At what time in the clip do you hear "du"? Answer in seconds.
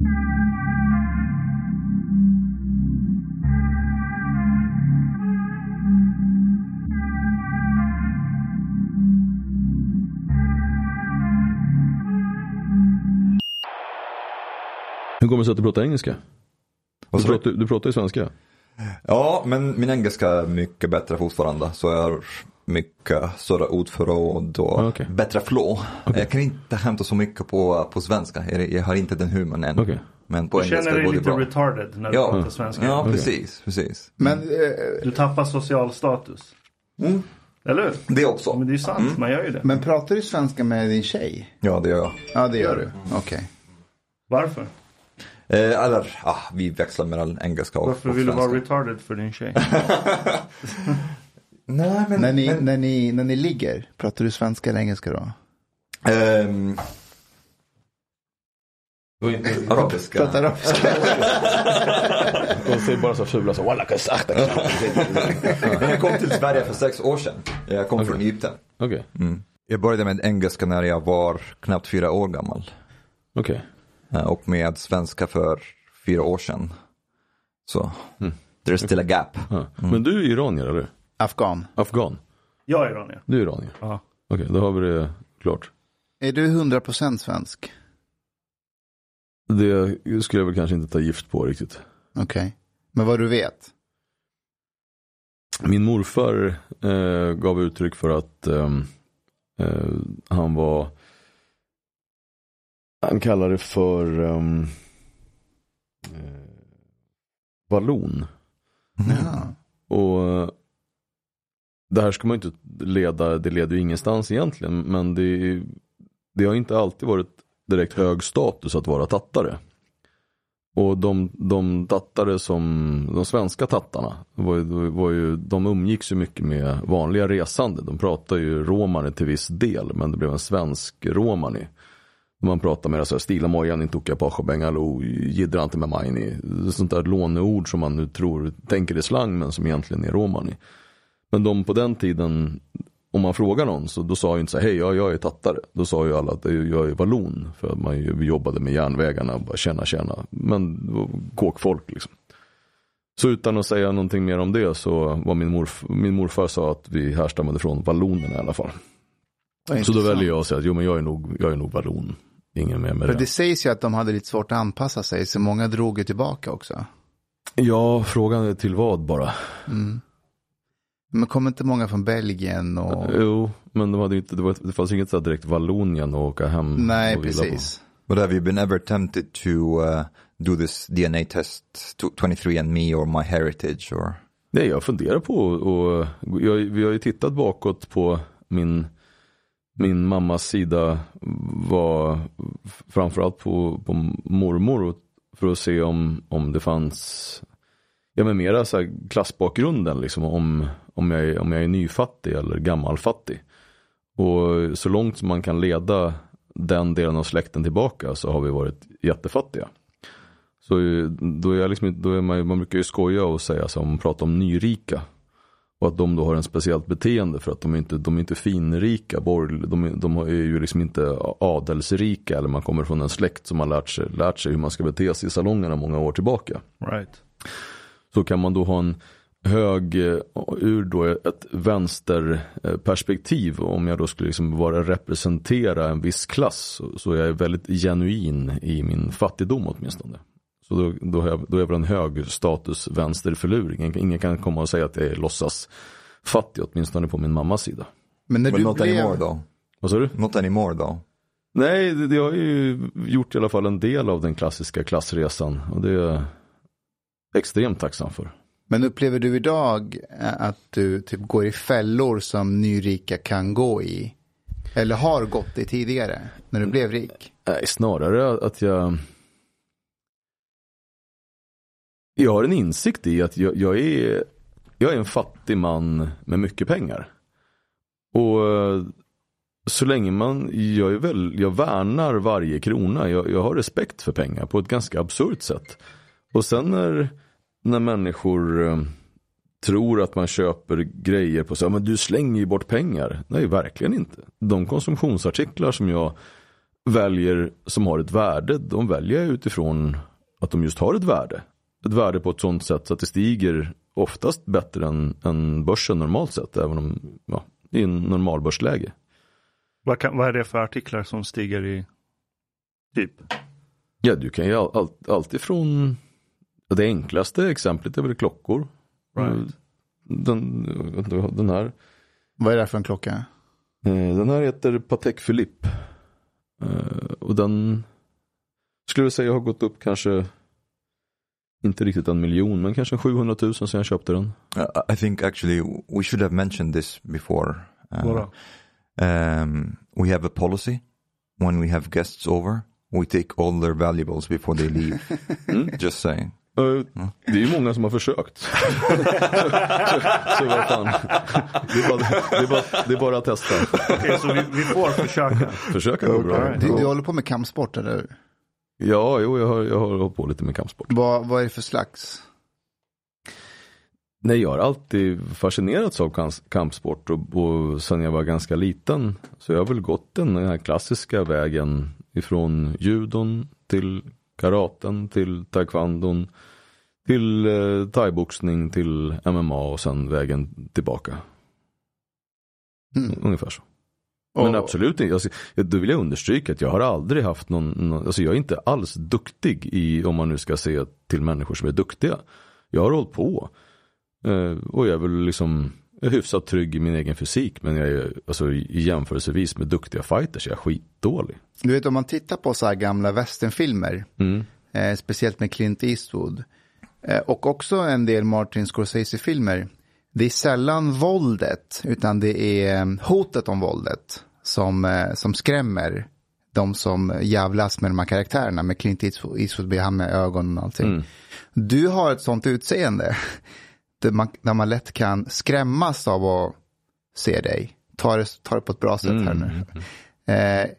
15.56-15.62, 17.10-17.22, 17.50-17.66, 30.60-30.64, 32.10-32.16, 35.02-35.10, 40.14-40.22, 42.76-43.16, 48.26-48.32, 54.24-54.30, 80.02-80.18, 83.26-83.36, 86.32-86.48, 93.18-93.28, 248.50-248.62, 249.98-250.08, 259.18-259.36, 260.70-261.00, 266.60-266.66, 291.84-291.96, 314.14-314.30, 356.60-356.66, 356.66-356.84, 401.62-401.72, 421.54-421.88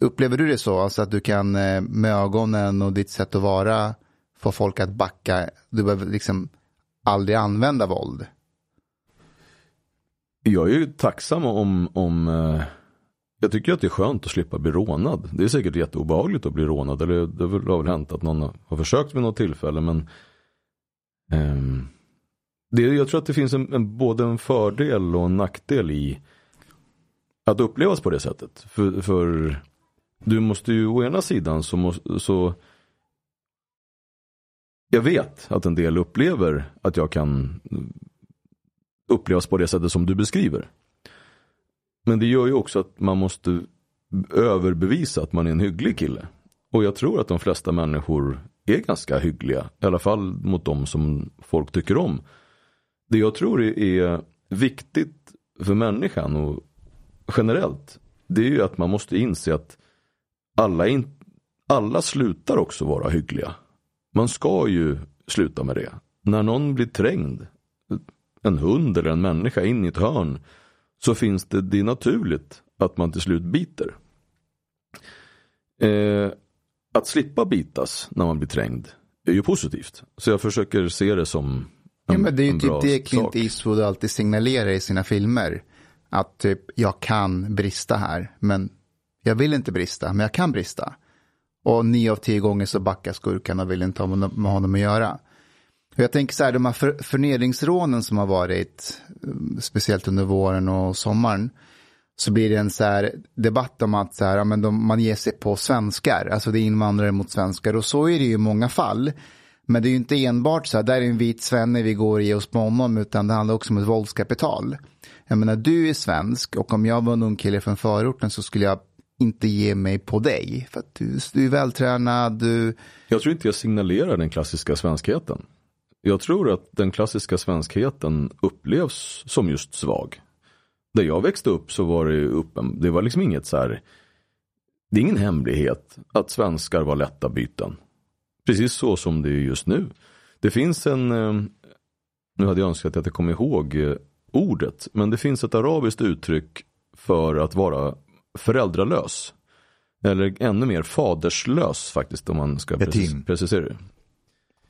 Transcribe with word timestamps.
upplever 0.00 0.36
du 0.36 0.46
det 0.46 0.58
så, 0.58 0.80
alltså 0.80 1.02
att 1.02 1.10
du 1.10 1.20
kan 1.20 1.56
eh, 1.56 1.80
med 1.80 2.14
ögonen 2.14 2.82
och 2.82 2.92
ditt 2.92 3.10
sätt 3.10 3.34
att 3.34 3.42
vara 3.42 3.94
få 4.38 4.52
folk 4.52 4.80
att 4.80 4.92
backa, 4.92 5.50
du 5.70 5.82
behöver 5.84 6.06
liksom 6.06 6.48
aldrig 7.04 7.36
använda 7.36 7.86
våld? 7.86 8.26
Jag 10.42 10.70
är 10.70 10.74
ju 10.74 10.86
tacksam 10.86 11.44
om, 11.44 11.88
om 11.92 12.28
eh, 12.28 12.62
jag 13.40 13.52
tycker 13.52 13.72
att 13.72 13.80
det 13.80 13.86
är 13.86 13.88
skönt 13.88 14.24
att 14.24 14.30
slippa 14.30 14.58
bli 14.58 14.70
rånad. 14.70 15.30
Det 15.32 15.44
är 15.44 15.48
säkert 15.48 15.76
jätteobehagligt 15.76 16.46
att 16.46 16.52
bli 16.52 16.64
rånad. 16.64 17.02
Eller 17.02 17.26
det 17.26 17.44
har 17.44 17.82
väl- 17.82 17.86
hänt 17.86 18.12
att 18.12 18.22
någon 18.22 18.58
har 18.66 18.76
försökt 18.76 19.14
vid 19.14 19.22
något 19.22 19.36
tillfälle. 19.36 19.80
Men 19.80 20.08
um, 21.32 21.88
det, 22.70 22.82
jag 22.82 23.08
tror 23.08 23.20
att 23.20 23.26
det 23.26 23.34
finns 23.34 23.52
en, 23.52 23.72
en, 23.72 23.96
både 23.96 24.24
en 24.24 24.38
fördel 24.38 25.16
och 25.16 25.24
en 25.24 25.36
nackdel 25.36 25.90
i 25.90 26.20
att 27.46 27.60
upplevas 27.60 28.00
på 28.00 28.10
det 28.10 28.20
sättet. 28.20 28.64
För, 28.68 29.00
för 29.00 29.56
du 30.24 30.40
måste 30.40 30.72
ju 30.72 30.86
å 30.86 31.04
ena 31.04 31.22
sidan 31.22 31.62
så, 31.62 31.76
må, 31.76 31.92
så 32.18 32.54
jag 34.96 35.02
vet 35.02 35.46
att 35.50 35.66
en 35.66 35.74
del 35.74 35.98
upplever 35.98 36.64
att 36.82 36.96
jag 36.96 37.12
kan 37.12 37.60
upplevas 39.08 39.46
på 39.46 39.56
det 39.56 39.68
sättet 39.68 39.92
som 39.92 40.06
du 40.06 40.14
beskriver. 40.14 40.70
Men 42.06 42.18
det 42.18 42.26
gör 42.26 42.46
ju 42.46 42.52
också 42.52 42.80
att 42.80 43.00
man 43.00 43.18
måste 43.18 43.60
överbevisa 44.34 45.22
att 45.22 45.32
man 45.32 45.46
är 45.46 45.50
en 45.50 45.60
hygglig 45.60 45.98
kille. 45.98 46.26
Och 46.72 46.84
jag 46.84 46.96
tror 46.96 47.20
att 47.20 47.28
de 47.28 47.38
flesta 47.38 47.72
människor 47.72 48.40
är 48.66 48.78
ganska 48.78 49.18
hyggliga. 49.18 49.70
I 49.82 49.86
alla 49.86 49.98
fall 49.98 50.20
mot 50.20 50.64
de 50.64 50.86
som 50.86 51.30
folk 51.38 51.72
tycker 51.72 51.96
om. 51.96 52.22
Det 53.08 53.18
jag 53.18 53.34
tror 53.34 53.62
är, 53.62 53.78
är 53.78 54.20
viktigt 54.48 55.32
för 55.62 55.74
människan 55.74 56.36
och 56.36 56.62
generellt. 57.36 58.00
Det 58.26 58.40
är 58.40 58.50
ju 58.50 58.62
att 58.62 58.78
man 58.78 58.90
måste 58.90 59.18
inse 59.18 59.54
att 59.54 59.78
alla, 60.56 60.88
in, 60.88 61.18
alla 61.68 62.02
slutar 62.02 62.56
också 62.56 62.84
vara 62.84 63.10
hyggliga. 63.10 63.54
Man 64.16 64.28
ska 64.28 64.68
ju 64.68 64.98
sluta 65.26 65.64
med 65.64 65.76
det. 65.76 65.92
När 66.22 66.42
någon 66.42 66.74
blir 66.74 66.86
trängd, 66.86 67.46
en 68.42 68.58
hund 68.58 68.98
eller 68.98 69.10
en 69.10 69.20
människa 69.20 69.64
in 69.64 69.84
i 69.84 69.88
ett 69.88 69.96
hörn, 69.96 70.38
så 70.98 71.14
finns 71.14 71.44
det, 71.44 71.62
det 71.62 71.78
är 71.78 71.84
naturligt 71.84 72.62
att 72.78 72.96
man 72.96 73.12
till 73.12 73.20
slut 73.20 73.42
biter. 73.42 73.96
Eh, 75.80 76.30
att 76.94 77.06
slippa 77.06 77.44
bitas 77.44 78.08
när 78.10 78.24
man 78.24 78.38
blir 78.38 78.48
trängd 78.48 78.88
är 79.26 79.32
ju 79.32 79.42
positivt. 79.42 80.02
Så 80.16 80.30
jag 80.30 80.40
försöker 80.40 80.88
se 80.88 81.14
det 81.14 81.26
som 81.26 81.46
en, 81.46 81.66
Ja, 82.06 82.18
men 82.18 82.36
det 82.36 82.42
är 82.42 82.52
ju 82.52 82.58
typ 82.58 82.82
det 82.82 82.98
Clint 82.98 83.24
sak. 83.24 83.36
Eastwood 83.36 83.80
alltid 83.80 84.10
signalerar 84.10 84.70
i 84.70 84.80
sina 84.80 85.04
filmer. 85.04 85.62
Att 86.08 86.38
typ, 86.38 86.60
jag 86.74 87.00
kan 87.00 87.54
brista 87.54 87.96
här, 87.96 88.36
men 88.40 88.70
jag 89.22 89.34
vill 89.34 89.54
inte 89.54 89.72
brista, 89.72 90.12
men 90.12 90.20
jag 90.20 90.34
kan 90.34 90.52
brista. 90.52 90.94
Och 91.66 91.86
nio 91.86 92.12
av 92.12 92.16
tio 92.16 92.40
gånger 92.40 92.66
så 92.66 92.80
backar 92.80 93.12
skurkarna 93.12 93.62
och 93.62 93.70
vill 93.70 93.82
inte 93.82 94.02
ha 94.02 94.16
med 94.16 94.52
honom 94.52 94.74
att 94.74 94.80
göra. 94.80 95.18
Och 95.96 96.02
jag 96.02 96.12
tänker 96.12 96.34
så 96.34 96.44
här, 96.44 96.52
de 96.52 96.64
här 96.64 96.72
för, 96.72 96.96
förnedringsrånen 97.02 98.02
som 98.02 98.18
har 98.18 98.26
varit, 98.26 99.02
eh, 99.22 99.60
speciellt 99.60 100.08
under 100.08 100.24
våren 100.24 100.68
och 100.68 100.96
sommaren, 100.96 101.50
så 102.16 102.32
blir 102.32 102.50
det 102.50 102.56
en 102.56 102.70
så 102.70 102.84
här 102.84 103.12
debatt 103.36 103.82
om 103.82 103.94
att 103.94 104.14
så 104.14 104.24
här, 104.24 104.36
ja, 104.36 104.44
men 104.44 104.60
de, 104.60 104.86
man 104.86 105.00
ger 105.00 105.14
sig 105.14 105.32
på 105.32 105.56
svenskar, 105.56 106.28
alltså 106.32 106.50
det 106.50 106.58
är 106.58 106.62
invandrare 106.62 107.12
mot 107.12 107.30
svenskar. 107.30 107.76
Och 107.76 107.84
så 107.84 108.08
är 108.08 108.18
det 108.18 108.24
ju 108.24 108.32
i 108.32 108.38
många 108.38 108.68
fall. 108.68 109.12
Men 109.66 109.82
det 109.82 109.88
är 109.88 109.90
ju 109.90 109.96
inte 109.96 110.24
enbart 110.24 110.66
så 110.66 110.76
här, 110.76 110.84
där 110.84 111.00
är 111.00 111.06
en 111.06 111.18
vit 111.18 111.42
svenne 111.42 111.82
vi 111.82 111.94
går 111.94 112.18
och 112.18 112.22
ger 112.22 112.36
oss 112.36 112.46
på 112.46 112.58
honom, 112.58 112.98
utan 112.98 113.26
det 113.26 113.34
handlar 113.34 113.54
också 113.54 113.72
om 113.72 113.78
ett 113.78 113.88
våldskapital. 113.88 114.76
Jag 115.28 115.38
menar, 115.38 115.56
du 115.56 115.88
är 115.88 115.94
svensk 115.94 116.56
och 116.56 116.72
om 116.72 116.86
jag 116.86 117.04
var 117.04 117.12
en 117.12 117.22
ung 117.22 117.36
kille 117.36 117.60
från 117.60 117.76
förorten 117.76 118.30
så 118.30 118.42
skulle 118.42 118.64
jag 118.64 118.78
inte 119.18 119.48
ge 119.48 119.74
mig 119.74 119.98
på 119.98 120.18
dig. 120.18 120.68
För 120.70 120.80
att 120.80 120.94
du, 120.94 121.18
du 121.32 121.44
är 121.44 121.50
vältränad, 121.50 122.38
du... 122.38 122.74
Jag 123.08 123.22
tror 123.22 123.32
inte 123.32 123.48
jag 123.48 123.54
signalerar 123.54 124.16
den 124.16 124.30
klassiska 124.30 124.76
svenskheten. 124.76 125.46
Jag 126.00 126.20
tror 126.20 126.52
att 126.52 126.68
den 126.70 126.90
klassiska 126.90 127.38
svenskheten 127.38 128.30
upplevs 128.42 129.24
som 129.26 129.48
just 129.48 129.74
svag. 129.74 130.20
Där 130.94 131.02
jag 131.02 131.22
växte 131.22 131.50
upp 131.50 131.72
så 131.72 131.84
var 131.84 132.06
det 132.06 132.24
uppen, 132.24 132.80
det 132.80 132.90
var 132.90 133.02
liksom 133.02 133.22
inget 133.22 133.46
så 133.46 133.56
här, 133.56 133.82
det 134.90 135.00
är 135.00 135.02
ingen 135.02 135.16
hemlighet 135.16 135.98
att 136.12 136.30
svenskar 136.30 136.82
var 136.82 136.96
lätta 136.96 137.28
byten. 137.28 137.76
Precis 138.46 138.72
så 138.72 138.96
som 138.96 139.22
det 139.22 139.28
är 139.28 139.32
just 139.32 139.66
nu. 139.66 139.86
Det 140.40 140.50
finns 140.50 140.86
en, 140.86 141.12
eh, 141.12 141.42
nu 142.38 142.46
hade 142.46 142.60
jag 142.60 142.68
önskat 142.68 142.96
att 142.96 143.06
jag 143.06 143.14
kom 143.14 143.30
ihåg 143.30 143.76
eh, 143.76 143.96
ordet, 144.32 144.88
men 144.92 145.10
det 145.10 145.16
finns 145.16 145.44
ett 145.44 145.54
arabiskt 145.54 146.00
uttryck 146.00 146.64
för 146.96 147.36
att 147.36 147.54
vara 147.54 147.94
föräldralös. 148.36 149.34
Eller 150.04 150.34
ännu 150.40 150.66
mer 150.66 150.82
faderslös 150.82 151.90
faktiskt 151.90 152.30
om 152.30 152.36
man 152.36 152.58
ska 152.58 152.76
precis, 152.76 153.14
precisera 153.26 153.64
det. 153.64 153.76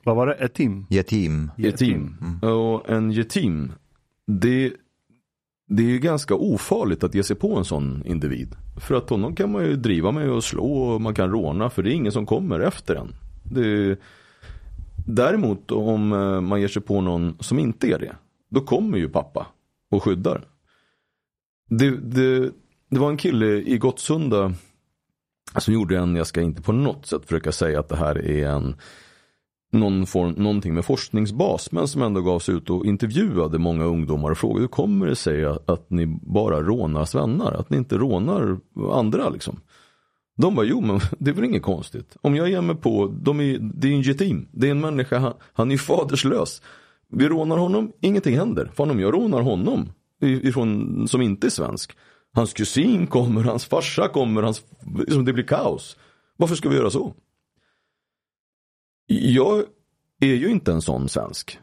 Vad 0.04 0.16
var 0.16 0.26
det? 0.26 0.34
Etim? 0.34 0.86
Yetim. 0.90 1.50
Yetim. 1.58 2.16
Och 2.42 2.90
en 2.90 3.12
yetim, 3.12 3.72
det, 4.26 4.72
det 5.68 5.82
är 5.82 5.86
ju 5.86 5.98
ganska 5.98 6.34
ofarligt 6.34 7.04
att 7.04 7.14
ge 7.14 7.22
sig 7.22 7.36
på 7.36 7.56
en 7.56 7.64
sån 7.64 8.02
individ. 8.06 8.56
För 8.80 8.94
att 8.94 9.10
honom 9.10 9.34
kan 9.34 9.52
man 9.52 9.64
ju 9.64 9.76
driva 9.76 10.12
med 10.12 10.30
och 10.30 10.44
slå 10.44 10.64
och 10.64 11.00
man 11.00 11.14
kan 11.14 11.30
råna 11.30 11.70
för 11.70 11.82
det 11.82 11.90
är 11.90 11.94
ingen 11.94 12.12
som 12.12 12.26
kommer 12.26 12.60
efter 12.60 12.94
en. 12.94 13.14
Det, 13.52 13.98
däremot 15.06 15.70
om 15.70 16.12
eh, 16.12 16.40
man 16.40 16.60
ger 16.60 16.68
sig 16.68 16.82
på 16.82 17.00
någon 17.00 17.36
som 17.40 17.58
inte 17.58 17.88
är 17.88 17.98
det, 17.98 18.16
då 18.48 18.60
kommer 18.60 18.98
ju 18.98 19.08
pappa 19.08 19.46
och 19.90 20.02
skyddar. 20.02 20.44
Det, 21.68 21.90
det, 21.90 22.52
det 22.90 22.98
var 22.98 23.10
en 23.10 23.16
kille 23.16 23.46
i 23.46 23.78
Gottsunda 23.78 24.52
som 25.58 25.74
gjorde 25.74 25.98
en, 25.98 26.16
jag 26.16 26.26
ska 26.26 26.40
inte 26.40 26.62
på 26.62 26.72
något 26.72 27.06
sätt 27.06 27.22
försöka 27.24 27.52
säga 27.52 27.80
att 27.80 27.88
det 27.88 27.96
här 27.96 28.26
är 28.26 28.48
en 28.48 28.76
någon 29.72 30.06
form, 30.06 30.30
någonting 30.30 30.74
med 30.74 30.84
forskningsbas 30.84 31.72
men 31.72 31.88
som 31.88 32.02
ändå 32.02 32.20
gav 32.20 32.38
sig 32.38 32.54
ut 32.54 32.70
och 32.70 32.86
intervjuade 32.86 33.58
många 33.58 33.84
ungdomar 33.84 34.30
och 34.30 34.38
frågade 34.38 34.60
hur 34.60 34.68
kommer 34.68 35.06
det 35.06 35.16
sig 35.16 35.44
att, 35.44 35.70
att 35.70 35.90
ni 35.90 36.06
bara 36.22 36.62
rånar 36.62 37.04
svennar? 37.04 37.52
Att 37.52 37.70
ni 37.70 37.76
inte 37.76 37.98
rånar 37.98 38.58
andra 38.92 39.28
liksom? 39.28 39.60
De 40.36 40.54
bara, 40.54 40.66
jo 40.66 40.80
men 40.80 41.00
det 41.18 41.30
är 41.30 41.34
väl 41.34 41.44
inget 41.44 41.62
konstigt. 41.62 42.16
Om 42.22 42.36
jag 42.36 42.50
ger 42.50 42.60
mig 42.60 42.76
på, 42.76 43.14
de 43.22 43.40
är, 43.40 43.58
det 43.58 43.88
är 43.88 43.92
en 43.92 44.02
getim, 44.02 44.48
det 44.52 44.66
är 44.66 44.70
en 44.70 44.80
människa, 44.80 45.18
han, 45.18 45.34
han 45.52 45.70
är 45.70 45.76
faderslös. 45.76 46.62
Vi 47.12 47.28
rånar 47.28 47.56
honom, 47.56 47.92
ingenting 48.00 48.38
händer. 48.38 48.70
Fan 48.74 48.90
om 48.90 49.00
jag 49.00 49.14
rånar 49.14 49.40
honom, 49.40 49.88
ifrån, 50.20 51.08
som 51.08 51.22
inte 51.22 51.46
är 51.46 51.50
svensk. 51.50 51.96
Hans 52.36 52.52
kusin 52.52 53.06
kommer, 53.06 53.44
hans 53.44 53.66
farsa 53.66 54.08
kommer, 54.08 54.42
hans, 54.42 54.64
liksom 54.98 55.24
det 55.24 55.32
blir 55.32 55.44
kaos. 55.44 55.96
Varför 56.36 56.54
ska 56.54 56.68
vi 56.68 56.76
göra 56.76 56.90
så? 56.90 57.14
Jag 59.06 59.64
är 60.20 60.34
ju 60.34 60.48
inte 60.48 60.72
en 60.72 60.82
sån 60.82 61.08
svensk. 61.08 61.58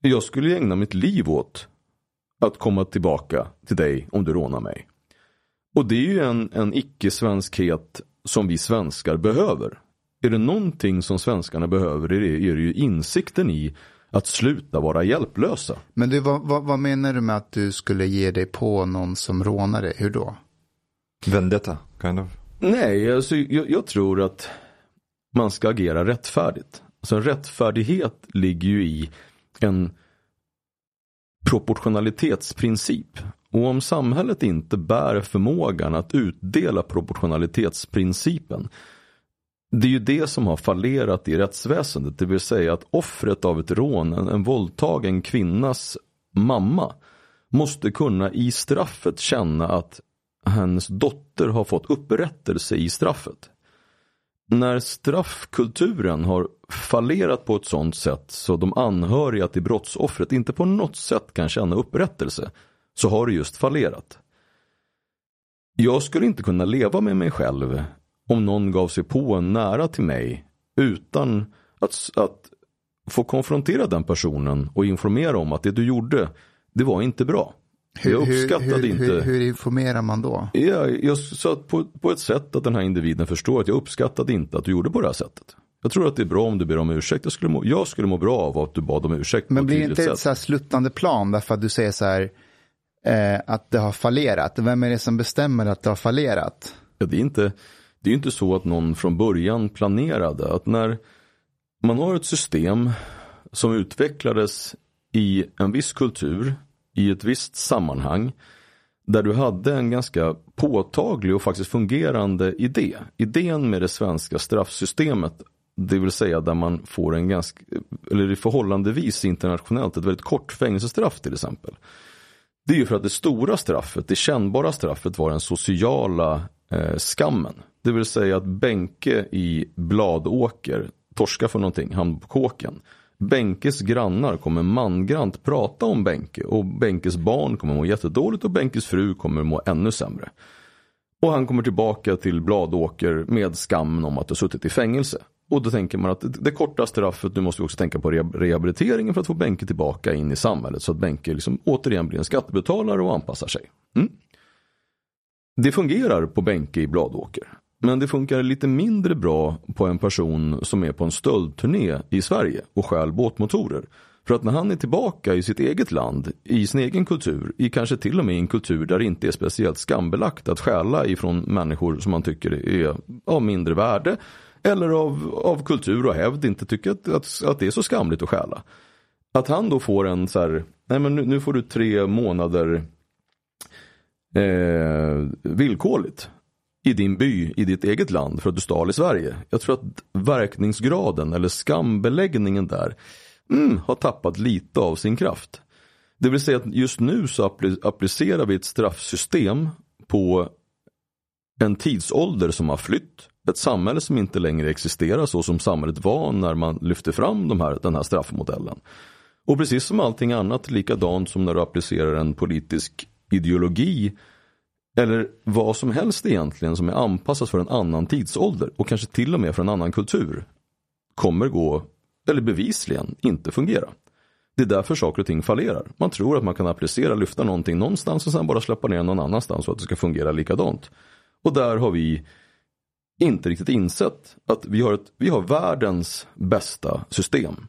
Jag 0.00 0.22
skulle 0.22 0.56
ägna 0.56 0.76
mitt 0.76 0.94
liv 0.94 1.28
åt 1.28 1.68
att 2.40 2.58
komma 2.58 2.84
tillbaka 2.84 3.46
till 3.66 3.76
dig 3.76 4.08
om 4.12 4.24
du 4.24 4.32
rånar 4.32 4.60
mig. 4.60 4.88
Och 5.74 5.86
det 5.86 5.94
är 5.94 6.12
ju 6.12 6.20
en, 6.20 6.52
en 6.52 6.74
icke-svenskhet 6.74 8.00
som 8.24 8.48
vi 8.48 8.58
svenskar 8.58 9.16
behöver. 9.16 9.80
Är 10.22 10.30
det 10.30 10.38
någonting 10.38 11.02
som 11.02 11.18
svenskarna 11.18 11.66
behöver 11.66 12.12
är 12.12 12.20
det, 12.20 12.48
är 12.48 12.54
det 12.54 12.62
ju 12.62 12.72
insikten 12.72 13.50
i 13.50 13.76
att 14.10 14.26
sluta 14.26 14.80
vara 14.80 15.04
hjälplösa. 15.04 15.78
Men 15.94 16.10
du, 16.10 16.20
vad, 16.20 16.42
vad, 16.42 16.64
vad, 16.64 16.78
menar 16.78 17.12
du 17.12 17.20
med 17.20 17.36
att 17.36 17.52
du 17.52 17.72
skulle 17.72 18.06
ge 18.06 18.30
dig 18.30 18.46
på 18.46 18.86
någon 18.86 19.16
som 19.16 19.44
rånar 19.44 19.82
dig? 19.82 19.94
Hur 19.96 20.10
då? 20.10 20.36
Vendetta, 21.26 21.78
kind 22.00 22.20
of. 22.20 22.28
Nej, 22.58 23.12
alltså, 23.12 23.36
jag, 23.36 23.70
jag 23.70 23.86
tror 23.86 24.22
att 24.22 24.48
man 25.34 25.50
ska 25.50 25.68
agera 25.68 26.04
rättfärdigt. 26.04 26.82
Alltså 27.00 27.16
en 27.16 27.22
rättfärdighet 27.22 28.26
ligger 28.34 28.68
ju 28.68 28.86
i 28.86 29.10
en 29.60 29.90
proportionalitetsprincip. 31.50 33.18
Och 33.50 33.66
om 33.66 33.80
samhället 33.80 34.42
inte 34.42 34.76
bär 34.76 35.20
förmågan 35.20 35.94
att 35.94 36.14
utdela 36.14 36.82
proportionalitetsprincipen 36.82 38.68
det 39.70 39.86
är 39.86 39.90
ju 39.90 39.98
det 39.98 40.26
som 40.26 40.46
har 40.46 40.56
fallerat 40.56 41.28
i 41.28 41.36
rättsväsendet. 41.36 42.18
Det 42.18 42.26
vill 42.26 42.40
säga 42.40 42.72
att 42.72 42.86
offret 42.90 43.44
av 43.44 43.60
ett 43.60 43.70
rån, 43.70 44.12
en, 44.12 44.28
en 44.28 44.42
våldtagen 44.42 45.22
kvinnas 45.22 45.98
mamma 46.36 46.94
måste 47.48 47.90
kunna 47.90 48.32
i 48.32 48.50
straffet 48.50 49.20
känna 49.20 49.68
att 49.68 50.00
hennes 50.46 50.86
dotter 50.86 51.48
har 51.48 51.64
fått 51.64 51.90
upprättelse 51.90 52.76
i 52.76 52.90
straffet 52.90 53.50
när 54.50 54.78
straffkulturen 54.78 56.24
har 56.24 56.48
fallerat 56.68 57.44
på 57.44 57.56
ett 57.56 57.64
sånt 57.64 57.94
sätt 57.94 58.30
så 58.30 58.56
de 58.56 58.72
anhöriga 58.78 59.48
till 59.48 59.62
brottsoffret 59.62 60.32
inte 60.32 60.52
på 60.52 60.64
något 60.64 60.96
sätt 60.96 61.34
kan 61.34 61.48
känna 61.48 61.76
upprättelse 61.76 62.50
så 62.94 63.08
har 63.08 63.26
det 63.26 63.32
just 63.32 63.56
fallerat. 63.56 64.18
Jag 65.76 66.02
skulle 66.02 66.26
inte 66.26 66.42
kunna 66.42 66.64
leva 66.64 67.00
med 67.00 67.16
mig 67.16 67.30
själv 67.30 67.82
om 68.28 68.44
någon 68.44 68.70
gav 68.70 68.88
sig 68.88 69.04
på 69.04 69.34
en 69.34 69.52
nära 69.52 69.88
till 69.88 70.04
mig 70.04 70.44
utan 70.80 71.46
att, 71.78 72.10
att 72.16 72.50
få 73.10 73.24
konfrontera 73.24 73.86
den 73.86 74.04
personen 74.04 74.70
och 74.74 74.86
informera 74.86 75.38
om 75.38 75.52
att 75.52 75.62
det 75.62 75.70
du 75.70 75.86
gjorde, 75.86 76.28
det 76.74 76.84
var 76.84 77.02
inte 77.02 77.24
bra. 77.24 77.54
Hur, 78.00 78.10
jag 78.10 78.22
uppskattade 78.22 78.64
hur, 78.64 78.82
hur, 78.82 78.90
inte. 78.90 79.04
Hur, 79.04 79.20
hur, 79.20 79.40
informerar 79.40 80.02
man 80.02 80.22
då? 80.22 80.48
Ja, 80.52 80.86
jag 80.88 81.18
sa 81.18 81.56
på, 81.56 81.84
på 81.84 82.10
ett 82.10 82.18
sätt 82.18 82.56
att 82.56 82.64
den 82.64 82.74
här 82.74 82.82
individen 82.82 83.26
förstår 83.26 83.60
att 83.60 83.68
jag 83.68 83.76
uppskattade 83.76 84.32
inte 84.32 84.58
att 84.58 84.64
du 84.64 84.70
gjorde 84.70 84.90
på 84.90 85.00
det 85.00 85.08
här 85.08 85.12
sättet. 85.12 85.56
Jag 85.82 85.92
tror 85.92 86.08
att 86.08 86.16
det 86.16 86.22
är 86.22 86.26
bra 86.26 86.46
om 86.46 86.58
du 86.58 86.64
ber 86.64 86.78
om 86.78 86.90
ursäkt. 86.90 87.24
Jag 87.24 87.32
skulle 87.32 87.52
må, 87.52 87.64
jag 87.64 87.88
skulle 87.88 88.08
må 88.08 88.18
bra 88.18 88.38
av 88.38 88.58
att 88.58 88.74
du 88.74 88.80
bad 88.80 89.06
om 89.06 89.12
ursäkt. 89.12 89.50
Men 89.50 89.66
blir 89.66 89.78
det 89.78 89.84
inte 89.84 90.04
ett 90.04 90.18
så 90.18 90.28
här 90.28 90.34
sluttande 90.34 90.90
plan 90.90 91.30
därför 91.30 91.54
att 91.54 91.60
du 91.60 91.68
säger 91.68 91.90
så 91.90 92.04
här 92.04 92.30
eh, 93.04 93.40
att 93.46 93.70
det 93.70 93.78
har 93.78 93.92
fallerat? 93.92 94.58
Vem 94.58 94.82
är 94.82 94.90
det 94.90 94.98
som 94.98 95.16
bestämmer 95.16 95.66
att 95.66 95.82
det 95.82 95.90
har 95.90 95.96
fallerat? 95.96 96.74
Ja, 96.98 97.06
det 97.06 97.16
är 97.16 97.20
inte, 97.20 97.52
det 98.00 98.10
är 98.10 98.14
inte 98.14 98.30
så 98.30 98.56
att 98.56 98.64
någon 98.64 98.94
från 98.94 99.16
början 99.16 99.68
planerade 99.68 100.54
att 100.54 100.66
när 100.66 100.98
man 101.82 101.98
har 101.98 102.14
ett 102.14 102.24
system 102.24 102.90
som 103.52 103.74
utvecklades 103.74 104.76
i 105.12 105.44
en 105.58 105.72
viss 105.72 105.92
kultur 105.92 106.54
i 106.94 107.10
ett 107.10 107.24
visst 107.24 107.56
sammanhang 107.56 108.32
där 109.06 109.22
du 109.22 109.34
hade 109.34 109.74
en 109.74 109.90
ganska 109.90 110.34
påtaglig 110.56 111.34
och 111.34 111.42
faktiskt 111.42 111.70
fungerande 111.70 112.54
idé. 112.58 112.96
Idén 113.16 113.70
med 113.70 113.82
det 113.82 113.88
svenska 113.88 114.38
straffsystemet, 114.38 115.42
det 115.76 115.98
vill 115.98 116.10
säga 116.10 116.40
där 116.40 116.54
man 116.54 116.86
får 116.86 117.16
en 117.16 117.28
ganska, 117.28 117.60
eller 118.10 118.34
förhållandevis 118.34 119.24
internationellt, 119.24 119.96
ett 119.96 120.04
väldigt 120.04 120.24
kort 120.24 120.52
fängelsestraff 120.52 121.20
till 121.20 121.32
exempel. 121.32 121.74
Det 122.66 122.74
är 122.74 122.78
ju 122.78 122.86
för 122.86 122.96
att 122.96 123.02
det 123.02 123.10
stora 123.10 123.56
straffet, 123.56 124.08
det 124.08 124.16
kännbara 124.16 124.72
straffet 124.72 125.18
var 125.18 125.30
den 125.30 125.40
sociala 125.40 126.42
eh, 126.70 126.96
skammen. 126.96 127.54
Det 127.82 127.92
vill 127.92 128.04
säga 128.04 128.36
att 128.36 128.44
Benke 128.44 129.26
i 129.32 129.64
Bladåker 129.74 130.90
torskar 131.14 131.48
för 131.48 131.58
någonting, 131.58 131.94
han 131.94 132.20
på 132.20 132.28
kåken. 132.28 132.80
Benkes 133.18 133.80
grannar 133.80 134.36
kommer 134.36 134.62
mangrant 134.62 135.42
prata 135.42 135.86
om 135.86 136.04
Benke 136.04 136.44
och 136.44 136.64
Benkes 136.64 137.16
barn 137.16 137.56
kommer 137.56 137.74
må 137.74 137.86
jättedåligt 137.86 138.44
och 138.44 138.50
Benkes 138.50 138.86
fru 138.86 139.14
kommer 139.14 139.42
må 139.42 139.60
ännu 139.66 139.92
sämre. 139.92 140.30
Och 141.22 141.32
han 141.32 141.46
kommer 141.46 141.62
tillbaka 141.62 142.16
till 142.16 142.40
Bladåker 142.40 143.24
med 143.28 143.56
skammen 143.56 144.04
om 144.04 144.18
att 144.18 144.28
ha 144.28 144.36
suttit 144.36 144.64
i 144.64 144.68
fängelse. 144.68 145.18
Och 145.50 145.62
då 145.62 145.70
tänker 145.70 145.98
man 145.98 146.10
att 146.10 146.44
det 146.44 146.50
korta 146.50 146.86
straffet, 146.86 147.34
nu 147.34 147.40
måste 147.40 147.62
vi 147.62 147.66
också 147.66 147.76
tänka 147.76 147.98
på 147.98 148.10
rehabiliteringen 148.10 149.14
för 149.14 149.20
att 149.20 149.26
få 149.26 149.34
Benke 149.34 149.66
tillbaka 149.66 150.14
in 150.14 150.32
i 150.32 150.36
samhället 150.36 150.82
så 150.82 150.92
att 150.92 150.98
Benke 150.98 151.34
liksom 151.34 151.58
återigen 151.64 152.08
blir 152.08 152.18
en 152.18 152.24
skattebetalare 152.24 153.02
och 153.02 153.14
anpassar 153.14 153.46
sig. 153.46 153.70
Mm. 153.96 154.12
Det 155.56 155.72
fungerar 155.72 156.26
på 156.26 156.42
Benke 156.42 156.80
i 156.80 156.86
Bladåker. 156.86 157.57
Men 157.80 157.98
det 157.98 158.08
funkar 158.08 158.42
lite 158.42 158.66
mindre 158.66 159.14
bra 159.14 159.56
på 159.74 159.86
en 159.86 159.98
person 159.98 160.58
som 160.62 160.84
är 160.84 160.92
på 160.92 161.04
en 161.04 161.10
stöldturné 161.10 161.98
i 162.10 162.22
Sverige 162.22 162.60
och 162.74 162.86
stjäl 162.86 163.12
båtmotorer. 163.12 163.84
För 164.26 164.34
att 164.34 164.42
när 164.42 164.52
han 164.52 164.70
är 164.70 164.76
tillbaka 164.76 165.34
i 165.34 165.42
sitt 165.42 165.60
eget 165.60 165.92
land, 165.92 166.32
i 166.44 166.66
sin 166.66 166.80
egen 166.80 167.04
kultur, 167.04 167.52
i 167.58 167.70
kanske 167.70 167.96
till 167.96 168.18
och 168.18 168.24
med 168.24 168.38
en 168.38 168.46
kultur 168.46 168.86
där 168.86 168.98
det 168.98 169.04
inte 169.04 169.26
är 169.26 169.30
speciellt 169.30 169.78
skambelagt 169.78 170.48
att 170.48 170.60
stjäla 170.60 171.06
ifrån 171.06 171.38
människor 171.38 171.98
som 171.98 172.12
man 172.12 172.22
tycker 172.22 172.68
är 172.68 172.96
av 173.26 173.42
mindre 173.42 173.74
värde 173.74 174.16
eller 174.62 174.88
av, 174.88 175.40
av 175.44 175.64
kultur 175.64 176.06
och 176.06 176.14
hävd 176.14 176.44
inte 176.44 176.66
tycker 176.66 176.90
att, 176.90 177.08
att, 177.08 177.42
att 177.46 177.58
det 177.58 177.66
är 177.66 177.70
så 177.70 177.82
skamligt 177.82 178.22
att 178.22 178.28
stjäla. 178.28 178.62
Att 179.34 179.48
han 179.48 179.68
då 179.68 179.80
får 179.80 180.06
en 180.06 180.28
så 180.28 180.40
här, 180.40 180.64
nej 180.88 180.98
men 180.98 181.14
nu, 181.14 181.26
nu 181.26 181.40
får 181.40 181.52
du 181.52 181.62
tre 181.62 182.06
månader 182.06 182.84
eh, 184.34 185.26
villkorligt 185.42 186.30
i 186.88 186.92
din 186.92 187.16
by, 187.16 187.52
i 187.56 187.64
ditt 187.64 187.84
eget 187.84 188.10
land 188.10 188.42
för 188.42 188.48
att 188.48 188.54
du 188.54 188.60
stal 188.60 188.90
i 188.90 188.92
Sverige. 188.92 189.36
Jag 189.50 189.60
tror 189.60 189.74
att 189.74 190.24
verkningsgraden 190.26 191.32
eller 191.32 191.48
skambeläggningen 191.48 192.66
där 192.66 192.94
mm, 193.50 193.78
har 193.78 193.94
tappat 193.94 194.38
lite 194.38 194.80
av 194.80 194.96
sin 194.96 195.16
kraft. 195.16 195.60
Det 196.18 196.28
vill 196.28 196.40
säga 196.40 196.56
att 196.56 196.74
just 196.74 197.00
nu 197.00 197.26
så 197.26 197.56
applicerar 197.82 198.46
vi 198.46 198.54
ett 198.54 198.64
straffsystem 198.64 199.68
på 200.06 200.48
en 201.60 201.76
tidsålder 201.76 202.50
som 202.50 202.68
har 202.68 202.76
flytt. 202.76 203.28
Ett 203.48 203.56
samhälle 203.56 204.00
som 204.00 204.18
inte 204.18 204.38
längre 204.38 204.70
existerar 204.70 205.26
så 205.26 205.42
som 205.42 205.58
samhället 205.58 206.04
var 206.04 206.32
när 206.32 206.54
man 206.54 206.78
lyfte 206.82 207.12
fram 207.12 207.48
de 207.48 207.60
här, 207.60 207.78
den 207.82 207.94
här 207.94 208.02
straffmodellen. 208.02 208.80
Och 209.46 209.58
precis 209.58 209.84
som 209.84 210.00
allting 210.00 210.32
annat 210.32 210.70
likadant 210.70 211.28
som 211.28 211.44
när 211.44 211.54
du 211.54 211.60
applicerar 211.60 212.14
en 212.14 212.34
politisk 212.34 213.08
ideologi 213.32 214.16
eller 214.98 215.28
vad 215.44 215.76
som 215.76 215.90
helst 215.90 216.26
egentligen 216.26 216.76
som 216.76 216.88
är 216.88 216.92
anpassat 216.92 217.48
för 217.48 217.58
en 217.58 217.68
annan 217.68 218.06
tidsålder 218.06 218.70
och 218.76 218.88
kanske 218.88 219.06
till 219.06 219.34
och 219.34 219.40
med 219.40 219.54
för 219.54 219.62
en 219.62 219.68
annan 219.68 219.92
kultur 219.92 220.44
kommer 221.14 221.48
gå, 221.48 221.82
eller 222.28 222.40
bevisligen 222.40 223.14
inte 223.20 223.50
fungera. 223.50 223.88
Det 224.56 224.62
är 224.62 224.66
därför 224.66 224.94
saker 224.94 225.22
och 225.22 225.26
ting 225.26 225.42
fallerar. 225.42 225.86
Man 225.96 226.10
tror 226.10 226.36
att 226.36 226.44
man 226.44 226.54
kan 226.54 226.66
applicera, 226.66 227.14
lyfta 227.14 227.44
någonting 227.44 227.78
någonstans 227.78 228.26
och 228.26 228.32
sen 228.32 228.46
bara 228.46 228.60
släppa 228.60 228.88
ner 228.88 229.02
någon 229.02 229.20
annanstans 229.20 229.64
så 229.64 229.72
att 229.72 229.78
det 229.78 229.84
ska 229.84 229.96
fungera 229.96 230.32
likadant. 230.32 230.90
Och 231.44 231.52
där 231.52 231.76
har 231.76 231.90
vi 231.90 232.26
inte 233.20 233.48
riktigt 233.48 233.68
insett 233.68 234.36
att 234.46 234.66
vi 234.66 234.80
har, 234.80 234.92
ett, 234.92 235.12
vi 235.16 235.28
har 235.28 235.40
världens 235.40 236.26
bästa 236.34 237.04
system. 237.10 237.66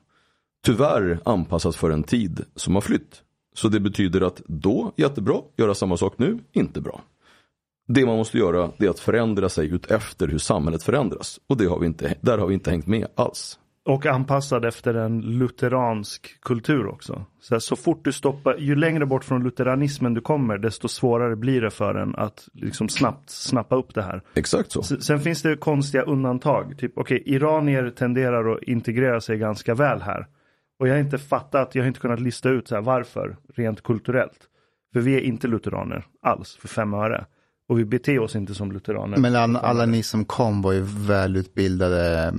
Tyvärr 0.66 1.20
anpassat 1.26 1.76
för 1.76 1.90
en 1.90 2.04
tid 2.04 2.46
som 2.56 2.76
har 2.76 2.82
flytt. 2.82 3.24
Så 3.56 3.70
det 3.70 3.80
betyder 3.80 4.22
att 4.22 4.42
då, 4.48 4.94
jättebra, 4.96 5.42
göra 5.58 5.76
samma 5.76 5.98
sak 5.98 6.14
nu, 6.18 6.40
inte 6.52 6.82
bra. 6.82 7.02
Det 7.92 8.06
man 8.06 8.18
måste 8.18 8.38
göra 8.38 8.72
är 8.80 8.90
att 8.90 9.00
förändra 9.00 9.50
sig 9.50 9.74
ut 9.74 9.92
efter 9.92 10.28
hur 10.28 10.38
samhället 10.38 10.84
förändras. 10.84 11.40
Och 11.48 11.58
det 11.58 11.66
har 11.66 11.80
vi 11.80 11.86
inte, 11.86 12.16
där 12.22 12.38
har 12.38 12.48
vi 12.48 12.54
inte 12.54 12.72
hängt 12.72 12.88
med 12.88 13.08
alls. 13.16 13.60
Och 13.86 14.06
anpassad 14.06 14.66
efter 14.66 14.94
en 14.94 15.22
lutheransk 15.22 16.42
kultur 16.42 16.88
också. 16.88 17.26
Så, 17.42 17.56
här, 17.56 17.60
så 17.60 17.76
fort 17.76 18.06
du 18.06 18.12
stoppar, 18.12 18.56
ju 18.58 18.76
längre 18.76 19.06
bort 19.06 19.24
från 19.24 19.44
lutheranismen 19.44 20.14
du 20.14 20.22
kommer, 20.22 20.58
desto 20.58 20.88
svårare 20.88 21.36
blir 21.36 21.62
det 21.62 21.70
för 21.70 21.96
en 21.96 22.16
att 22.16 22.48
liksom 22.54 22.90
snabbt 22.90 23.30
snappa 23.30 23.76
upp 23.76 23.94
det 23.96 24.02
här. 24.02 24.22
Exakt 24.34 24.72
så. 24.72 24.84
Sen 24.84 25.20
finns 25.20 25.42
det 25.42 25.56
konstiga 25.56 26.04
undantag. 26.04 26.78
Typ, 26.78 26.98
okej, 26.98 27.24
iranier 27.26 27.90
tenderar 27.90 28.52
att 28.52 28.64
integrera 28.64 29.22
sig 29.22 29.38
ganska 29.38 29.76
väl 29.76 30.02
här. 30.02 30.28
Och 30.80 30.88
jag 30.88 30.94
har 30.94 31.00
inte 31.00 31.18
fattat, 31.18 31.76
jag 31.76 31.84
har 31.84 31.88
inte 31.88 32.00
kunnat 32.00 32.20
lista 32.20 32.50
ut 32.50 32.68
så 32.68 32.76
här, 32.76 32.82
varför, 32.82 33.38
rent 33.56 33.84
kulturellt. 33.84 34.40
För 34.94 35.00
vi 35.00 35.16
är 35.16 35.22
inte 35.22 35.48
lutheraner 35.48 36.06
alls, 36.22 36.58
för 36.62 36.68
fem 36.68 36.94
öre. 36.94 37.26
Och 37.70 37.80
vi 37.80 37.86
beter 37.86 38.20
oss 38.20 38.36
inte 38.36 38.56
som 38.56 38.72
lutheraner. 38.72 39.18
Men 39.18 39.36
alla, 39.36 39.60
alla 39.60 39.86
ni 39.86 40.04
som 40.04 40.26
kom 40.26 40.62
var 40.62 40.74
ju 40.74 40.82
välutbildade. 41.08 42.34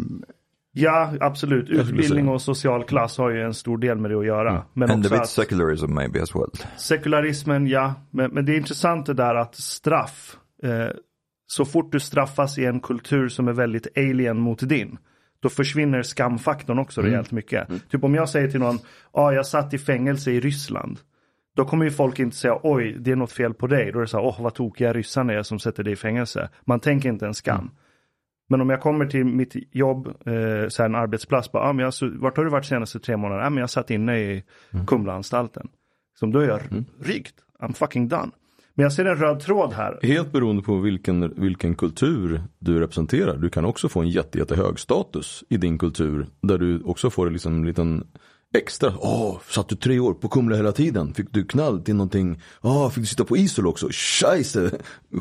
Ja, 0.73 1.13
absolut. 1.21 1.71
Utbildning 1.71 2.29
och 2.29 2.43
social 2.43 2.85
klass 2.85 3.19
har 3.19 3.31
ju 3.31 3.43
en 3.43 3.55
stor 3.55 3.79
del 3.79 3.99
med 3.99 4.11
det 4.11 4.19
att 4.19 4.27
göra. 4.27 4.65
Men 4.73 4.91
And 4.91 5.05
a 5.05 5.07
också 5.07 5.15
bit 5.15 5.23
att 5.23 5.29
secularism 5.29 5.95
maybe 5.95 6.23
as 6.23 6.35
well. 6.35 6.51
sekularismen, 6.77 7.67
ja. 7.67 7.95
Men, 8.11 8.31
men 8.31 8.45
det 8.45 8.53
är 8.53 8.57
intressant 8.57 9.07
det 9.07 9.15
där 9.15 9.35
att 9.35 9.55
straff, 9.55 10.37
eh, 10.63 10.89
så 11.47 11.65
fort 11.65 11.93
du 11.93 12.01
straffas 12.01 12.59
i 12.59 12.65
en 12.65 12.81
kultur 12.81 13.29
som 13.29 13.49
är 13.49 13.53
väldigt 13.53 13.87
alien 13.97 14.41
mot 14.41 14.69
din, 14.69 14.99
då 15.43 15.49
försvinner 15.49 16.03
skamfaktorn 16.03 16.79
också 16.79 17.01
rejält 17.01 17.31
mycket. 17.31 17.69
Typ 17.91 18.05
om 18.05 18.15
jag 18.15 18.29
säger 18.29 18.49
till 18.49 18.61
någon, 18.61 18.79
ja 19.13 19.21
ah, 19.21 19.33
jag 19.33 19.47
satt 19.47 19.75
i 19.75 19.79
fängelse 19.79 20.31
i 20.31 20.41
Ryssland. 20.41 20.99
Då 21.57 21.65
kommer 21.65 21.85
ju 21.85 21.91
folk 21.91 22.19
inte 22.19 22.37
säga, 22.37 22.61
oj 22.63 22.97
det 22.99 23.11
är 23.11 23.17
något 23.17 23.33
fel 23.33 23.55
på 23.55 23.67
dig. 23.67 23.93
Då 23.93 23.99
är 23.99 24.03
det 24.03 24.09
så 24.09 24.17
här, 24.17 24.25
åh 24.25 24.43
vad 24.43 24.55
tokiga 24.55 24.93
ryssarna 24.93 25.33
är 25.33 25.43
som 25.43 25.59
sätter 25.59 25.83
dig 25.83 25.93
i 25.93 25.97
fängelse. 25.97 26.49
Man 26.65 26.81
tänker 26.81 27.09
inte 27.09 27.27
en 27.27 27.35
skam. 27.35 27.71
Men 28.49 28.61
om 28.61 28.71
jag 28.71 28.81
kommer 28.81 29.07
till 29.07 29.25
mitt 29.25 29.75
jobb, 29.75 30.07
eh, 30.07 30.69
så 30.69 30.83
en 30.83 30.95
arbetsplats, 30.95 31.53
bara, 31.53 31.63
ah, 31.63 31.73
men 31.73 31.85
jag, 31.85 31.93
vart 32.21 32.37
har 32.37 32.45
du 32.45 32.51
varit 32.51 32.65
senaste 32.65 32.99
tre 32.99 33.17
månaderna? 33.17 33.47
Ah, 33.47 33.51
men 33.51 33.61
jag 33.61 33.71
satt 33.71 33.91
inne 33.91 34.19
i 34.19 34.45
Kumlaanstalten. 34.87 35.69
Som 36.19 36.33
då 36.33 36.39
är 36.39 36.49
jag 36.49 36.61
rykt. 37.01 37.35
I'm 37.61 37.73
fucking 37.73 38.09
done. 38.09 38.31
Men 38.75 38.83
jag 38.83 38.93
ser 38.93 39.05
en 39.05 39.17
röd 39.17 39.41
tråd 39.41 39.73
här. 39.73 39.99
Helt 40.03 40.33
beroende 40.33 40.63
på 40.63 40.77
vilken, 40.77 41.35
vilken 41.37 41.75
kultur 41.75 42.43
du 42.59 42.81
representerar. 42.81 43.37
Du 43.37 43.51
kan 43.51 43.65
också 43.65 43.89
få 43.89 44.01
en 44.01 44.09
jätte, 44.09 44.39
jättehög 44.39 44.79
status 44.79 45.45
i 45.49 45.57
din 45.57 45.79
kultur. 45.79 46.27
Där 46.43 46.59
du 46.59 46.83
också 46.83 47.11
får 47.11 47.31
liksom 47.31 47.55
en 47.55 47.67
liten 47.67 48.07
extra. 48.55 48.93
Åh, 48.99 49.39
satt 49.49 49.69
du 49.69 49.77
tre 49.77 49.99
år 49.99 50.15
på 50.15 50.29
Kumla 50.29 50.57
hela 50.57 50.73
tiden? 50.73 51.15
Fick 51.15 51.27
du 51.31 51.45
knall 51.45 51.81
till 51.81 51.95
någonting? 51.95 52.41
Åh, 52.61 52.91
fick 52.91 53.03
du 53.03 53.07
sitta 53.07 53.25
på 53.25 53.37
Isol 53.37 53.67
också? 53.67 53.89
Scheisse! 53.93 54.71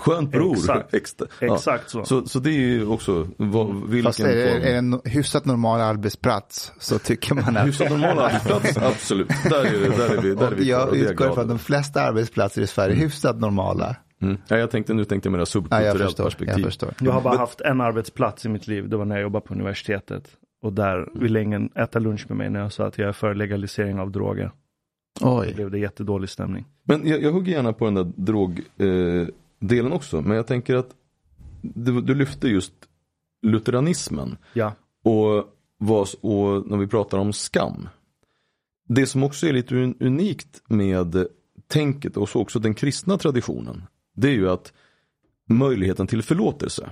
Skönt 0.02 0.32
bror! 0.32 0.54
Exakt. 0.56 0.94
Extra. 0.94 1.28
Exakt 1.40 1.90
så. 1.90 2.06
så. 2.06 2.26
Så 2.26 2.40
det 2.40 2.50
är 2.50 2.54
ju 2.60 2.88
också 2.88 3.28
vad, 3.38 3.90
vilken 3.90 4.04
Fast 4.10 4.20
är 4.20 4.36
det, 4.36 4.52
form. 4.52 4.62
är 4.62 4.66
det 4.72 4.78
en 4.78 5.02
hyfsat 5.06 5.46
normal 5.46 5.82
arbetsplats 5.82 6.72
så 6.80 7.00
tycker 7.00 7.36
man 7.36 7.58
att 7.58 7.68
Hyfsat 7.68 7.90
normal 7.90 8.20
arbetsplats, 8.20 8.78
absolut. 8.82 9.28
Där 9.50 9.66
är, 9.66 9.72
det- 9.80 9.98
där 9.98 10.18
är 10.18 10.22
vi, 10.22 10.36
där 10.36 10.52
är 10.52 10.56
vi 10.56 10.70
jag 10.70 10.96
utgår 10.96 11.14
glad 11.16 11.34
från 11.34 11.42
att 11.44 11.50
de 11.50 11.60
flesta 11.60 12.02
arbetsplatser 12.02 12.62
i 12.62 12.68
Sverige 12.68 12.96
är 12.96 13.00
hyfsat 13.00 13.40
normala. 13.40 13.96
Mm. 14.22 14.38
Ja, 14.48 14.58
jag 14.58 14.72
tänkte, 14.72 14.94
nu 14.94 15.06
tänkte 15.06 15.28
jag 15.28 15.32
mer 15.32 15.40
Ja, 15.40 15.46
subkulturellt 15.46 16.00
jag 16.00 16.08
förstår. 16.08 16.24
perspektiv. 16.24 16.68
Jag. 16.82 16.94
Jag 17.08 17.12
har 17.12 17.22
bara 17.22 17.38
haft 17.38 17.62
en 17.62 17.82
arbetsplats 17.82 18.46
i 18.46 18.50
mitt 18.50 18.68
liv. 18.68 18.90
Det 18.90 18.98
var 18.98 19.06
när 19.06 19.16
jag 19.16 19.22
jobbade 19.22 19.46
på 19.48 19.54
universitetet. 19.54 20.24
Och 20.62 20.74
där 20.74 21.10
ville 21.14 21.42
ingen 21.42 21.70
äta 21.76 22.00
lunch 22.00 22.26
med 22.30 22.38
mig 22.38 22.50
när 22.50 22.60
jag 22.60 22.74
sa 22.74 22.86
att 22.88 22.98
jag 22.98 23.10
är 23.10 23.14
för 23.14 23.36
legalisering 23.36 24.00
av 24.00 24.12
droger. 24.12 24.52
Då 25.20 25.40
Oj. 25.40 25.54
blev 25.54 25.72
det 25.72 25.80
jättedålig 25.80 26.30
stämning. 26.30 26.66
Men 26.84 27.08
jag, 27.08 27.22
jag 27.24 27.32
hugger 27.32 27.52
gärna 27.52 27.74
på 27.74 27.86
den 27.86 27.94
där 27.94 28.12
drogdelen 28.16 29.22
eh, 29.22 29.28
delen 29.60 29.92
också. 29.92 30.22
Men 30.22 30.38
jag 30.38 30.48
tänker 30.48 30.76
att 30.76 30.90
du, 31.62 32.02
du 32.02 32.16
lyfte 32.16 32.48
just 32.48 32.74
lutheranismen. 33.42 34.38
Ja, 34.54 34.74
Och, 35.04 35.46
vad, 35.78 36.08
och 36.22 36.68
när 36.68 36.78
vi 36.78 36.88
pratar 36.88 37.18
om 37.18 37.34
skam. 37.34 37.90
Det 38.88 39.06
som 39.06 39.24
också 39.24 39.48
är 39.48 39.54
lite 39.54 39.76
un, 39.76 39.96
unikt 40.00 40.62
med 40.68 41.28
tänket 41.68 42.18
och 42.18 42.30
så 42.30 42.42
också 42.42 42.60
den 42.60 42.74
kristna 42.74 43.18
traditionen. 43.18 43.84
Det 44.16 44.28
är 44.28 44.34
ju 44.34 44.50
att 44.50 44.74
möjligheten 45.50 46.08
till 46.08 46.24
förlåtelse. 46.24 46.90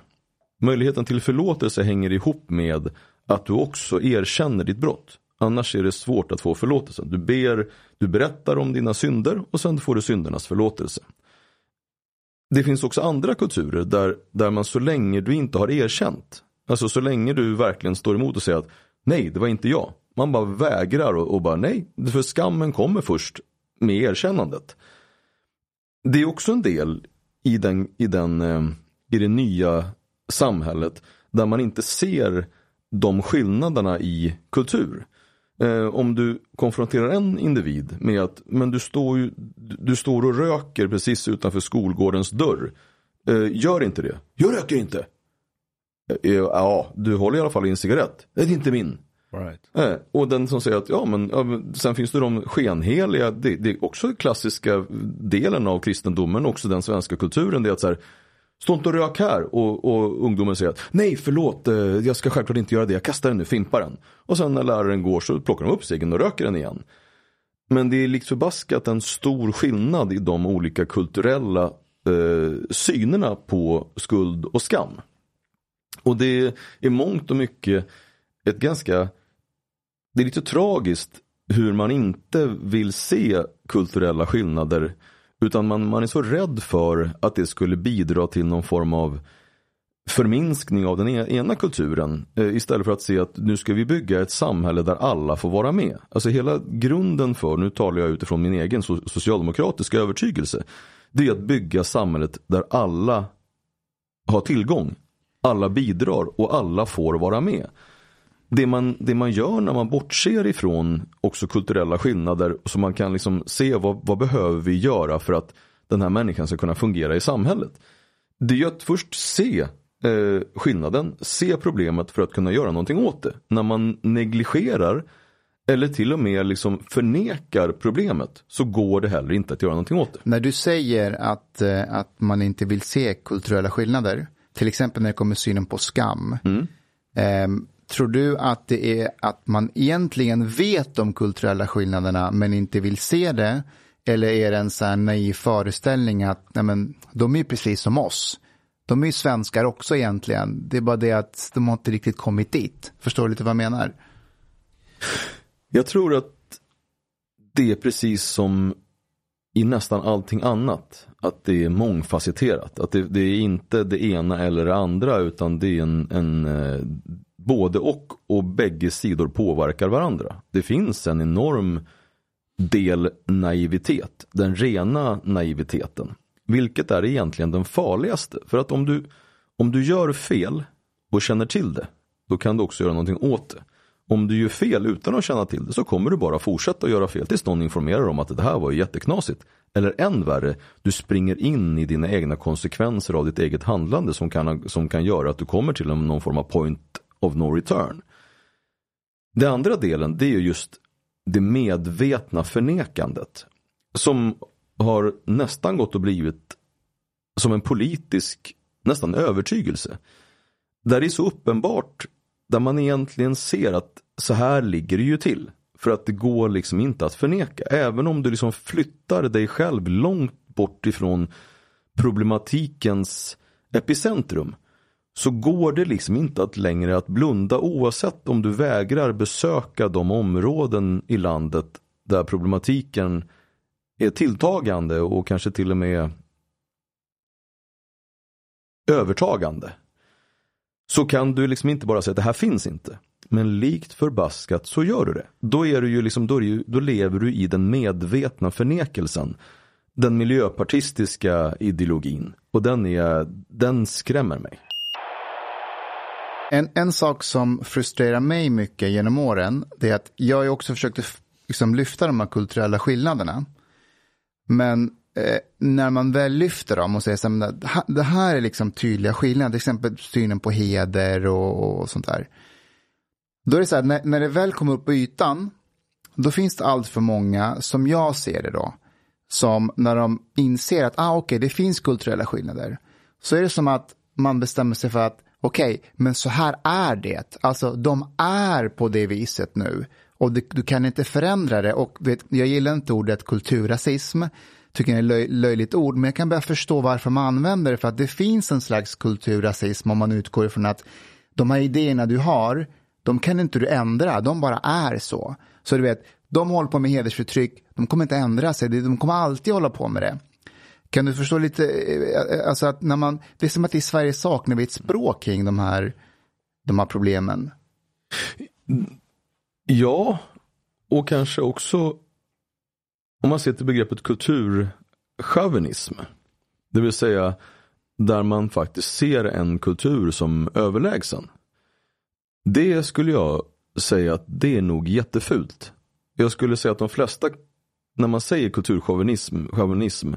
Möjligheten 0.62 1.06
till 1.06 1.22
förlåtelse 1.22 1.84
hänger 1.84 2.12
ihop 2.12 2.50
med 2.50 2.90
att 3.28 3.46
du 3.46 3.54
också 3.54 4.02
erkänner 4.02 4.64
ditt 4.64 4.78
brott. 4.78 5.20
Annars 5.40 5.76
är 5.76 5.84
det 5.84 5.92
svårt 5.92 6.32
att 6.32 6.42
få 6.42 6.56
förlåtelse. 6.56 7.04
Du 7.06 7.18
ber, 7.18 7.68
du 7.98 8.08
berättar 8.08 8.58
om 8.58 8.74
dina 8.74 8.94
synder 8.94 9.42
och 9.52 9.62
sen 9.62 9.80
får 9.80 9.96
du 9.96 10.02
syndernas 10.02 10.48
förlåtelse. 10.48 11.02
Det 12.50 12.64
finns 12.64 12.84
också 12.84 13.02
andra 13.02 13.36
kulturer 13.36 13.84
där, 13.84 14.16
där 14.32 14.52
man 14.52 14.64
så 14.64 14.80
länge 14.80 15.22
du 15.22 15.34
inte 15.34 15.58
har 15.58 15.72
erkänt, 15.72 16.44
alltså 16.70 16.90
så 16.90 17.02
länge 17.02 17.34
du 17.34 17.56
verkligen 17.56 17.96
står 17.96 18.16
emot 18.16 18.36
och 18.36 18.44
säger 18.44 18.58
att 18.58 18.70
nej, 19.06 19.30
det 19.30 19.40
var 19.40 19.48
inte 19.48 19.70
jag. 19.70 19.94
Man 20.16 20.32
bara 20.32 20.46
vägrar 20.46 21.14
och, 21.14 21.34
och 21.34 21.42
bara 21.42 21.56
nej, 21.56 21.88
för 22.12 22.22
skammen 22.22 22.72
kommer 22.72 23.02
först 23.02 23.40
med 23.80 23.96
erkännandet. 23.96 24.76
Det 26.04 26.22
är 26.22 26.26
också 26.26 26.52
en 26.52 26.62
del 26.62 27.08
i, 27.44 27.58
den, 27.58 27.88
i, 27.98 28.08
den, 28.08 28.42
eh, 28.42 28.64
i 29.12 29.18
det 29.18 29.28
nya 29.28 29.86
samhället 30.30 31.02
där 31.32 31.46
man 31.46 31.60
inte 31.60 31.82
ser 31.82 32.48
de 32.92 33.22
skillnaderna 33.22 34.00
i 34.00 34.38
kultur. 34.52 35.06
Eh, 35.62 35.96
om 35.96 36.16
du 36.16 36.42
konfronterar 36.56 37.10
en 37.10 37.40
individ 37.40 37.98
med 38.00 38.22
att 38.22 38.42
men 38.46 38.72
du 38.72 38.80
står, 38.80 39.18
ju, 39.18 39.32
du 39.58 39.96
står 39.96 40.26
och 40.26 40.38
röker 40.38 40.88
precis 40.88 41.28
utanför 41.28 41.60
skolgårdens 41.60 42.30
dörr. 42.30 42.72
Eh, 43.28 43.48
gör 43.52 43.84
inte 43.84 44.02
det. 44.02 44.20
Jag 44.36 44.54
röker 44.54 44.76
inte. 44.76 45.06
Eh, 46.24 46.34
ja, 46.34 46.94
du 46.96 47.16
håller 47.16 47.38
i 47.38 47.42
alla 47.42 47.50
fall 47.50 47.66
i 47.66 47.70
en 47.70 47.78
cigarett. 47.78 48.28
Det 48.34 48.42
är 48.42 48.52
inte 48.52 48.72
min. 48.72 48.98
right. 49.34 49.62
Eh, 49.74 49.94
och 50.12 50.28
den 50.28 50.48
som 50.48 50.62
säger 50.62 50.78
att 50.78 50.90
ja 50.90 51.06
men, 51.06 51.30
ja, 51.30 51.44
men 51.44 51.74
sen 51.74 51.96
finns 51.96 52.12
det 52.12 52.20
de 52.20 52.42
skenheliga, 52.42 53.32
det, 53.32 53.56
det 53.56 53.70
är 53.70 53.86
också 53.86 54.16
klassiska 54.16 54.86
delen 55.20 55.68
av 55.68 55.80
kristendomen, 55.80 56.46
också 56.46 56.68
den 56.68 56.82
svenska 56.82 57.16
kulturen, 57.16 57.64
det 57.64 57.70
är 57.70 57.74
att 57.74 57.80
så 57.80 57.88
här, 57.88 57.98
stå 58.62 58.74
inte 58.74 58.90
och 58.90 58.96
rök 58.96 59.20
här 59.20 59.56
och, 59.56 59.86
och 59.86 60.26
ungdomen 60.26 60.56
säger 60.56 60.72
att 60.72 60.82
nej 60.92 61.16
förlåt, 61.16 61.68
eh, 61.68 61.76
jag 61.76 62.16
ska 62.16 62.30
självklart 62.30 62.58
inte 62.58 62.76
göra 62.76 62.86
det, 62.86 62.94
jag 62.94 63.04
kastar 63.04 63.30
den 63.30 63.38
nu, 63.38 63.46
fimpar 63.46 63.82
den. 63.82 63.98
Och 64.06 64.38
sen 64.38 64.54
när 64.54 64.64
läraren 64.64 65.04
går 65.04 65.20
så 65.20 65.40
plockar 65.40 65.66
de 65.66 65.74
upp 65.74 65.86
ciggen 65.86 66.14
och 66.14 66.20
röker 66.20 66.46
den 66.46 66.56
igen. 66.56 66.84
Men 67.70 67.90
det 67.90 67.98
är 67.98 68.08
likt 68.08 68.28
förbaskat 68.28 68.88
en 68.88 69.02
stor 69.02 69.52
skillnad 69.52 70.14
i 70.14 70.18
de 70.18 70.46
olika 70.46 70.86
kulturella 70.86 71.64
eh, 72.06 72.54
synerna 72.70 73.36
på 73.36 73.88
skuld 73.96 74.46
och 74.46 74.62
skam. 74.62 75.02
Och 76.04 76.18
det 76.18 76.56
är 76.80 76.90
mångt 76.90 77.32
och 77.32 77.38
mycket 77.38 77.88
ett 78.46 78.58
ganska, 78.58 79.10
det 80.14 80.22
är 80.22 80.26
lite 80.26 80.42
tragiskt 80.42 81.12
hur 81.54 81.74
man 81.74 81.92
inte 81.92 82.46
vill 82.62 82.94
se 82.94 83.44
kulturella 83.68 84.26
skillnader. 84.26 84.96
Utan 85.42 85.68
man, 85.68 85.88
man 85.88 86.04
är 86.04 86.08
så 86.08 86.22
rädd 86.22 86.64
för 86.64 87.12
att 87.20 87.36
det 87.36 87.48
skulle 87.48 87.78
bidra 87.78 88.28
till 88.28 88.46
någon 88.46 88.64
form 88.64 88.94
av 88.94 89.20
förminskning 90.10 90.86
av 90.86 90.98
den 90.98 91.08
e-, 91.08 91.28
ena 91.30 91.56
kulturen. 91.56 92.26
Eh, 92.36 92.56
istället 92.56 92.86
för 92.86 92.92
att 92.92 93.02
se 93.02 93.20
att 93.20 93.38
nu 93.38 93.58
ska 93.58 93.74
vi 93.74 93.86
bygga 93.86 94.22
ett 94.22 94.32
samhälle 94.32 94.82
där 94.82 94.96
alla 94.96 95.36
får 95.36 95.50
vara 95.50 95.72
med. 95.72 95.98
Alltså 96.10 96.30
hela 96.30 96.62
grunden 96.68 97.36
för, 97.36 97.58
nu 97.58 97.70
talar 97.70 98.02
jag 98.02 98.10
utifrån 98.10 98.42
min 98.42 98.54
egen 98.54 98.82
socialdemokratiska 98.82 99.98
övertygelse. 99.98 100.64
Det 101.12 101.28
är 101.28 101.32
att 101.32 101.48
bygga 101.48 101.84
samhället 101.84 102.38
där 102.48 102.64
alla 102.70 103.26
har 104.28 104.42
tillgång. 104.42 104.96
Alla 105.44 105.70
bidrar 105.70 106.42
och 106.42 106.56
alla 106.56 106.86
får 106.86 107.20
vara 107.20 107.42
med. 107.42 107.68
Det 108.50 108.68
man, 108.68 108.98
det 109.00 109.16
man 109.16 109.32
gör 109.32 109.62
när 109.62 109.74
man 109.74 109.90
bortser 109.90 110.48
ifrån 110.48 111.10
också 111.22 111.48
kulturella 111.48 111.98
skillnader 111.98 112.58
så 112.66 112.80
man 112.80 112.94
kan 112.94 113.14
liksom 113.14 113.44
se 113.46 113.76
vad, 113.76 114.00
vad 114.04 114.18
behöver 114.18 114.62
vi 114.62 114.78
göra 114.78 115.20
för 115.20 115.34
att 115.34 115.54
den 115.88 116.02
här 116.02 116.10
människan 116.10 116.48
ska 116.48 116.58
kunna 116.58 116.76
fungera 116.76 117.16
i 117.16 117.20
samhället. 117.20 117.72
Det 118.40 118.54
är 118.54 118.58
ju 118.58 118.66
att 118.66 118.84
först 118.84 119.16
se 119.16 119.62
eh, 120.04 120.42
skillnaden, 120.56 121.16
se 121.22 121.58
problemet 121.58 122.12
för 122.12 122.22
att 122.22 122.32
kunna 122.32 122.52
göra 122.52 122.72
någonting 122.72 122.98
åt 122.98 123.24
det. 123.24 123.34
När 123.50 123.64
man 123.64 124.00
negligerar 124.02 125.04
eller 125.70 125.88
till 125.88 126.14
och 126.14 126.20
med 126.20 126.46
liksom 126.46 126.80
förnekar 126.90 127.72
problemet 127.72 128.44
så 128.48 128.64
går 128.64 129.02
det 129.02 129.10
heller 129.10 129.32
inte 129.32 129.54
att 129.54 129.62
göra 129.62 129.74
någonting 129.74 129.98
åt 129.98 130.14
det. 130.14 130.20
När 130.24 130.40
du 130.40 130.52
säger 130.52 131.12
att, 131.12 131.62
eh, 131.62 131.94
att 131.94 132.16
man 132.18 132.42
inte 132.42 132.66
vill 132.66 132.82
se 132.82 133.14
kulturella 133.14 133.70
skillnader, 133.70 134.28
till 134.54 134.68
exempel 134.68 135.04
när 135.04 135.10
det 135.10 135.14
kommer 135.14 135.36
synen 135.36 135.66
på 135.66 135.78
skam. 135.78 136.38
ehm, 137.16 137.68
tror 137.88 138.08
du 138.08 138.38
att 138.38 138.68
det 138.68 139.02
är 139.02 139.10
att 139.22 139.48
man 139.48 139.72
egentligen 139.76 140.48
vet 140.48 140.96
de 140.96 141.14
kulturella 141.14 141.68
skillnaderna 141.68 142.32
men 142.32 142.54
inte 142.54 142.80
vill 142.80 142.98
se 142.98 143.32
det? 143.32 143.64
Eller 144.06 144.28
är 144.28 144.52
det 144.52 144.58
en 144.58 144.70
sån 144.70 144.88
här 144.88 144.96
naiv 144.96 145.34
föreställning 145.34 146.24
att 146.24 146.56
nej 146.56 146.64
men, 146.64 146.94
de 147.12 147.36
är 147.36 147.44
precis 147.44 147.82
som 147.82 147.98
oss. 147.98 148.40
De 148.86 149.02
är 149.02 149.06
ju 149.06 149.12
svenskar 149.12 149.64
också 149.64 149.96
egentligen. 149.96 150.68
Det 150.70 150.78
är 150.78 150.82
bara 150.82 150.98
det 150.98 151.12
att 151.12 151.52
de 151.54 151.68
har 151.68 151.74
inte 151.74 151.92
riktigt 151.92 152.18
kommit 152.18 152.52
dit. 152.52 152.94
Förstår 153.00 153.24
du 153.24 153.30
lite 153.30 153.44
vad 153.44 153.50
jag 153.50 153.58
menar? 153.58 153.96
Jag 155.70 155.86
tror 155.86 156.16
att 156.16 156.34
det 157.54 157.72
är 157.72 157.76
precis 157.76 158.24
som 158.24 158.76
i 159.54 159.64
nästan 159.64 160.02
allting 160.02 160.42
annat. 160.42 161.08
Att 161.22 161.44
det 161.44 161.64
är 161.64 161.70
mångfacetterat. 161.70 162.80
Att 162.80 162.92
det, 162.92 163.04
det 163.04 163.20
är 163.20 163.40
inte 163.40 163.84
det 163.84 164.04
ena 164.04 164.46
eller 164.46 164.66
det 164.66 164.76
andra 164.76 165.18
utan 165.18 165.60
det 165.60 165.68
är 165.68 165.82
en, 165.82 166.12
en 166.12 166.46
eh, 166.46 166.80
både 167.48 167.80
och 167.80 168.14
och 168.28 168.44
bägge 168.44 168.92
sidor 168.92 169.28
påverkar 169.28 169.88
varandra. 169.88 170.36
Det 170.52 170.62
finns 170.62 171.08
en 171.08 171.22
enorm 171.22 171.80
del 172.58 173.10
naivitet. 173.26 174.26
Den 174.32 174.56
rena 174.56 175.20
naiviteten. 175.24 176.16
Vilket 176.48 176.92
är 176.92 177.06
egentligen 177.06 177.52
den 177.52 177.66
farligaste. 177.66 178.40
För 178.46 178.58
att 178.58 178.72
om 178.72 178.86
du, 178.86 179.06
om 179.58 179.72
du 179.72 179.84
gör 179.84 180.14
fel 180.14 180.64
och 181.12 181.22
känner 181.22 181.46
till 181.46 181.74
det. 181.74 181.88
Då 182.30 182.38
kan 182.38 182.58
du 182.58 182.64
också 182.64 182.84
göra 182.84 182.94
någonting 182.94 183.18
åt 183.22 183.50
det. 183.50 183.64
Om 184.10 184.28
du 184.28 184.38
gör 184.38 184.50
fel 184.50 184.86
utan 184.86 185.16
att 185.16 185.24
känna 185.24 185.46
till 185.46 185.66
det 185.66 185.74
så 185.74 185.84
kommer 185.84 186.10
du 186.10 186.18
bara 186.18 186.40
fortsätta 186.40 186.90
göra 186.90 187.08
fel 187.08 187.28
tills 187.28 187.46
någon 187.46 187.62
informerar 187.62 188.08
om 188.08 188.20
att 188.20 188.38
det 188.38 188.44
här 188.44 188.60
var 188.60 188.72
jätteknasigt. 188.72 189.46
Eller 189.76 190.02
än 190.02 190.26
värre, 190.26 190.56
du 190.82 190.92
springer 190.92 191.42
in 191.42 191.78
i 191.78 191.86
dina 191.86 192.10
egna 192.10 192.36
konsekvenser 192.36 193.14
av 193.14 193.26
ditt 193.26 193.40
eget 193.40 193.64
handlande 193.64 194.14
som 194.14 194.30
kan, 194.30 194.70
som 194.70 194.90
kan 194.90 195.04
göra 195.04 195.30
att 195.30 195.38
du 195.38 195.46
kommer 195.46 195.74
till 195.74 195.88
någon 195.88 196.22
form 196.22 196.38
av 196.38 196.44
point 196.44 196.80
of 197.20 197.36
no 197.36 197.56
return. 197.56 198.02
Den 199.34 199.54
andra 199.54 199.76
delen 199.76 200.18
det 200.18 200.26
är 200.26 200.40
just 200.40 200.76
det 201.26 201.42
medvetna 201.42 202.44
förnekandet. 202.44 203.46
Som 203.94 204.36
har 204.78 205.14
nästan 205.26 205.78
gått 205.78 205.96
och 205.96 206.02
blivit 206.02 206.58
som 207.40 207.54
en 207.54 207.62
politisk 207.62 208.56
nästan 208.84 209.16
övertygelse. 209.16 209.98
Där 210.84 211.00
det 211.00 211.08
är 211.08 211.10
så 211.10 211.28
uppenbart 211.28 212.06
där 212.50 212.60
man 212.60 212.80
egentligen 212.80 213.36
ser 213.36 213.74
att 213.74 213.92
så 214.18 214.34
här 214.34 214.62
ligger 214.62 214.98
det 214.98 215.04
ju 215.04 215.18
till. 215.18 215.52
För 215.78 215.92
att 215.92 216.06
det 216.06 216.12
går 216.12 216.50
liksom 216.50 216.80
inte 216.80 217.06
att 217.06 217.14
förneka. 217.14 217.64
Även 217.64 218.08
om 218.08 218.24
du 218.24 218.30
liksom 218.30 218.52
flyttar 218.52 219.24
dig 219.24 219.48
själv 219.48 219.88
långt 219.88 220.48
bort 220.48 220.86
ifrån 220.86 221.28
problematikens 221.98 223.38
epicentrum. 223.74 224.56
Så 225.18 225.32
går 225.32 225.72
det 225.72 225.86
liksom 225.86 226.16
inte 226.16 226.44
att 226.44 226.58
längre 226.58 226.98
att 226.98 227.08
blunda 227.08 227.60
oavsett 227.60 228.30
om 228.30 228.42
du 228.42 228.52
vägrar 228.52 229.14
besöka 229.14 229.88
de 229.88 230.12
områden 230.12 231.02
i 231.08 231.18
landet 231.18 231.66
där 232.06 232.24
problematiken 232.24 233.30
är 234.00 234.10
tilltagande 234.10 235.02
och 235.02 235.28
kanske 235.28 235.52
till 235.52 235.72
och 235.72 235.78
med 235.78 236.10
övertagande 238.92 239.74
så 240.92 241.06
kan 241.06 241.36
du 241.36 241.48
liksom 241.48 241.70
inte 241.70 241.86
bara 241.86 242.02
säga 242.02 242.12
att 242.12 242.16
det 242.16 242.22
här 242.22 242.34
finns 242.34 242.68
inte. 242.68 243.00
Men 243.30 243.60
likt 243.60 243.94
förbaskat 243.94 244.66
så 244.66 244.84
gör 244.84 245.06
du 245.06 245.14
det. 245.14 245.28
Då, 245.40 245.68
är 245.68 245.82
du 245.82 245.90
ju 245.90 246.02
liksom, 246.02 246.28
då, 246.28 246.40
du, 246.40 246.64
då 246.68 246.80
lever 246.80 247.20
du 247.20 247.34
i 247.34 247.48
den 247.48 247.70
medvetna 247.70 248.52
förnekelsen. 248.52 249.38
Den 249.94 250.18
miljöpartistiska 250.18 251.56
ideologin. 251.60 252.34
Och 252.52 252.62
den, 252.62 252.86
är, 252.86 253.28
den 253.50 253.86
skrämmer 253.86 254.40
mig. 254.40 254.60
En, 256.52 256.70
en 256.76 256.92
sak 256.92 257.24
som 257.24 257.64
frustrerar 257.64 258.20
mig 258.20 258.50
mycket 258.50 258.90
genom 258.90 259.18
åren, 259.18 259.66
det 259.78 259.90
är 259.90 259.96
att 259.96 260.12
jag 260.16 260.38
har 260.38 260.48
också 260.48 260.74
försökt 260.74 261.00
liksom 261.48 261.76
lyfta 261.76 262.08
de 262.08 262.20
här 262.20 262.28
kulturella 262.28 262.80
skillnaderna. 262.80 263.46
Men 264.48 264.92
eh, 265.18 265.38
när 265.58 265.90
man 265.90 266.12
väl 266.12 266.34
lyfter 266.34 266.76
dem 266.76 266.96
och 266.96 267.04
säger 267.04 267.44
att 267.44 267.86
det 267.88 268.04
här 268.04 268.36
är 268.36 268.42
liksom 268.42 268.72
tydliga 268.72 269.14
skillnader, 269.14 269.50
till 269.50 269.56
exempel 269.58 269.98
synen 269.98 270.40
på 270.40 270.52
heder 270.52 271.26
och, 271.26 271.80
och 271.80 271.90
sånt 271.90 272.06
där. 272.06 272.30
Då 273.46 273.58
är 273.58 273.62
det 273.62 273.68
så 273.68 273.76
här, 273.76 273.84
när, 273.84 274.02
när 274.04 274.20
det 274.20 274.28
väl 274.28 274.54
kommer 274.54 274.74
upp 274.74 274.86
på 274.86 274.94
ytan, 274.94 275.52
då 276.16 276.32
finns 276.32 276.56
det 276.56 276.66
allt 276.66 276.88
för 276.88 277.02
många, 277.02 277.62
som 277.62 277.88
jag 277.88 278.16
ser 278.16 278.44
det 278.44 278.52
då, 278.52 278.74
som 279.30 279.72
när 279.76 279.96
de 279.96 280.24
inser 280.38 280.84
att 280.84 280.94
ah, 280.98 281.18
okay, 281.18 281.38
det 281.38 281.50
finns 281.50 281.80
kulturella 281.80 282.26
skillnader, 282.26 282.80
så 283.22 283.36
är 283.36 283.42
det 283.42 283.50
som 283.50 283.68
att 283.68 283.90
man 284.18 284.40
bestämmer 284.40 284.76
sig 284.76 284.90
för 284.90 285.00
att 285.00 285.20
okej, 285.42 285.76
okay, 285.76 285.90
men 285.94 286.16
så 286.16 286.30
här 286.30 286.56
är 286.64 286.96
det. 286.96 287.38
Alltså, 287.42 287.72
de 287.72 288.14
är 288.18 288.70
på 288.70 288.88
det 288.88 289.08
viset 289.08 289.56
nu. 289.56 289.86
Och 290.18 290.32
du, 290.32 290.48
du 290.52 290.62
kan 290.62 290.86
inte 290.86 291.04
förändra 291.04 291.62
det. 291.62 291.74
Och 291.74 291.98
vet, 292.00 292.20
jag 292.30 292.48
gillar 292.48 292.74
inte 292.74 292.94
ordet 292.94 293.26
kulturrasism 293.26 294.24
tycker 294.78 294.94
det 294.94 294.98
är 294.98 295.04
löj, 295.04 295.28
löjligt 295.28 295.74
ord, 295.74 295.96
men 295.96 296.08
jag 296.08 296.16
kan 296.16 296.30
börja 296.30 296.42
förstå 296.42 296.82
varför 296.82 297.10
man 297.10 297.26
använder 297.26 297.72
det, 297.72 297.78
för 297.78 297.88
att 297.88 297.98
det 297.98 298.08
finns 298.08 298.52
en 298.52 298.62
slags 298.62 298.96
kulturrasism 298.96 299.92
om 299.92 299.98
man 299.98 300.12
utgår 300.12 300.46
ifrån 300.46 300.66
att 300.66 300.84
de 301.36 301.52
här 301.52 301.60
idéerna 301.60 302.06
du 302.06 302.18
har, 302.18 302.68
de 303.04 303.20
kan 303.20 303.40
inte 303.40 303.60
du 303.60 303.68
ändra, 303.68 304.22
de 304.22 304.42
bara 304.42 304.58
är 304.58 304.98
så. 304.98 305.36
Så 305.64 305.78
du 305.78 305.84
vet, 305.84 306.04
de 306.30 306.50
håller 306.50 306.70
på 306.70 306.80
med 306.80 306.92
hedersförtryck, 306.92 307.64
de 307.76 307.88
kommer 307.88 308.04
inte 308.04 308.16
ändra 308.16 308.54
sig, 308.54 308.70
de 308.70 308.98
kommer 308.98 309.14
alltid 309.14 309.54
hålla 309.54 309.70
på 309.70 309.88
med 309.88 310.02
det. 310.02 310.20
Kan 310.90 311.06
du 311.06 311.14
förstå 311.14 311.38
lite, 311.38 311.66
eh, 311.66 312.48
alltså 312.48 312.66
att 312.66 312.82
när 312.82 312.96
man, 312.96 313.20
det 313.38 313.46
är 313.46 313.50
som 313.50 313.66
att 313.66 313.76
i 313.76 313.82
Sverige 313.82 314.14
saknar 314.14 314.56
vi 314.56 314.64
ett 314.64 314.72
språk 314.72 315.24
kring 315.24 315.46
de 315.46 315.60
här, 315.60 315.96
de 316.66 316.80
här 316.80 316.86
problemen. 316.86 317.52
Ja, 319.66 320.20
och 320.90 321.08
kanske 321.08 321.42
också 321.42 321.98
om 323.24 323.30
man 323.30 323.40
ser 323.40 323.54
till 323.54 323.66
begreppet 323.66 324.04
kulturchauvinism. 324.04 325.94
Det 326.70 326.82
vill 326.82 326.92
säga 326.92 327.36
där 327.98 328.24
man 328.24 328.50
faktiskt 328.50 328.96
ser 328.96 329.26
en 329.26 329.60
kultur 329.60 330.12
som 330.12 330.50
överlägsen. 330.54 331.30
Det 332.46 332.84
skulle 332.84 333.12
jag 333.12 333.42
säga 333.80 334.14
att 334.14 334.26
det 334.28 334.58
är 334.58 334.62
nog 334.62 334.88
jättefult. 334.88 335.74
Jag 336.16 336.32
skulle 336.32 336.58
säga 336.58 336.72
att 336.72 336.80
de 336.80 336.90
flesta, 336.90 337.30
när 337.96 338.08
man 338.08 338.22
säger 338.22 338.50
kulturchauvinism 338.50 339.48
chauvinism, 339.48 340.14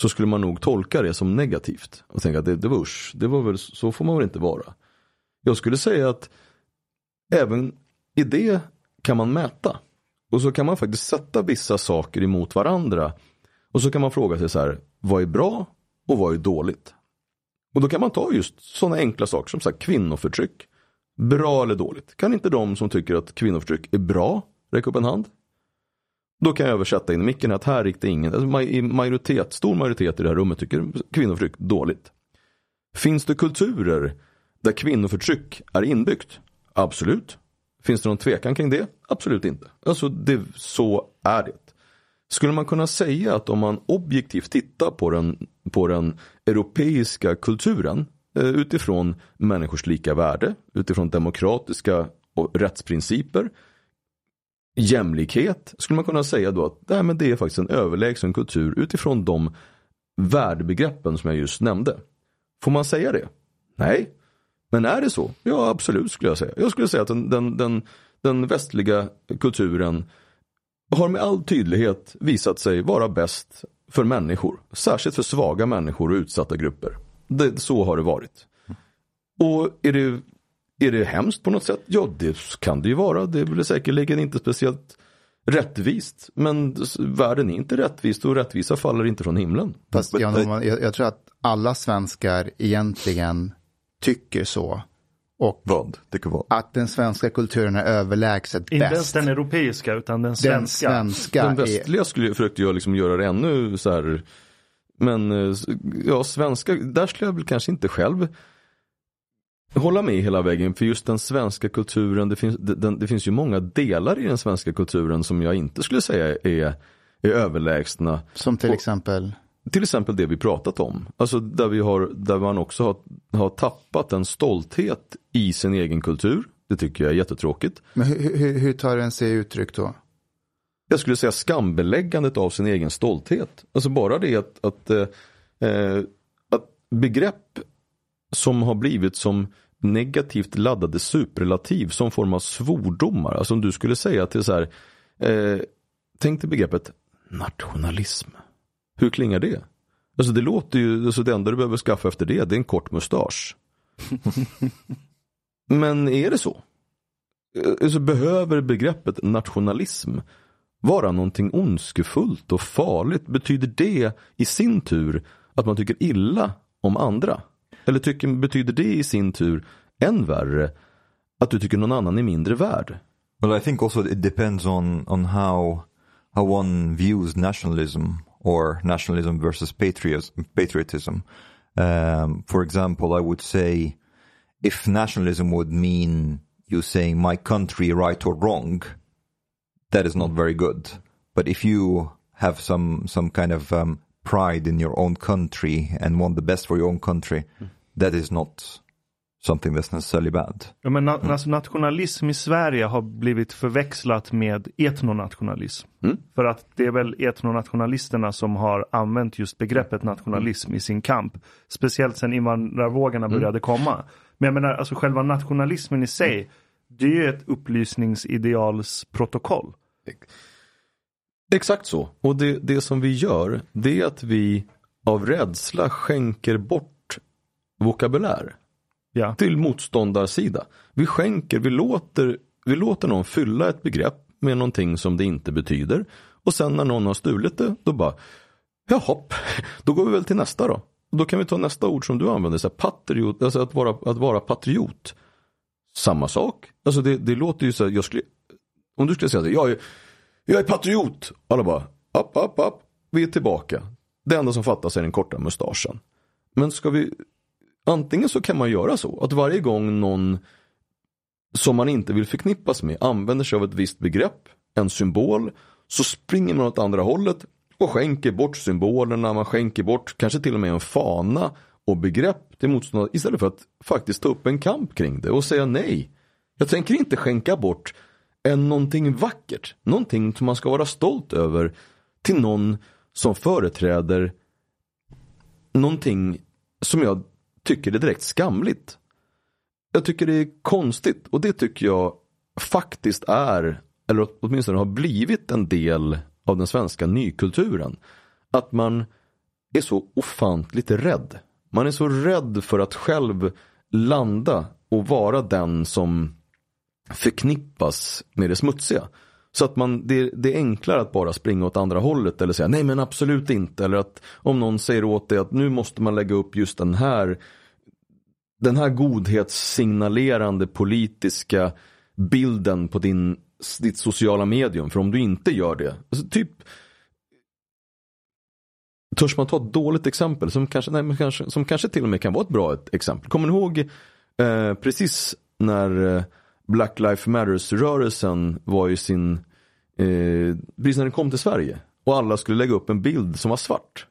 så 0.00 0.08
skulle 0.08 0.28
man 0.28 0.40
nog 0.40 0.60
tolka 0.60 1.02
det 1.02 1.14
som 1.14 1.36
negativt. 1.36 2.04
Och 2.06 2.22
tänka 2.22 2.38
att 2.38 2.44
det, 2.44 2.56
det 2.56 2.68
var 2.68 2.80
usch, 2.80 3.12
det 3.14 3.26
var 3.26 3.42
väl, 3.42 3.58
så 3.58 3.92
får 3.92 4.04
man 4.04 4.16
väl 4.16 4.24
inte 4.24 4.38
vara. 4.38 4.74
Jag 5.42 5.56
skulle 5.56 5.76
säga 5.76 6.08
att 6.08 6.30
även 7.32 7.76
i 8.16 8.24
det 8.24 8.60
kan 9.02 9.16
man 9.16 9.32
mäta. 9.32 9.80
Och 10.32 10.42
så 10.42 10.52
kan 10.52 10.66
man 10.66 10.76
faktiskt 10.76 11.06
sätta 11.06 11.42
vissa 11.42 11.78
saker 11.78 12.22
emot 12.22 12.54
varandra. 12.54 13.12
Och 13.72 13.82
så 13.82 13.90
kan 13.90 14.00
man 14.00 14.10
fråga 14.10 14.38
sig 14.38 14.48
så 14.48 14.58
här, 14.58 14.80
vad 15.00 15.22
är 15.22 15.26
bra 15.26 15.66
och 16.08 16.18
vad 16.18 16.34
är 16.34 16.38
dåligt? 16.38 16.94
Och 17.74 17.80
då 17.80 17.88
kan 17.88 18.00
man 18.00 18.10
ta 18.10 18.32
just 18.32 18.60
sådana 18.60 18.96
enkla 18.96 19.26
saker 19.26 19.50
som 19.50 19.60
så 19.60 19.70
här, 19.70 19.76
kvinnoförtryck. 19.76 20.66
Bra 21.16 21.62
eller 21.62 21.74
dåligt? 21.74 22.16
Kan 22.16 22.32
inte 22.32 22.50
de 22.50 22.76
som 22.76 22.88
tycker 22.88 23.14
att 23.14 23.34
kvinnoförtryck 23.34 23.94
är 23.94 23.98
bra 23.98 24.42
räcka 24.72 24.90
upp 24.90 24.96
en 24.96 25.04
hand? 25.04 25.28
Då 26.40 26.52
kan 26.52 26.66
jag 26.66 26.72
översätta 26.72 27.14
in 27.14 27.20
i 27.20 27.24
micken 27.24 27.52
att 27.52 27.64
här 27.64 27.84
riktar 27.84 28.08
ingen, 28.08 28.34
alltså 28.34 28.46
majoritet, 28.82 29.52
stor 29.52 29.74
majoritet 29.74 30.20
i 30.20 30.22
det 30.22 30.28
här 30.28 30.36
rummet 30.36 30.58
tycker 30.58 30.84
kvinnoförtryck 31.12 31.58
dåligt. 31.58 32.12
Finns 32.96 33.24
det 33.24 33.34
kulturer 33.34 34.14
där 34.60 34.72
kvinnoförtryck 34.72 35.62
är 35.72 35.82
inbyggt? 35.82 36.40
Absolut. 36.72 37.38
Finns 37.82 38.02
det 38.02 38.08
någon 38.08 38.18
tvekan 38.18 38.54
kring 38.54 38.70
det? 38.70 38.86
Absolut 39.08 39.44
inte. 39.44 39.66
Alltså 39.86 40.08
det, 40.08 40.40
så 40.54 41.06
är 41.24 41.42
det. 41.42 41.52
Skulle 42.30 42.52
man 42.52 42.64
kunna 42.64 42.86
säga 42.86 43.34
att 43.34 43.48
om 43.48 43.58
man 43.58 43.80
objektivt 43.86 44.50
tittar 44.50 44.90
på 44.90 45.10
den, 45.10 45.46
på 45.72 45.86
den 45.86 46.18
europeiska 46.46 47.36
kulturen 47.36 48.06
eh, 48.36 48.48
utifrån 48.48 49.14
människors 49.38 49.86
lika 49.86 50.14
värde, 50.14 50.54
utifrån 50.74 51.10
demokratiska 51.10 52.08
och 52.34 52.56
rättsprinciper, 52.56 53.50
jämlikhet, 54.76 55.74
skulle 55.78 55.96
man 55.96 56.04
kunna 56.04 56.24
säga 56.24 56.50
då 56.50 56.66
att 56.66 56.78
nej, 56.88 57.02
men 57.02 57.18
det 57.18 57.30
är 57.30 57.36
faktiskt 57.36 57.58
en 57.58 57.70
överlägsen 57.70 58.32
kultur 58.32 58.78
utifrån 58.78 59.24
de 59.24 59.54
värdebegreppen 60.22 61.18
som 61.18 61.30
jag 61.30 61.38
just 61.38 61.60
nämnde. 61.60 62.00
Får 62.64 62.70
man 62.70 62.84
säga 62.84 63.12
det? 63.12 63.28
Nej, 63.76 64.10
men 64.72 64.84
är 64.84 65.00
det 65.00 65.10
så? 65.10 65.30
Ja, 65.42 65.68
absolut 65.68 66.12
skulle 66.12 66.30
jag 66.30 66.38
säga. 66.38 66.52
Jag 66.56 66.70
skulle 66.70 66.88
säga 66.88 67.02
att 67.02 67.08
den, 67.08 67.30
den, 67.30 67.56
den, 67.56 67.82
den 68.22 68.46
västliga 68.46 69.08
kulturen 69.40 70.04
har 70.96 71.08
med 71.08 71.22
all 71.22 71.42
tydlighet 71.44 72.16
visat 72.20 72.58
sig 72.58 72.82
vara 72.82 73.08
bäst 73.08 73.64
för 73.90 74.04
människor. 74.04 74.60
Särskilt 74.72 75.14
för 75.16 75.22
svaga 75.22 75.66
människor 75.66 76.10
och 76.10 76.16
utsatta 76.16 76.56
grupper. 76.56 76.96
Det, 77.28 77.60
så 77.60 77.84
har 77.84 77.96
det 77.96 78.02
varit. 78.02 78.46
Och 79.40 79.68
är 79.82 79.92
det, 79.92 80.20
är 80.80 80.92
det 80.92 81.04
hemskt 81.04 81.42
på 81.42 81.50
något 81.50 81.64
sätt? 81.64 81.80
Ja, 81.86 82.08
det 82.18 82.36
kan 82.58 82.82
det 82.82 82.88
ju 82.88 82.94
vara. 82.94 83.26
Det 83.26 83.40
är 83.40 83.62
säkerligen 83.62 84.18
inte 84.18 84.38
speciellt 84.38 84.96
rättvist. 85.46 86.30
Men 86.34 86.76
världen 86.98 87.50
är 87.50 87.54
inte 87.54 87.76
rättvist 87.76 88.24
och 88.24 88.34
rättvisa 88.34 88.76
faller 88.76 89.04
inte 89.06 89.24
från 89.24 89.36
himlen. 89.36 89.74
Fast 89.92 90.20
jag, 90.20 90.64
jag 90.64 90.94
tror 90.94 91.06
att 91.06 91.24
alla 91.42 91.74
svenskar 91.74 92.50
egentligen 92.58 93.54
tycker 94.02 94.44
så. 94.44 94.82
Och 95.38 95.62
vad? 95.64 95.98
Tycker 96.12 96.30
vad? 96.30 96.46
Att 96.50 96.74
den 96.74 96.88
svenska 96.88 97.30
kulturen 97.30 97.76
är 97.76 97.84
överlägset 97.84 98.62
bäst. 98.62 98.72
Inte 98.72 98.86
ens 98.86 99.12
den 99.12 99.28
europeiska 99.28 99.94
utan 99.94 100.22
den 100.22 100.36
svenska. 100.36 100.90
Den, 100.90 101.10
svenska 101.10 101.44
den 101.44 101.56
västliga 101.56 102.04
skulle, 102.04 102.34
försökte 102.34 102.62
jag 102.62 102.74
liksom 102.74 102.94
göra 102.94 103.16
det 103.16 103.26
ännu 103.26 103.76
så 103.76 103.90
här. 103.90 104.22
Men 104.98 105.32
eh, 105.32 105.56
ja, 106.04 106.24
svenska, 106.24 106.74
där 106.74 107.06
skulle 107.06 107.28
jag 107.28 107.34
väl 107.34 107.44
kanske 107.44 107.72
inte 107.72 107.88
själv 107.88 108.28
hålla 109.74 110.02
med 110.02 110.14
hela 110.14 110.42
vägen. 110.42 110.74
För 110.74 110.84
just 110.84 111.06
den 111.06 111.18
svenska 111.18 111.68
kulturen, 111.68 112.28
det 112.28 112.36
finns, 112.36 112.56
den, 112.56 112.98
det 112.98 113.06
finns 113.06 113.28
ju 113.28 113.30
många 113.30 113.60
delar 113.60 114.18
i 114.18 114.22
den 114.22 114.38
svenska 114.38 114.72
kulturen 114.72 115.24
som 115.24 115.42
jag 115.42 115.54
inte 115.54 115.82
skulle 115.82 116.00
säga 116.00 116.36
är 116.42 116.74
är 117.22 117.30
överlägsna. 117.30 118.20
Som 118.34 118.56
till 118.56 118.72
exempel? 118.72 119.32
Till 119.72 119.82
exempel 119.82 120.16
det 120.16 120.26
vi 120.26 120.36
pratat 120.36 120.80
om. 120.80 121.08
Alltså 121.16 121.40
där, 121.40 121.68
vi 121.68 121.80
har, 121.80 122.10
där 122.14 122.38
man 122.38 122.58
också 122.58 122.84
har, 122.84 122.96
har 123.38 123.48
tappat 123.48 124.12
en 124.12 124.24
stolthet 124.24 125.16
i 125.32 125.52
sin 125.52 125.74
egen 125.74 126.00
kultur. 126.00 126.44
Det 126.68 126.76
tycker 126.76 127.04
jag 127.04 127.12
är 127.12 127.16
jättetråkigt. 127.16 127.82
Men 127.94 128.06
hur, 128.06 128.36
hur, 128.36 128.58
hur 128.58 128.72
tar 128.72 128.96
den 128.96 129.10
sig 129.10 129.32
uttryck 129.32 129.74
då? 129.74 129.94
Jag 130.88 131.00
skulle 131.00 131.16
säga 131.16 131.32
skambeläggandet 131.32 132.36
av 132.36 132.50
sin 132.50 132.66
egen 132.66 132.90
stolthet. 132.90 133.64
Alltså 133.72 133.90
bara 133.90 134.18
det 134.18 134.36
att, 134.36 134.64
att, 134.64 134.90
eh, 134.90 135.06
att 136.50 136.64
begrepp 136.90 137.58
som 138.32 138.62
har 138.62 138.74
blivit 138.74 139.16
som 139.16 139.46
negativt 139.82 140.58
laddade 140.58 140.98
superlativ 140.98 141.88
som 141.88 142.10
form 142.10 142.34
av 142.34 142.38
svordomar. 142.38 143.34
Alltså 143.34 143.54
om 143.54 143.60
du 143.60 143.72
skulle 143.72 143.96
säga 143.96 144.26
till 144.26 144.44
så 144.44 144.52
här, 144.52 144.70
eh, 145.20 145.60
tänk 146.18 146.40
dig 146.40 146.50
begreppet 146.50 146.92
nationalism. 147.30 148.30
Hur 148.96 149.10
klingar 149.10 149.38
det? 149.38 149.64
Alltså 150.18 150.32
det 150.32 150.40
låter 150.40 150.78
ju, 150.78 151.06
alltså 151.06 151.22
det 151.22 151.34
enda 151.34 151.50
du 151.50 151.56
behöver 151.56 151.76
skaffa 151.76 152.08
efter 152.08 152.26
det, 152.26 152.44
det 152.44 152.54
är 152.54 152.58
en 152.58 152.64
kort 152.64 152.90
mustasch. 152.90 153.56
Men 155.68 156.08
är 156.08 156.30
det 156.30 156.38
så? 156.38 156.62
Alltså 157.82 157.98
behöver 157.98 158.60
begreppet 158.60 159.22
nationalism 159.22 160.18
vara 160.80 161.12
någonting 161.12 161.50
ondskefullt 161.52 162.52
och 162.52 162.60
farligt? 162.60 163.26
Betyder 163.26 163.72
det 163.76 164.18
i 164.36 164.44
sin 164.44 164.80
tur 164.80 165.26
att 165.54 165.66
man 165.66 165.76
tycker 165.76 165.96
illa 166.02 166.52
om 166.80 166.96
andra? 166.96 167.42
Eller 167.86 167.98
tycker, 167.98 168.28
betyder 168.28 168.72
det 168.72 168.94
i 168.94 169.02
sin 169.02 169.32
tur 169.32 169.64
än 170.00 170.24
värre 170.24 170.70
att 171.40 171.50
du 171.50 171.58
tycker 171.58 171.78
någon 171.78 171.92
annan 171.92 172.18
är 172.18 172.22
mindre 172.22 172.54
värd? 172.54 172.98
Well, 173.42 173.56
I 173.56 173.60
think 173.60 173.82
also 173.82 174.00
it 174.06 174.22
depends 174.22 174.66
on 174.66 175.04
on 175.06 175.24
how 175.24 175.84
how 176.34 176.44
one 176.44 176.96
views 176.96 177.36
nationalism 177.36 178.22
or 178.40 178.80
nationalism 178.84 179.38
versus 179.38 179.72
patriotism. 179.72 181.22
Um, 181.76 182.44
for 182.46 182.62
example, 182.62 183.14
I 183.14 183.20
would 183.20 183.40
say 183.40 183.96
if 184.62 184.86
nationalism 184.86 185.50
would 185.50 185.72
mean 185.72 186.40
you 186.66 186.82
saying 186.82 187.18
my 187.18 187.36
country 187.36 187.92
right 187.92 188.26
or 188.26 188.34
wrong, 188.34 188.82
that 189.90 190.06
is 190.06 190.14
not 190.14 190.30
very 190.30 190.54
good. 190.54 190.90
But 191.34 191.48
if 191.48 191.64
you 191.64 192.12
have 192.32 192.60
some 192.60 193.06
some 193.06 193.30
kind 193.30 193.52
of 193.52 193.72
um, 193.72 194.00
pride 194.24 194.70
in 194.70 194.80
your 194.80 194.98
own 194.98 195.16
country 195.16 195.98
and 196.00 196.20
want 196.20 196.36
the 196.36 196.42
best 196.42 196.66
for 196.66 196.78
your 196.78 196.88
own 196.88 197.00
country, 197.00 197.44
that 198.00 198.14
is 198.14 198.30
not 198.30 198.80
something 199.42 199.76
that's 199.76 199.92
necessarily 199.92 200.30
bad. 200.30 200.64
Ja, 200.82 200.90
men 200.90 201.04
na 201.04 201.12
alltså, 201.12 201.50
nationalism 201.50 202.28
i 202.28 202.34
Sverige 202.34 202.84
har 202.84 203.02
blivit 203.02 203.52
förväxlat 203.52 204.32
med 204.32 204.68
etnonationalism. 204.76 205.88
Mm. 206.02 206.16
För 206.34 206.44
att 206.44 206.66
det 206.76 206.86
är 206.86 206.90
väl 206.90 207.14
etnonationalisterna 207.18 208.32
som 208.32 208.56
har 208.56 208.86
använt 208.92 209.38
just 209.38 209.58
begreppet 209.58 210.02
nationalism 210.02 210.74
i 210.74 210.80
sin 210.80 211.02
kamp. 211.02 211.38
Speciellt 211.68 212.16
sedan 212.16 212.32
invandrarvågorna 212.32 213.28
började 213.28 213.60
komma. 213.60 214.04
Men 214.38 214.46
jag 214.46 214.54
menar, 214.54 214.74
alltså 214.74 214.94
själva 214.94 215.22
nationalismen 215.22 216.02
i 216.02 216.06
sig, 216.06 216.50
det 216.88 217.04
är 217.04 217.08
ju 217.08 217.28
ett 217.28 217.48
upplysningsidealsprotokoll. 217.48 219.72
Exakt 221.50 221.86
så. 221.86 222.08
Och 222.20 222.36
det, 222.36 222.58
det 222.58 222.80
som 222.80 223.00
vi 223.00 223.14
gör, 223.14 223.62
det 223.72 224.00
är 224.00 224.04
att 224.06 224.22
vi 224.22 224.64
av 225.06 225.26
rädsla 225.26 225.90
skänker 225.90 226.58
bort 226.58 227.18
vokabulär 227.80 228.56
Ja. 229.12 229.34
till 229.34 229.56
motståndarsida. 229.56 230.66
Vi 230.94 231.06
skänker, 231.06 231.58
vi 231.58 231.70
låter, 231.70 232.38
vi 232.66 232.76
låter 232.76 233.08
någon 233.08 233.24
fylla 233.24 233.68
ett 233.68 233.82
begrepp 233.82 234.14
med 234.40 234.56
någonting 234.58 234.98
som 234.98 235.16
det 235.16 235.24
inte 235.24 235.52
betyder. 235.52 236.04
Och 236.44 236.54
sen 236.54 236.76
när 236.76 236.84
någon 236.84 237.06
har 237.06 237.14
stulit 237.14 237.58
det, 237.58 237.74
då 237.82 237.92
bara, 237.92 238.14
jaha, 238.88 239.16
då 239.82 239.92
går 239.92 240.06
vi 240.06 240.12
väl 240.12 240.24
till 240.24 240.36
nästa 240.36 240.68
då. 240.68 240.82
Då 241.12 241.24
kan 241.24 241.38
vi 241.38 241.44
ta 241.44 241.56
nästa 241.56 241.86
ord 241.86 242.06
som 242.06 242.18
du 242.18 242.28
använder, 242.30 242.58
så 242.58 242.68
här, 242.68 242.74
patriot, 242.74 243.42
alltså 243.42 243.60
att 243.60 243.74
vara, 243.74 244.10
att 244.10 244.16
vara 244.16 244.40
patriot. 244.40 245.14
Samma 245.96 246.28
sak. 246.28 246.70
Alltså 246.84 247.02
det, 247.02 247.16
det 247.16 247.34
låter 247.34 247.66
ju 247.66 247.72
så 247.72 247.84
här, 247.84 247.90
jag 247.90 248.04
skulle, 248.04 248.22
om 248.96 249.06
du 249.06 249.14
skulle 249.14 249.28
säga 249.28 249.40
så 249.40 249.46
här, 249.46 249.54
jag 249.54 249.70
är, 249.70 249.78
jag 250.50 250.60
är 250.60 250.64
patriot. 250.64 251.32
Alla 251.48 251.62
bara, 251.62 251.82
upp, 252.18 252.30
upp, 252.34 252.54
upp, 252.56 252.80
vi 253.10 253.22
är 253.22 253.26
tillbaka. 253.26 253.82
Det 254.24 254.36
enda 254.36 254.52
som 254.52 254.64
fattas 254.64 254.96
är 254.96 255.02
den 255.02 255.12
korta 255.12 255.38
mustaschen. 255.38 256.00
Men 256.54 256.70
ska 256.70 256.90
vi, 256.90 257.10
antingen 257.86 258.28
så 258.28 258.40
kan 258.40 258.58
man 258.58 258.70
göra 258.70 258.96
så, 258.96 259.20
att 259.24 259.32
varje 259.32 259.60
gång 259.60 260.00
någon 260.00 260.38
som 261.54 261.76
man 261.76 261.88
inte 261.88 262.12
vill 262.12 262.26
förknippas 262.26 262.82
med 262.82 262.96
använder 263.00 263.44
sig 263.44 263.56
av 263.56 263.64
ett 263.64 263.74
visst 263.74 263.98
begrepp, 263.98 264.48
en 264.74 264.90
symbol, 264.90 265.50
så 265.88 266.04
springer 266.04 266.54
man 266.54 266.66
åt 266.66 266.78
andra 266.78 267.02
hållet 267.02 267.44
och 267.78 267.90
skänker 267.90 268.32
bort 268.32 268.56
symbolerna, 268.56 269.32
man 269.32 269.44
skänker 269.44 269.82
bort 269.82 270.14
kanske 270.16 270.40
till 270.40 270.54
och 270.54 270.60
med 270.60 270.70
en 270.70 270.80
fana 270.80 271.50
och 271.86 271.96
begrepp 271.96 272.58
till 272.58 272.68
motståndare 272.68 273.10
istället 273.12 273.40
för 273.40 273.46
att 273.46 273.62
faktiskt 273.84 274.22
ta 274.22 274.28
upp 274.28 274.46
en 274.46 274.58
kamp 274.58 274.94
kring 274.94 275.20
det 275.20 275.30
och 275.30 275.44
säga 275.44 275.66
nej. 275.66 276.10
Jag 276.58 276.68
tänker 276.68 276.94
inte 276.94 277.16
skänka 277.16 277.56
bort 277.56 277.94
än 278.48 278.68
någonting 278.68 279.16
vackert, 279.16 279.74
någonting 279.82 280.34
som 280.34 280.46
man 280.46 280.56
ska 280.56 280.70
vara 280.70 280.86
stolt 280.86 281.32
över 281.32 281.74
till 282.22 282.40
någon 282.40 282.78
som 283.12 283.34
företräder 283.34 284.32
någonting 285.72 286.40
som 286.80 287.02
jag 287.02 287.22
tycker 287.64 287.94
är 287.94 287.98
direkt 287.98 288.22
skamligt. 288.22 288.98
Jag 289.92 290.04
tycker 290.04 290.26
det 290.26 290.34
är 290.34 290.62
konstigt 290.62 291.26
och 291.30 291.40
det 291.40 291.52
tycker 291.52 291.86
jag 291.86 292.14
faktiskt 292.60 293.24
är, 293.28 293.82
eller 294.08 294.28
åtminstone 294.40 294.78
har 294.78 294.84
blivit 294.84 295.50
en 295.50 295.68
del 295.68 296.18
av 296.46 296.56
den 296.56 296.66
svenska 296.66 297.06
nykulturen. 297.06 297.96
Att 298.50 298.72
man 298.72 299.04
är 299.74 299.80
så 299.80 300.04
ofantligt 300.14 300.90
rädd. 300.90 301.38
Man 301.70 301.86
är 301.86 301.90
så 301.90 302.08
rädd 302.08 302.64
för 302.64 302.78
att 302.78 302.94
själv 302.94 303.52
landa 303.90 304.66
och 304.90 305.08
vara 305.08 305.42
den 305.42 305.84
som 305.84 306.39
förknippas 307.10 308.24
med 308.34 308.50
det 308.50 308.56
smutsiga. 308.56 309.08
Så 309.52 309.64
att 309.64 309.76
man, 309.76 310.06
det, 310.06 310.30
det 310.34 310.54
är 310.54 310.56
enklare 310.56 311.00
att 311.00 311.12
bara 311.12 311.32
springa 311.32 311.66
åt 311.66 311.76
andra 311.76 311.98
hållet 311.98 312.42
eller 312.42 312.52
säga 312.52 312.68
nej 312.68 312.84
men 312.84 312.98
absolut 312.98 313.50
inte. 313.50 313.84
Eller 313.84 313.96
att 313.96 314.22
om 314.34 314.60
någon 314.60 314.78
säger 314.78 315.04
åt 315.04 315.28
dig 315.28 315.38
att 315.38 315.52
nu 315.52 315.68
måste 315.68 316.02
man 316.02 316.14
lägga 316.14 316.34
upp 316.34 316.56
just 316.56 316.78
den 316.78 316.94
här 316.94 317.38
den 318.60 318.76
här 318.76 318.88
godhetssignalerande 318.88 320.66
politiska 320.66 321.72
bilden 322.16 322.88
på 322.88 322.98
din, 322.98 323.36
ditt 323.80 323.98
sociala 323.98 324.44
medium. 324.44 324.90
För 324.90 325.00
om 325.00 325.10
du 325.10 325.20
inte 325.20 325.50
gör 325.50 325.76
det, 325.76 325.96
alltså 326.10 326.28
typ 326.28 326.50
Törs 329.16 329.36
man 329.36 329.46
ta 329.46 329.56
ett 329.56 329.72
dåligt 329.72 330.06
exempel 330.06 330.50
som 330.50 330.66
kanske, 330.66 330.90
nej, 330.90 331.02
men 331.02 331.16
kanske, 331.16 331.50
som 331.50 331.64
kanske 331.64 331.88
till 331.88 332.02
och 332.02 332.08
med 332.08 332.20
kan 332.20 332.32
vara 332.32 332.44
ett 332.44 332.48
bra 332.48 332.76
exempel. 332.92 333.30
Kommer 333.30 333.48
ni 333.48 333.54
ihåg 333.54 333.78
eh, 334.38 334.74
precis 334.74 335.34
när 335.58 336.16
eh, 336.16 336.22
Black 336.70 337.00
Lives 337.00 337.26
Matters-rörelsen 337.26 338.60
var 338.64 338.88
ju 338.88 338.96
sin, 338.96 339.32
eh, 339.98 340.56
precis 340.76 340.96
när 340.96 341.04
den 341.04 341.12
kom 341.12 341.30
till 341.30 341.38
Sverige 341.38 341.78
och 342.04 342.16
alla 342.16 342.36
skulle 342.36 342.58
lägga 342.58 342.74
upp 342.74 342.90
en 342.90 343.02
bild 343.02 343.40
som 343.40 343.48
var 343.48 343.56
svart. 343.56 344.06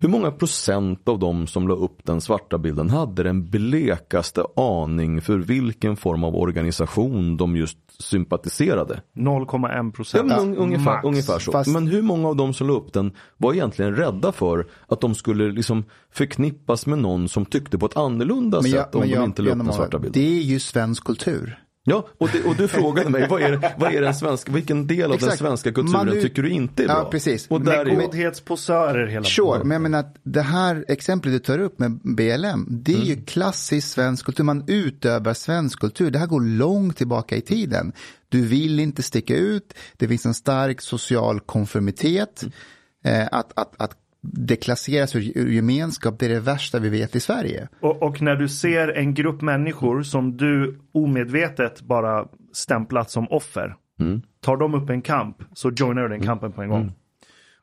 Hur 0.00 0.08
många 0.08 0.30
procent 0.30 1.08
av 1.08 1.18
dem 1.18 1.46
som 1.46 1.68
la 1.68 1.74
upp 1.74 2.04
den 2.04 2.20
svarta 2.20 2.58
bilden 2.58 2.90
hade 2.90 3.22
den 3.22 3.50
blekaste 3.50 4.44
aning 4.56 5.20
för 5.20 5.38
vilken 5.38 5.96
form 5.96 6.24
av 6.24 6.36
organisation 6.36 7.36
de 7.36 7.56
just 7.56 7.78
sympatiserade? 8.02 9.00
0,1 9.16 9.84
Ja, 9.86 9.90
procent. 9.96 10.28
men 10.28 10.38
un- 10.40 10.56
ungefär, 10.56 10.84
max. 10.92 11.04
ungefär 11.04 11.38
så. 11.38 11.52
Fast- 11.52 11.70
Men 11.72 11.86
hur 11.86 12.02
många 12.02 12.28
av 12.28 12.36
dem 12.36 12.54
som 12.54 12.66
la 12.66 12.72
upp 12.72 12.92
den 12.92 13.12
var 13.36 13.54
egentligen 13.54 13.96
rädda 13.96 14.32
för 14.32 14.66
att 14.86 15.00
de 15.00 15.14
skulle 15.14 15.52
liksom 15.52 15.84
förknippas 16.12 16.86
med 16.86 16.98
någon 16.98 17.28
som 17.28 17.44
tyckte 17.44 17.78
på 17.78 17.86
ett 17.86 17.96
annorlunda 17.96 18.56
Men 18.56 18.70
sätt 18.70 18.74
jag, 18.74 18.94
om 18.94 19.00
men 19.00 19.08
de 19.08 19.14
jag, 19.14 19.24
inte 19.24 19.42
la 19.42 19.50
upp 19.50 19.58
den 19.58 19.72
svarta 19.72 19.98
bilden? 19.98 20.22
det 20.22 20.38
är 20.38 20.42
ju 20.42 20.60
svensk 20.60 21.04
kultur. 21.04 21.58
Ja, 21.88 22.08
och, 22.18 22.28
det, 22.32 22.44
och 22.44 22.56
du 22.56 22.68
frågade 22.68 23.10
mig, 23.10 23.26
vad 23.30 23.42
är, 23.42 23.72
vad 23.78 23.94
är 23.94 24.00
den 24.00 24.14
svenska, 24.14 24.52
vilken 24.52 24.86
del 24.86 25.02
av 25.04 25.08
den 25.10 25.16
Exakt. 25.16 25.38
svenska 25.38 25.72
kulturen 25.72 26.08
ut- 26.08 26.22
tycker 26.22 26.42
du 26.42 26.50
inte 26.50 26.82
är 26.82 26.86
bra? 26.86 26.96
Ja, 26.96 27.08
precis. 27.10 27.46
Och 27.48 27.60
där 27.60 27.84
Med 27.84 27.94
är, 27.98 28.00
godhetsposörer 28.06 29.06
hela 29.06 29.24
Sure, 29.24 29.58
men 29.64 29.70
jag 29.70 29.82
menar 29.82 29.98
att 29.98 30.16
det 30.22 30.42
här 30.42 30.84
exemplet 30.88 31.32
du 31.34 31.38
tar 31.38 31.58
upp 31.58 31.78
med 31.78 31.90
BLM, 32.02 32.66
det 32.70 32.92
är 32.92 32.96
Mm. 32.96 33.08
ju 33.08 33.24
klassisk 33.24 33.88
svensk 33.88 34.24
kultur. 34.26 34.44
Man 34.44 34.64
utövar 34.66 35.34
svensk 35.34 35.80
kultur. 35.80 36.10
Det 36.10 36.18
här 36.18 36.26
går 36.26 36.40
långt 36.40 36.96
tillbaka 36.96 37.36
i 37.36 37.40
tiden. 37.40 37.92
Du 38.28 38.46
vill 38.46 38.80
inte 38.80 39.02
sticka 39.02 39.36
ut, 39.36 39.74
det 39.96 40.08
finns 40.08 40.26
en 40.26 40.34
stark 40.34 40.80
social 40.80 41.40
konformitet. 41.40 42.42
Mm. 42.42 43.20
Eh, 43.22 43.28
att, 43.32 43.52
att, 43.58 43.74
att 43.80 43.90
deklasseras 44.32 45.16
ur, 45.16 45.32
ur 45.38 45.50
gemenskap, 45.52 46.18
det 46.18 46.26
är 46.26 46.30
det 46.30 46.40
värsta 46.40 46.78
vi 46.78 46.88
vet 46.88 47.16
i 47.16 47.20
Sverige. 47.20 47.68
Och, 47.80 48.02
och 48.02 48.22
när 48.22 48.36
du 48.36 48.48
ser 48.48 48.88
en 48.88 49.14
grupp 49.14 49.40
människor 49.42 50.02
som 50.02 50.36
du 50.36 50.78
omedvetet 50.92 51.82
bara 51.82 52.28
stämplat 52.52 53.10
som 53.10 53.28
offer. 53.30 53.76
Mm. 54.00 54.22
Tar 54.40 54.56
de 54.56 54.74
upp 54.74 54.90
en 54.90 55.02
kamp 55.02 55.36
så 55.54 55.70
joinar 55.70 56.02
du 56.02 56.08
den 56.08 56.20
kampen 56.20 56.52
på 56.52 56.62
en 56.62 56.68
gång. 56.68 56.92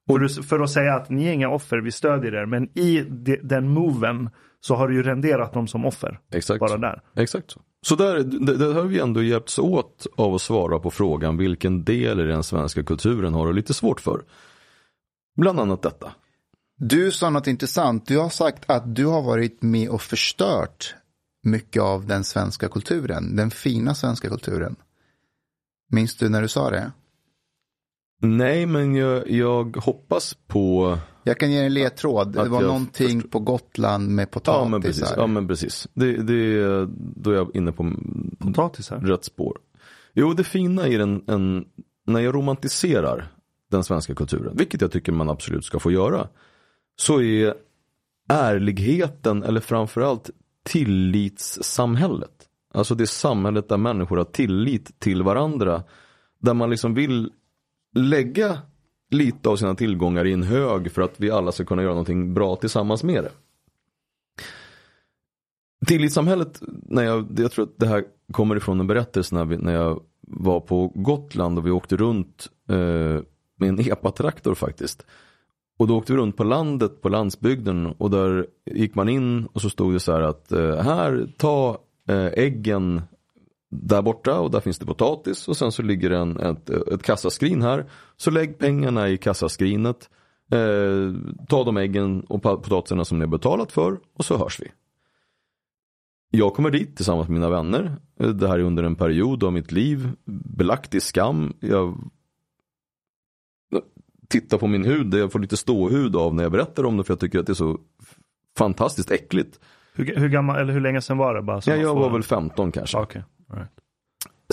Och 0.10 0.20
du, 0.20 0.30
för 0.30 0.60
att 0.60 0.70
säga 0.70 0.94
att 0.96 1.10
ni 1.10 1.26
är 1.26 1.34
inga 1.34 1.50
offer, 1.50 1.78
vi 1.78 1.92
stödjer 1.92 2.36
er. 2.36 2.46
Men 2.46 2.78
i 2.78 3.06
de, 3.10 3.40
den 3.44 3.68
moven 3.70 4.30
så 4.60 4.76
har 4.76 4.88
du 4.88 4.96
ju 4.96 5.04
renderat 5.04 5.54
dem 5.54 5.68
som 5.68 5.86
offer. 5.86 6.20
exakt, 6.34 6.60
Bara 6.60 6.70
så. 6.70 6.78
där. 6.78 7.02
exakt 7.16 7.52
så. 7.52 7.62
Så 7.86 7.96
där, 7.96 8.20
det, 8.20 8.58
det 8.58 8.74
har 8.74 8.84
vi 8.84 9.00
ändå 9.00 9.24
hjälpts 9.24 9.60
åt 9.60 10.08
av 10.18 10.36
att 10.36 10.42
svara 10.42 10.80
på 10.80 10.92
frågan 10.92 11.38
vilken 11.38 11.84
del 11.84 12.20
i 12.20 12.24
den 12.24 12.44
svenska 12.44 12.84
kulturen 12.84 13.34
har 13.34 13.48
du 13.48 13.54
lite 13.54 13.74
svårt 13.74 14.00
för. 14.00 14.22
Bland 15.38 15.60
annat 15.60 15.82
detta. 15.82 16.12
Du 16.78 17.12
sa 17.12 17.30
något 17.30 17.48
intressant. 17.48 18.08
Du 18.08 18.18
har 18.18 18.30
sagt 18.30 18.70
att 18.70 18.96
du 18.96 19.06
har 19.06 19.22
varit 19.22 19.62
med 19.62 19.90
och 19.90 20.02
förstört 20.02 20.96
mycket 21.44 21.82
av 21.82 22.06
den 22.08 22.24
svenska 22.24 22.68
kulturen. 22.68 23.36
Den 23.36 23.52
fina 23.52 23.96
svenska 23.96 24.30
kulturen. 24.30 24.76
Minns 25.92 26.16
du 26.16 26.30
när 26.30 26.42
du 26.42 26.48
sa 26.48 26.70
det? 26.70 26.92
Nej, 28.22 28.66
men 28.66 28.96
jag, 28.96 29.30
jag 29.30 29.78
hoppas 29.78 30.34
på... 30.48 30.98
Jag 31.24 31.40
kan 31.40 31.52
ge 31.52 31.66
en 31.66 31.74
ledtråd. 31.74 32.34
Det 32.34 32.50
var 32.50 32.62
någonting 32.62 33.22
på 33.22 33.40
Gotland 33.40 34.10
med 34.10 34.28
Ja, 34.46 34.68
men 34.70 34.82
precis. 34.82 35.02
potatisar. 35.02 35.22
Ja, 35.22 35.28
men 35.28 35.48
precis. 35.48 35.88
Det, 35.94 36.18
det, 36.24 36.86
då 36.96 37.32
är 37.32 37.36
jag 37.36 37.56
inne 37.56 37.72
på 37.72 37.94
Potatisar. 38.40 39.00
rätt 39.00 39.24
spår. 39.24 39.58
Jo, 40.14 40.34
det 40.34 40.44
fina 40.44 40.88
i 40.88 40.98
den, 40.98 41.24
en, 41.28 41.66
när 42.08 42.20
jag 42.20 42.36
romantiserar 42.36 43.32
den 43.72 43.84
svenska 43.84 44.16
kulturen, 44.16 44.58
vilket 44.58 44.82
jag 44.82 44.92
tycker 44.92 45.12
man 45.12 45.30
absolut 45.30 45.66
ska 45.66 45.80
få 45.80 45.92
göra, 45.92 46.28
så 46.96 47.22
är 47.22 47.54
ärligheten 48.30 49.44
eller 49.44 49.62
framförallt 49.62 50.30
tillitssamhället. 50.64 52.50
Alltså 52.74 52.96
det 52.96 53.08
samhället 53.08 53.70
där 53.70 53.78
människor 53.78 54.18
har 54.18 54.24
tillit 54.24 55.00
till 55.00 55.24
varandra. 55.24 55.84
Där 56.40 56.54
man 56.54 56.70
liksom 56.70 56.94
vill 56.94 57.32
lägga 57.96 58.58
lite 59.12 59.50
av 59.50 59.56
sina 59.56 59.76
tillgångar 59.76 60.26
i 60.26 60.34
en 60.34 60.44
hög 60.44 60.92
för 60.92 61.02
att 61.02 61.20
vi 61.20 61.32
alla 61.32 61.52
ska 61.52 61.66
kunna 61.66 61.82
göra 61.82 61.92
någonting 61.92 62.34
bra 62.34 62.56
tillsammans 62.56 63.04
med 63.04 63.24
det. 63.24 63.32
Tillitssamhället, 65.86 66.62
när 66.68 67.04
jag, 67.04 67.40
jag 67.40 67.52
tror 67.52 67.66
att 67.66 67.78
det 67.78 67.88
här 67.88 68.04
kommer 68.32 68.56
ifrån 68.56 68.80
en 68.80 68.88
berättelse 68.88 69.36
när, 69.36 69.46
vi, 69.46 69.58
när 69.58 69.74
jag 69.74 70.04
var 70.22 70.60
på 70.60 70.88
Gotland 70.88 71.58
och 71.58 71.66
vi 71.66 71.72
åkte 71.72 71.98
runt 71.98 72.50
eh, 72.70 73.22
med 73.56 73.70
en 73.70 73.80
epatraktor 73.80 74.56
faktiskt. 74.56 75.06
Och 75.84 75.88
då 75.88 75.98
åkte 75.98 76.14
vi 76.14 76.20
runt 76.20 76.38
på 76.38 76.44
landet, 76.44 77.02
på 77.02 77.10
landsbygden 77.10 77.86
och 77.86 78.10
där 78.10 78.48
gick 78.66 78.96
man 78.96 79.10
in 79.10 79.46
och 79.46 79.62
så 79.62 79.70
stod 79.70 79.94
det 79.94 80.00
så 80.00 80.12
här 80.12 80.22
att 80.22 80.52
eh, 80.52 80.78
här, 80.78 81.34
ta 81.38 81.78
eh, 82.10 82.26
äggen 82.26 83.02
där 83.72 84.02
borta 84.02 84.40
och 84.40 84.52
där 84.52 84.60
finns 84.60 84.80
det 84.80 84.86
potatis 84.86 85.48
och 85.48 85.58
sen 85.58 85.72
så 85.72 85.82
ligger 85.82 86.10
det 86.10 86.18
en, 86.18 86.40
ett, 86.40 86.70
ett 86.70 87.04
kassaskrin 87.04 87.62
här. 87.62 87.86
Så 88.18 88.32
lägg 88.32 88.58
pengarna 88.58 89.10
i 89.10 89.18
kassaskrinet, 89.18 90.10
eh, 90.52 91.14
ta 91.48 91.64
de 91.64 91.78
äggen 91.78 92.22
och 92.22 92.44
potatisarna 92.44 93.06
som 93.06 93.20
ni 93.20 93.26
har 93.26 93.32
betalat 93.32 93.72
för 93.72 94.00
och 94.18 94.26
så 94.26 94.38
hörs 94.38 94.60
vi. 94.60 94.72
Jag 96.30 96.54
kommer 96.54 96.72
dit 96.72 96.96
tillsammans 96.96 97.28
med 97.28 97.34
mina 97.34 97.50
vänner. 97.50 97.96
Det 98.34 98.48
här 98.48 98.60
är 98.60 98.64
under 98.64 98.84
en 98.84 98.96
period 98.96 99.44
av 99.44 99.54
mitt 99.54 99.72
liv 99.72 100.10
belagt 100.58 100.96
i 100.96 101.02
skam. 101.02 101.54
Jag 101.60 102.12
tittar 104.34 104.58
på 104.58 104.68
min 104.68 104.86
hud, 104.86 105.14
jag 105.14 105.32
får 105.32 105.40
lite 105.40 105.58
ståhud 105.58 106.16
av 106.16 106.36
när 106.36 106.44
jag 106.44 106.52
berättar 106.52 106.86
om 106.86 106.98
det 106.98 107.04
för 107.04 107.12
jag 107.12 107.20
tycker 107.20 107.40
att 107.40 107.46
det 107.46 107.52
är 107.52 107.54
så 107.54 107.80
fantastiskt 108.58 109.12
äckligt. 109.12 109.60
Hur, 109.94 110.16
hur 110.16 110.30
gammal, 110.30 110.60
eller 110.60 110.74
hur 110.74 110.82
länge 110.82 111.02
sedan 111.02 111.18
var 111.18 111.36
det 111.36 111.42
bara? 111.42 111.62
Ja, 111.66 111.76
jag 111.76 111.96
var 111.96 112.10
väl 112.10 112.24
15 112.24 112.72
kanske. 112.72 112.98
All 112.98 113.08
right. 113.50 113.70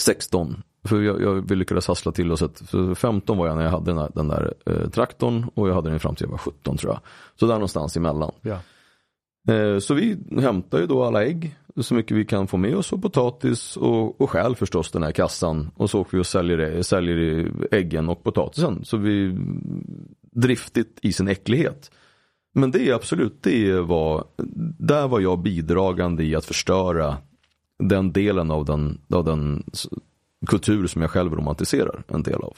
16. 0.01 0.63
För 0.85 1.01
jag, 1.01 1.23
jag 1.23 1.49
vi 1.49 1.57
lyckades 1.57 1.89
hassla 1.89 2.13
till 2.13 2.33
oss 2.33 2.43
ett, 2.43 2.59
för 2.71 2.95
15 2.95 3.39
var 3.39 3.47
jag 3.47 3.57
när 3.57 3.65
jag 3.65 3.71
hade 3.71 3.91
den 3.91 3.97
där, 3.97 4.11
den 4.15 4.29
där 4.29 4.55
eh, 4.67 4.89
traktorn 4.89 5.51
och 5.55 5.69
jag 5.69 5.75
hade 5.75 5.91
den 5.91 6.01
fram 6.01 6.15
till 6.15 6.25
jag 6.25 6.31
var 6.31 6.39
17 6.39 6.77
tror 6.77 6.93
jag. 6.93 7.01
Så 7.41 7.47
där 7.47 7.55
någonstans 7.55 7.97
emellan. 7.97 8.33
Ja. 8.41 8.59
Eh, 9.55 9.79
så 9.79 9.95
vi 9.95 10.19
hämtar 10.41 10.79
ju 10.79 10.87
då 10.87 11.05
alla 11.05 11.25
ägg, 11.25 11.57
så 11.81 11.95
mycket 11.95 12.17
vi 12.17 12.25
kan 12.25 12.47
få 12.47 12.57
med 12.57 12.77
oss 12.77 12.93
och 12.93 13.03
potatis 13.03 13.77
och, 13.77 14.21
och 14.21 14.31
stjäl 14.31 14.57
förstås 14.57 14.91
den 14.91 15.03
här 15.03 15.13
kassan. 15.13 15.71
Och 15.77 15.91
så 15.91 16.01
åker 16.01 16.17
vi 16.17 16.23
och 16.23 16.27
säljer, 16.27 16.57
det- 16.57 16.85
säljer 16.85 17.53
äggen 17.71 18.09
och 18.09 18.25
potatisen. 18.25 18.85
Så 18.85 18.97
vi 18.97 19.37
driftigt 20.33 20.99
i 21.03 21.13
sin 21.13 21.29
äcklighet. 21.29 21.91
Men 22.55 22.71
det 22.71 22.89
är 22.89 22.95
absolut, 22.95 23.43
det 23.43 23.81
var, 23.81 24.25
där 24.79 25.09
var 25.09 25.21
jag 25.21 25.43
bidragande 25.43 26.25
i 26.25 26.35
att 26.35 26.45
förstöra 26.45 27.17
den 27.79 28.13
delen 28.13 28.51
av 28.51 28.65
den, 28.65 29.01
av 29.15 29.25
den 29.25 29.63
kultur 30.47 30.87
som 30.87 31.03
jag 31.03 31.11
själv 31.11 31.33
romantiserar 31.35 32.03
en 32.09 32.23
del 32.23 32.41
av. 32.43 32.57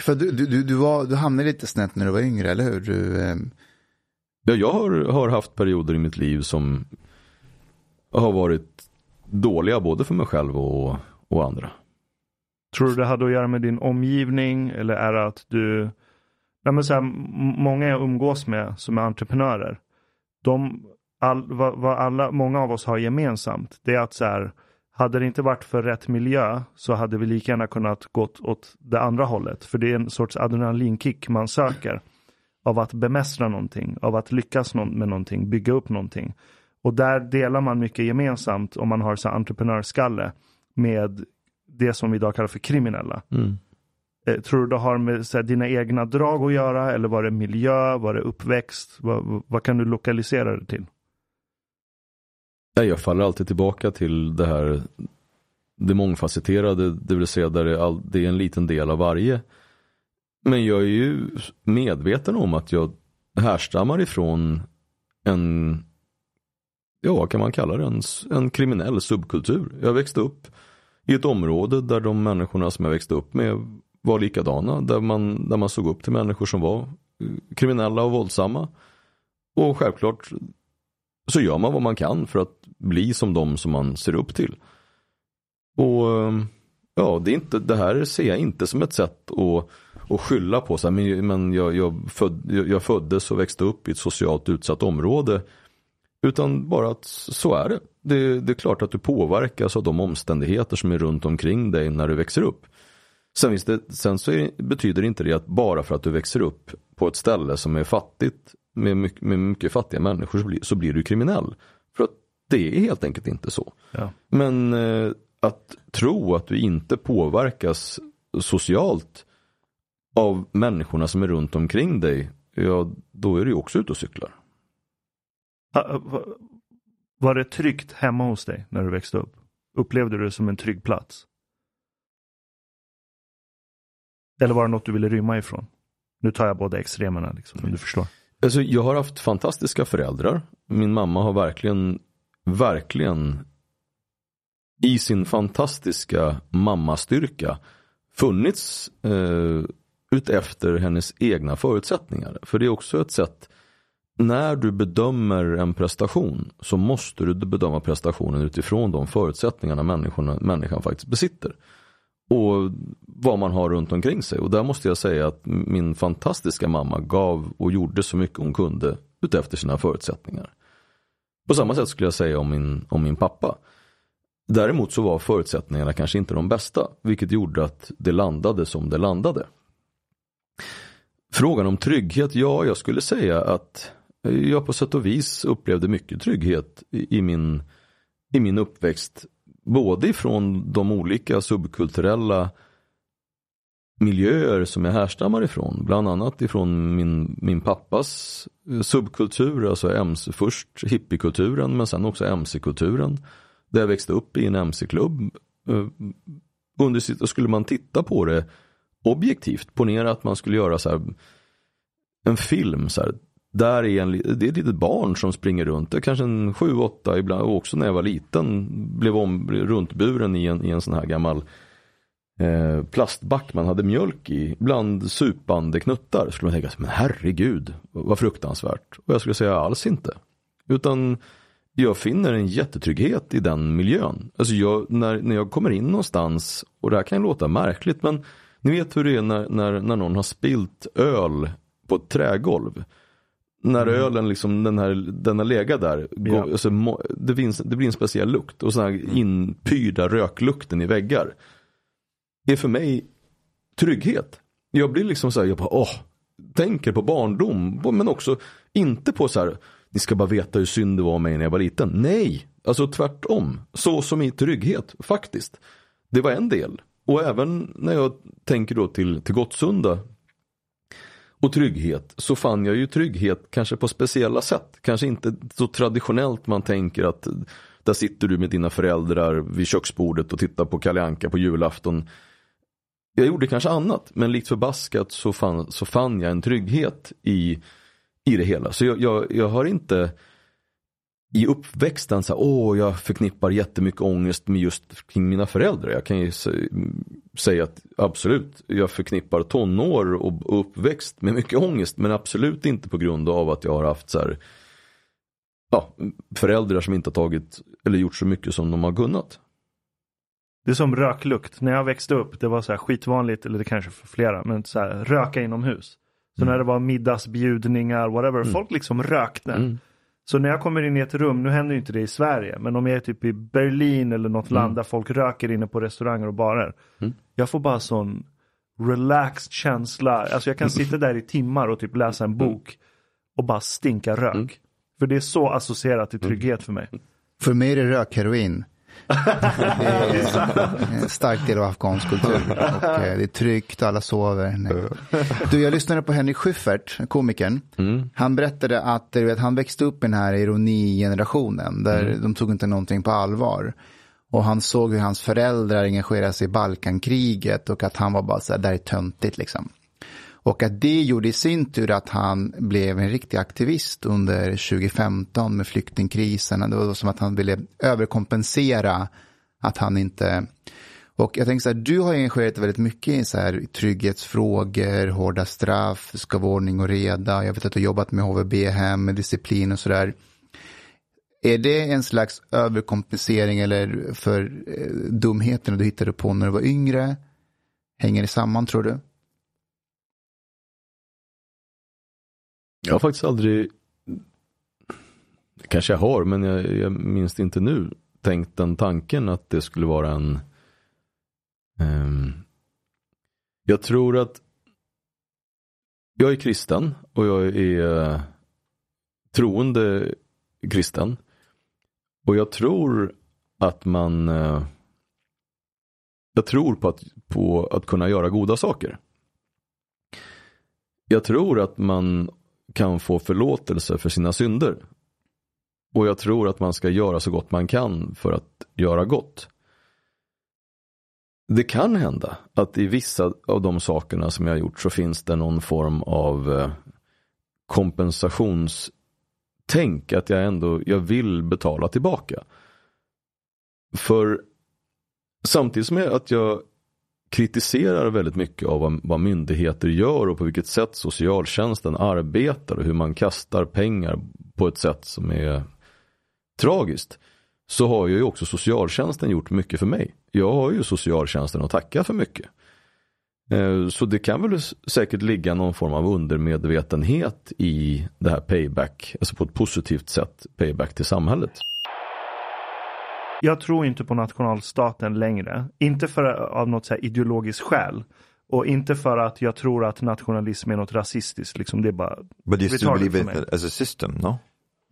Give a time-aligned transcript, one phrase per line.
[0.00, 2.64] För du, du, du, du, var, du hamnade lite snett när du var yngre, eller
[2.64, 2.80] hur?
[2.80, 3.36] Du, eh,
[4.46, 6.84] Ja, jag har, har haft perioder i mitt liv som
[8.14, 8.82] har varit
[9.24, 10.96] dåliga både för mig själv och,
[11.28, 11.70] och andra.
[12.76, 15.90] Tror du det hade att göra med din omgivning eller är det att du,
[16.64, 17.00] nej men så här,
[17.62, 19.80] många jag umgås med som är entreprenörer,
[20.44, 20.86] de,
[21.20, 24.52] all, vad, vad alla, många av oss har gemensamt, det är att så här,
[24.92, 28.74] hade det inte varit för rätt miljö så hade vi lika gärna kunnat gått åt
[28.78, 29.64] det andra hållet.
[29.64, 32.00] För det är en sorts adrenalinkick man söker
[32.64, 36.34] av att bemästra någonting, av att lyckas med någonting, bygga upp någonting.
[36.84, 40.32] Och där delar man mycket gemensamt om man har så entreprenörskalle
[40.74, 41.24] med
[41.66, 43.22] det som vi idag kallar för kriminella.
[44.26, 47.22] Eh, Tror du det har med så här, dina egna drag att göra eller var
[47.22, 48.96] det miljö, var det uppväxt?
[49.00, 50.86] Vad, vad- kan du lokalisera det till?
[52.74, 54.82] Jag faller alltid tillbaka till det här
[55.76, 58.98] det mångfacetterade, det vill säga där det är, all, det är en liten del av
[58.98, 59.40] varje.
[60.44, 61.28] Men jag är ju
[61.62, 62.92] medveten om att jag
[63.40, 64.60] härstammar ifrån
[65.24, 65.76] en,
[67.04, 69.72] ja vad kan man kalla det, en, en kriminell subkultur.
[69.82, 70.46] Jag växte upp
[71.06, 74.80] i ett område där de människorna som jag växte upp med var likadana.
[74.80, 78.68] Där man, där man såg upp till människor som var eh, kriminella och våldsamma.
[79.56, 80.30] Och självklart
[81.32, 84.34] så gör man vad man kan för att bli som de som man ser upp
[84.34, 84.56] till.
[85.76, 86.32] Och eh,
[86.94, 89.68] ja, det, är inte, det här ser jag inte som ett sätt att,
[90.10, 90.76] att skylla på.
[90.76, 93.98] Så här, men men jag, jag, föd, jag, jag föddes och växte upp i ett
[93.98, 95.42] socialt utsatt område.
[96.24, 97.80] Utan bara att så är det.
[98.02, 98.40] det.
[98.40, 102.08] Det är klart att du påverkas av de omständigheter som är runt omkring dig när
[102.08, 102.66] du växer upp.
[103.36, 106.40] Sen, finns det, sen så är, betyder inte det att bara för att du växer
[106.40, 110.58] upp på ett ställe som är fattigt med mycket, med mycket fattiga människor så blir,
[110.62, 111.54] så blir du kriminell.
[111.96, 112.10] För att
[112.50, 113.72] det är helt enkelt inte så.
[113.90, 114.10] Ja.
[114.28, 118.00] Men eh, att tro att du inte påverkas
[118.40, 119.26] socialt
[120.16, 124.43] av människorna som är runt omkring dig, ja då är du också ute och cyklar.
[127.18, 129.36] Var det tryggt hemma hos dig när du växte upp?
[129.78, 131.26] Upplevde du det som en trygg plats?
[134.40, 135.66] Eller var det något du ville rymma ifrån?
[136.20, 138.06] Nu tar jag båda extremerna, liksom, men du förstår.
[138.42, 140.42] Alltså, jag har haft fantastiska föräldrar.
[140.66, 141.98] Min mamma har verkligen,
[142.44, 143.46] verkligen
[144.82, 147.58] i sin fantastiska mammastyrka
[148.14, 149.64] funnits eh,
[150.10, 152.38] utefter hennes egna förutsättningar.
[152.42, 153.48] För det är också ett sätt
[154.18, 160.82] när du bedömer en prestation så måste du bedöma prestationen utifrån de förutsättningarna människan, människan
[160.82, 161.56] faktiskt besitter.
[162.30, 164.38] Och vad man har runt omkring sig.
[164.38, 168.52] Och där måste jag säga att min fantastiska mamma gav och gjorde så mycket hon
[168.52, 170.54] kunde utefter sina förutsättningar.
[171.48, 173.58] På samma sätt skulle jag säga om min, om min pappa.
[174.48, 178.98] Däremot så var förutsättningarna kanske inte de bästa, vilket gjorde att det landade som det
[178.98, 179.46] landade.
[181.32, 183.92] Frågan om trygghet, ja jag skulle säga att
[184.30, 187.62] jag på sätt och vis upplevde mycket trygghet i, min,
[188.32, 189.24] i min uppväxt.
[189.64, 192.50] Både ifrån de olika subkulturella
[194.00, 195.84] miljöer som jag härstammar ifrån.
[195.84, 202.24] Bland annat ifrån min, min pappas eh, subkultur, alltså MC, först hippiekulturen men sen också
[202.24, 203.18] MC-kulturen.
[203.68, 205.20] Där jag växte upp i en MC-klubb.
[205.68, 205.86] Eh,
[206.78, 208.44] under, skulle man titta på det
[209.04, 211.00] objektivt, ponera att man skulle göra så här,
[212.24, 213.14] en film, så här,
[213.54, 216.54] där är en, det är ett litet barn som springer runt, det är kanske en
[216.54, 220.70] sju, åtta ibland, och också när jag var liten blev om, runtburen i en, i
[220.70, 221.44] en sån här gammal
[222.40, 226.30] eh, plastback man hade mjölk i, bland supande knuttar.
[226.30, 228.98] Skulle man tänka, men herregud, vad fruktansvärt.
[229.06, 230.14] Och jag skulle säga alls inte.
[230.68, 231.16] Utan
[231.74, 234.30] jag finner en jättetrygghet i den miljön.
[234.36, 238.24] Alltså jag, när, när jag kommer in någonstans, och det här kan låta märkligt, men
[238.60, 241.50] ni vet hur det är när, när, när någon har spilt öl
[241.88, 242.84] på ett trägolv.
[243.64, 243.94] När mm.
[243.94, 246.32] ölen liksom, den, här, den har legat där, ja.
[246.32, 248.62] går, alltså, det, finns, det blir en speciell lukt.
[248.62, 251.34] Och sån här inpyrda röklukten i väggar.
[252.46, 253.06] är för mig
[253.80, 254.40] trygghet.
[254.70, 255.90] Jag blir liksom så här, jag bara, åh,
[256.54, 257.82] tänker på barndom.
[257.92, 258.36] Men också,
[258.72, 259.58] inte på så här,
[259.90, 261.90] ni ska bara veta hur synd det var mig när jag var liten.
[261.94, 263.60] Nej, alltså tvärtom.
[263.72, 265.60] Så som i trygghet, faktiskt.
[266.10, 266.82] Det var en del.
[267.06, 268.12] Och även när jag
[268.44, 269.98] tänker då till, till Gottsunda
[271.44, 274.78] och trygghet så fann jag ju trygghet kanske på speciella sätt.
[274.80, 277.26] Kanske inte så traditionellt man tänker att
[277.82, 282.08] där sitter du med dina föräldrar vid köksbordet och tittar på Kalle Anka på julafton.
[283.14, 287.62] Jag gjorde kanske annat men likt förbaskat så fann, så fann jag en trygghet i
[288.24, 288.72] i det hela.
[288.72, 290.10] Så jag, jag, jag har inte
[291.34, 295.90] i uppväxten så här, åh jag förknippar jättemycket ångest med just kring mina föräldrar.
[295.90, 296.30] Jag kan ju
[297.38, 301.96] säga att absolut, jag förknippar tonår och uppväxt med mycket ångest.
[301.96, 304.38] Men absolut inte på grund av att jag har haft så här,
[305.70, 305.96] ja,
[306.36, 309.40] föräldrar som inte har tagit eller gjort så mycket som de har kunnat.
[310.64, 311.60] Det är som röklukt.
[311.60, 314.64] När jag växte upp, det var så här skitvanligt, eller det kanske för flera, men
[314.64, 315.98] så här, röka inomhus.
[316.36, 316.52] Så mm.
[316.52, 318.52] när det var middagsbjudningar, whatever, mm.
[318.52, 319.52] folk liksom rökte.
[319.52, 319.78] Mm.
[320.24, 322.76] Så när jag kommer in i ett rum, nu händer inte det i Sverige, men
[322.76, 324.74] om jag är typ i Berlin eller något land mm.
[324.74, 326.74] där folk röker inne på restauranger och barer.
[327.00, 327.14] Mm.
[327.34, 328.26] Jag får bara sån
[328.78, 330.12] relaxed känsla.
[330.12, 332.78] Alltså jag kan sitta där i timmar och typ läsa en bok
[333.36, 334.60] och bara stinka rök.
[334.98, 336.88] För det är så associerat till trygghet för mig.
[337.42, 338.64] För mig är det rökheroin.
[339.06, 342.40] Det är en stark del av afghansk kultur.
[342.50, 344.56] Och eh, det är tryggt och alla sover.
[344.58, 344.72] Nej.
[345.50, 347.60] Du, jag lyssnade på Henrik Schyffert, komikern.
[347.76, 348.10] Mm.
[348.14, 351.84] Han berättade att du vet, han växte upp i den här ironigenerationen.
[351.84, 352.22] Där mm.
[352.22, 353.74] de tog inte någonting på allvar.
[354.32, 358.40] Och han såg hur hans föräldrar engagerade sig i Balkankriget och att han var bara
[358.40, 359.68] så här, där är töntigt liksom.
[360.44, 365.56] Och att det gjorde i sin tur att han blev en riktig aktivist under 2015
[365.56, 366.70] med flyktingkrisen.
[366.70, 369.08] Det var som att han ville överkompensera
[369.60, 370.46] att han inte...
[371.16, 375.06] Och jag tänker så här, du har engagerat dig väldigt mycket i så här, trygghetsfrågor,
[375.06, 377.44] hårda straff, ska vara ordning och reda.
[377.44, 380.14] Jag vet att du har jobbat med HVB-hem, med disciplin och sådär.
[381.42, 386.66] Är det en slags överkompensering eller för eh, dumheterna du hittade på när du var
[386.66, 387.16] yngre?
[387.98, 388.98] Hänger det samman tror du?
[392.84, 393.70] Jag har faktiskt aldrig,
[395.68, 399.86] kanske jag har, men jag, jag minns inte nu, tänkt den tanken att det skulle
[399.86, 400.38] vara en
[401.80, 402.32] um,
[403.64, 404.42] Jag tror att
[406.14, 408.20] jag är kristen och jag är eh,
[409.30, 410.14] troende
[410.70, 411.16] kristen.
[412.26, 413.14] Och jag tror
[413.58, 414.66] att man eh,
[416.32, 418.98] Jag tror på att, på att kunna göra goda saker.
[421.08, 422.30] Jag tror att man
[422.74, 424.84] kan få förlåtelse för sina synder.
[425.94, 429.48] Och jag tror att man ska göra så gott man kan för att göra gott.
[431.48, 435.22] Det kan hända att i vissa av de sakerna som jag har gjort så finns
[435.22, 436.72] det någon form av eh,
[437.66, 442.44] kompensationstänk att jag ändå, jag vill betala tillbaka.
[443.96, 444.42] För
[445.44, 446.62] samtidigt som jag, att jag
[447.34, 452.84] kritiserar väldigt mycket av vad, vad myndigheter gör och på vilket sätt socialtjänsten arbetar och
[452.84, 454.18] hur man kastar pengar
[454.56, 455.62] på ett sätt som är
[456.60, 457.18] tragiskt.
[457.66, 460.14] Så har ju också socialtjänsten gjort mycket för mig.
[460.32, 462.46] Jag har ju socialtjänsten att tacka för mycket.
[463.50, 469.16] Eh, så det kan väl säkert ligga någon form av undermedvetenhet i det här payback,
[469.20, 471.52] alltså på ett positivt sätt payback till samhället.
[473.44, 475.64] Jag tror inte på nationalstaten längre.
[475.78, 478.04] Inte för av något så ideologiskt skäl.
[478.48, 481.58] Och inte för att jag tror att nationalism är något rasistiskt.
[481.58, 484.38] Liksom det är bara But you still believe it as a system, no?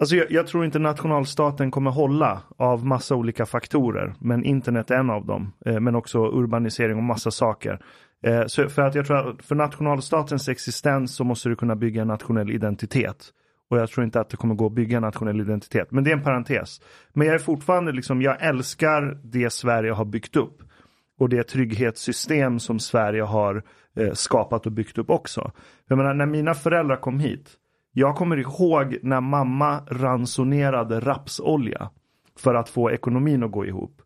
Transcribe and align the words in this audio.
Alltså 0.01 0.17
jag, 0.17 0.31
jag 0.31 0.47
tror 0.47 0.65
inte 0.65 0.79
nationalstaten 0.79 1.71
kommer 1.71 1.91
hålla 1.91 2.43
av 2.57 2.87
massa 2.87 3.15
olika 3.15 3.47
faktorer. 3.47 4.15
Men 4.19 4.45
internet 4.45 4.91
är 4.91 4.95
en 4.95 5.11
av 5.11 5.27
dem. 5.27 5.53
Eh, 5.67 5.81
men 5.81 5.95
också 5.95 6.19
urbanisering 6.19 6.97
och 6.97 7.03
massa 7.03 7.31
saker. 7.31 7.81
Eh, 8.27 8.47
så 8.47 8.69
för 8.69 8.83
att 8.83 8.95
jag 8.95 9.07
tror 9.07 9.31
att 9.31 9.45
för 9.45 9.55
nationalstatens 9.55 10.49
existens 10.49 11.15
så 11.15 11.25
måste 11.25 11.49
du 11.49 11.57
kunna 11.57 11.77
bygga 11.77 12.03
en 12.03 12.09
nationell 12.09 12.51
identitet. 12.51 13.33
Och 13.73 13.79
jag 13.79 13.91
tror 13.91 14.05
inte 14.05 14.21
att 14.21 14.31
det 14.31 14.37
kommer 14.37 14.55
gå 14.55 14.67
att 14.67 14.73
bygga 14.73 14.97
en 14.97 15.03
nationell 15.03 15.41
identitet. 15.41 15.91
Men 15.91 16.05
det 16.05 16.11
är 16.11 16.17
en 16.17 16.23
parentes. 16.23 16.81
Men 17.13 17.27
jag 17.27 17.35
är 17.35 17.39
fortfarande 17.39 17.93
liksom, 17.93 18.23
jag 18.23 18.43
älskar 18.43 19.21
det 19.25 19.51
Sverige 19.53 19.93
har 19.93 20.05
byggt 20.05 20.37
upp. 20.37 20.63
Och 21.19 21.29
det 21.29 21.43
trygghetssystem 21.43 22.61
som 22.61 22.79
Sverige 22.79 23.23
har 23.23 23.63
eh, 23.97 24.13
skapat 24.13 24.67
och 24.67 24.73
byggt 24.73 24.99
upp 24.99 25.11
också. 25.11 25.53
Jag 25.89 25.99
menar, 25.99 26.15
när 26.15 26.27
mina 26.27 26.55
föräldrar 26.55 26.97
kom 26.97 27.21
hit. 27.21 27.51
Jag 27.93 28.17
kommer 28.17 28.37
ihåg 28.37 28.99
när 29.03 29.21
mamma 29.21 29.81
ransonerade 29.91 31.01
rapsolja. 31.01 31.91
För 32.39 32.55
att 32.55 32.69
få 32.69 32.91
ekonomin 32.91 33.43
att 33.43 33.53
gå 33.53 33.67
ihop. 33.67 34.03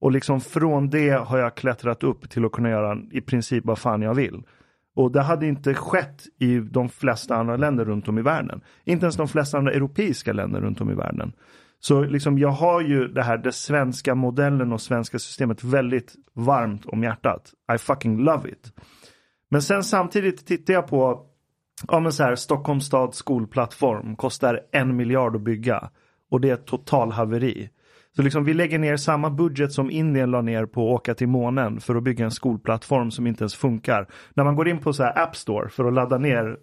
Och 0.00 0.12
liksom 0.12 0.40
från 0.40 0.90
det 0.90 1.10
har 1.10 1.38
jag 1.38 1.54
klättrat 1.54 2.02
upp 2.02 2.30
till 2.30 2.44
att 2.44 2.52
kunna 2.52 2.70
göra 2.70 2.98
i 3.12 3.20
princip 3.20 3.64
vad 3.64 3.78
fan 3.78 4.02
jag 4.02 4.14
vill. 4.14 4.42
Och 5.00 5.12
det 5.12 5.22
hade 5.22 5.46
inte 5.46 5.74
skett 5.74 6.26
i 6.38 6.58
de 6.58 6.88
flesta 6.88 7.36
andra 7.36 7.56
länder 7.56 7.84
runt 7.84 8.08
om 8.08 8.18
i 8.18 8.22
världen. 8.22 8.60
Inte 8.84 9.04
ens 9.04 9.16
de 9.16 9.28
flesta 9.28 9.58
andra 9.58 9.72
europeiska 9.72 10.32
länder 10.32 10.60
runt 10.60 10.80
om 10.80 10.90
i 10.90 10.94
världen. 10.94 11.32
Så 11.78 12.04
liksom 12.04 12.38
jag 12.38 12.48
har 12.48 12.80
ju 12.80 13.08
det 13.08 13.22
här, 13.22 13.38
den 13.38 13.52
svenska 13.52 14.14
modellen 14.14 14.72
och 14.72 14.80
svenska 14.80 15.18
systemet 15.18 15.64
väldigt 15.64 16.14
varmt 16.34 16.86
om 16.86 17.02
hjärtat. 17.02 17.52
I 17.74 17.78
fucking 17.78 18.18
love 18.18 18.50
it. 18.50 18.72
Men 19.50 19.62
sen 19.62 19.84
samtidigt 19.84 20.46
tittar 20.46 20.74
jag 20.74 20.86
på, 20.86 21.26
ja 21.88 22.00
men 22.00 22.12
så 22.12 22.22
här, 22.22 22.34
Stockholms 22.34 22.86
stads 22.86 23.18
skolplattform 23.18 24.16
kostar 24.16 24.60
en 24.72 24.96
miljard 24.96 25.36
att 25.36 25.42
bygga. 25.42 25.90
Och 26.30 26.40
det 26.40 26.50
är 26.50 26.54
ett 26.54 26.66
totalhaveri. 26.66 27.70
Så 28.20 28.24
liksom 28.24 28.44
vi 28.44 28.54
lägger 28.54 28.78
ner 28.78 28.96
samma 28.96 29.30
budget 29.30 29.72
som 29.72 29.90
Indien 29.90 30.30
la 30.30 30.42
ner 30.42 30.66
på 30.66 30.88
att 30.88 31.00
åka 31.00 31.14
till 31.14 31.28
månen 31.28 31.80
för 31.80 31.94
att 31.94 32.02
bygga 32.02 32.24
en 32.24 32.30
skolplattform 32.30 33.10
som 33.10 33.26
inte 33.26 33.42
ens 33.42 33.54
funkar. 33.54 34.06
När 34.34 34.44
man 34.44 34.56
går 34.56 34.68
in 34.68 34.78
på 34.78 34.92
så 34.92 35.02
här 35.02 35.18
App 35.22 35.36
Store 35.36 35.68
för 35.68 35.84
att 35.84 35.92
ladda 35.92 36.18
ner 36.18 36.56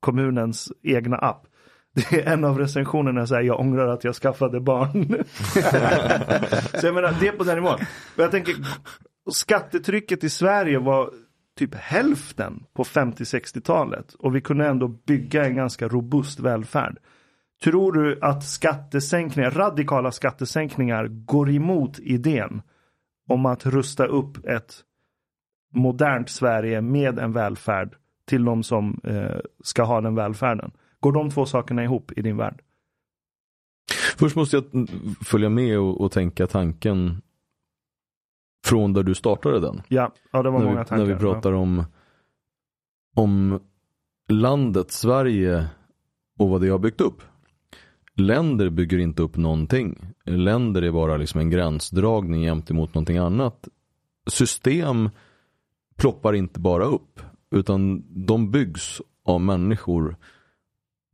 kommunens 0.00 0.72
egna 0.82 1.16
app. 1.16 1.46
Det 1.94 2.12
är 2.12 2.32
en 2.32 2.44
av 2.44 2.58
recensionerna 2.58 3.26
så 3.26 3.34
här, 3.34 3.42
jag 3.42 3.60
ångrar 3.60 3.88
att 3.88 4.04
jag 4.04 4.14
skaffade 4.14 4.60
barn. 4.60 5.24
så 6.80 6.86
jag 6.86 6.94
menar, 6.94 7.14
det 7.20 7.28
är 7.28 7.32
på 7.32 7.44
den 7.44 7.54
nivån. 7.54 7.78
Jag 8.16 8.30
tänker, 8.30 8.54
skattetrycket 9.30 10.24
i 10.24 10.30
Sverige 10.30 10.78
var 10.78 11.10
typ 11.58 11.74
hälften 11.74 12.64
på 12.74 12.84
50-60-talet. 12.84 14.14
Och 14.14 14.36
vi 14.36 14.40
kunde 14.40 14.66
ändå 14.66 14.88
bygga 14.88 15.44
en 15.44 15.56
ganska 15.56 15.88
robust 15.88 16.40
välfärd. 16.40 16.98
Tror 17.62 17.92
du 17.92 18.18
att 18.20 18.44
skattesänkningar, 18.44 19.50
radikala 19.50 20.12
skattesänkningar 20.12 21.06
går 21.06 21.50
emot 21.50 21.98
idén 21.98 22.62
om 23.28 23.46
att 23.46 23.66
rusta 23.66 24.06
upp 24.06 24.46
ett 24.46 24.74
modernt 25.74 26.30
Sverige 26.30 26.80
med 26.80 27.18
en 27.18 27.32
välfärd 27.32 27.96
till 28.26 28.44
de 28.44 28.62
som 28.62 29.00
eh, 29.04 29.40
ska 29.64 29.82
ha 29.82 30.00
den 30.00 30.14
välfärden? 30.14 30.70
Går 31.00 31.12
de 31.12 31.30
två 31.30 31.46
sakerna 31.46 31.84
ihop 31.84 32.12
i 32.16 32.22
din 32.22 32.36
värld? 32.36 32.62
Först 34.16 34.36
måste 34.36 34.56
jag 34.56 34.88
följa 35.24 35.48
med 35.48 35.78
och, 35.78 36.00
och 36.00 36.12
tänka 36.12 36.46
tanken 36.46 37.22
från 38.66 38.92
där 38.92 39.02
du 39.02 39.14
startade 39.14 39.60
den. 39.60 39.82
Ja, 39.88 40.12
ja 40.32 40.42
det 40.42 40.50
var 40.50 40.58
när, 40.58 40.66
många 40.66 40.82
vi, 40.82 40.88
tankar. 40.88 41.06
när 41.06 41.14
vi 41.14 41.20
pratar 41.20 41.52
om, 41.52 41.84
om 43.16 43.60
landet 44.28 44.90
Sverige 44.90 45.66
och 46.38 46.48
vad 46.48 46.60
det 46.60 46.68
har 46.68 46.78
byggt 46.78 47.00
upp. 47.00 47.22
Länder 48.16 48.70
bygger 48.70 48.98
inte 48.98 49.22
upp 49.22 49.36
någonting. 49.36 49.98
Länder 50.24 50.82
är 50.82 50.92
bara 50.92 51.16
liksom 51.16 51.40
en 51.40 51.50
gränsdragning 51.50 52.42
gentemot 52.42 52.94
någonting 52.94 53.16
annat. 53.16 53.68
System 54.26 55.10
ploppar 55.96 56.32
inte 56.32 56.60
bara 56.60 56.84
upp 56.84 57.20
utan 57.50 58.04
de 58.26 58.50
byggs 58.50 59.00
av 59.24 59.40
människor 59.40 60.16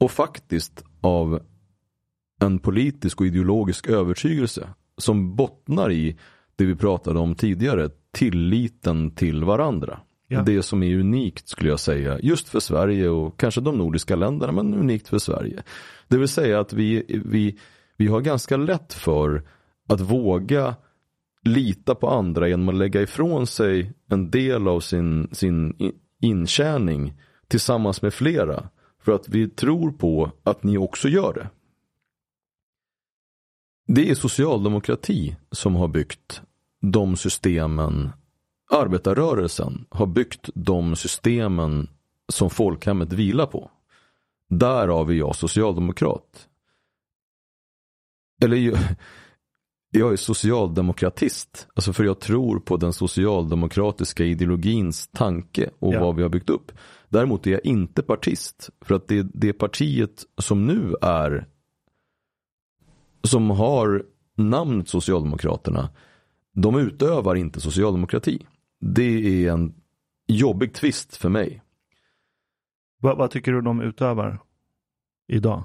och 0.01 0.11
faktiskt 0.11 0.85
av 1.01 1.41
en 2.41 2.59
politisk 2.59 3.21
och 3.21 3.27
ideologisk 3.27 3.87
övertygelse 3.87 4.69
som 4.97 5.37
bottnar 5.37 5.91
i 5.91 6.19
det 6.57 6.65
vi 6.65 6.77
pratade 6.77 7.19
om 7.19 7.35
tidigare, 7.35 7.91
tilliten 8.13 9.11
till 9.11 9.45
varandra. 9.45 10.01
Ja. 10.31 10.43
Det 10.43 10.63
som 10.63 10.83
är 10.83 10.99
unikt 10.99 11.49
skulle 11.49 11.71
jag 11.71 11.81
säga, 11.81 12.19
just 12.23 12.49
för 12.49 12.61
Sverige 12.61 13.09
och 13.09 13.41
kanske 13.41 13.61
de 13.61 13.79
nordiska 13.79 14.17
länderna, 14.17 14.53
men 14.53 14.75
unikt 14.75 15.09
för 15.09 15.19
Sverige. 15.19 15.63
Det 16.09 16.19
vill 16.19 16.29
säga 16.29 16.61
att 16.61 16.73
vi, 16.73 17.23
vi, 17.25 17.59
vi 17.97 18.07
har 18.07 18.21
ganska 18.21 18.57
lätt 18.57 18.93
för 18.93 19.43
att 19.89 20.01
våga 20.01 20.75
lita 21.43 21.95
på 21.95 22.09
andra 22.11 22.49
genom 22.49 22.69
att 22.69 22.75
lägga 22.75 23.03
ifrån 23.03 23.47
sig 23.47 23.93
en 24.11 24.31
del 24.31 24.69
av 24.69 24.81
sin, 24.81 25.29
sin 25.33 25.77
intjäning 26.21 27.15
tillsammans 27.49 28.03
med 28.03 28.15
flera. 28.15 28.69
För 29.03 29.13
att 29.13 29.29
vi 29.29 29.49
tror 29.49 29.91
på 29.91 30.31
att 30.43 30.63
ni 30.63 30.79
också 30.79 31.09
gör 31.09 31.35
det. 31.35 31.49
Det 33.87 34.11
är 34.11 34.15
socialdemokrati 34.15 35.37
som 35.51 35.75
har 35.75 35.89
byggt 35.89 36.43
de 36.81 37.17
systemen. 37.17 38.11
Arbetarrörelsen 38.69 39.87
har 39.91 40.07
byggt 40.07 40.51
de 40.55 40.97
systemen 40.97 41.89
som 42.29 42.51
folkhemmet 42.51 43.13
vilar 43.13 43.47
på. 43.47 43.71
Därav 44.49 45.11
är 45.11 45.15
jag 45.15 45.37
socialdemokrat. 45.37 46.49
Eller 48.43 48.57
jag, 49.91 50.13
är 50.13 50.17
socialdemokratist. 50.17 51.69
Alltså 51.75 51.93
för 51.93 52.05
jag 52.05 52.21
tror 52.21 52.61
på 52.61 52.77
den 52.77 52.93
socialdemokratiska 52.93 54.25
ideologins 54.25 55.09
tanke 55.09 55.71
och 55.79 55.95
Ja. 55.95 56.01
vad 56.01 56.17
vi 56.17 56.23
har 56.23 56.29
byggt 56.29 56.51
upp. 56.51 56.73
Däremot 57.09 57.47
är 57.47 57.51
jag 57.51 57.65
inte 57.67 58.03
partist. 58.03 58.71
För 58.81 58.95
att 58.95 59.09
det, 59.09 59.27
det 59.35 59.53
partiet 59.53 60.25
som 60.39 60.67
nu 60.67 60.95
är 61.03 61.47
som 63.23 63.51
har 63.51 64.05
namnet 64.37 64.89
Socialdemokraterna, 64.89 65.91
de 66.55 66.79
utövar 66.79 67.35
inte 67.35 67.61
socialdemokrati. 67.61 68.47
Det 68.81 69.47
är 69.47 69.53
en 69.53 69.75
jobbig 70.27 70.75
tvist 70.75 71.17
för 71.17 71.29
mig. 71.29 71.63
Vad, 73.01 73.19
vad 73.19 73.31
tycker 73.31 73.53
du 73.53 73.61
de 73.61 73.81
utövar 73.81 74.39
idag? 75.29 75.65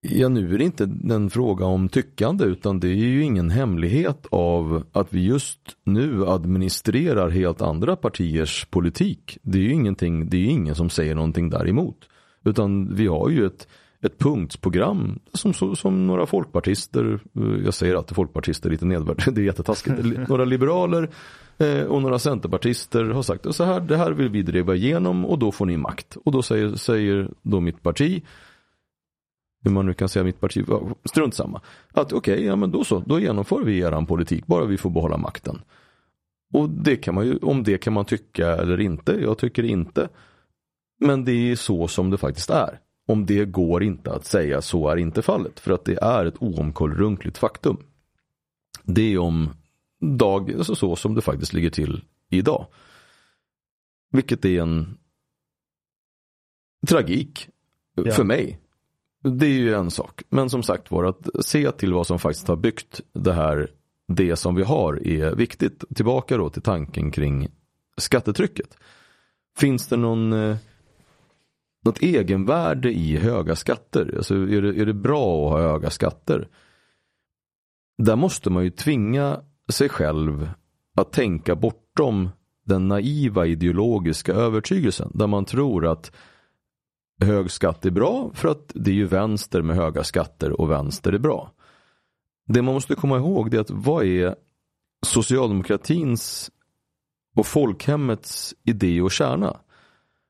Ja, 0.00 0.28
nu 0.28 0.54
är 0.54 0.58
det 0.58 0.64
inte 0.64 0.84
en 1.10 1.30
fråga 1.30 1.66
om 1.66 1.88
tyckande 1.88 2.44
utan 2.44 2.80
det 2.80 2.88
är 2.88 2.94
ju 2.94 3.22
ingen 3.22 3.50
hemlighet 3.50 4.26
av 4.30 4.84
att 4.92 5.12
vi 5.12 5.24
just 5.24 5.60
nu 5.84 6.26
administrerar 6.26 7.30
helt 7.30 7.62
andra 7.62 7.96
partiers 7.96 8.66
politik. 8.70 9.38
Det 9.42 9.58
är 9.58 9.62
ju 9.62 9.72
ingenting, 9.72 10.28
det 10.28 10.36
är 10.36 10.44
ingen 10.44 10.74
som 10.74 10.90
säger 10.90 11.14
någonting 11.14 11.50
däremot. 11.50 12.08
Utan 12.44 12.94
vi 12.94 13.06
har 13.06 13.30
ju 13.30 13.46
ett, 13.46 13.68
ett 14.02 14.18
punktsprogram 14.18 15.18
som, 15.32 15.54
som, 15.54 15.76
som 15.76 16.06
några 16.06 16.26
folkpartister, 16.26 17.20
eh, 17.36 17.64
jag 17.64 17.74
säger 17.74 17.94
alltid 17.94 18.16
folkpartister 18.16 18.70
lite 18.70 18.86
nedvärderat, 18.86 19.34
det 19.34 19.40
är 19.40 19.44
jättetaskigt, 19.44 20.28
några 20.28 20.44
liberaler 20.44 21.10
eh, 21.58 21.82
och 21.82 22.02
några 22.02 22.18
centerpartister 22.18 23.04
har 23.04 23.22
sagt 23.22 23.54
så 23.54 23.64
här, 23.64 23.80
det 23.80 23.96
här 23.96 24.10
vill 24.10 24.28
vi 24.28 24.42
driva 24.42 24.74
igenom 24.74 25.24
och 25.24 25.38
då 25.38 25.52
får 25.52 25.66
ni 25.66 25.76
makt. 25.76 26.16
Och 26.24 26.32
då 26.32 26.42
säger, 26.42 26.74
säger 26.74 27.30
då 27.42 27.60
mitt 27.60 27.82
parti, 27.82 28.22
hur 29.64 29.70
man 29.70 29.86
nu 29.86 29.94
kan 29.94 30.08
säga 30.08 30.24
mitt 30.24 30.40
parti, 30.40 30.64
strunt 31.04 31.34
samma. 31.34 31.60
Att 31.92 32.12
okej, 32.12 32.44
ja 32.44 32.56
men 32.56 32.70
då 32.70 32.84
så, 32.84 33.02
då 33.06 33.20
genomför 33.20 33.64
vi 33.64 33.78
eran 33.78 34.06
politik, 34.06 34.46
bara 34.46 34.64
vi 34.64 34.76
får 34.76 34.90
behålla 34.90 35.16
makten. 35.16 35.60
Och 36.52 36.70
det 36.70 36.96
kan 36.96 37.14
man 37.14 37.26
ju, 37.26 37.36
om 37.36 37.62
det 37.62 37.78
kan 37.78 37.92
man 37.92 38.04
tycka 38.04 38.56
eller 38.56 38.80
inte, 38.80 39.12
jag 39.12 39.38
tycker 39.38 39.62
inte. 39.62 40.08
Men 41.00 41.24
det 41.24 41.32
är 41.32 41.56
så 41.56 41.88
som 41.88 42.10
det 42.10 42.18
faktiskt 42.18 42.50
är. 42.50 42.78
Om 43.08 43.26
det 43.26 43.44
går 43.44 43.82
inte 43.82 44.12
att 44.12 44.24
säga 44.24 44.62
så 44.62 44.88
är 44.88 44.96
inte 44.96 45.22
fallet, 45.22 45.60
för 45.60 45.72
att 45.72 45.84
det 45.84 45.98
är 46.02 46.24
ett 46.24 46.42
oomkullrunkligt 46.42 47.38
faktum. 47.38 47.76
Det 48.82 49.12
är 49.12 49.18
om 49.18 49.50
dag, 50.00 50.52
alltså 50.52 50.74
så 50.74 50.96
som 50.96 51.14
det 51.14 51.20
faktiskt 51.20 51.52
ligger 51.52 51.70
till 51.70 52.04
idag. 52.30 52.66
Vilket 54.10 54.44
är 54.44 54.60
en 54.62 54.98
tragik 56.86 57.48
Ja. 57.94 58.12
för 58.12 58.24
mig. 58.24 58.58
Det 59.22 59.46
är 59.46 59.50
ju 59.50 59.74
en 59.74 59.90
sak. 59.90 60.22
Men 60.28 60.50
som 60.50 60.62
sagt 60.62 60.90
var 60.90 61.04
att 61.04 61.28
se 61.46 61.72
till 61.72 61.92
vad 61.92 62.06
som 62.06 62.18
faktiskt 62.18 62.48
har 62.48 62.56
byggt 62.56 63.00
det 63.12 63.32
här, 63.32 63.70
det 64.08 64.36
som 64.36 64.54
vi 64.54 64.62
har 64.62 65.06
är 65.06 65.34
viktigt. 65.34 65.84
Tillbaka 65.94 66.36
då 66.36 66.50
till 66.50 66.62
tanken 66.62 67.10
kring 67.10 67.48
skattetrycket. 67.96 68.76
Finns 69.56 69.88
det 69.88 69.96
någon 69.96 70.32
eh, 70.32 70.56
något 71.88 72.02
egenvärde 72.02 72.92
i 72.92 73.16
höga 73.16 73.56
skatter? 73.56 74.14
Alltså 74.16 74.34
är 74.34 74.62
det, 74.62 74.80
är 74.80 74.86
det 74.86 74.94
bra 74.94 75.46
att 75.46 75.52
ha 75.52 75.72
höga 75.72 75.90
skatter? 75.90 76.48
Där 77.98 78.16
måste 78.16 78.50
man 78.50 78.64
ju 78.64 78.70
tvinga 78.70 79.40
sig 79.68 79.88
själv 79.88 80.50
att 80.96 81.12
tänka 81.12 81.56
bortom 81.56 82.28
den 82.64 82.88
naiva 82.88 83.46
ideologiska 83.46 84.32
övertygelsen 84.32 85.10
där 85.14 85.26
man 85.26 85.44
tror 85.44 85.86
att 85.86 86.12
hög 87.20 87.50
skatt 87.50 87.86
är 87.86 87.90
bra 87.90 88.30
för 88.34 88.48
att 88.48 88.72
det 88.74 88.90
är 88.90 88.94
ju 88.94 89.04
vänster 89.04 89.62
med 89.62 89.76
höga 89.76 90.04
skatter 90.04 90.60
och 90.60 90.70
vänster 90.70 91.12
är 91.12 91.18
bra. 91.18 91.52
Det 92.46 92.62
man 92.62 92.74
måste 92.74 92.94
komma 92.94 93.16
ihåg 93.16 93.54
är 93.54 93.60
att 93.60 93.70
vad 93.70 94.04
är 94.04 94.34
socialdemokratins 95.06 96.50
och 97.36 97.46
folkhemmets 97.46 98.54
idé 98.64 99.00
och 99.00 99.10
kärna? 99.12 99.56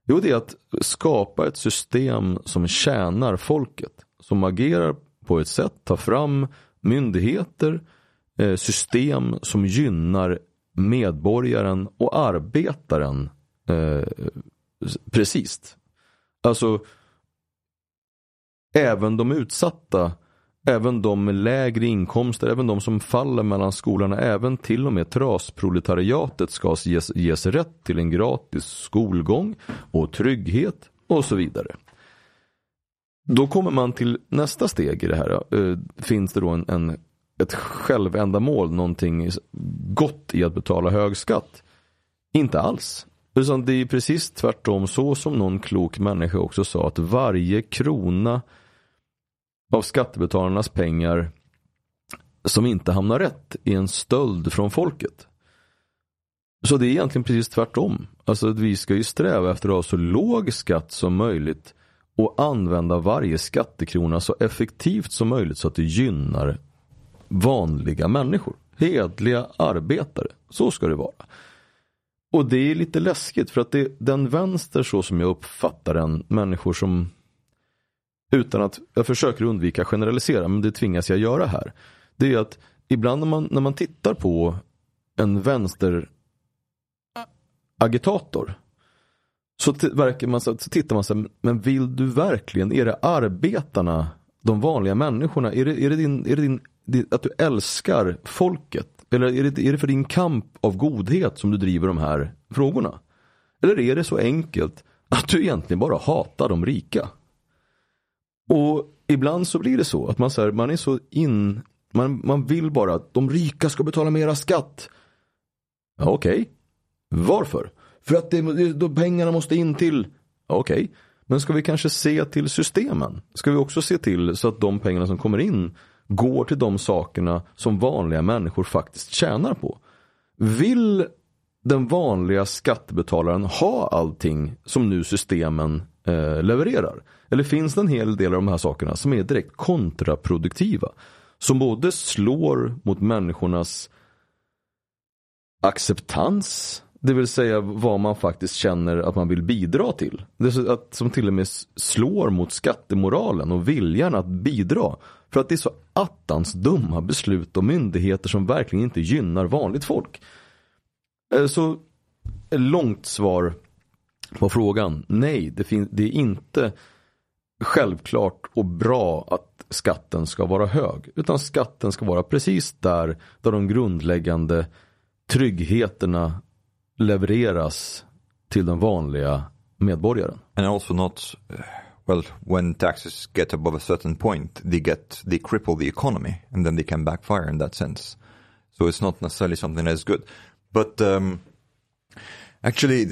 Jo, 0.09 0.21
det 0.21 0.31
är 0.31 0.37
att 0.37 0.55
skapa 0.81 1.47
ett 1.47 1.57
system 1.57 2.39
som 2.45 2.67
tjänar 2.67 3.37
folket. 3.37 3.93
Som 4.21 4.45
agerar 4.45 4.97
på 5.27 5.41
ett 5.41 5.49
sätt, 5.49 5.85
tar 5.85 5.97
fram 5.97 6.47
myndigheter, 6.81 7.81
eh, 8.39 8.57
system 8.57 9.39
som 9.43 9.67
gynnar 9.67 10.39
medborgaren 10.73 11.89
och 11.99 12.19
arbetaren 12.19 13.31
eh, 13.69 14.09
precis. 15.11 15.77
Alltså 16.43 16.81
även 18.75 19.17
de 19.17 19.33
utsatta, 19.33 20.13
även 20.67 21.03
de 21.03 21.25
med 21.25 21.35
lägre 21.35 21.87
inkomster, 21.87 22.47
även 22.47 22.67
de 22.67 22.81
som 22.81 23.01
faller 23.01 23.43
mellan 23.43 23.73
skolorna, 23.73 24.19
även 24.19 24.57
till 24.57 24.87
och 24.87 24.93
med 24.93 25.11
trasproletariatet 25.11 26.51
ska 26.51 26.77
ges, 26.85 27.13
ges 27.15 27.47
rätt 27.47 27.85
till 27.85 27.99
en 27.99 28.11
gratis 28.11 28.65
skolgång 28.65 29.57
och 29.91 30.13
trygghet 30.13 30.91
och 31.09 31.25
så 31.25 31.37
vidare. 31.37 31.77
Då 33.25 33.47
kommer 33.47 33.71
man 33.71 33.93
till 33.93 34.19
nästa 34.29 34.69
steg 34.69 35.03
i 35.03 35.07
det 35.07 35.17
här. 35.17 35.31
Eh, 35.31 35.79
finns 35.97 36.33
det 36.33 36.41
då 36.41 36.49
en, 36.49 36.65
en, 36.69 36.97
ett 37.43 37.55
självändamål, 37.55 38.73
någonting 38.73 39.31
gott 39.95 40.35
i 40.35 40.45
att 40.45 40.55
betala 40.55 40.91
hög 40.91 41.17
skatt? 41.17 41.63
Inte 42.33 42.61
alls. 42.61 43.07
Utan 43.35 43.65
det 43.65 43.73
är 43.73 43.87
precis 43.87 44.31
tvärtom 44.31 44.87
så 44.87 45.15
som 45.15 45.39
någon 45.39 45.61
klok 45.61 45.99
människa 45.99 46.39
också 46.39 46.65
sa 46.65 46.87
att 46.87 46.99
varje 46.99 47.63
krona 47.63 48.43
av 49.73 49.83
skattebetalarnas 49.83 50.69
pengar 50.69 51.31
som 52.45 52.67
inte 52.67 52.93
hamnar 52.93 53.19
rätt 53.19 53.57
i 53.65 53.75
en 53.75 53.89
stöld 53.89 54.53
från 54.53 54.71
folket. 54.71 55.27
Så 56.67 56.77
det 56.77 56.87
är 56.87 56.91
egentligen 56.91 57.25
precis 57.25 57.49
tvärtom. 57.49 58.07
Alltså 58.25 58.49
att 58.49 58.59
vi 58.59 58.77
ska 58.77 58.95
ju 58.95 59.05
sträva 59.05 59.53
efter 59.53 59.69
att 59.69 59.75
ha 59.75 59.83
så 59.83 59.97
låg 59.97 60.53
skatt 60.53 60.93
som 60.93 61.17
möjligt 61.17 61.75
och 62.17 62.35
använda 62.39 62.99
varje 62.99 63.39
skattekrona 63.39 64.21
så 64.21 64.37
effektivt 64.41 65.13
som 65.13 65.29
möjligt 65.29 65.59
så 65.59 65.69
att 65.69 65.75
det 65.75 65.83
gynnar 65.83 66.59
vanliga 67.29 68.09
människor. 68.09 68.57
Hedliga 68.77 69.47
arbetare. 69.57 70.29
Så 70.51 70.71
ska 70.71 70.87
det 70.87 70.95
vara. 70.95 71.27
Och 72.33 72.49
det 72.49 72.71
är 72.71 72.75
lite 72.75 73.01
läskigt 73.01 73.51
för 73.51 73.61
att 73.61 73.71
det, 73.71 73.97
den 74.01 74.29
vänster 74.29 74.83
så 74.83 75.03
som 75.03 75.21
jag 75.21 75.31
uppfattar 75.31 75.95
den, 75.95 76.25
människor 76.29 76.73
som 76.73 77.11
utan 78.33 78.63
att, 78.63 78.79
jag 78.95 79.07
försöker 79.07 79.45
undvika 79.45 79.85
generalisera 79.85 80.49
men 80.49 80.61
det 80.61 80.73
tvingas 80.73 81.11
jag 81.11 81.19
göra 81.19 81.47
här. 81.47 81.73
Det 82.17 82.35
är 82.35 82.39
att 82.39 82.59
ibland 82.89 83.21
när 83.21 83.27
man, 83.27 83.49
när 83.51 83.61
man 83.61 83.75
tittar 83.75 84.15
på 84.15 84.57
en 85.17 85.41
vänster 85.43 86.11
agitator 87.79 88.55
så, 89.61 89.73
verkar 89.93 90.27
man, 90.27 90.41
så 90.41 90.57
tittar 90.57 90.97
man 90.97 91.05
så 91.05 91.15
här, 91.15 91.27
men 91.41 91.61
vill 91.61 91.97
du 91.97 92.07
verkligen, 92.07 92.73
är 92.73 92.85
det 92.85 92.99
arbetarna, 93.03 94.09
de 94.43 94.61
vanliga 94.61 94.95
människorna, 94.95 95.53
är 95.53 95.65
det, 95.65 95.83
är 95.85 95.91
det, 95.91 95.97
din, 95.97 96.27
är 96.27 96.37
det 96.37 96.43
din, 96.43 96.61
att 97.11 97.23
du 97.23 97.31
älskar 97.39 98.19
folket? 98.25 98.89
Eller 99.11 99.27
är 99.27 99.51
det, 99.51 99.67
är 99.67 99.73
det 99.73 99.79
för 99.79 99.87
din 99.87 100.05
kamp 100.05 100.45
av 100.61 100.77
godhet 100.77 101.39
som 101.39 101.51
du 101.51 101.57
driver 101.57 101.89
de 101.89 101.99
här 101.99 102.35
frågorna? 102.51 103.01
Eller 103.63 103.81
är 103.81 103.97
det 103.97 104.05
så 104.05 104.19
enkelt 104.19 104.85
att 105.09 105.29
du 105.29 105.43
egentligen 105.43 105.79
bara 105.79 105.99
hatar 105.99 106.49
de 106.49 106.67
rika? 106.67 107.09
Och 108.49 108.87
ibland 109.09 109.47
så 109.49 109.59
blir 109.59 109.77
det 109.77 109.85
så 109.85 110.07
att 110.07 110.19
man, 110.19 110.31
så 110.31 110.43
här, 110.43 110.53
man 110.53 110.71
är 110.71 110.77
så 110.77 110.99
in, 111.11 111.61
man, 111.93 112.21
man 112.25 112.47
vill 112.47 112.71
bara 112.71 112.95
att 112.95 113.15
de 113.15 113.31
rika 113.31 113.69
ska 113.69 113.83
betala 113.83 114.11
mera 114.11 114.35
skatt. 114.35 114.89
Ja, 115.99 116.11
Okej, 116.11 116.41
okay. 116.41 116.47
varför? 117.09 117.71
För 118.03 118.17
att 118.17 118.31
det, 118.31 118.73
då 118.73 118.89
pengarna 118.89 119.33
måste 119.33 119.57
in 119.57 119.75
till, 119.75 120.07
ja, 120.49 120.55
okej, 120.55 120.75
okay. 120.75 120.89
men 121.27 121.41
ska 121.41 121.53
vi 121.53 121.63
kanske 121.63 121.91
se 121.91 122.25
till 122.25 122.49
systemen? 122.49 123.21
Ska 123.35 123.51
vi 123.51 123.57
också 123.57 123.83
se 123.83 123.99
till 123.99 124.37
så 124.37 124.49
att 124.49 124.61
de 124.61 124.79
pengarna 124.79 125.07
som 125.07 125.19
kommer 125.19 125.39
in 125.39 125.75
går 126.09 126.45
till 126.45 126.59
de 126.59 126.79
sakerna 126.79 127.43
som 127.55 127.79
vanliga 127.79 128.23
människor 128.23 128.65
faktiskt 128.65 129.15
tjänar 129.15 129.55
på. 129.55 129.79
Vill 130.37 131.07
den 131.65 131.89
vanliga 131.89 132.47
skattebetalaren 132.47 133.45
ha 133.45 133.89
allting 133.93 134.55
som 134.65 134.91
nu 134.91 135.05
systemen 135.05 135.83
eh, 136.07 136.43
levererar? 136.43 137.03
Eller 137.31 137.45
finns 137.45 137.75
det 137.75 137.81
en 137.81 137.89
hel 137.89 138.17
del 138.17 138.27
av 138.27 138.43
de 138.43 138.49
här 138.49 138.57
sakerna 138.57 138.97
som 138.97 139.13
är 139.13 139.23
direkt 139.23 139.57
kontraproduktiva? 139.57 140.89
Som 141.39 141.59
både 141.59 141.93
slår 141.93 142.79
mot 142.83 143.01
människornas 143.01 143.91
acceptans, 145.63 146.83
det 147.01 147.15
vill 147.15 147.29
säga 147.29 147.61
vad 147.61 148.01
man 148.01 148.17
faktiskt 148.17 148.55
känner 148.55 148.97
att 148.97 149.15
man 149.15 149.29
vill 149.29 149.43
bidra 149.43 149.93
till. 149.93 150.25
Det 150.37 150.57
är 150.57 150.73
att, 150.73 150.95
som 150.95 151.11
till 151.11 151.27
och 151.27 151.35
med 151.35 151.49
slår 151.77 152.31
mot 152.31 152.53
skattemoralen 152.53 153.53
och 153.53 153.69
viljan 153.69 154.15
att 154.15 154.27
bidra. 154.27 154.97
För 155.31 155.41
att 155.41 155.49
det 155.49 155.55
är 155.55 155.57
så 155.57 155.71
attans 155.93 156.53
dumma 156.53 157.01
beslut 157.01 157.57
och 157.57 157.65
myndigheter 157.65 158.29
som 158.29 158.47
verkligen 158.47 158.85
inte 158.85 159.01
gynnar 159.01 159.45
vanligt 159.45 159.85
folk. 159.85 160.23
Eh, 161.35 161.47
så 161.47 161.79
långt 162.51 163.07
svar 163.07 163.55
på 164.39 164.49
frågan. 164.49 165.05
Nej, 165.09 165.51
det, 165.51 165.89
det 165.91 166.03
är 166.03 166.11
inte 166.11 166.73
självklart 167.61 168.41
och 168.55 168.65
bra 168.65 169.29
att 169.31 169.67
skatten 169.71 170.27
ska 170.27 170.47
vara 170.47 170.67
hög. 170.67 171.11
Utan 171.17 171.39
skatten 171.39 171.93
ska 171.93 172.05
vara 172.05 172.23
precis 172.23 172.73
där, 172.73 173.19
där 173.41 173.53
de 173.53 173.69
grundläggande 173.69 174.67
tryggheterna 175.29 176.43
levereras 176.99 178.05
till 178.49 178.67
den 178.67 178.79
vanliga 178.79 179.45
medborgaren. 179.77 180.39
And 180.55 180.67
also 180.67 180.95
not, 180.95 181.35
eh, 181.49 181.61
well, 182.07 182.23
when 182.41 182.75
taxes 182.75 183.29
get 183.35 183.55
above 183.55 183.77
a 183.77 183.81
certain 183.81 184.17
point, 184.17 184.63
they 184.71 184.81
get, 184.81 185.23
they 185.31 185.39
cripple 185.39 185.79
the 185.79 185.89
economy 185.89 186.35
and 186.51 186.67
then 186.67 186.77
they 186.77 186.85
can 186.85 187.05
backfire 187.05 187.51
in 187.51 187.59
that 187.59 187.75
sense. 187.75 188.17
So 188.79 188.89
it's 188.89 189.05
not 189.05 189.21
necessarily 189.21 189.57
something 189.57 189.85
that's 189.85 190.05
good. 190.05 190.23
But 190.73 191.01
um, 191.01 191.41
actually, 192.63 193.07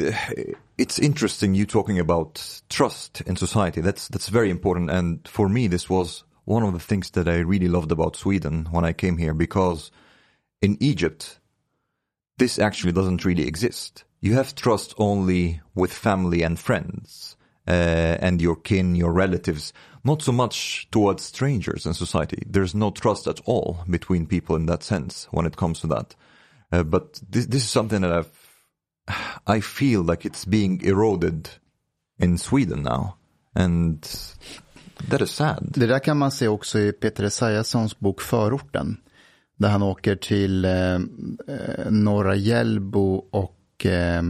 it's 0.79 0.99
interesting 0.99 1.55
you 1.55 1.67
talking 1.67 1.99
about 1.99 2.63
trust 2.69 3.21
in 3.23 3.37
society. 3.37 3.81
That's, 3.81 4.09
that's 4.09 4.29
very 4.29 4.51
important. 4.51 4.91
And 4.91 5.27
for 5.27 5.49
me, 5.49 5.67
this 5.67 5.89
was 5.89 6.25
one 6.45 6.63
of 6.63 6.73
the 6.73 6.81
things 6.81 7.11
that 7.11 7.29
I 7.29 7.39
really 7.39 7.69
loved 7.69 7.93
about 7.93 8.17
Sweden 8.17 8.69
when 8.71 8.85
I 8.85 8.93
came 8.93 9.19
here 9.19 9.35
because 9.35 9.91
in 10.63 10.77
Egypt, 10.81 11.39
this 12.39 12.59
actually 12.59 12.93
doesn't 12.93 13.25
really 13.25 13.47
exist. 13.47 14.05
You 14.21 14.35
have 14.35 14.55
trust 14.55 14.95
only 14.99 15.61
with 15.75 15.93
family 15.93 16.43
and 16.43 16.59
friends 16.59 17.37
uh, 17.67 18.17
and 18.21 18.41
your 18.41 18.57
kin, 18.57 18.95
your 18.95 19.13
relatives, 19.13 19.73
not 20.05 20.23
so 20.23 20.33
much 20.33 20.89
towards 20.91 21.25
strangers 21.25 21.85
in 21.85 21.95
society. 21.95 22.43
There's 22.47 22.75
no 22.75 22.91
trust 22.91 23.27
at 23.27 23.41
all 23.45 23.85
between 23.89 24.27
people 24.27 24.57
in 24.57 24.67
that 24.67 24.83
sense 24.83 25.27
when 25.31 25.47
it 25.47 25.57
comes 25.57 25.81
to 25.81 25.89
that. 25.89 26.15
Uh, 26.71 26.83
but 26.83 27.21
this, 27.29 27.47
this 27.47 27.65
is 27.65 27.71
something 27.71 28.03
that 28.03 28.13
I've, 28.13 28.46
I 29.57 29.61
feel 29.61 30.05
like 30.05 30.29
it's 30.29 30.47
being 30.47 30.85
eroded 30.85 31.49
in 32.23 32.39
Sweden 32.39 32.83
now. 32.83 33.17
And 33.55 34.07
that 35.11 35.21
is 35.21 35.31
sad. 35.31 35.73
Det 35.75 35.87
där 35.87 35.99
kan 35.99 36.19
man 36.19 36.31
se 36.31 36.49
också 36.49 36.79
i 36.79 36.93
Peter 36.93 37.25
Esaiassons 37.25 37.99
bok 37.99 38.21
Förorten. 38.21 38.97
Där 39.57 39.69
han 39.69 39.83
åker 39.83 40.17
till 40.17 40.65
eh, 40.65 40.73
eh 40.73 41.01
Norra 41.91 42.35
Hjällbo 42.35 43.25
och 43.31 43.87
eh, 43.87 44.23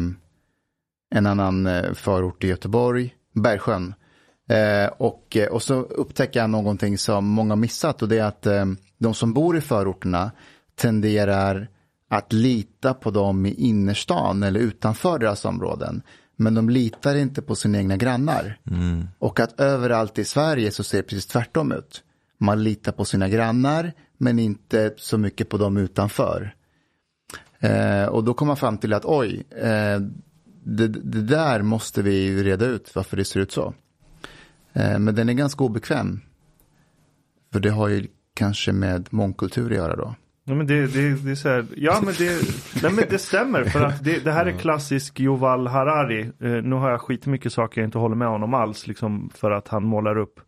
en 1.10 1.26
annan 1.26 1.66
eh, 1.66 1.92
förort 1.92 2.44
i 2.44 2.48
Göteborg, 2.48 3.14
Bergsjön. 3.34 3.94
Eh, 4.48 4.86
och, 4.98 5.36
eh, 5.36 5.48
och 5.48 5.62
så 5.62 5.74
upptäcker 5.74 6.40
han 6.40 6.50
någonting 6.50 6.98
som 6.98 7.26
många 7.26 7.56
missat 7.56 8.02
och 8.02 8.08
det 8.08 8.18
är 8.18 8.24
att 8.24 8.46
eh, 8.46 8.64
de 8.98 9.14
som 9.14 9.32
bor 9.32 9.56
i 9.56 9.60
förorterna 9.60 10.30
tenderar 10.74 11.68
att 12.08 12.32
lita 12.32 12.94
på 12.94 13.10
dem 13.10 13.46
i 13.46 13.54
innerstan 13.54 14.42
eller 14.42 14.60
utanför 14.60 15.18
deras 15.18 15.44
områden. 15.44 16.02
Men 16.36 16.54
de 16.54 16.70
litar 16.70 17.14
inte 17.14 17.42
på 17.42 17.54
sina 17.54 17.78
egna 17.78 17.96
grannar. 17.96 18.58
Och 19.18 19.40
att 19.40 19.60
överallt 19.60 20.18
i 20.18 20.24
Sverige 20.24 20.70
så 20.70 20.84
ser 20.84 20.98
det 20.98 21.02
precis 21.02 21.26
tvärtom 21.26 21.72
ut. 21.72 22.02
Man 22.38 22.64
litar 22.64 22.92
på 22.92 23.04
sina 23.04 23.28
grannar 23.28 23.92
men 24.18 24.38
inte 24.38 24.94
så 24.96 25.18
mycket 25.18 25.48
på 25.48 25.56
dem 25.56 25.76
utanför. 25.76 26.54
Eh, 27.58 28.04
och 28.04 28.24
då 28.24 28.34
kommer 28.34 28.50
man 28.50 28.56
fram 28.56 28.78
till 28.78 28.92
att 28.92 29.04
oj, 29.04 29.46
eh, 29.50 30.00
det, 30.64 30.88
det 30.88 31.22
där 31.22 31.62
måste 31.62 32.02
vi 32.02 32.42
reda 32.42 32.66
ut 32.66 32.94
varför 32.94 33.16
det 33.16 33.24
ser 33.24 33.40
ut 33.40 33.52
så. 33.52 33.74
Eh, 34.72 34.98
men 34.98 35.14
den 35.14 35.28
är 35.28 35.32
ganska 35.32 35.64
obekväm. 35.64 36.20
För 37.52 37.60
det 37.60 37.70
har 37.70 37.88
ju 37.88 38.06
kanske 38.34 38.72
med 38.72 39.08
mångkultur 39.10 39.70
att 39.70 39.76
göra 39.76 39.96
då. 39.96 40.14
Ja 40.48 40.54
men 40.54 40.66
det, 40.66 40.86
det, 40.86 41.24
det 41.24 41.30
är 41.30 41.34
så 41.34 41.48
här, 41.48 41.66
ja 41.76 42.00
men 42.04 42.14
det, 42.18 42.42
nej, 42.82 42.92
men 42.92 43.04
det 43.10 43.18
stämmer 43.18 43.64
för 43.64 43.80
att 43.80 44.04
det, 44.04 44.24
det 44.24 44.32
här 44.32 44.46
är 44.46 44.52
klassisk 44.52 45.20
Yuval 45.20 45.66
Harari. 45.66 46.20
Eh, 46.20 46.50
nu 46.50 46.74
har 46.74 46.90
jag 46.90 47.00
skitmycket 47.00 47.52
saker 47.52 47.80
jag 47.80 47.88
inte 47.88 47.98
håller 47.98 48.16
med 48.16 48.28
honom 48.28 48.54
alls 48.54 48.86
liksom 48.86 49.30
för 49.34 49.50
att 49.50 49.68
han 49.68 49.84
målar 49.84 50.18
upp 50.18 50.40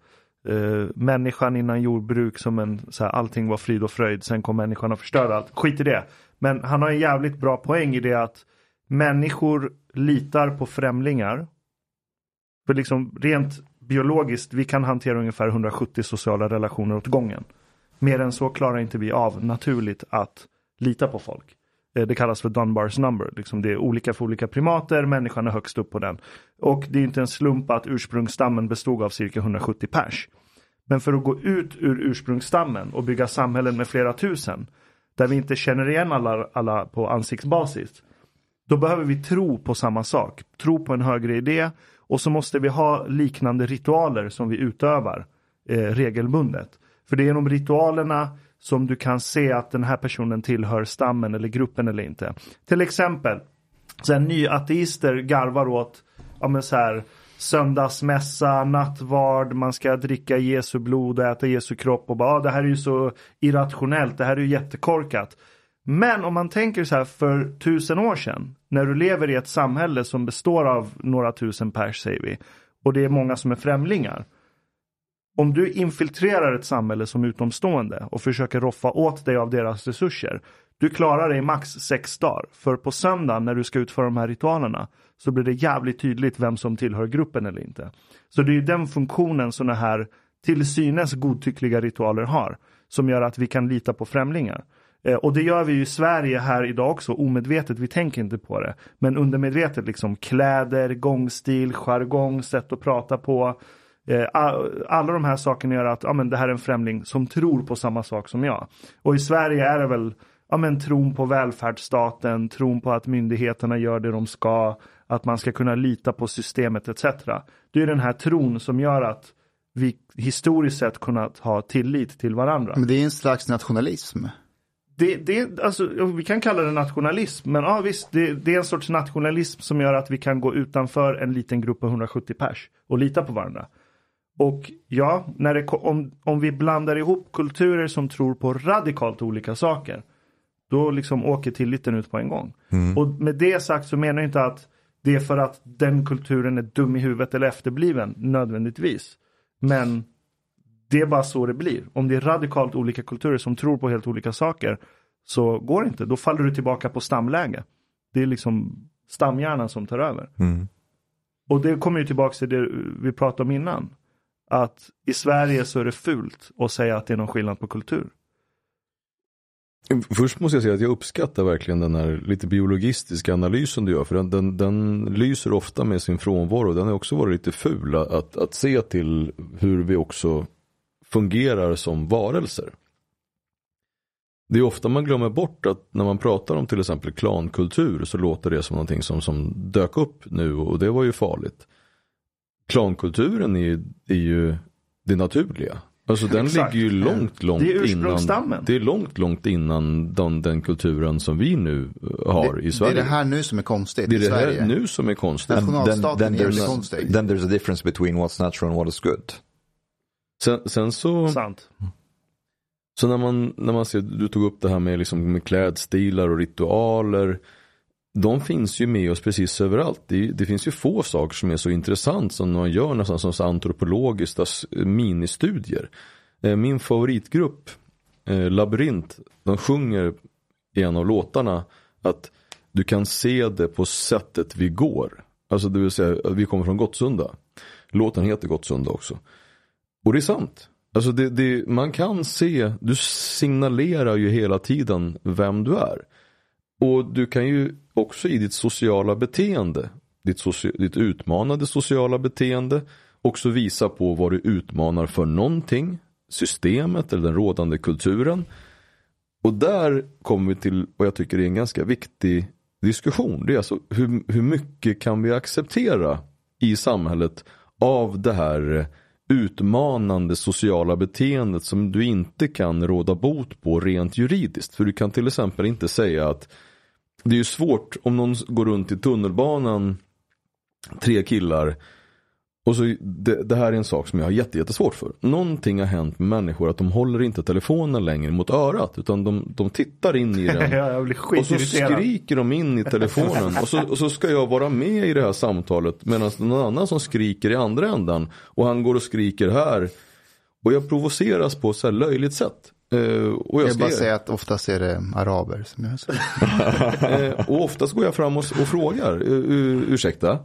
eh, 0.49 0.86
människan 0.94 1.57
innan 1.57 1.82
jordbruk 1.82 2.38
som 2.38 2.59
en, 2.59 2.80
så 2.88 3.05
här, 3.05 3.11
allting 3.11 3.49
var 3.49 3.57
frid 3.57 3.82
och 3.82 3.90
fröjd, 3.90 4.24
sen 4.24 4.42
kom 4.42 4.57
människan 4.57 4.92
och 4.92 5.01
förstörde 5.01 5.36
allt. 5.36 5.51
Skit 5.55 5.80
i 5.80 5.84
det. 5.84 6.05
Men 6.38 6.64
han 6.64 6.82
har 6.82 6.90
en 6.90 6.99
jävligt 6.99 7.38
bra 7.38 7.57
poäng 7.57 7.94
i 7.94 8.01
det 8.01 8.14
att 8.14 8.36
människor 8.88 9.72
litar 9.94 10.51
på 10.51 10.66
främlingar. 10.66 11.46
För 12.66 12.74
liksom 12.74 13.16
rent 13.20 13.53
biologiskt, 13.80 14.55
vi 14.55 14.64
kan 14.64 14.84
hantera 14.84 15.18
ungefär 15.18 15.49
170 15.49 16.03
sociala 16.03 16.49
relationer 16.49 16.96
åt 16.96 17.07
gången. 17.07 17.44
Mer 17.99 18.20
än 18.20 18.32
så 18.32 18.49
klarar 18.49 18.78
inte 18.78 18.99
vi 18.99 19.12
av 19.12 19.44
naturligt 19.44 20.05
att 20.11 20.46
lita 20.78 21.09
på 21.09 21.18
folk. 21.18 21.44
Eh, 21.96 22.07
det 22.07 22.14
kallas 22.14 22.40
för 22.40 22.49
Dunbars 22.49 22.99
number. 22.99 23.30
Liksom 23.36 23.62
det 23.62 23.72
är 23.72 23.76
olika 23.76 24.12
för 24.12 24.24
olika 24.24 24.49
primater, 24.49 25.07
människan 25.07 25.46
är 25.46 25.51
högst 25.51 25.78
upp 25.78 25.90
på 25.90 25.99
den. 25.99 26.18
Och 26.62 26.84
det 26.88 26.99
är 26.99 27.05
inte 27.05 27.20
en 27.20 27.26
slump 27.26 27.70
att 27.70 27.86
ursprungsstammen 27.86 28.68
bestod 28.68 29.03
av 29.03 29.09
cirka 29.09 29.40
170 29.40 29.86
pers. 29.86 30.28
Men 30.84 31.01
för 31.01 31.12
att 31.12 31.24
gå 31.24 31.40
ut 31.40 31.76
ur 31.78 32.01
ursprungsstammen 32.01 32.92
och 32.92 33.05
bygga 33.05 33.26
samhällen 33.26 33.76
med 33.76 33.88
flera 33.88 34.12
tusen, 34.12 34.66
där 35.14 35.26
vi 35.26 35.36
inte 35.36 35.57
känner 35.57 35.90
igen 35.90 36.12
alla, 36.12 36.49
alla 36.53 36.86
på 36.86 37.09
ansiktsbasis, 37.09 38.03
då 38.68 38.76
behöver 38.76 39.05
vi 39.05 39.22
tro 39.22 39.59
på 39.59 39.74
samma 39.74 40.05
sak. 40.05 40.42
Tro 40.62 40.84
på 40.84 40.92
en 40.94 41.01
högre 41.01 41.36
idé 41.36 41.70
och 41.96 42.20
så 42.20 42.30
måste 42.30 42.59
vi 42.59 42.68
ha 42.68 43.07
liknande 43.07 43.66
ritualer 43.66 44.28
som 44.28 44.49
vi 44.49 44.57
utövar 44.57 45.26
eh, 45.68 45.78
regelbundet. 45.78 46.78
För 47.09 47.16
det 47.16 47.22
är 47.22 47.24
genom 47.24 47.48
ritualerna 47.48 48.38
som 48.59 48.86
du 48.86 48.96
kan 48.96 49.20
se 49.20 49.52
att 49.52 49.70
den 49.70 49.84
här 49.84 49.96
personen 49.96 50.42
tillhör 50.42 50.84
stammen 50.84 51.34
eller 51.34 51.48
gruppen 51.48 51.88
eller 51.88 52.02
inte. 52.02 52.34
Till 52.68 52.80
exempel, 52.80 53.40
så 54.02 54.12
här, 54.12 54.20
nyateister 54.20 55.16
garvar 55.16 55.68
åt 55.68 56.02
ja, 56.40 56.48
men 56.48 56.62
så 56.62 56.76
här, 56.76 57.04
söndagsmässa, 57.38 58.64
nattvard, 58.64 59.52
man 59.52 59.72
ska 59.72 59.96
dricka 59.96 60.36
Jesu 60.36 60.78
blod 60.78 61.18
och 61.18 61.24
äta 61.24 61.46
Jesu 61.46 61.74
kropp 61.74 62.11
och 62.11 62.16
bara 62.16 62.28
ah, 62.28 62.40
det 62.40 62.50
här 62.50 62.64
är 62.64 62.68
ju 62.68 62.76
så 62.76 63.12
irrationellt, 63.40 64.18
det 64.18 64.24
här 64.24 64.36
är 64.36 64.40
ju 64.40 64.46
jättekorkat. 64.46 65.36
Men 65.84 66.24
om 66.24 66.34
man 66.34 66.48
tänker 66.48 66.84
så 66.84 66.96
här 66.96 67.04
för 67.04 67.59
tusen 67.59 67.98
år 67.98 68.16
sedan, 68.16 68.54
när 68.68 68.84
du 68.84 68.94
lever 68.94 69.30
i 69.30 69.34
ett 69.34 69.48
samhälle 69.48 70.04
som 70.04 70.26
består 70.26 70.64
av 70.64 70.92
några 70.96 71.32
tusen 71.32 71.70
pers 71.70 72.00
säger 72.02 72.22
vi, 72.22 72.38
och 72.84 72.92
det 72.92 73.04
är 73.04 73.09
många 73.09 73.36
som 73.36 73.52
är 73.52 73.56
främlingar. 73.56 74.24
Om 75.39 75.53
du 75.55 75.72
infiltrerar 75.72 76.55
ett 76.55 76.64
samhälle 76.64 77.07
som 77.07 77.24
utomstående 77.24 78.09
och 78.11 78.20
försöker 78.20 78.61
roffa 78.61 78.91
åt 78.91 79.24
dig 79.24 79.36
av 79.36 79.51
deras 79.51 79.86
resurser, 79.86 80.41
du 80.78 80.91
klarar 80.91 81.28
dig 81.28 81.43
max 81.43 81.68
sex 81.68 82.18
dagar. 82.18 82.45
För 82.53 82.76
på 82.76 82.91
söndagen 82.91 83.45
när 83.45 83.55
du 83.55 83.64
ska 83.64 83.78
utföra 83.78 84.05
de 84.05 84.16
här 84.16 84.28
ritualerna 84.28 84.89
så 85.16 85.30
blir 85.30 85.45
det 85.45 85.53
jävligt 85.53 86.01
tydligt 86.01 86.41
vem 86.41 86.57
som 86.57 86.76
tillhör 86.76 87.07
gruppen 87.07 87.47
eller 87.47 87.61
inte. 87.61 87.91
Så 88.28 88.43
det 88.43 88.53
är 88.53 88.55
ju 88.55 88.61
den 88.62 88.86
funktionen 88.86 89.53
sådana 89.53 89.74
här 89.74 90.07
till 90.45 90.66
synes 90.66 91.12
godtyckliga 91.12 91.80
ritualer 91.80 92.22
har. 92.22 92.57
Som 92.89 93.09
gör 93.09 93.22
att 93.22 93.39
vi 93.39 93.47
kan 93.47 93.68
lita 93.68 93.93
på 93.93 94.05
främlingar. 94.05 94.64
Eh, 95.05 95.14
Och 95.14 95.32
det 95.32 95.43
gör 95.43 95.64
vi 95.64 95.72
ju 95.72 95.82
i 95.82 95.86
Sverige 95.86 96.39
här 96.39 96.64
idag 96.64 96.91
också, 96.91 97.12
omedvetet, 97.12 97.78
vi 97.78 97.89
tänker 97.89 98.20
inte 98.20 98.39
på 98.39 98.61
det. 98.61 98.74
Men 98.99 99.16
undermedvetet 99.16 99.86
liksom 99.86 100.16
kläder, 100.16 100.95
gångstil, 100.95 101.72
jargong, 101.72 102.43
sätt 102.43 102.72
att 102.72 102.80
prata 102.80 103.18
på. 103.18 103.61
Eh, 104.09 104.26
Alla 104.88 105.12
de 105.12 105.24
här 105.24 105.36
sakerna 105.36 105.74
gör 105.74 105.84
att 105.84 106.02
ja, 106.02 106.12
men 106.12 106.30
det 106.30 106.36
här 106.36 106.48
är 106.48 106.52
en 106.52 106.59
främling 106.59 107.04
som 107.04 107.26
tror 107.26 107.62
på 107.62 107.76
samma 107.76 108.02
sak 108.02 108.28
som 108.28 108.44
jag. 108.44 108.66
Och 109.02 109.14
i 109.14 109.18
Sverige 109.18 109.64
är 109.68 109.78
det 109.78 109.86
väl 109.86 110.14
ja, 110.48 110.56
men 110.56 110.80
tron 110.80 111.14
på 111.14 111.24
välfärdsstaten, 111.24 112.48
tron 112.48 112.80
på 112.80 112.92
att 112.92 113.06
myndigheterna 113.06 113.78
gör 113.78 114.00
det 114.00 114.11
de 114.11 114.26
ska, 114.26 114.78
att 115.06 115.24
man 115.24 115.38
ska 115.38 115.52
kunna 115.52 115.74
lita 115.74 116.12
på 116.12 116.26
systemet 116.26 116.88
etc. 116.88 117.04
Det 117.70 117.82
är 117.82 117.86
den 117.86 118.00
här 118.00 118.12
tron 118.12 118.61
som 118.61 118.80
gör 118.80 119.02
att 119.02 119.24
vi 119.74 119.96
historiskt 120.16 120.78
sett 120.78 120.98
kunnat 121.00 121.38
ha 121.38 121.62
tillit 121.62 122.18
till 122.18 122.34
varandra. 122.34 122.74
Men 122.76 122.88
det 122.88 122.94
är 122.94 123.04
en 123.04 123.11
slags 123.11 123.48
nationalism. 123.48 124.24
Det, 124.96 125.16
det, 125.16 125.61
alltså, 125.61 125.86
vi 126.04 126.24
kan 126.24 126.40
kalla 126.40 126.62
det 126.62 126.72
nationalism, 126.72 127.52
men 127.52 127.62
ja, 127.62 127.80
visst, 127.80 128.12
det, 128.12 128.32
det 128.32 128.54
är 128.54 128.59
en 128.59 128.64
sorts 128.64 128.88
nationalism 128.88 129.61
som 129.61 129.80
gör 129.80 129.94
att 129.94 130.11
vi 130.11 130.18
kan 130.18 130.40
gå 130.40 130.54
utanför 130.54 131.14
en 131.14 131.32
liten 131.32 131.61
grupp 131.61 131.80
på 131.80 131.86
170 131.86 132.34
pers 132.34 132.70
och 132.88 132.98
lita 132.98 133.22
på 133.22 133.32
varandra. 133.32 133.66
Och 134.39 134.70
ja, 134.89 135.26
när 135.36 135.55
det, 135.55 135.66
om, 135.66 136.12
om 136.24 136.41
vi 136.41 136.53
blandar 136.53 136.97
ihop 136.97 137.32
kulturer 137.32 137.86
som 137.86 138.09
tror 138.09 138.34
på 138.34 138.53
radikalt 138.53 139.22
olika 139.22 139.55
saker, 139.55 140.03
då 140.70 140.91
liksom 140.91 141.24
åker 141.24 141.51
tilliten 141.51 141.95
ut 141.95 142.11
på 142.11 142.18
en 142.18 142.28
gång. 142.28 142.55
Och 142.97 143.09
med 143.09 143.34
det 143.34 143.62
sagt 143.62 143.86
så 143.86 143.97
menar 143.97 144.22
jag 144.22 144.28
inte 144.28 144.43
att 144.43 144.68
det 145.05 145.14
är 145.14 145.20
för 145.20 145.39
att 145.39 145.61
den 145.64 146.07
kulturen 146.07 146.59
är 146.59 146.62
dum 146.62 146.97
i 146.97 146.99
huvudet 146.99 147.34
eller 147.34 147.47
efterbliven 147.47 148.14
nödvändigtvis. 148.16 149.16
Men 149.61 150.05
det 150.91 151.01
är 151.01 151.07
bara 151.07 151.22
så 151.22 151.47
det 151.47 151.55
blir. 151.55 151.84
Om 151.93 152.09
det 152.09 152.16
är 152.16 152.20
radikalt 152.20 152.74
olika 152.74 153.03
kulturer 153.03 153.39
som 153.39 153.57
tror 153.57 153.78
på 153.78 153.89
helt 153.89 154.07
olika 154.07 154.32
saker 154.32 154.78
så 155.24 155.59
går 155.59 155.82
det 155.82 155.89
inte. 155.89 156.05
Då 156.05 156.16
faller 156.16 156.43
du 156.43 156.55
tillbaka 156.55 156.89
på 156.89 157.01
stamläge. 157.01 157.64
Det 158.14 158.22
är 158.22 158.26
liksom 158.26 158.76
stamhjärnan 159.09 159.68
som 159.68 159.86
tar 159.86 159.99
över. 159.99 160.28
Och 161.49 161.61
det 161.61 161.76
kommer 161.76 162.01
ju 162.01 162.07
tillbaka 162.07 162.34
till 162.34 162.49
det 162.49 162.68
vi 163.03 163.12
pratade 163.12 163.43
om 163.43 163.51
innan. 163.51 163.91
Att 164.51 164.90
i 165.07 165.14
Sverige 165.14 165.64
så 165.64 165.80
är 165.80 165.84
det 165.84 165.92
fult 165.92 166.51
att 166.59 166.72
säga 166.72 166.96
att 166.96 167.07
det 167.07 167.12
är 167.12 167.16
någon 167.16 167.28
skillnad 167.28 167.61
på 167.61 167.66
kultur. 167.66 168.11
Först 170.16 170.40
måste 170.40 170.57
jag 170.57 170.62
säga 170.62 170.74
att 170.74 170.80
jag 170.80 170.90
uppskattar 170.90 171.44
verkligen 171.44 171.80
den 171.80 171.94
här 171.94 172.22
lite 172.26 172.46
biologistiska 172.46 173.34
analysen 173.34 173.84
du 173.84 173.92
gör. 173.92 174.05
För 174.05 174.14
den, 174.14 174.30
den, 174.30 174.57
den 174.57 175.05
lyser 175.05 175.53
ofta 175.53 175.84
med 175.84 176.03
sin 176.03 176.18
frånvaro. 176.18 176.72
Den 176.72 176.86
har 176.86 176.94
också 176.94 177.16
varit 177.16 177.32
lite 177.32 177.53
ful 177.53 177.94
att, 177.94 178.36
att 178.36 178.55
se 178.55 178.82
till 178.82 179.32
hur 179.59 179.82
vi 179.82 179.96
också 179.96 180.46
fungerar 181.05 181.74
som 181.74 182.09
varelser. 182.09 182.70
Det 184.49 184.59
är 184.59 184.62
ofta 184.62 184.88
man 184.88 185.05
glömmer 185.05 185.28
bort 185.28 185.66
att 185.66 185.88
när 185.90 186.05
man 186.05 186.18
pratar 186.18 186.57
om 186.57 186.66
till 186.66 186.80
exempel 186.80 187.12
klankultur 187.12 188.05
så 188.05 188.18
låter 188.18 188.51
det 188.51 188.62
som 188.62 188.74
någonting 188.74 189.03
som, 189.03 189.20
som 189.20 189.53
dök 189.57 189.96
upp 189.96 190.24
nu 190.24 190.55
och 190.55 190.78
det 190.78 190.90
var 190.90 191.05
ju 191.05 191.12
farligt. 191.12 191.66
Klankulturen 192.68 193.56
är, 193.56 193.82
är 194.08 194.14
ju 194.14 194.56
det 195.04 195.16
naturliga. 195.16 195.78
Alltså 196.08 196.26
den 196.26 196.46
Exakt. 196.46 196.74
ligger 196.74 196.86
ju 196.88 196.92
långt, 196.92 197.42
långt 197.42 197.62
Det 197.62 197.72
är 197.72 197.90
innan. 197.90 198.64
Det 198.66 198.76
är 198.76 198.80
långt, 198.80 199.18
långt 199.18 199.46
innan 199.46 200.12
den, 200.14 200.42
den 200.42 200.62
kulturen 200.62 201.20
som 201.20 201.38
vi 201.38 201.56
nu 201.56 201.90
eh, 202.02 202.32
har 202.32 202.58
i 202.58 202.62
Det 202.62 202.68
är 202.68 202.70
Sverige. 202.70 202.94
det 202.94 203.02
här 203.02 203.24
nu 203.24 203.42
som 203.42 203.58
är 203.58 203.62
konstigt 203.62 204.10
Det 204.10 204.16
är 204.16 204.20
det 204.20 204.30
här 204.30 204.42
Sverige. 204.42 204.66
nu 204.66 204.86
som 204.86 205.08
är 205.08 205.14
konstigt. 205.14 205.56
Nationalstaten 205.56 206.18
then, 206.18 206.34
är 206.34 206.38
then, 206.38 206.52
there's, 206.52 206.66
konstig. 206.66 207.12
then 207.12 207.28
there's 207.30 207.44
a 207.44 207.48
difference 207.48 207.84
between 207.84 208.16
what's 208.16 208.42
natural 208.42 208.70
and 208.72 208.78
what 208.78 208.88
is 208.88 209.00
good. 209.00 209.32
Sen, 210.42 210.60
sen 210.66 210.92
så, 210.92 211.28
Sant. 211.28 211.68
så 213.00 213.08
när 213.08 213.16
man, 213.16 213.54
när 213.56 213.72
man 213.72 213.84
ser, 213.84 214.00
du 214.00 214.28
tog 214.28 214.44
upp 214.44 214.60
det 214.60 214.68
här 214.68 214.78
med, 214.78 214.98
liksom, 214.98 215.32
med 215.32 215.44
klädstilar 215.44 216.28
och 216.28 216.38
ritualer. 216.38 217.38
De 218.22 218.40
finns 218.40 218.80
ju 218.80 218.86
med 218.86 219.10
oss 219.10 219.20
precis 219.20 219.60
överallt. 219.60 220.00
Det, 220.06 220.32
det 220.32 220.46
finns 220.46 220.66
ju 220.66 220.70
få 220.70 221.02
saker 221.02 221.34
som 221.34 221.50
är 221.50 221.56
så 221.56 221.70
intressant 221.70 222.32
som 222.32 222.52
man 222.52 222.70
gör 222.70 222.94
nästan 222.94 223.18
som 223.18 223.46
antropologiska 223.46 224.44
ministudier. 224.70 225.90
Eh, 226.42 226.56
min 226.56 226.78
favoritgrupp, 226.78 227.70
eh, 228.26 228.50
Labyrint, 228.50 229.18
de 229.42 229.56
sjunger 229.56 230.14
i 230.74 230.82
en 230.82 230.96
av 230.96 231.06
låtarna 231.06 231.64
att 232.02 232.30
du 232.72 232.84
kan 232.84 233.06
se 233.06 233.48
det 233.48 233.68
på 233.68 233.84
sättet 233.84 234.56
vi 234.56 234.68
går. 234.68 235.24
Alltså 235.50 235.68
det 235.68 235.80
vill 235.80 235.90
säga, 235.90 236.16
vi 236.30 236.44
kommer 236.44 236.64
från 236.64 236.76
Gottsunda. 236.76 237.34
Låten 237.90 238.24
heter 238.24 238.48
Gottsunda 238.48 238.90
också. 238.90 239.18
Och 240.04 240.12
det 240.12 240.18
är 240.18 240.20
sant. 240.20 240.68
Alltså 240.94 241.12
det, 241.12 241.30
det, 241.30 241.68
man 241.68 241.92
kan 241.92 242.24
se, 242.24 242.72
du 242.80 242.94
signalerar 242.96 244.16
ju 244.16 244.28
hela 244.28 244.58
tiden 244.58 245.18
vem 245.22 245.64
du 245.64 245.76
är. 245.76 245.98
Och 246.80 247.12
du 247.12 247.26
kan 247.26 247.46
ju 247.46 247.74
också 247.99 248.28
i 248.28 248.38
ditt 248.38 248.53
sociala 248.53 249.16
beteende, 249.16 249.90
ditt, 250.24 250.38
soci, 250.38 250.70
ditt 250.78 250.96
utmanande 250.96 251.66
sociala 251.66 252.18
beteende, 252.18 252.82
också 253.22 253.49
visa 253.49 253.88
på 253.88 254.14
vad 254.14 254.32
du 254.32 254.38
utmanar 254.38 255.07
för 255.07 255.26
någonting, 255.26 255.99
systemet 256.28 257.12
eller 257.12 257.22
den 257.22 257.34
rådande 257.34 257.78
kulturen. 257.78 258.44
Och 259.42 259.55
där 259.55 260.05
kommer 260.22 260.55
vi 260.55 260.61
till 260.61 260.86
vad 260.96 261.07
jag 261.07 261.14
tycker 261.14 261.38
är 261.38 261.44
en 261.44 261.55
ganska 261.55 261.84
viktig 261.84 262.46
diskussion. 262.82 263.46
Det 263.46 263.53
är 263.53 263.57
alltså 263.57 263.78
hur, 263.90 264.32
hur 264.32 264.42
mycket 264.42 265.01
kan 265.01 265.22
vi 265.22 265.32
acceptera 265.32 266.18
i 266.61 266.76
samhället 266.76 267.44
av 267.80 268.20
det 268.22 268.32
här 268.32 268.86
utmanande 269.28 270.36
sociala 270.36 270.96
beteendet 270.96 271.62
som 271.64 271.92
du 271.92 272.05
inte 272.05 272.49
kan 272.49 272.86
råda 272.86 273.14
bot 273.14 273.61
på 273.61 273.80
rent 273.80 274.18
juridiskt. 274.18 274.74
För 274.74 274.84
du 274.84 274.92
kan 274.92 275.11
till 275.11 275.26
exempel 275.26 275.66
inte 275.66 275.88
säga 275.88 276.28
att 276.28 276.49
det 277.24 277.34
är 277.34 277.38
ju 277.38 277.44
svårt 277.44 277.96
om 278.02 278.16
någon 278.16 278.34
går 278.48 278.64
runt 278.64 278.92
i 278.92 278.96
tunnelbanan, 278.96 279.96
tre 281.00 281.22
killar 281.22 281.76
och 282.68 282.76
så, 282.76 282.94
det, 283.00 283.42
det, 283.42 283.56
här 283.56 283.72
är 283.72 283.76
en 283.76 283.84
sak 283.84 284.08
som 284.08 284.18
jag 284.18 284.26
har 284.26 284.30
jättesvårt 284.30 284.94
för. 284.94 285.12
Någonting 285.20 285.78
har 285.78 285.86
hänt 285.86 286.18
med 286.18 286.28
människor 286.28 286.70
att 286.70 286.76
de 286.76 286.92
håller 286.92 287.22
inte 287.22 287.42
telefonen 287.42 288.04
längre 288.04 288.30
mot 288.30 288.50
örat. 288.50 288.98
Utan 288.98 289.24
de, 289.24 289.52
de 289.56 289.70
tittar 289.70 290.16
in 290.16 290.38
i 290.38 290.46
den. 290.46 290.96
och 291.38 291.46
så 291.46 291.58
skriker 291.58 292.36
de 292.36 292.52
in 292.52 292.78
i 292.78 292.84
telefonen. 292.84 293.56
och, 293.62 293.68
så, 293.68 293.82
och 293.82 293.98
så 293.98 294.10
ska 294.10 294.30
jag 294.30 294.46
vara 294.46 294.68
med 294.68 295.08
i 295.08 295.14
det 295.14 295.22
här 295.22 295.32
samtalet. 295.32 296.04
Medan 296.04 296.30
någon 296.38 296.66
annan 296.66 296.86
som 296.86 297.00
skriker 297.00 297.50
i 297.50 297.54
andra 297.54 297.88
ändan. 297.88 298.28
Och 298.34 298.66
han 298.66 298.82
går 298.82 298.94
och 298.94 299.02
skriker 299.02 299.48
här. 299.48 299.88
Och 300.64 300.72
jag 300.72 300.88
provoceras 300.88 301.54
på 301.54 301.72
så 301.72 301.86
här 301.86 301.92
löjligt 301.92 302.34
sätt. 302.34 302.72
Uh, 302.95 303.32
och 303.32 303.62
jag, 303.62 303.68
jag 303.68 303.78
bara 303.78 303.91
säga 303.91 304.14
att 304.14 304.28
oftast 304.28 304.68
är 304.68 304.80
det 304.80 305.03
araber 305.14 305.64
som 305.66 305.84
gör 305.84 305.97
så. 305.97 306.12
uh, 306.12 307.51
och 307.51 307.64
oftast 307.64 307.93
går 307.93 308.05
jag 308.05 308.14
fram 308.14 308.36
och, 308.36 308.45
och 308.61 308.68
frågar. 308.68 309.22
Uh, 309.22 309.82
ursäkta. 309.93 310.39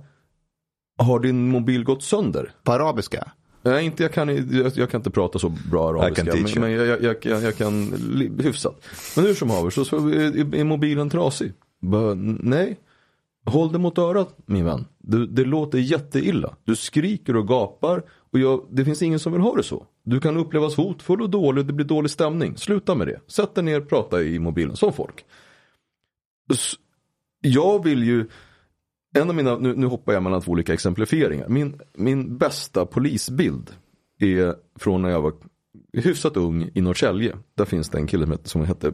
Har 0.98 1.20
din 1.20 1.50
mobil 1.50 1.84
gått 1.84 2.04
sönder? 2.04 2.52
På 2.64 2.72
arabiska? 2.72 3.32
Nej, 3.62 3.86
inte, 3.86 4.04
jag, 4.04 4.14
kan, 4.14 4.28
jag, 4.58 4.72
jag 4.76 4.89
kan 4.89 5.00
inte 5.00 5.12
prata 5.12 5.39
så 5.39 5.50
bra 5.72 5.89
arabiska. 5.89 6.24
Men, 6.24 6.62
men 6.62 6.72
jag, 6.72 6.88
jag, 6.88 7.04
jag, 7.04 7.16
jag, 7.22 7.44
jag 7.44 7.58
kan 7.58 7.94
hyfsat. 8.39 8.86
Men 9.16 9.26
hur 9.26 9.34
som 9.34 9.50
haver 9.50 9.70
så, 9.70 9.86
så 9.86 10.08
är, 10.08 10.56
är 10.56 10.64
mobilen 10.64 11.10
trasig. 11.10 11.54
Bara, 11.82 12.14
nej. 12.14 12.80
Håll 13.46 13.72
det 13.72 13.78
mot 13.78 13.98
örat 13.98 14.38
min 14.46 14.66
vän. 14.66 14.86
Det, 14.98 15.28
det 15.28 15.46
låter 15.46 15.78
jätteilla. 15.78 16.56
Du 16.64 16.76
skriker 16.76 17.36
och 17.36 17.48
gapar. 17.48 18.04
Och 18.34 18.39
jag, 18.39 18.67
det 18.71 18.86
finns 18.86 19.01
ingen 19.01 19.19
som 19.19 19.34
vill 19.34 19.41
ha 19.41 19.55
det 19.55 19.63
så. 19.63 19.86
Du 20.03 20.19
kan 20.19 20.38
upplevas 20.38 20.75
hotfull 20.75 21.21
och 21.21 21.29
dålig. 21.29 21.65
Det 21.65 21.73
blir 21.73 21.86
dålig 21.86 22.11
stämning. 22.11 22.57
Sluta 22.57 22.95
med 22.95 23.07
det. 23.07 23.19
Sätt 23.27 23.55
dig 23.55 23.63
ner 23.63 23.81
och 23.81 23.89
prata 23.89 24.23
i 24.23 24.39
mobilen 24.39 24.75
som 24.75 24.93
folk. 24.93 25.25
Jag 27.41 27.84
vill 27.84 28.03
ju 28.03 28.27
en 29.15 29.29
av 29.29 29.36
mina, 29.36 29.57
nu, 29.57 29.75
nu 29.75 29.86
hoppar 29.86 30.13
jag 30.13 30.23
mellan 30.23 30.41
två 30.41 30.51
olika 30.51 30.73
exemplifieringar. 30.73 31.47
Min, 31.47 31.79
min 31.93 32.38
bästa 32.38 32.86
polisbild 32.86 33.71
är 34.19 34.55
från 34.79 35.01
när 35.01 35.09
jag 35.09 35.21
var 35.21 35.34
hyfsat 35.93 36.38
ung 36.38 36.69
i 36.73 36.81
Norrtälje. 36.81 37.38
Där 37.55 37.65
finns 37.65 37.89
det 37.89 37.97
en 37.97 38.07
kille 38.07 38.38
som 38.43 38.65
hette 38.65 38.93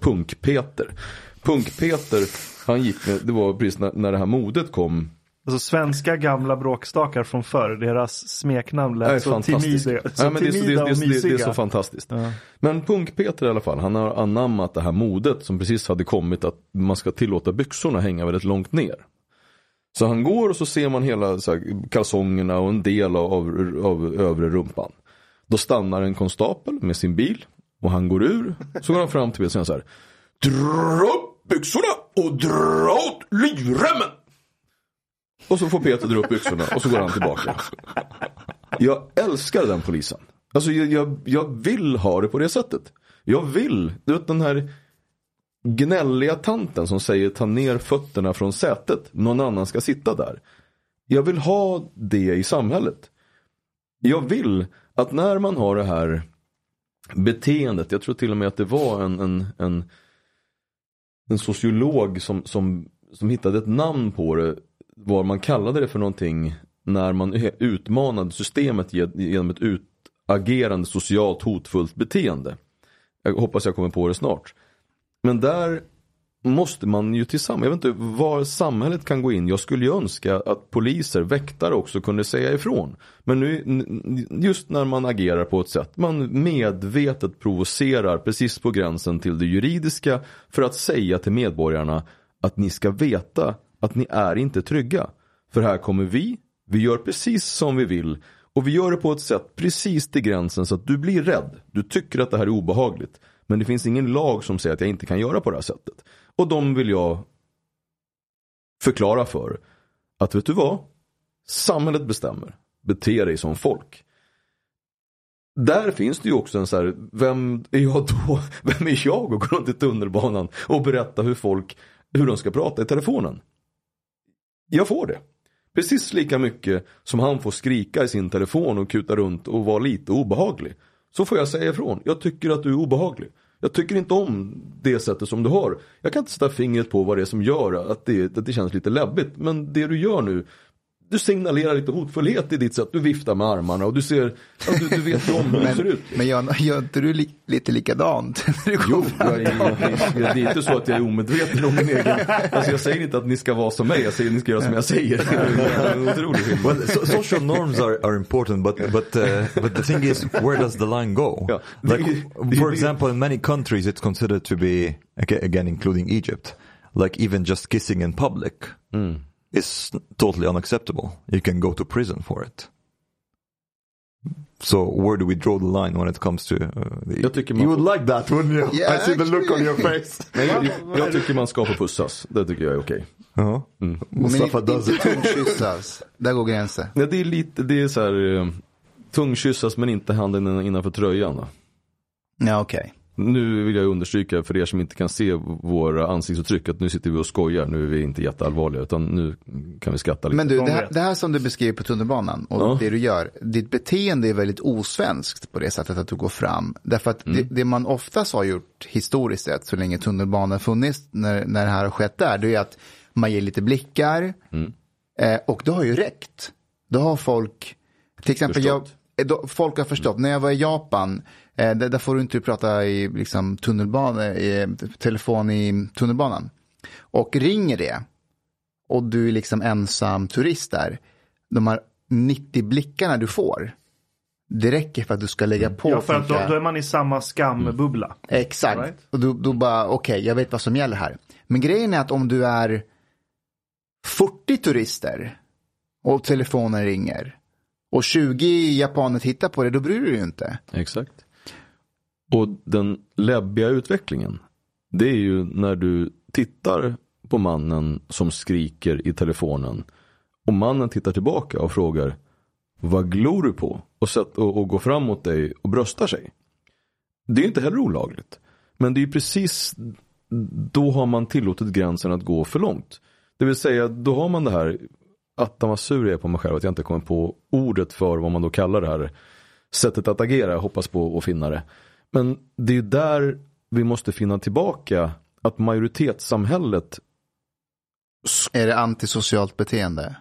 Punk-Peter. 0.00 0.90
Punk-Peter, 1.42 2.28
han 2.66 2.82
gick 2.82 3.06
med, 3.06 3.20
det 3.24 3.32
var 3.32 3.52
precis 3.52 3.78
när, 3.78 3.92
när 3.92 4.12
det 4.12 4.18
här 4.18 4.26
modet 4.26 4.72
kom. 4.72 5.10
Alltså 5.46 5.58
svenska 5.58 6.16
gamla 6.16 6.56
bråkstakar 6.56 7.22
från 7.22 7.44
förr, 7.44 7.76
deras 7.76 8.28
smeknamn 8.28 8.98
lät 8.98 9.22
så 9.22 9.42
timida, 9.42 9.78
så 9.78 9.90
ja, 9.90 10.30
men 10.30 10.42
det, 10.42 10.48
är, 10.48 10.52
det, 10.52 10.94
det, 10.94 11.22
det, 11.22 11.34
är 11.34 11.38
så 11.38 11.52
fantastiskt. 11.52 12.10
Ja. 12.10 12.32
Men 12.58 12.82
Punk-Peter 12.82 13.46
i 13.46 13.48
alla 13.48 13.60
fall, 13.60 13.78
han 13.78 13.94
har 13.94 14.22
anammat 14.22 14.74
det 14.74 14.80
här 14.80 14.92
modet 14.92 15.44
som 15.44 15.58
precis 15.58 15.88
hade 15.88 16.04
kommit 16.04 16.44
att 16.44 16.54
man 16.74 16.96
ska 16.96 17.12
tillåta 17.12 17.52
byxorna 17.52 18.00
hänga 18.00 18.24
väldigt 18.24 18.44
långt 18.44 18.72
ner. 18.72 18.96
Så 19.98 20.06
han 20.06 20.22
går 20.22 20.48
och 20.48 20.56
så 20.56 20.66
ser 20.66 20.88
man 20.88 21.02
hela 21.02 21.38
så 21.38 21.52
här, 21.52 21.88
kalsongerna 21.90 22.58
och 22.58 22.68
en 22.68 22.82
del 22.82 23.16
av, 23.16 23.32
av, 23.32 23.46
av 23.84 24.14
övre 24.20 24.48
rumpan. 24.48 24.92
Då 25.46 25.56
stannar 25.56 26.02
en 26.02 26.14
konstapel 26.14 26.78
med 26.82 26.96
sin 26.96 27.16
bil 27.16 27.44
och 27.82 27.90
han 27.90 28.08
går 28.08 28.22
ur. 28.22 28.54
Så 28.82 28.92
går 28.92 29.00
han 29.00 29.08
fram 29.08 29.32
till 29.32 29.38
bilen 29.38 29.46
och 29.46 29.52
säger 29.52 29.64
så 29.64 29.72
här. 29.72 29.84
Dra 30.42 31.04
upp 31.04 31.48
byxorna 31.48 31.94
och 32.16 32.36
dra 32.36 32.92
åt 32.92 33.22
livremmen. 33.30 34.10
Och 35.48 35.58
så 35.58 35.68
får 35.68 35.80
Peter 35.80 36.08
dra 36.08 36.18
upp 36.18 36.28
byxorna 36.28 36.64
och 36.74 36.82
så 36.82 36.88
går 36.88 36.98
han 36.98 37.12
tillbaka. 37.12 37.56
Jag 38.78 39.02
älskar 39.14 39.66
den 39.66 39.80
polisen. 39.80 40.18
Alltså 40.52 40.72
jag, 40.72 40.86
jag, 40.86 41.18
jag 41.24 41.62
vill 41.64 41.96
ha 41.96 42.20
det 42.20 42.28
på 42.28 42.38
det 42.38 42.48
sättet. 42.48 42.92
Jag 43.24 43.42
vill, 43.46 43.92
du 44.04 44.12
vet 44.12 44.26
den 44.26 44.40
här 44.40 44.72
gnälliga 45.64 46.34
tanten 46.34 46.86
som 46.86 47.00
säger 47.00 47.30
ta 47.30 47.46
ner 47.46 47.78
fötterna 47.78 48.32
från 48.34 48.52
sätet. 48.52 49.08
Någon 49.12 49.40
annan 49.40 49.66
ska 49.66 49.80
sitta 49.80 50.14
där. 50.14 50.40
Jag 51.06 51.22
vill 51.22 51.38
ha 51.38 51.90
det 51.94 52.34
i 52.34 52.42
samhället. 52.42 53.10
Jag 54.00 54.28
vill 54.28 54.66
att 54.94 55.12
när 55.12 55.38
man 55.38 55.56
har 55.56 55.76
det 55.76 55.84
här 55.84 56.22
beteendet, 57.14 57.92
jag 57.92 58.02
tror 58.02 58.14
till 58.14 58.30
och 58.30 58.36
med 58.36 58.48
att 58.48 58.56
det 58.56 58.64
var 58.64 59.02
en, 59.02 59.20
en, 59.20 59.46
en, 59.58 59.84
en 61.28 61.38
sociolog 61.38 62.22
som, 62.22 62.44
som, 62.44 62.88
som 63.12 63.30
hittade 63.30 63.58
ett 63.58 63.66
namn 63.66 64.12
på 64.12 64.34
det, 64.34 64.56
var 64.96 65.22
man 65.22 65.40
kallade 65.40 65.80
det 65.80 65.88
för 65.88 65.98
någonting 65.98 66.54
när 66.84 67.12
man 67.12 67.34
utmanade 67.58 68.30
systemet 68.30 68.92
genom 68.92 69.50
ett 69.50 69.60
utagerande 69.60 70.86
socialt 70.86 71.42
hotfullt 71.42 71.94
beteende. 71.94 72.56
Jag 73.22 73.34
hoppas 73.34 73.64
jag 73.64 73.74
kommer 73.74 73.88
på 73.88 74.08
det 74.08 74.14
snart. 74.14 74.54
Men 75.22 75.40
där 75.40 75.82
måste 76.44 76.86
man 76.86 77.14
ju 77.14 77.24
tillsammans, 77.24 77.64
jag 77.64 77.70
vet 77.70 77.84
inte 77.84 78.02
var 78.02 78.44
samhället 78.44 79.04
kan 79.04 79.22
gå 79.22 79.32
in. 79.32 79.48
Jag 79.48 79.60
skulle 79.60 79.84
ju 79.84 79.96
önska 79.96 80.36
att 80.36 80.70
poliser, 80.70 81.22
väktare 81.22 81.74
också 81.74 82.00
kunde 82.00 82.24
säga 82.24 82.52
ifrån. 82.52 82.96
Men 83.24 83.40
nu, 83.40 83.64
just 84.30 84.70
när 84.70 84.84
man 84.84 85.04
agerar 85.04 85.44
på 85.44 85.60
ett 85.60 85.68
sätt, 85.68 85.96
man 85.96 86.42
medvetet 86.42 87.40
provocerar 87.40 88.18
precis 88.18 88.58
på 88.58 88.70
gränsen 88.70 89.18
till 89.18 89.38
det 89.38 89.46
juridiska 89.46 90.20
för 90.50 90.62
att 90.62 90.74
säga 90.74 91.18
till 91.18 91.32
medborgarna 91.32 92.02
att 92.42 92.56
ni 92.56 92.70
ska 92.70 92.90
veta 92.90 93.54
att 93.86 93.94
ni 93.94 94.06
är 94.10 94.36
inte 94.36 94.62
trygga. 94.62 95.10
För 95.52 95.62
här 95.62 95.78
kommer 95.78 96.04
vi, 96.04 96.38
vi 96.66 96.78
gör 96.78 96.96
precis 96.96 97.44
som 97.44 97.76
vi 97.76 97.84
vill 97.84 98.22
och 98.54 98.66
vi 98.66 98.72
gör 98.72 98.90
det 98.90 98.96
på 98.96 99.12
ett 99.12 99.20
sätt 99.20 99.56
precis 99.56 100.08
till 100.08 100.22
gränsen 100.22 100.66
så 100.66 100.74
att 100.74 100.86
du 100.86 100.98
blir 100.98 101.22
rädd. 101.22 101.60
Du 101.66 101.82
tycker 101.82 102.18
att 102.18 102.30
det 102.30 102.38
här 102.38 102.46
är 102.46 102.50
obehagligt. 102.50 103.20
Men 103.46 103.58
det 103.58 103.64
finns 103.64 103.86
ingen 103.86 104.12
lag 104.12 104.44
som 104.44 104.58
säger 104.58 104.74
att 104.74 104.80
jag 104.80 104.90
inte 104.90 105.06
kan 105.06 105.18
göra 105.18 105.40
på 105.40 105.50
det 105.50 105.56
här 105.56 105.62
sättet. 105.62 106.04
Och 106.36 106.48
de 106.48 106.74
vill 106.74 106.88
jag 106.88 107.18
förklara 108.82 109.24
för 109.24 109.60
att 110.18 110.34
vet 110.34 110.46
du 110.46 110.52
vad? 110.52 110.78
Samhället 111.48 112.06
bestämmer. 112.06 112.56
Bete 112.82 113.24
dig 113.24 113.36
som 113.36 113.56
folk. 113.56 114.04
Där 115.56 115.90
finns 115.90 116.18
det 116.18 116.28
ju 116.28 116.34
också 116.34 116.58
en 116.58 116.66
så 116.66 116.76
här, 116.76 116.94
vem 117.12 117.64
är 117.70 117.78
jag 117.78 118.06
då? 118.06 118.40
Vem 118.62 118.88
är 118.88 119.06
jag 119.06 119.32
och 119.32 119.40
går 119.40 119.48
runt 119.48 119.68
i 119.68 119.72
tunnelbanan 119.72 120.48
och 120.68 120.82
berätta 120.82 121.22
hur 121.22 121.34
folk, 121.34 121.76
hur 122.12 122.26
de 122.26 122.36
ska 122.36 122.50
prata 122.50 122.82
i 122.82 122.84
telefonen? 122.84 123.40
Jag 124.68 124.88
får 124.88 125.06
det. 125.06 125.18
Precis 125.74 126.12
lika 126.12 126.38
mycket 126.38 126.86
som 127.04 127.20
han 127.20 127.40
får 127.40 127.50
skrika 127.50 128.04
i 128.04 128.08
sin 128.08 128.30
telefon 128.30 128.78
och 128.78 128.90
kuta 128.90 129.16
runt 129.16 129.48
och 129.48 129.64
vara 129.64 129.78
lite 129.78 130.12
obehaglig. 130.12 130.74
Så 131.16 131.24
får 131.24 131.38
jag 131.38 131.48
säga 131.48 131.70
ifrån. 131.70 132.00
Jag 132.04 132.20
tycker 132.20 132.50
att 132.50 132.62
du 132.62 132.68
är 132.68 132.76
obehaglig. 132.78 133.28
Jag 133.60 133.72
tycker 133.72 133.96
inte 133.96 134.14
om 134.14 134.62
det 134.82 134.98
sättet 134.98 135.28
som 135.28 135.42
du 135.42 135.48
har. 135.50 135.78
Jag 136.00 136.12
kan 136.12 136.20
inte 136.20 136.32
sätta 136.32 136.48
fingret 136.48 136.90
på 136.90 137.02
vad 137.02 137.16
det 137.16 137.20
är 137.20 137.24
som 137.24 137.42
gör 137.42 137.90
att 137.92 138.04
det, 138.04 138.38
att 138.38 138.46
det 138.46 138.52
känns 138.52 138.74
lite 138.74 138.90
läbbigt. 138.90 139.36
Men 139.36 139.72
det 139.72 139.86
du 139.86 139.98
gör 139.98 140.22
nu, 140.22 140.46
du 141.08 141.18
signalerar 141.18 141.74
lite 141.74 141.92
hotfullhet 141.92 142.52
i 142.52 142.56
ditt 142.56 142.74
sätt. 142.74 142.88
Du 142.92 143.00
viftar 143.00 143.34
med 143.34 143.46
armarna 143.46 143.86
och 143.86 143.94
du 143.94 144.02
ser, 144.02 144.34
ja, 144.66 144.72
du, 144.80 144.88
du 144.88 145.02
vet 145.02 145.28
om 145.28 145.44
hur 145.44 145.60
det 145.66 145.74
ser 145.74 145.84
ut. 145.84 146.00
Men 146.16 146.26
gör, 146.26 146.62
gör 146.62 146.78
inte 146.78 147.00
du 147.00 147.12
li, 147.12 147.30
lite 147.46 147.72
likadant? 147.72 148.46
När 148.66 148.72
du 148.72 148.78
jo, 148.90 149.04
jag, 149.18 149.42
jag, 149.42 149.70
jag, 150.16 150.34
det 150.34 150.40
är 150.40 150.48
inte 150.48 150.62
så 150.62 150.76
att 150.76 150.88
jag 150.88 150.96
är 150.96 151.02
omedveten 151.02 151.64
om 151.64 151.74
min 151.74 151.88
egen. 151.88 152.18
Alltså 152.52 152.70
jag 152.70 152.80
säger 152.80 153.02
inte 153.02 153.18
att 153.18 153.26
ni 153.26 153.36
ska 153.36 153.54
vara 153.54 153.70
som 153.70 153.88
mig, 153.88 154.02
jag 154.02 154.12
säger 154.12 154.30
att 154.30 154.34
ni 154.34 154.40
ska 154.40 154.50
göra 154.52 154.62
som 154.62 154.72
jag 154.72 154.84
säger. 154.84 155.18
well, 156.64 156.88
so, 156.88 157.06
social 157.06 157.42
norms 157.42 157.80
are, 157.80 157.98
are 158.02 158.16
important, 158.16 158.64
but, 158.64 158.76
but, 158.92 159.16
uh, 159.16 159.44
but 159.54 159.74
the 159.74 159.82
thing 159.82 160.04
is, 160.04 160.24
where 160.32 160.56
does 160.56 160.76
the 160.76 160.86
line 160.86 161.14
go? 161.14 161.46
Ja, 161.48 161.60
like, 161.82 162.04
for 162.58 162.72
example, 162.72 163.10
in 163.10 163.18
many 163.18 163.38
countries 163.38 163.86
it's 163.86 164.00
considered 164.00 164.44
to 164.44 164.56
be, 164.56 164.96
again 165.16 165.68
including 165.68 166.10
Egypt, 166.10 166.54
like 166.94 167.24
even 167.24 167.44
just 167.44 167.68
kissing 167.68 168.02
in 168.02 168.12
public. 168.12 168.52
Mm 168.94 169.20
is 169.56 169.90
totally 170.16 170.46
unacceptable. 170.46 171.10
You 171.32 171.40
can 171.40 171.60
go 171.60 171.72
to 171.72 171.84
prison 171.84 172.22
for 172.22 172.44
it. 172.44 172.68
So 174.60 174.84
where 174.84 175.16
do 175.16 175.26
we 175.26 175.34
draw 175.34 175.58
the 175.58 175.66
line 175.66 175.98
when 175.98 176.08
it 176.08 176.18
comes 176.18 176.46
to... 176.46 176.54
Uh, 176.54 176.70
the... 177.06 177.20
jag 177.22 177.34
tycker 177.34 177.54
man 177.54 177.62
you 177.62 177.68
would 177.68 177.94
like 177.94 178.06
that 178.06 178.30
wouldn't 178.30 178.52
you? 178.52 178.70
Yeah, 178.72 178.92
I 178.92 178.98
see 178.98 179.14
the 179.14 179.24
look 179.24 179.50
on 179.50 179.62
your 179.62 179.76
face. 179.76 180.26
Nej, 180.34 180.46
jag, 180.46 180.98
jag, 180.98 181.12
tycker 181.12 181.34
man 181.34 181.46
ska 181.46 181.64
få 181.64 181.74
pussas. 181.74 182.26
Det 182.30 182.44
tycker 182.44 182.64
jag 182.64 182.72
är 182.72 182.78
okej. 182.78 183.04
Okay. 183.34 183.44
Uh 183.44 183.50
-huh. 183.50 183.62
mm. 183.80 184.00
Mustafa 184.10 184.60
Men 184.60 184.76
inte 184.76 184.96
tungkyssas. 184.96 186.02
Där 186.16 186.32
går 186.32 186.44
gränsen. 186.44 186.86
Ja, 186.94 187.06
det 187.06 187.20
är 187.20 187.24
lite, 187.24 187.62
det 187.62 187.82
är 187.82 187.88
så 187.88 188.00
här... 188.00 188.12
Uh, 188.12 188.48
tungkyssas 189.10 189.76
men 189.76 189.88
inte 189.88 190.12
handen 190.12 190.62
innanför 190.66 190.90
tröjan. 190.90 191.36
Då. 191.36 191.48
Ja, 192.36 192.60
okej. 192.60 192.78
Okay. 192.78 192.90
Nu 193.16 193.64
vill 193.64 193.76
jag 193.76 193.84
understryka 193.86 194.42
för 194.42 194.56
er 194.56 194.64
som 194.64 194.80
inte 194.80 194.94
kan 194.94 195.08
se 195.08 195.32
våra 195.62 196.06
ansiktsuttryck 196.06 196.68
att 196.68 196.80
nu 196.80 196.88
sitter 196.88 197.10
vi 197.10 197.18
och 197.18 197.26
skojar, 197.26 197.66
nu 197.66 197.82
är 197.82 197.86
vi 197.86 198.02
inte 198.02 198.22
jätteallvarliga 198.22 198.82
utan 198.82 199.04
nu 199.04 199.36
kan 199.80 199.92
vi 199.92 199.98
skratta 199.98 200.28
lite. 200.28 200.36
Men 200.36 200.48
du, 200.48 200.56
De 200.56 200.64
det 200.64 200.72
här, 200.72 200.88
det 200.90 201.00
här 201.00 201.14
som 201.14 201.32
du 201.32 201.38
beskriver 201.40 201.72
på 201.72 201.82
tunnelbanan 201.82 202.44
och 202.50 202.60
Ja. 202.62 202.76
det 202.80 202.90
du 202.90 202.98
gör, 202.98 203.30
ditt 203.40 203.70
beteende 203.70 204.28
är 204.28 204.34
väldigt 204.34 204.60
osvenskt 204.60 205.52
på 205.52 205.58
det 205.58 205.70
sättet 205.70 205.98
att 205.98 206.08
du 206.08 206.16
går 206.16 206.28
fram. 206.28 206.74
Därför 206.82 207.10
att 207.10 207.26
Mm. 207.26 207.36
det, 207.36 207.54
det 207.54 207.64
man 207.64 207.86
oftast 207.86 208.32
har 208.32 208.44
gjort 208.44 208.86
historiskt 208.88 209.44
sett, 209.44 209.66
så 209.66 209.76
länge 209.76 209.98
tunnelbanan 209.98 210.60
funnits, 210.60 211.00
när, 211.10 211.44
när 211.44 211.64
det 211.64 211.70
här 211.70 211.84
har 211.84 211.90
skett 211.90 212.18
där, 212.18 212.38
det 212.38 212.54
är 212.54 212.60
att 212.60 212.78
man 213.14 213.32
ger 213.32 213.40
lite 213.40 213.62
blickar 213.62 214.34
Mm. 214.52 214.72
eh, 215.20 215.38
och 215.46 215.62
det 215.64 215.70
har 215.70 215.84
ju 215.84 215.94
räckt. 215.94 216.52
Då 216.90 216.98
har 216.98 217.16
folk, 217.16 217.76
till 218.22 218.32
exempel 218.32 218.64
jag, 218.64 218.88
då, 219.24 219.44
folk 219.48 219.78
har 219.78 219.84
förstått, 219.84 220.18
när 220.18 220.30
jag 220.30 220.40
var 220.40 220.50
i 220.50 220.54
Japan, 220.56 221.22
eh, 221.56 221.76
där, 221.76 221.88
där 221.88 221.98
får 221.98 222.14
du 222.14 222.20
inte 222.20 222.40
prata 222.40 222.84
i 222.84 223.08
liksom, 223.08 223.56
tunnelbana, 223.56 224.34
i, 224.34 224.76
telefon 224.98 225.50
i 225.50 225.88
tunnelbanan. 225.94 226.50
Och 226.98 227.36
ringer 227.36 227.76
det, 227.76 228.02
och 228.88 229.02
du 229.02 229.28
är 229.28 229.32
liksom 229.32 229.62
ensam 229.62 230.28
turist 230.28 230.70
där, 230.70 230.98
de 231.50 231.66
här 231.66 231.80
90 232.08 232.62
blickarna 232.62 233.16
du 233.16 233.26
får, 233.26 233.72
det 234.48 234.70
räcker 234.70 235.04
för 235.04 235.14
att 235.14 235.20
du 235.20 235.26
ska 235.26 235.46
lägga 235.46 235.70
på. 235.70 235.90
Ja, 235.90 236.00
för 236.00 236.14
att 236.14 236.28
då, 236.28 236.34
då 236.48 236.54
är 236.54 236.60
man 236.60 236.76
i 236.76 236.82
samma 236.82 237.20
skambubbla. 237.20 238.16
Exakt. 238.28 238.80
Right. 238.80 239.06
Och 239.10 239.20
då, 239.20 239.32
då 239.32 239.52
bara, 239.52 239.88
okej, 239.88 240.26
jag 240.26 240.34
vet 240.34 240.52
vad 240.52 240.60
som 240.60 240.76
gäller 240.76 240.96
här. 240.96 241.18
Men 241.46 241.60
grejen 241.60 241.94
är 241.94 242.00
att 242.00 242.10
om 242.10 242.28
du 242.28 242.46
är 242.46 242.82
40 244.06 244.56
turister 244.56 245.40
och 246.04 246.24
telefonen 246.24 246.84
ringer 246.84 247.36
och 247.92 248.04
20 248.04 248.78
japaner 248.78 249.18
tittar 249.18 249.48
på 249.48 249.64
det, 249.64 249.70
då 249.70 249.80
bryr 249.80 250.00
du 250.00 250.06
dig 250.06 250.14
ju 250.14 250.22
inte. 250.22 250.58
Exakt. 250.72 251.25
Och 252.32 252.48
den 252.64 252.98
läbbiga 253.16 253.68
utvecklingen, 253.68 254.38
det 254.90 255.08
är 255.08 255.16
ju 255.16 255.44
när 255.44 255.76
du 255.76 256.12
tittar 256.32 256.96
på 257.28 257.38
mannen 257.38 258.02
som 258.08 258.30
skriker 258.30 259.08
i 259.08 259.12
telefonen 259.12 259.84
och 260.46 260.52
mannen 260.52 260.88
tittar 260.88 261.12
tillbaka 261.12 261.60
och 261.60 261.72
frågar 261.72 262.16
vad 262.80 263.12
glor 263.12 263.42
du 263.42 263.52
på? 263.52 263.82
Och, 263.98 264.08
sätt, 264.08 264.38
och, 264.38 264.56
och 264.56 264.68
går 264.68 264.78
fram 264.78 265.02
mot 265.02 265.24
dig 265.24 265.52
och 265.62 265.70
bröstar 265.70 266.06
sig. 266.06 266.30
Det 267.26 267.42
är 267.42 267.46
inte 267.46 267.60
heller 267.60 267.78
olagligt. 267.78 268.40
Men 268.76 268.94
det 268.94 269.00
är 269.00 269.06
ju 269.06 269.12
precis 269.12 269.74
då 270.72 270.90
har 270.90 271.06
man 271.06 271.26
tillåtit 271.26 271.68
gränsen 271.68 272.12
att 272.12 272.24
gå 272.24 272.44
för 272.44 272.58
långt. 272.58 273.00
Det 273.38 273.44
vill 273.44 273.56
säga, 273.56 273.88
då 273.88 274.14
har 274.14 274.28
man 274.28 274.44
det 274.44 274.50
här, 274.50 274.78
attan 275.36 275.68
vad 275.68 275.78
sur 275.78 276.04
jag 276.04 276.14
är 276.14 276.18
på 276.18 276.28
mig 276.28 276.40
själv 276.40 276.56
att 276.56 276.62
jag 276.62 276.70
inte 276.70 276.82
kommer 276.82 277.00
på 277.00 277.36
ordet 277.52 277.92
för 277.92 278.16
vad 278.16 278.30
man 278.30 278.42
då 278.42 278.50
kallar 278.50 278.80
det 278.80 278.88
här 278.88 279.10
sättet 279.74 280.08
att 280.08 280.20
agera, 280.20 280.52
jag 280.52 280.60
hoppas 280.60 280.88
på 280.88 281.18
att 281.18 281.24
finna 281.24 281.50
det. 281.50 281.62
Men 282.12 282.38
det 282.56 282.72
är 282.72 282.74
ju 282.74 282.82
där 282.82 283.38
vi 283.70 283.84
måste 283.84 284.12
finna 284.12 284.38
tillbaka 284.38 285.10
att 285.42 285.58
majoritetssamhället 285.58 286.98
Är 288.52 288.66
det 288.66 288.78
antisocialt 288.78 289.56
beteende? 289.56 290.16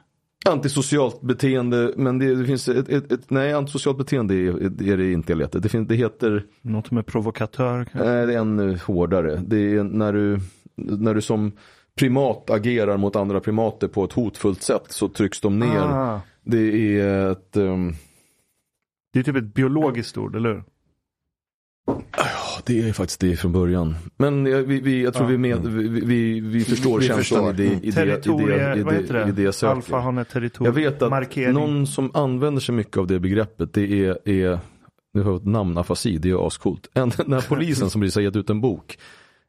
Antisocialt 0.50 1.22
beteende, 1.22 1.94
men 1.98 2.20
det, 2.20 2.36
det 2.36 2.46
finns 2.46 2.68
ett, 2.68 2.90
ett, 2.90 3.12
ett, 3.12 3.30
nej 3.30 3.54
antisocialt 3.54 3.98
beteende 3.98 4.36
är, 4.36 4.84
är 4.90 4.98
det 4.98 5.12
inte 5.12 5.36
lätt. 5.36 5.52
Det, 5.64 5.70
finns, 5.70 5.88
det 5.88 5.96
heter, 5.96 6.46
Något 6.62 6.92
med 6.92 7.06
provokatör. 7.06 7.86
kanske? 7.86 8.10
nej 8.10 8.28
det 8.28 8.34
är 8.34 8.38
ännu 8.40 8.78
hårdare. 8.78 9.44
Det 9.48 9.58
är 9.76 9.84
när 9.84 10.14
du, 10.14 10.40
när 10.76 11.14
du 11.14 11.22
som 11.22 11.52
primat 12.00 12.50
agerar 12.50 12.98
mot 12.98 13.16
andra 13.16 13.40
primater 13.40 13.88
på 13.88 14.04
ett 14.04 14.14
hotfullt 14.14 14.62
sätt 14.62 14.86
så 14.90 15.10
trycks 15.10 15.42
de 15.42 15.60
ner. 15.60 15.80
Ah, 15.82 16.22
Det 16.44 16.98
är 17.00 17.32
ett, 17.32 17.58
um, 17.58 17.94
det 19.14 19.20
är 19.20 19.24
typ 19.24 19.36
ett 19.36 19.54
biologiskt 19.54 20.18
ord, 20.18 20.36
eller 20.36 20.50
hur? 20.54 20.64
Ja, 22.18 22.62
det 22.66 22.90
är 22.90 22.94
faktiskt 22.94 23.20
det 23.20 23.36
från 23.36 23.52
början. 23.52 23.96
Men 24.18 24.46
jag, 24.46 24.64
vi, 24.64 24.80
vi, 24.82 25.04
jag 25.04 25.14
tror 25.14 25.26
Ja. 25.26 25.32
vi, 25.32 25.38
med, 25.38 25.66
vi, 25.68 25.88
vi, 26.06 26.40
vi 26.40 26.64
förstår 26.64 27.00
Vi 27.00 27.08
känslan 27.08 27.24
förstår. 27.24 27.50
i 27.50 27.54
det, 27.54 27.64
i 27.88 27.92
det, 27.92 28.02
i 28.04 28.46
det, 28.46 29.00
i 29.00 29.04
det, 29.14 29.30
i 29.30 29.32
det 29.32 29.42
jag 29.42 29.54
söker. 29.54 29.76
Alfahane 29.76 30.26
territorium. 30.26 30.66
Jag 30.76 30.84
vet 30.92 31.02
att 31.02 31.10
Markering. 31.10 31.54
någon 31.54 31.88
som 31.88 32.12
använder 32.14 32.62
sig 32.62 32.76
mycket 32.76 32.98
av 32.98 33.08
det 33.08 33.20
begreppet, 33.20 33.74
det 33.74 34.06
är, 34.06 34.30
är 34.30 34.60
nu 35.14 35.22
har 35.22 35.32
jag 35.32 35.40
ett 35.42 35.46
namn, 35.48 35.78
afasi, 35.78 36.18
det 36.18 36.30
är 36.30 36.48
ascoolt. 36.48 36.88
En, 36.94 37.12
den 37.18 37.34
här 37.34 37.46
polisen 37.50 37.90
som 37.90 38.02
precis 38.02 38.16
har 38.16 38.22
gett 38.22 38.36
ut 38.36 38.50
en 38.50 38.62
bok. 38.62 38.98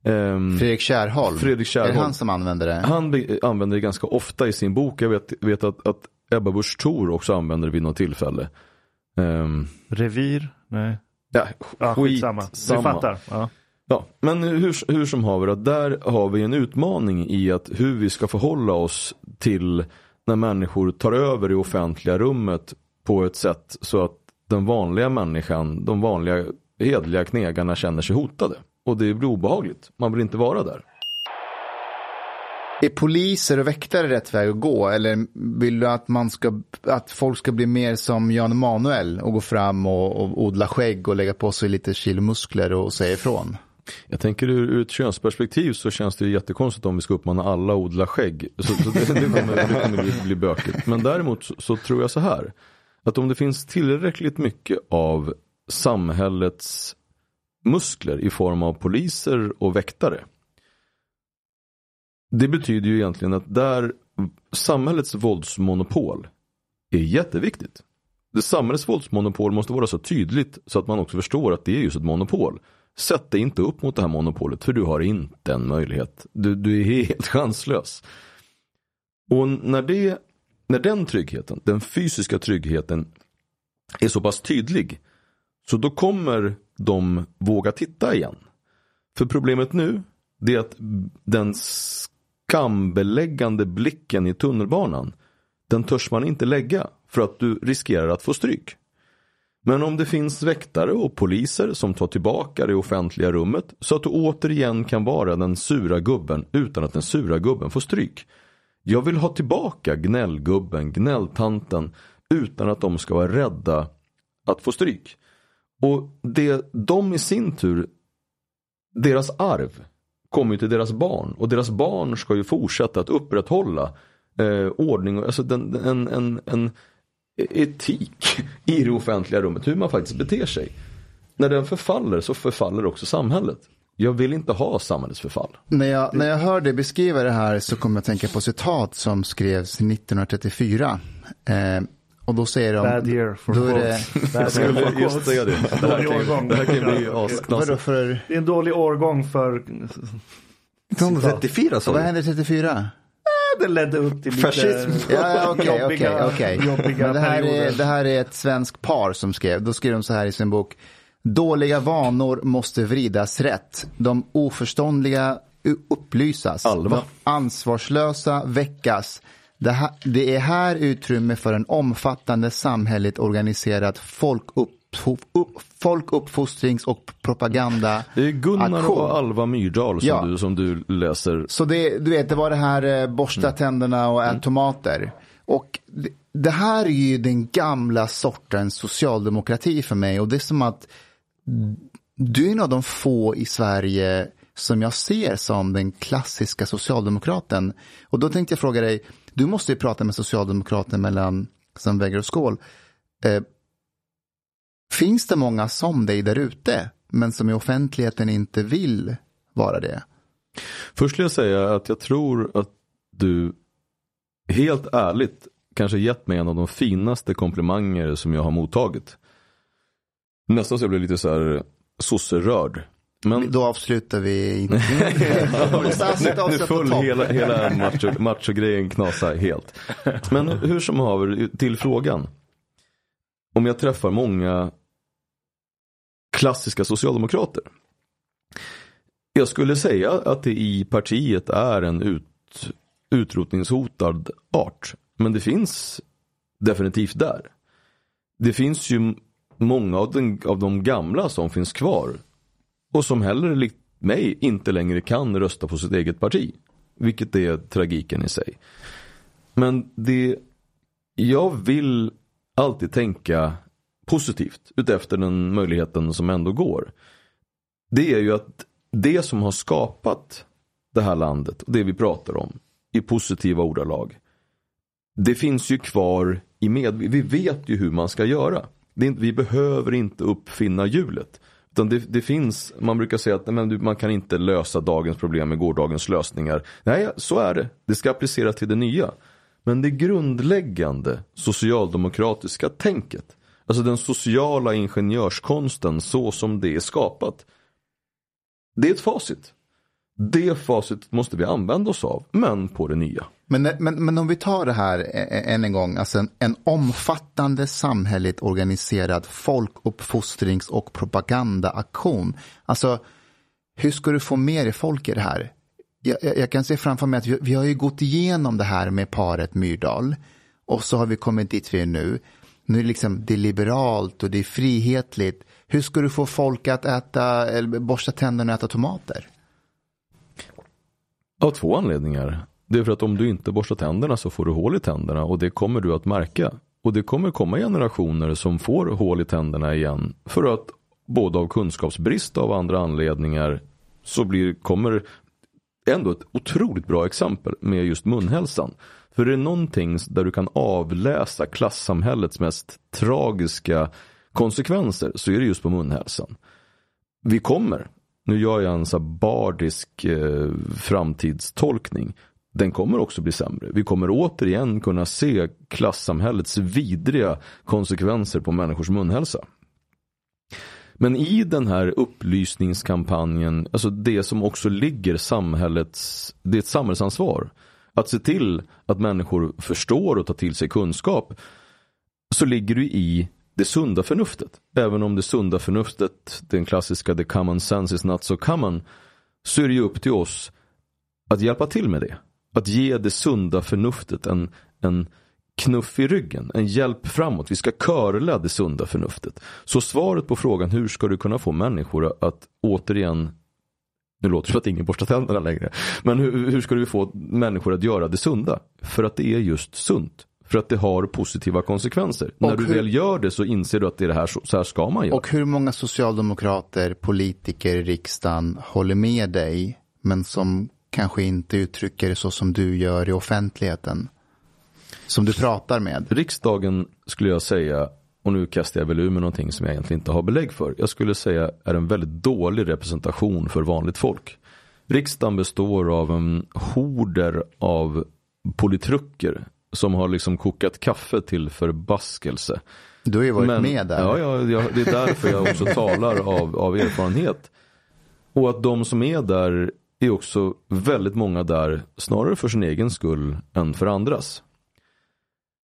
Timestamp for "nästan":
220.49-220.79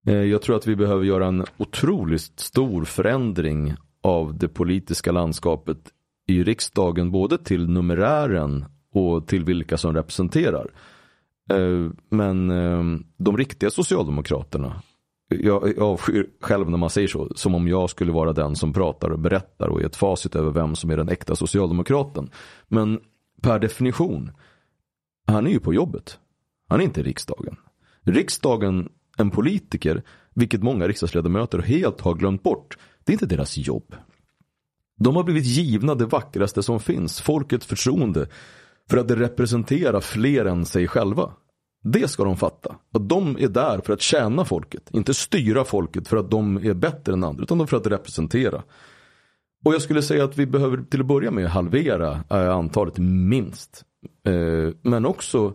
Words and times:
Eh, 0.06 0.14
Jag 0.14 0.42
tror 0.42 0.56
att 0.56 0.66
vi 0.66 0.76
behöver 0.76 1.04
göra 1.04 1.26
en 1.26 1.44
otroligt 1.56 2.32
stor 2.40 2.84
förändring 2.84 3.74
av 4.02 4.38
det 4.38 4.48
politiska 4.48 5.12
landskapet 5.12 5.78
i 6.26 6.44
riksdagen 6.44 7.10
både 7.10 7.38
till 7.38 7.68
numerären 7.68 8.64
och 8.94 9.26
till 9.28 9.44
vilka 9.44 9.76
som 9.76 9.94
representerar. 9.94 10.70
Eh, 11.50 11.90
men 12.08 12.50
ehm, 12.50 13.04
de 13.16 13.36
riktiga 13.36 13.70
socialdemokraterna, 13.70 14.82
jag 15.28 15.78
avskyr 15.78 16.26
själv 16.40 16.70
när 16.70 16.78
man 16.78 16.90
säger 16.90 17.08
så, 17.08 17.32
som 17.34 17.54
om 17.54 17.68
jag 17.68 17.90
skulle 17.90 18.12
vara 18.12 18.32
den 18.32 18.56
som 18.56 18.72
pratar 18.72 19.10
och 19.10 19.18
berättar 19.18 19.68
och 19.68 19.80
är 19.80 19.86
ett 19.86 19.96
facit 19.96 20.36
över 20.36 20.50
vem 20.50 20.76
som 20.76 20.90
är 20.90 20.96
den 20.96 21.08
äkta 21.08 21.36
socialdemokraten. 21.36 22.30
Men 22.68 23.00
per 23.42 23.58
definition, 23.58 24.30
han 25.26 25.46
är 25.46 25.50
ju 25.50 25.60
på 25.60 25.74
jobbet. 25.74 26.18
Han 26.68 26.80
är 26.80 26.84
inte 26.84 27.00
i 27.00 27.02
riksdagen. 27.02 27.56
Riksdagen, 28.02 28.88
en 29.16 29.30
politiker, 29.30 30.02
vilket 30.34 30.62
många 30.62 30.88
riksdagsledamöter 30.88 31.58
helt 31.58 32.00
har 32.00 32.14
glömt 32.14 32.42
bort, 32.42 32.78
det 33.04 33.12
är 33.12 33.14
inte 33.14 33.26
deras 33.26 33.56
jobb. 33.56 33.94
De 34.96 35.16
har 35.16 35.22
blivit 35.22 35.46
givna 35.46 35.94
det 35.94 36.06
vackraste 36.06 36.62
som 36.62 36.80
finns, 36.80 37.20
folkets 37.20 37.66
förtroende, 37.66 38.28
för 38.90 38.96
att 38.96 39.08
det 39.08 39.16
representerar 39.16 40.00
fler 40.00 40.44
än 40.44 40.64
sig 40.64 40.88
själva. 40.88 41.32
Det 41.82 42.08
ska 42.08 42.24
de 42.24 42.36
fatta. 42.36 42.76
Att 42.94 43.08
de 43.08 43.36
är 43.40 43.48
där 43.48 43.80
för 43.80 43.92
att 43.92 44.00
tjäna 44.00 44.44
folket. 44.44 44.90
Inte 44.92 45.14
styra 45.14 45.64
folket 45.64 46.08
för 46.08 46.16
att 46.16 46.30
de 46.30 46.56
är 46.56 46.74
bättre 46.74 47.12
än 47.12 47.24
andra. 47.24 47.42
Utan 47.42 47.66
för 47.66 47.76
att 47.76 47.86
representera. 47.86 48.62
Och 49.64 49.74
jag 49.74 49.82
skulle 49.82 50.02
säga 50.02 50.24
att 50.24 50.38
vi 50.38 50.46
behöver 50.46 50.76
till 50.76 51.00
att 51.00 51.06
börja 51.06 51.30
med 51.30 51.50
halvera 51.50 52.24
eh, 52.30 52.50
antalet 52.50 52.98
minst. 52.98 53.84
Eh, 54.26 54.74
men 54.82 55.06
också 55.06 55.54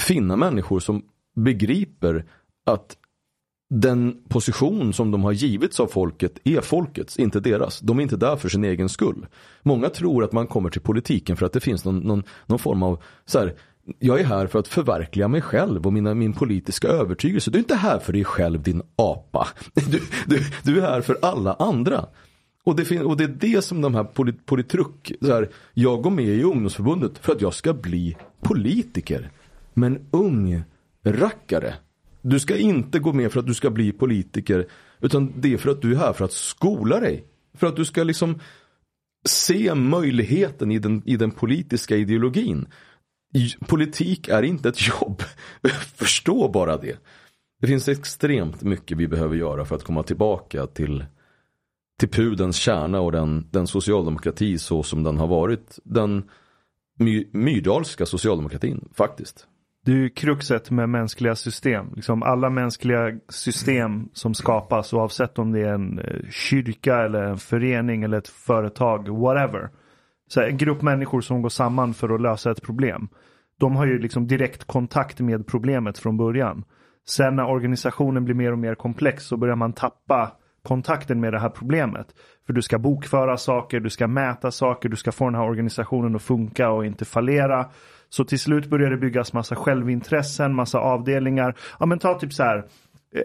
finna 0.00 0.36
människor 0.36 0.80
som 0.80 1.02
begriper 1.36 2.24
att 2.66 2.96
den 3.74 4.16
position 4.28 4.92
som 4.92 5.10
de 5.10 5.24
har 5.24 5.32
givits 5.32 5.80
av 5.80 5.86
folket 5.86 6.38
är 6.44 6.60
folkets, 6.60 7.18
inte 7.18 7.40
deras. 7.40 7.80
De 7.80 7.98
är 7.98 8.02
inte 8.02 8.16
där 8.16 8.36
för 8.36 8.48
sin 8.48 8.64
egen 8.64 8.88
skull. 8.88 9.26
Många 9.62 9.88
tror 9.88 10.24
att 10.24 10.32
man 10.32 10.46
kommer 10.46 10.70
till 10.70 10.80
politiken 10.80 11.36
för 11.36 11.46
att 11.46 11.52
det 11.52 11.60
finns 11.60 11.84
någon, 11.84 11.98
någon, 11.98 12.22
någon 12.46 12.58
form 12.58 12.82
av 12.82 13.02
så 13.24 13.38
här, 13.38 13.54
jag 13.98 14.20
är 14.20 14.24
här 14.24 14.46
för 14.46 14.58
att 14.58 14.68
förverkliga 14.68 15.28
mig 15.28 15.40
själv 15.40 15.86
och 15.86 15.92
mina, 15.92 16.14
min 16.14 16.32
politiska 16.32 16.88
övertygelse. 16.88 17.50
Du 17.50 17.58
är 17.58 17.62
inte 17.62 17.74
här 17.74 17.98
för 17.98 18.12
dig 18.12 18.24
själv 18.24 18.62
din 18.62 18.82
apa. 18.96 19.48
Du, 19.74 20.00
du, 20.26 20.44
du 20.62 20.80
är 20.80 20.90
här 20.90 21.00
för 21.00 21.18
alla 21.22 21.54
andra. 21.54 22.06
Och 22.64 22.76
det, 22.76 23.00
och 23.00 23.16
det 23.16 23.24
är 23.24 23.28
det 23.28 23.62
som 23.62 23.80
de 23.80 23.94
här 23.94 24.04
polit, 24.04 24.46
politruk, 24.46 25.12
så 25.20 25.32
här, 25.32 25.50
jag 25.74 26.02
går 26.02 26.10
med 26.10 26.24
i 26.24 26.42
ungdomsförbundet 26.42 27.18
för 27.18 27.32
att 27.32 27.40
jag 27.40 27.54
ska 27.54 27.74
bli 27.74 28.16
politiker. 28.40 29.30
Men 29.74 30.06
ung 30.10 30.62
rackare. 31.04 31.74
Du 32.22 32.40
ska 32.40 32.56
inte 32.56 32.98
gå 32.98 33.12
med 33.12 33.32
för 33.32 33.40
att 33.40 33.46
du 33.46 33.54
ska 33.54 33.70
bli 33.70 33.92
politiker. 33.92 34.66
Utan 35.00 35.32
det 35.40 35.52
är 35.52 35.56
för 35.56 35.70
att 35.70 35.82
du 35.82 35.92
är 35.92 35.96
här 35.96 36.12
för 36.12 36.24
att 36.24 36.32
skola 36.32 37.00
dig. 37.00 37.26
För 37.54 37.66
att 37.66 37.76
du 37.76 37.84
ska 37.84 38.02
liksom 38.02 38.40
se 39.24 39.74
möjligheten 39.74 40.70
i 40.72 40.78
den, 40.78 41.02
i 41.06 41.16
den 41.16 41.30
politiska 41.30 41.96
ideologin. 41.96 42.66
Politik 43.60 44.28
är 44.28 44.42
inte 44.42 44.68
ett 44.68 44.88
jobb. 45.00 45.22
Förstå 45.94 46.48
bara 46.48 46.76
det. 46.76 46.98
Det 47.60 47.66
finns 47.66 47.88
extremt 47.88 48.62
mycket 48.62 48.96
vi 48.96 49.08
behöver 49.08 49.36
göra 49.36 49.64
för 49.64 49.76
att 49.76 49.84
komma 49.84 50.02
tillbaka 50.02 50.66
till, 50.66 51.04
till 51.98 52.08
pudens 52.08 52.56
kärna 52.56 53.00
och 53.00 53.12
den, 53.12 53.48
den 53.50 53.66
socialdemokrati 53.66 54.58
så 54.58 54.82
som 54.82 55.02
den 55.02 55.18
har 55.18 55.26
varit. 55.26 55.78
Den 55.84 56.30
my, 56.98 57.28
myrdalska 57.32 58.06
socialdemokratin 58.06 58.88
faktiskt. 58.94 59.46
Det 59.84 59.92
är 59.92 59.96
ju 59.96 60.10
kruxet 60.10 60.70
med 60.70 60.88
mänskliga 60.88 61.34
system. 61.34 61.92
Liksom 61.96 62.22
alla 62.22 62.50
mänskliga 62.50 63.18
system 63.28 64.08
som 64.12 64.34
skapas 64.34 64.92
oavsett 64.92 65.38
om 65.38 65.52
det 65.52 65.60
är 65.60 65.74
en 65.74 65.98
eh, 65.98 66.30
kyrka 66.30 66.96
eller 66.96 67.22
en 67.22 67.38
förening 67.38 68.02
eller 68.02 68.18
ett 68.18 68.28
företag, 68.28 69.08
whatever. 69.08 69.70
Så 70.28 70.40
en 70.40 70.56
grupp 70.56 70.82
människor 70.82 71.20
som 71.20 71.42
går 71.42 71.48
samman 71.48 71.94
för 71.94 72.14
att 72.14 72.20
lösa 72.20 72.50
ett 72.50 72.62
problem. 72.62 73.08
De 73.58 73.76
har 73.76 73.86
ju 73.86 73.98
liksom 73.98 74.26
direkt 74.26 74.64
kontakt 74.64 75.20
med 75.20 75.46
problemet 75.46 75.98
från 75.98 76.16
början. 76.16 76.64
Sen 77.08 77.36
när 77.36 77.50
organisationen 77.50 78.24
blir 78.24 78.34
mer 78.34 78.52
och 78.52 78.58
mer 78.58 78.74
komplex 78.74 79.24
så 79.24 79.36
börjar 79.36 79.56
man 79.56 79.72
tappa 79.72 80.32
kontakten 80.62 81.20
med 81.20 81.32
det 81.32 81.40
här 81.40 81.48
problemet. 81.48 82.06
För 82.46 82.52
du 82.52 82.62
ska 82.62 82.78
bokföra 82.78 83.36
saker, 83.36 83.80
du 83.80 83.90
ska 83.90 84.06
mäta 84.06 84.50
saker, 84.50 84.88
du 84.88 84.96
ska 84.96 85.12
få 85.12 85.24
den 85.24 85.34
här 85.34 85.48
organisationen 85.48 86.16
att 86.16 86.22
funka 86.22 86.70
och 86.70 86.86
inte 86.86 87.04
fallera. 87.04 87.66
Så 88.14 88.24
till 88.24 88.38
slut 88.38 88.66
börjar 88.66 88.90
det 88.90 88.96
byggas 88.96 89.32
massa 89.32 89.56
självintressen, 89.56 90.54
massa 90.54 90.78
avdelningar. 90.78 91.56
Ja 91.80 91.86
men 91.86 91.98
ta 91.98 92.18
typ 92.18 92.32
så 92.32 92.42
här, 92.42 92.64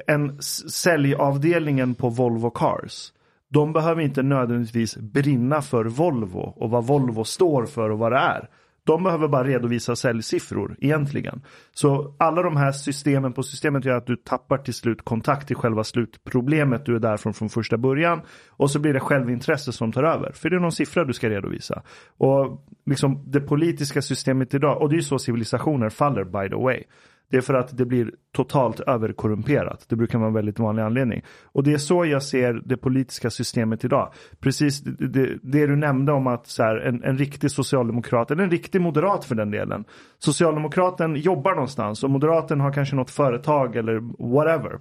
en 0.08 0.42
säljavdelningen 0.72 1.96
på 1.96 2.10
Volvo 2.10 2.50
Cars. 2.50 3.14
De 3.50 3.74
behöver 3.74 4.02
inte 4.02 4.24
nödvändigtvis 4.24 4.98
brinna 4.98 5.62
för 5.62 5.86
Volvo 5.86 6.40
och 6.40 6.70
vad 6.70 6.86
Volvo 6.86 7.24
står 7.24 7.66
för 7.66 7.90
och 7.90 8.00
vad 8.00 8.12
det 8.12 8.18
är. 8.18 8.50
De 8.88 9.04
behöver 9.04 9.28
bara 9.28 9.44
redovisa 9.44 9.96
säljsiffror 9.96 10.76
egentligen. 10.80 11.42
Så 11.74 12.16
alla 12.18 12.42
de 12.42 12.58
här 12.58 12.72
systemen 12.72 13.34
på 13.34 13.44
systemet 13.44 13.86
gör 13.86 13.98
att 13.98 14.08
du 14.08 14.16
tappar 14.16 14.58
till 14.58 14.74
slut 14.74 15.02
kontakt 15.06 15.48
till 15.48 15.56
själva 15.56 15.84
slutproblemet. 15.84 16.86
Du 16.86 16.96
är 16.96 17.00
därifrån 17.00 17.34
från 17.34 17.50
första 17.50 17.78
början. 17.78 18.22
Och 18.50 18.72
så 18.72 18.80
blir 18.80 18.94
det 18.94 19.00
självintresse 19.00 19.72
som 19.72 19.92
tar 19.92 20.04
över. 20.04 20.32
För 20.32 20.50
det 20.50 20.56
är 20.56 20.60
någon 20.60 20.72
siffra 20.72 21.06
du 21.06 21.14
ska 21.14 21.30
redovisa. 21.30 21.84
Och 22.18 22.66
liksom 22.86 23.24
det 23.32 23.40
politiska 23.40 24.02
systemet 24.02 24.54
idag, 24.54 24.82
och 24.82 24.90
det 24.90 24.94
är 24.96 24.98
ju 24.98 25.04
så 25.04 25.20
civilisationer 25.20 25.90
faller 25.90 26.24
by 26.24 26.50
the 26.50 26.64
way. 26.64 26.84
Det 27.30 27.38
är 27.38 27.42
för 27.42 27.54
att 27.54 27.78
det 27.78 27.86
blir 27.86 28.12
totalt 28.32 28.80
överkorrumperat. 28.80 29.86
Det 29.90 29.96
brukar 29.96 30.18
vara 30.20 30.28
en 30.28 30.34
väldigt 30.34 30.60
vanlig 30.60 30.84
anledning. 30.84 31.22
Och 31.44 31.64
det 31.64 31.74
är 31.74 31.78
så 31.78 32.06
jag 32.06 32.24
ser 32.24 32.62
det 32.66 32.78
politiska 32.78 33.30
systemet 33.30 33.86
idag. 33.86 34.14
Precis 34.40 34.82
det, 34.82 35.08
det, 35.08 35.40
det 35.44 35.68
du 35.68 35.76
nämnde 35.76 36.12
om 36.12 36.28
att 36.28 36.48
så 36.48 36.64
här, 36.64 36.78
en, 36.78 37.04
en 37.04 37.18
riktig 37.18 37.52
socialdemokrat, 37.52 38.32
eller 38.32 38.44
en 38.44 38.52
riktig 38.52 38.82
moderat 38.82 39.26
för 39.26 39.36
den 39.36 39.52
delen. 39.52 39.84
Socialdemokraten 40.18 41.16
jobbar 41.16 41.52
någonstans 41.52 42.04
och 42.04 42.10
moderaten 42.10 42.60
har 42.62 42.74
kanske 42.74 42.96
något 42.96 43.12
företag 43.12 43.76
eller 43.76 44.00
whatever. 44.34 44.80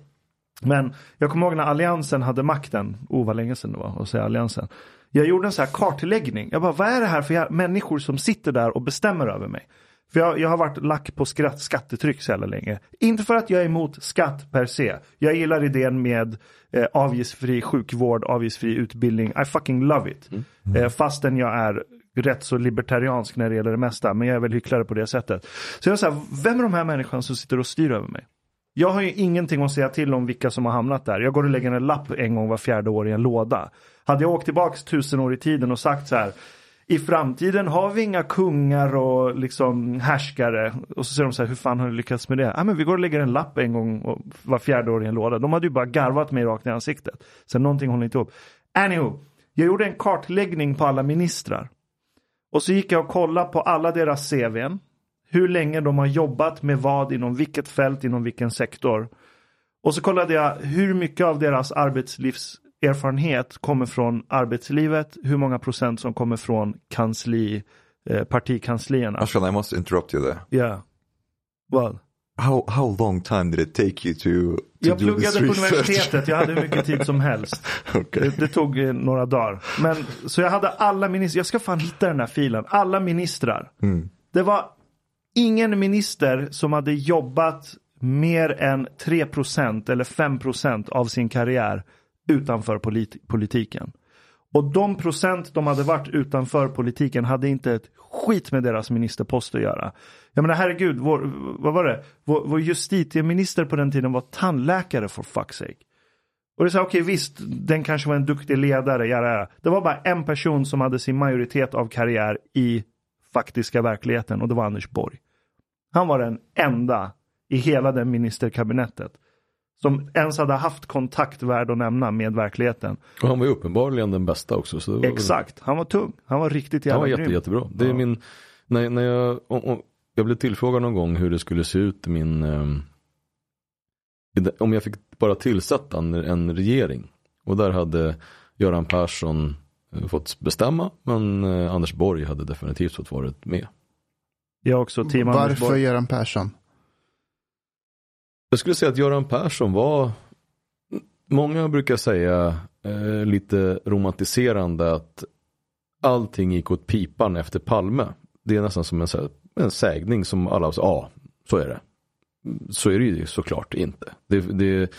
Men 0.63 0.95
jag 1.19 1.31
kommer 1.31 1.47
ihåg 1.47 1.57
när 1.57 1.65
alliansen 1.65 2.23
hade 2.23 2.43
makten, 2.43 2.97
oh 3.09 3.27
vad 3.27 3.37
länge 3.37 3.57
sedan 3.57 3.73
det 3.73 3.79
var 3.79 4.03
att 4.03 4.09
säga 4.09 4.25
alliansen. 4.25 4.69
Jag 5.11 5.27
gjorde 5.27 5.49
en 5.49 5.53
så 5.53 5.63
här 5.63 5.71
kartläggning. 5.73 6.49
Jag 6.53 6.63
bara, 6.63 6.73
vad 6.73 6.89
är 6.89 7.01
det 7.01 7.07
här 7.07 7.23
för 7.23 7.51
människor 7.51 7.99
som 7.99 8.19
sitter 8.19 8.53
där 8.53 8.77
och 8.77 8.83
bestämmer 8.83 9.27
över 9.27 9.49
mig? 9.49 9.69
För 10.13 10.21
jag, 10.21 10.39
jag 10.39 10.49
har 10.49 10.57
varit 10.57 10.85
lack 10.85 11.15
på 11.15 11.25
skratt, 11.25 11.61
skattetryck 11.61 12.23
så 12.23 12.33
jävla 12.33 12.47
länge. 12.47 12.79
Inte 13.01 13.23
för 13.23 13.35
att 13.35 13.51
jag 13.51 13.61
är 13.61 13.67
emot 13.67 14.03
skatt 14.03 14.53
per 14.53 14.67
se. 14.67 14.97
Jag 15.19 15.35
gillar 15.35 15.65
idén 15.65 16.03
med 16.03 16.37
eh, 16.73 16.87
avgiftsfri 16.93 17.63
sjukvård, 17.63 18.25
avgiftsfri 18.25 18.75
utbildning. 18.75 19.33
I 19.43 19.45
fucking 19.45 19.83
love 19.83 20.11
it. 20.11 20.29
Mm. 20.31 20.45
Mm. 20.67 20.83
Eh, 20.83 20.89
fastän 20.89 21.37
jag 21.37 21.59
är 21.59 21.83
rätt 22.17 22.43
så 22.43 22.59
libertariansk 22.59 23.37
när 23.37 23.51
det 23.51 23.57
gäller 23.57 23.71
det 23.71 23.77
mesta. 23.77 24.15
Men 24.15 24.29
jag 24.29 24.35
är 24.35 24.41
väl 24.41 24.53
hycklare 24.53 24.85
på 24.85 24.95
det 24.95 25.07
sättet. 25.07 25.47
Så 25.81 25.89
jag 25.89 25.99
säger, 25.99 26.17
vem 26.45 26.59
är 26.59 26.63
de 26.63 26.75
här 26.75 26.85
människorna 26.85 27.23
som 27.23 27.37
sitter 27.37 27.59
och 27.59 27.67
styr 27.67 27.91
över 27.91 28.09
mig? 28.09 28.27
Jag 28.79 28.91
har 28.91 29.03
ju 29.03 29.13
ingenting 29.13 29.63
att 29.63 29.73
säga 29.73 29.89
till 29.89 30.15
om 30.15 30.27
vilka 30.27 30.51
som 30.51 30.67
har 30.67 30.73
hamnat 30.73 31.05
där. 31.05 31.21
Jag 31.21 31.33
går 31.33 31.45
och 31.45 31.51
lägger 31.51 31.73
en 31.73 31.87
lapp 31.87 32.11
en 32.11 32.35
gång 32.35 32.49
var 32.49 32.57
fjärde 32.57 32.91
år 32.91 33.09
i 33.09 33.13
en 33.13 33.23
låda. 33.23 33.71
Hade 34.05 34.25
jag 34.25 34.31
åkt 34.31 34.45
tillbaks 34.45 34.85
tusen 34.85 35.21
år 35.21 35.35
i 35.35 35.37
tiden 35.37 35.73
och 35.73 35.79
sagt 35.79 36.09
så 36.09 36.17
här 36.17 36.33
i 36.89 36.99
framtiden 36.99 37.69
har 37.69 37.91
vi 37.91 38.03
inga 38.03 38.23
kungar 38.23 38.97
och 38.97 39.39
liksom 39.39 40.01
härskare. 40.01 40.75
Och 40.97 41.07
så 41.07 41.15
säger 41.15 41.25
de 41.25 41.33
så 41.33 41.43
här, 41.43 41.49
hur 41.49 41.57
fan 41.57 41.81
har 41.81 41.87
du 41.87 41.93
lyckats 41.93 42.29
med 42.29 42.39
det? 42.39 42.55
Ja, 42.57 42.65
men 42.65 42.77
vi 42.77 42.85
går 42.85 42.93
och 42.93 42.99
lägger 42.99 43.21
en 43.21 43.33
lapp 43.33 43.59
en 43.59 43.73
gång 43.73 44.01
och 44.01 44.19
var 44.43 44.59
fjärde 44.59 44.91
år 44.91 45.05
i 45.05 45.07
en 45.07 45.15
låda. 45.15 45.39
De 45.39 45.53
hade 45.53 45.67
ju 45.67 45.71
bara 45.71 45.87
garvat 45.87 46.31
mig 46.31 46.45
rakt 46.45 46.67
i 46.67 46.71
ansiktet. 46.71 47.25
Så 47.47 47.59
någonting 47.59 47.91
håller 47.91 48.05
inte 48.05 48.19
ihop. 48.19 48.33
Anywho, 48.75 49.19
jag 49.53 49.67
gjorde 49.67 49.85
en 49.85 49.95
kartläggning 49.99 50.75
på 50.75 50.87
alla 50.87 51.03
ministrar. 51.03 51.69
Och 52.53 52.63
så 52.63 52.73
gick 52.73 52.93
jag 52.93 53.05
och 53.05 53.11
kollade 53.11 53.49
på 53.53 53.61
alla 53.61 53.93
deras 53.93 54.31
CVn. 54.31 54.79
Hur 55.31 55.49
länge 55.49 55.81
de 55.81 55.99
har 55.99 56.07
jobbat 56.07 56.63
med 56.63 56.79
vad 56.79 57.13
inom 57.13 57.35
vilket 57.35 57.69
fält, 57.69 58.05
inom 58.05 58.23
vilken 58.23 58.51
sektor. 58.51 59.09
Och 59.83 59.95
så 59.95 60.01
kollade 60.01 60.35
jag 60.35 60.57
hur 60.57 60.95
mycket 60.95 61.27
av 61.27 61.39
deras 61.39 61.73
arbetslivs 61.73 62.57
erfarenhet 62.87 63.59
kommer 63.59 63.87
från 63.87 64.23
arbetslivet, 64.29 65.17
hur 65.23 65.37
många 65.37 65.59
procent 65.59 66.01
som 66.01 66.15
kommer 66.15 66.37
från 66.37 66.75
kansli, 66.91 67.63
eh, 68.11 68.25
partikanslierna. 68.25 69.19
Ashkan, 69.19 69.49
I 69.49 69.53
must 69.53 69.73
interrupt 69.73 70.15
you 70.15 70.23
there. 70.25 70.39
Yeah. 70.51 70.81
Well. 71.73 71.99
How, 72.39 72.65
how 72.69 72.97
long 72.99 73.21
time 73.21 73.45
did 73.45 73.61
it 73.61 73.75
take 73.75 74.09
you 74.09 74.15
to, 74.15 74.57
to 74.57 74.63
Jag 74.79 74.99
pluggade 74.99 75.39
på 75.39 75.45
universitetet, 75.45 76.29
jag 76.29 76.37
hade 76.37 76.53
hur 76.53 76.63
mycket 76.63 76.87
tid 76.87 77.07
som 77.07 77.21
helst. 77.21 77.67
okay. 77.95 78.23
det, 78.23 78.37
det, 78.37 78.49
tog 78.49 78.79
eh, 78.79 78.93
några 78.93 79.27
dagar. 79.27 79.63
Men, 79.83 79.97
så 80.27 80.41
jag 80.41 80.51
hade 80.51 80.69
alla 80.69 81.09
ministrar, 81.09 81.39
jag 81.39 81.47
ska 81.47 81.59
fan 81.59 81.79
hitta 81.79 82.09
den 82.09 82.21
här 82.21 82.27
filen, 82.27 82.65
alla 82.69 83.01
ministrar. 83.01 83.71
Mm. 83.83 84.09
Det 84.33 84.43
var 84.43 84.71
ingen 85.35 85.79
minister 85.79 86.49
som 86.51 86.73
hade 86.73 86.93
jobbat 86.93 87.75
mer 88.01 88.63
än 88.63 88.89
3% 89.05 89.91
eller 89.91 90.05
5% 90.05 90.91
av 90.91 91.05
sin 91.05 91.29
karriär 91.29 91.83
utanför 92.27 92.79
polit 92.79 93.29
politiken. 93.29 93.93
Och 94.53 94.73
de 94.73 94.97
procent 94.97 95.55
de 95.55 95.67
hade 95.67 95.83
varit 95.83 96.09
utanför 96.09 96.69
politiken 96.69 97.25
hade 97.25 97.49
inte 97.49 97.73
ett 97.73 97.91
skit 97.97 98.53
med 98.53 98.63
deras 98.63 98.91
ministerpost 98.91 99.55
att 99.55 99.61
göra. 99.61 99.93
Jag 100.33 100.43
menar 100.43 100.55
herregud, 100.55 100.99
vår, 100.99 101.33
vad 101.59 101.75
var 101.75 101.85
det? 101.85 102.05
Vår, 102.25 102.45
vår 102.47 102.61
justitieminister 102.61 103.65
på 103.65 103.77
den 103.77 103.91
tiden 103.91 104.13
var 104.13 104.21
tandläkare 104.21 105.09
for 105.09 105.23
fuck's 105.23 105.53
sake. 105.53 105.77
Och 106.57 106.65
det 106.65 106.69
är 106.69 106.71
så 106.71 106.81
okej 106.81 107.01
okay, 107.03 107.13
visst, 107.13 107.37
den 107.47 107.85
kanske 107.85 108.09
var 108.09 108.17
en 108.17 108.27
duktig 108.27 108.59
ledare, 108.59 109.07
jara. 109.07 109.49
Det 109.63 109.71
var 109.71 109.81
bara 109.81 110.01
en 110.01 110.25
person 110.25 110.67
som 110.67 110.81
hade 110.81 110.99
sin 110.99 111.17
majoritet 111.17 111.75
av 111.75 111.89
karriär 111.89 112.39
i 112.55 112.85
faktiska 113.33 113.83
verkligheten 113.83 114.43
och 114.43 114.49
det 114.49 114.55
var 114.55 114.65
Anders 114.65 114.91
Borg. 114.91 115.19
Han 115.93 116.09
var 116.09 116.19
den 116.19 116.39
enda 116.55 117.13
i 117.49 117.57
hela 117.57 117.93
det 117.93 118.05
ministerkabinettet 118.05 119.13
som 119.83 120.11
ens 120.15 120.39
hade 120.39 120.53
haft 120.53 120.87
kontakt 120.87 121.43
värd 121.43 121.71
att 121.71 121.79
nämna 121.79 122.11
med 122.11 122.35
verkligheten. 122.35 122.97
Och 123.23 123.29
han 123.29 123.39
var 123.39 123.47
ju 123.47 123.53
uppenbarligen 123.53 124.11
den 124.11 124.27
bästa 124.27 124.57
också. 124.57 124.81
Så 124.81 125.03
Exakt, 125.03 125.61
han 125.61 125.77
var 125.77 125.85
tung. 125.85 126.13
Han 126.27 126.41
var 126.41 126.51
riktigt 126.51 126.87
jävla 126.87 126.95
Han 126.95 127.01
var 127.01 127.09
jätte, 127.09 127.23
grym. 127.23 127.33
jättebra. 127.33 127.69
Det 127.75 127.85
är 127.85 127.89
ja. 127.89 127.95
min, 127.95 128.23
när, 128.67 128.91
när 128.91 129.03
jag, 129.03 129.41
om, 129.49 129.65
om, 129.65 129.83
jag 130.15 130.27
blev 130.27 130.37
tillfrågad 130.37 130.83
någon 130.83 130.95
gång 130.95 131.17
hur 131.17 131.31
det 131.31 131.39
skulle 131.39 131.65
se 131.65 131.79
ut 131.79 132.07
i 132.07 132.11
min, 132.11 132.43
um, 132.43 132.83
om 134.59 134.73
jag 134.73 134.83
fick 134.83 134.95
bara 135.19 135.35
tillsätta 135.35 135.99
en, 135.99 136.15
en 136.15 136.57
regering. 136.57 137.13
Och 137.45 137.57
där 137.57 137.71
hade 137.71 138.17
Göran 138.57 138.85
Persson 138.85 139.57
eh, 139.97 140.07
fått 140.07 140.41
bestämma, 140.41 140.91
men 141.03 141.45
uh, 141.45 141.75
Anders 141.75 141.93
Borg 141.93 142.25
hade 142.25 142.45
definitivt 142.45 142.95
fått 142.95 143.11
varit 143.11 143.45
med. 143.45 143.67
Jag 144.63 144.83
också, 144.83 145.05
team 145.05 145.27
Varför 145.27 145.41
Anders 145.41 145.61
Borg. 145.61 145.81
Göran 145.81 146.07
Persson? 146.07 146.51
Jag 148.51 148.59
skulle 148.59 148.75
säga 148.75 148.91
att 148.91 148.99
Göran 148.99 149.25
Persson 149.25 149.73
var, 149.73 150.11
många 151.31 151.69
brukar 151.69 151.97
säga 151.97 152.61
eh, 152.85 153.25
lite 153.25 153.81
romantiserande 153.85 154.95
att 154.95 155.25
allting 156.03 156.53
gick 156.53 156.71
åt 156.71 156.87
pipan 156.87 157.37
efter 157.37 157.59
Palme. 157.59 158.09
Det 158.45 158.57
är 158.57 158.63
nästan 158.63 158.85
som 158.85 159.03
en, 159.03 159.09
en 159.61 159.71
sägning 159.71 160.25
som 160.25 160.47
alla 160.47 160.73
säger, 160.73 160.89
ja, 160.89 161.11
så 161.51 161.57
är 161.57 161.69
det. 161.69 161.81
Så 162.71 162.91
är 162.91 162.99
det 162.99 163.05
ju 163.05 163.27
såklart 163.27 163.75
inte. 163.75 164.13
Det, 164.29 164.41
det, 164.41 164.93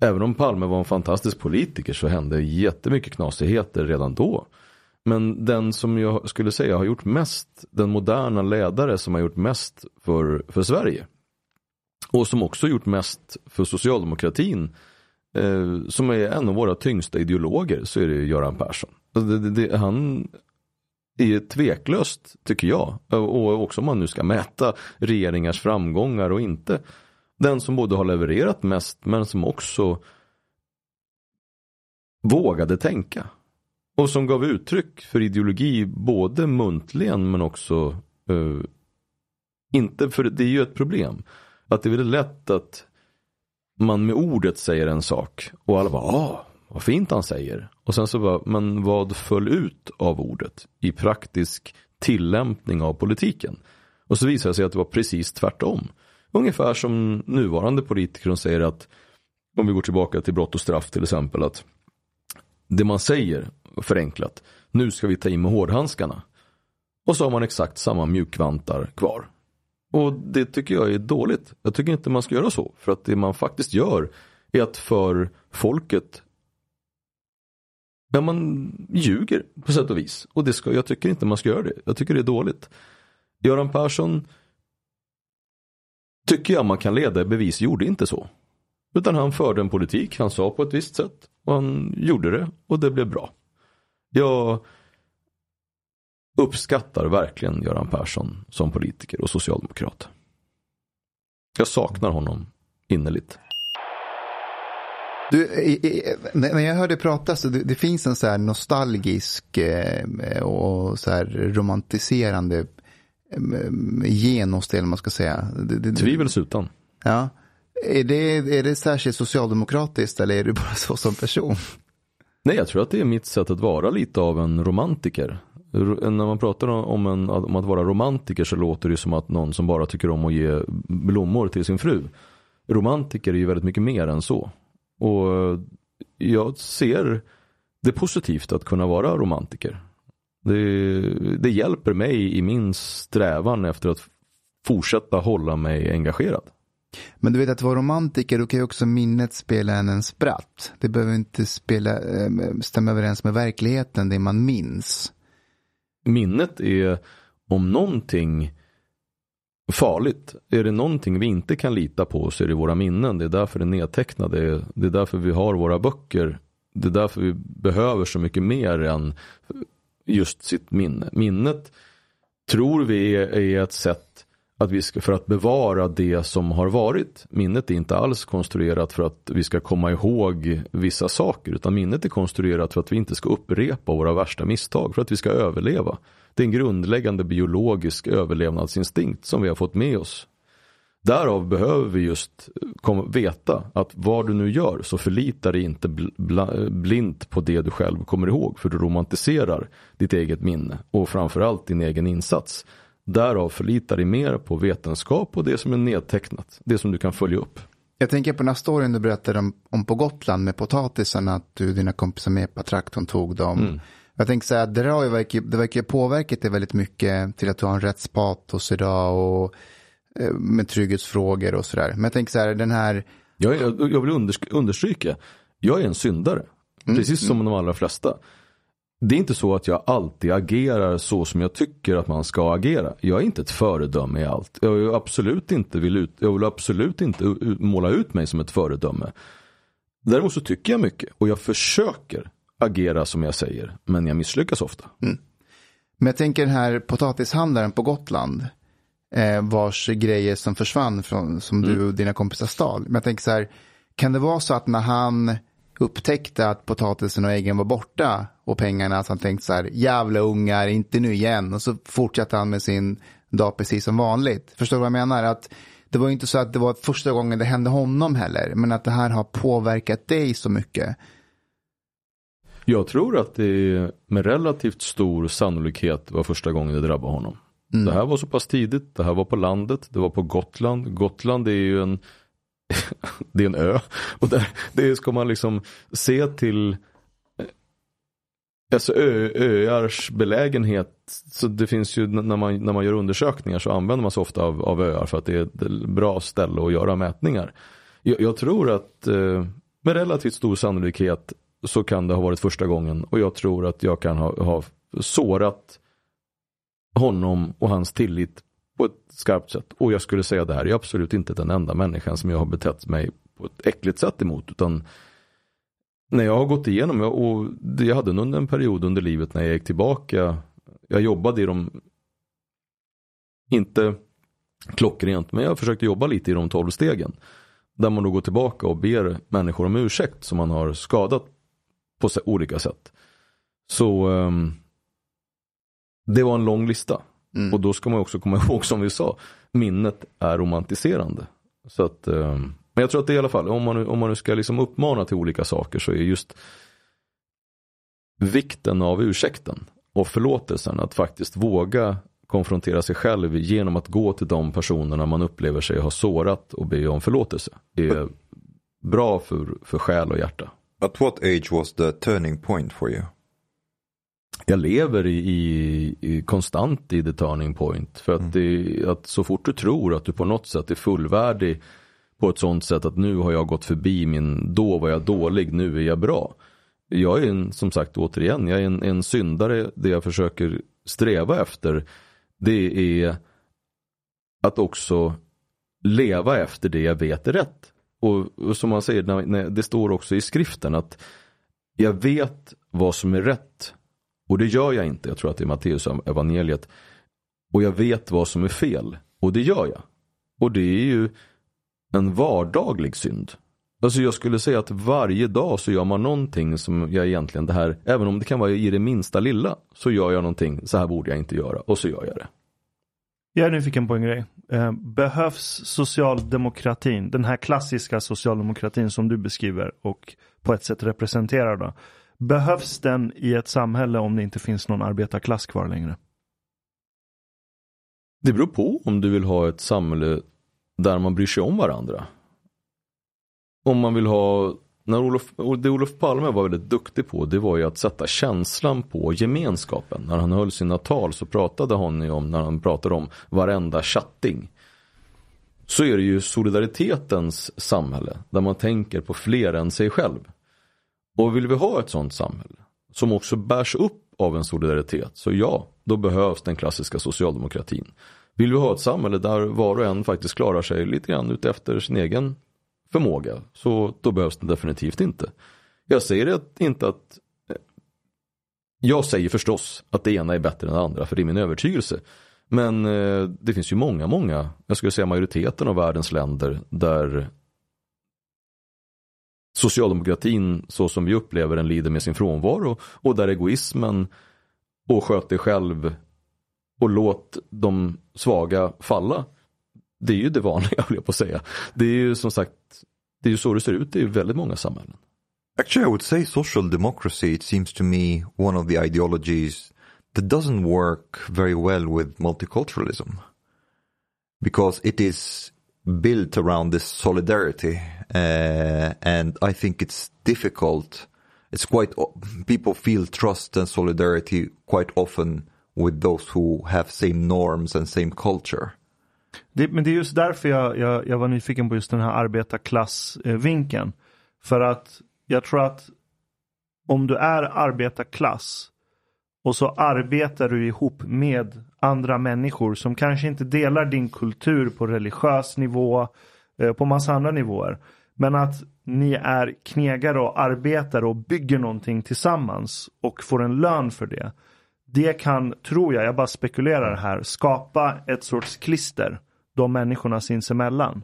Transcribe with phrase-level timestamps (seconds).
[0.00, 4.46] även om Palme var en fantastisk politiker så hände jättemycket knasigheter redan då.
[5.04, 9.36] Men den som jag skulle säga har gjort mest, den moderna ledare som har gjort
[9.36, 11.06] mest för, för Sverige
[12.12, 14.76] och som också gjort mest för socialdemokratin,
[15.34, 18.90] eh, som är en av våra tyngsta ideologer, så är det Göran Persson.
[19.14, 20.28] Det, det, det, han
[21.18, 26.80] är tveklöst, tycker jag, och också om man nu ska mäta regeringars framgångar och inte,
[27.38, 30.02] den som både har levererat mest men som också
[32.22, 33.26] vågade tänka.
[33.96, 37.96] Och som gav uttryck för ideologi både muntligen men också
[38.30, 38.62] uh,
[39.72, 41.22] inte, för det är ju ett problem.
[41.68, 42.86] Att det är väldigt lätt att
[43.80, 47.68] man med ordet säger en sak och alla bara ah, vad fint han säger.
[47.84, 53.58] Och sen så bara, men vad föll ut av ordet i praktisk tillämpning av politiken?
[54.06, 55.88] Och så visar det sig att det var precis tvärtom.
[56.32, 58.88] Ungefär som nuvarande politiker som säger att,
[59.56, 61.64] om vi går tillbaka till brott och straff till exempel, att
[62.68, 63.50] det man säger,
[63.82, 66.22] förenklat, nu ska vi ta in med hårdhandskarna.
[67.06, 69.28] Och så har man exakt samma mjukvantar kvar.
[69.92, 71.54] Och det tycker jag är dåligt.
[71.62, 72.74] Jag tycker inte man ska göra så.
[72.78, 74.10] För att det man faktiskt gör
[74.52, 76.22] är att för folket
[78.10, 80.26] Ja, man ljuger på sätt och vis.
[80.32, 81.72] Och det ska, jag tycker inte man ska göra det.
[81.84, 82.70] Jag tycker det är dåligt.
[83.40, 84.26] Göran Persson
[86.26, 88.28] tycker jag man kan leda i bevis gjorde inte så.
[88.94, 92.50] Utan han förde en politik, han sa på ett visst sätt och han gjorde det
[92.66, 93.32] och det blev bra.
[94.10, 94.64] Jag
[96.38, 100.08] uppskattar verkligen Göran Persson som politiker och socialdemokrat.
[101.58, 102.46] Jag saknar honom
[102.88, 103.38] innerligt.
[105.30, 105.48] Du,
[106.32, 111.10] när jag hörde prata så det, det finns en så här nostalgisk eh, och så
[111.10, 111.24] här
[111.54, 112.58] romantiserande
[113.32, 113.70] eh,
[114.04, 115.48] gen hos det, man ska säga.
[115.98, 116.68] Tvivelsutan.
[117.04, 117.28] Ja.
[117.86, 121.56] Är det, är det särskilt socialdemokratiskt eller är du bara så som person?
[122.44, 125.38] Nej, jag tror att det är mitt sätt att vara lite av en romantiker
[125.72, 129.52] när man pratar om, en, om att vara romantiker så låter det som att någon
[129.52, 132.08] som bara tycker om att ge blommor till sin fru.
[132.68, 134.50] Romantiker är ju väldigt mycket mer än så.
[135.00, 135.60] Och eh,
[136.18, 137.22] jag ser
[137.82, 139.80] det positivt att kunna vara romantiker.
[140.44, 141.00] Det,
[141.38, 144.04] det hjälper mig i min strävan efter att
[144.66, 146.42] fortsätta hålla mig engagerad.
[147.16, 150.72] Men du vet att vara romantiker, då kan ju också minnet spela en en spratt.
[150.78, 152.30] Det behöver inte spela, eh,
[152.60, 155.12] stämma överens med verkligheten, det man minns
[156.08, 156.98] minnet är
[157.48, 158.52] om någonting
[159.72, 160.34] farligt.
[160.50, 163.18] Är det någonting vi inte kan lita på så är det våra minnen.
[163.18, 164.64] Det är därför det är nedtecknade.
[164.74, 166.38] Det är därför vi har våra böcker.
[166.74, 169.14] Det är därför vi behöver så mycket mer än
[170.06, 171.08] just sitt minne.
[171.12, 171.72] Minnet
[172.50, 174.07] tror vi är ett sätt
[174.60, 177.26] att vi ska, för att bevara det som har varit.
[177.30, 182.04] Minnet är inte alls konstruerat för att vi ska komma ihåg vissa saker utan minnet
[182.04, 185.30] är konstruerat för att vi inte ska upprepa våra värsta misstag, för att vi ska
[185.30, 185.98] överleva.
[186.34, 190.26] Det är en grundläggande biologisk överlevnadsinstinkt som vi har fått med oss.
[191.02, 192.48] Därav behöver vi just
[193.12, 195.88] veta att vad du nu gör så förlitar dig inte
[196.70, 201.66] blint på det du själv kommer ihåg för du romantiserar ditt eget minne och framförallt
[201.66, 202.66] din egen insats.
[203.08, 206.60] Därav förlitar dig mer på vetenskap och det som är nedtecknat.
[206.64, 207.60] Det som du kan följa upp.
[207.98, 211.34] Jag tänker på den här storyn du berättade om, om på Gotland med potatisarna.
[211.34, 213.58] Att du dina kompisar med på traktorn tog dem.
[213.58, 213.80] Mm.
[214.14, 217.58] Jag tänker så här, det, har verkar, det verkar påverkat dig väldigt mycket till att
[217.58, 219.54] du har en rättspatos idag och
[220.20, 221.92] eh, med trygghetsfrågor och sådär.
[221.94, 223.04] Men jag tänker så här, den här...
[223.36, 225.16] Jag, jag, jag vill understryka,
[225.60, 226.42] jag är en syndare.
[226.86, 226.98] Mm.
[226.98, 228.14] Precis som de allra flesta
[229.00, 232.54] det är inte så att jag alltid agerar så som jag tycker att man ska
[232.54, 232.94] agera.
[233.00, 234.58] Jag är inte ett föredöme i allt.
[234.60, 237.24] Jag, absolut inte vill ut, jag vill absolut inte
[237.58, 239.12] måla ut mig som ett föredöme.
[240.02, 243.76] Däremot så tycker jag mycket och jag försöker agera som jag säger.
[243.84, 244.84] Men jag misslyckas ofta.
[245.98, 248.46] Men jag tänker den här potatishandlaren på Gotland.
[249.14, 252.82] Eh, vars grejer som försvann från, som du och dina kompisar stal.
[252.82, 253.48] Men jag tänker så här,
[253.94, 255.36] kan det vara så att när han
[255.78, 260.20] upptäckte att potatisen och äggen var borta och pengarna, så han tänkte så här, jävla
[260.20, 261.54] ungar, inte nu igen.
[261.54, 263.00] Och så fortsatte han med sin
[263.30, 264.54] dag precis som vanligt.
[264.56, 265.24] Förstår du vad jag menar?
[265.24, 265.50] Att
[265.90, 268.84] det var inte så att det var första gången det hände honom heller, men att
[268.84, 270.96] det här har påverkat dig så mycket.
[272.64, 277.36] Jag tror att det med relativt stor sannolikhet var första gången det drabbade honom.
[277.70, 280.94] Det här var så pass tidigt, det här var på landet, det var på Gotland.
[280.94, 281.98] Gotland är ju en,
[283.32, 283.78] det är en ö.
[284.18, 285.62] Och där, det ska man liksom
[285.92, 286.76] se till eh,
[288.72, 289.30] Alltså ö,
[289.68, 290.92] öars belägenhet,
[291.30, 294.42] så det finns ju när man, när man gör undersökningar så använder man sig ofta
[294.42, 297.54] av, av öar för att det är ett eh, bra ställe att göra mätningar.
[298.02, 299.46] Jag, jag tror att eh,
[299.82, 301.32] med relativt stor sannolikhet
[301.66, 304.62] så kan det ha varit första gången och jag tror att jag kan ha, ha
[305.00, 305.80] sårat
[306.94, 308.42] honom och hans tillit
[308.78, 309.72] på ett skarpt sätt.
[309.78, 312.46] Och jag skulle säga det här är absolut inte den enda människan som jag har
[312.46, 314.50] betett mig på ett äckligt sätt emot.
[314.50, 314.84] Utan
[316.10, 317.46] när jag har gått igenom, och
[317.78, 320.36] jag hade under en period under livet när jag gick tillbaka,
[320.88, 321.80] jag jobbade i de,
[323.50, 323.94] inte
[324.76, 327.16] klockrent, men jag försökte jobba lite i de tolv stegen.
[327.74, 331.26] Där man då går tillbaka och ber människor om ursäkt som man har skadat
[332.00, 332.92] på olika sätt.
[333.70, 334.54] Så um,
[336.06, 337.02] det var en lång lista.
[337.38, 337.54] Mm.
[337.54, 339.18] Och då ska man också komma ihåg som vi sa,
[339.52, 341.26] minnet är romantiserande.
[341.68, 343.98] Så att, um, men jag tror att det i alla fall, om man nu, om
[343.98, 346.36] man nu ska liksom uppmana till olika saker så är just
[348.20, 351.96] vikten av ursäkten och förlåtelsen att faktiskt våga
[352.26, 356.66] konfrontera sig själv genom att gå till de personerna man upplever sig ha sårat och
[356.66, 357.50] be om förlåtelse.
[357.74, 358.08] Det är
[358.82, 360.50] bra för, för själ och hjärta.
[360.80, 363.02] At what age was the turning point for you?
[364.46, 367.98] Jag lever i, i, i konstant i the turning point.
[367.98, 371.62] För att, det, att så fort du tror att du på något sätt är fullvärdig
[372.18, 375.52] på ett sånt sätt att nu har jag gått förbi min, då var jag dålig,
[375.52, 376.34] nu är jag bra.
[376.88, 379.70] Jag är en, som sagt återigen, jag är en, en syndare.
[379.74, 381.84] Det jag försöker sträva efter
[382.38, 383.16] det är
[384.42, 385.14] att också
[385.84, 387.72] leva efter det jag vet är rätt.
[388.00, 391.02] Och, och som man säger, när, när, det står också i skriften att
[391.76, 393.74] jag vet vad som är rätt
[394.28, 395.08] och det gör jag inte.
[395.08, 396.68] Jag tror att det är Matteus evangeliet.
[397.52, 399.82] Och jag vet vad som är fel och det gör jag.
[400.40, 401.08] Och det är ju
[401.92, 403.32] en vardaglig synd.
[403.82, 407.52] Alltså jag skulle säga att varje dag så gör man någonting som jag egentligen det
[407.52, 410.78] här, även om det kan vara i det minsta lilla, så gör jag någonting, så
[410.78, 412.26] här borde jag inte göra och så gör jag det.
[413.32, 414.24] Jag är nyfiken på en grej.
[414.52, 421.56] Eh, behövs socialdemokratin, den här klassiska socialdemokratin som du beskriver och på ett sätt representerar
[421.56, 421.74] då.
[422.18, 425.96] Behövs den i ett samhälle om det inte finns någon arbetarklass kvar längre?
[428.20, 430.20] Det beror på om du vill ha ett samhälle
[430.78, 432.06] där man bryr sig om varandra.
[433.64, 434.54] Om man vill ha,
[434.84, 438.82] när Olof, det Olof Palme var väldigt duktig på det var ju att sätta känslan
[438.82, 440.02] på gemenskapen.
[440.06, 443.82] När han höll sina tal så pratade han ju om, när han pratade om varenda
[443.82, 444.50] chatting.
[445.66, 450.20] Så är det ju solidaritetens samhälle där man tänker på fler än sig själv.
[451.18, 452.56] Och vill vi ha ett sånt samhälle
[452.92, 457.92] som också bärs upp av en solidaritet så ja, då behövs den klassiska socialdemokratin.
[458.34, 461.80] Vill vi ha ett samhälle där var och en faktiskt klarar sig lite grann utefter
[461.80, 462.36] sin egen
[462.92, 465.32] förmåga så då behövs det definitivt inte.
[465.86, 467.18] Jag säger det inte att
[468.80, 471.36] jag säger förstås att det ena är bättre än det andra för det är min
[471.36, 472.00] övertygelse.
[472.48, 477.30] Men eh, det finns ju många, många, jag skulle säga majoriteten av världens länder där
[479.58, 484.08] socialdemokratin så som vi upplever den lider med sin frånvaro och där egoismen
[484.88, 485.94] och sköt dig själv
[486.80, 489.24] och låt de svaga falla.
[490.00, 491.40] Det är ju det vanliga, vill jag på att säga.
[491.74, 492.52] Det är ju som sagt,
[493.22, 494.96] det är ju så det ser ut i väldigt många samhällen.
[495.58, 499.72] Actually, I would say social democracy, it seems to me, one of the ideologies
[500.14, 503.18] that doesn't work very well with multiculturalism.
[504.40, 505.52] Because it is
[505.88, 507.80] built around this solidarity.
[508.14, 511.06] Uh, and I think it's difficult.
[511.52, 511.94] It's quite,
[512.46, 518.10] people feel trust and solidarity quite often with those who have same norms and same
[518.10, 518.72] culture.
[519.52, 522.10] Det, men det är just därför jag, jag, jag var nyfiken på just den här
[522.10, 523.92] arbetarklassvinkeln.
[524.42, 525.90] För att jag tror att
[526.86, 528.70] om du är arbetarklass
[529.44, 534.86] och så arbetar du ihop med andra människor som kanske inte delar din kultur på
[534.86, 536.08] religiös nivå,
[536.62, 537.78] eh, på massa andra nivåer.
[538.14, 538.54] Men att
[538.84, 544.32] ni är knegare och arbetar och bygger någonting tillsammans och får en lön för det.
[544.86, 549.20] Det kan, tror jag, jag bara spekulerar här, skapa ett sorts klister
[549.56, 551.02] de människorna sinsemellan.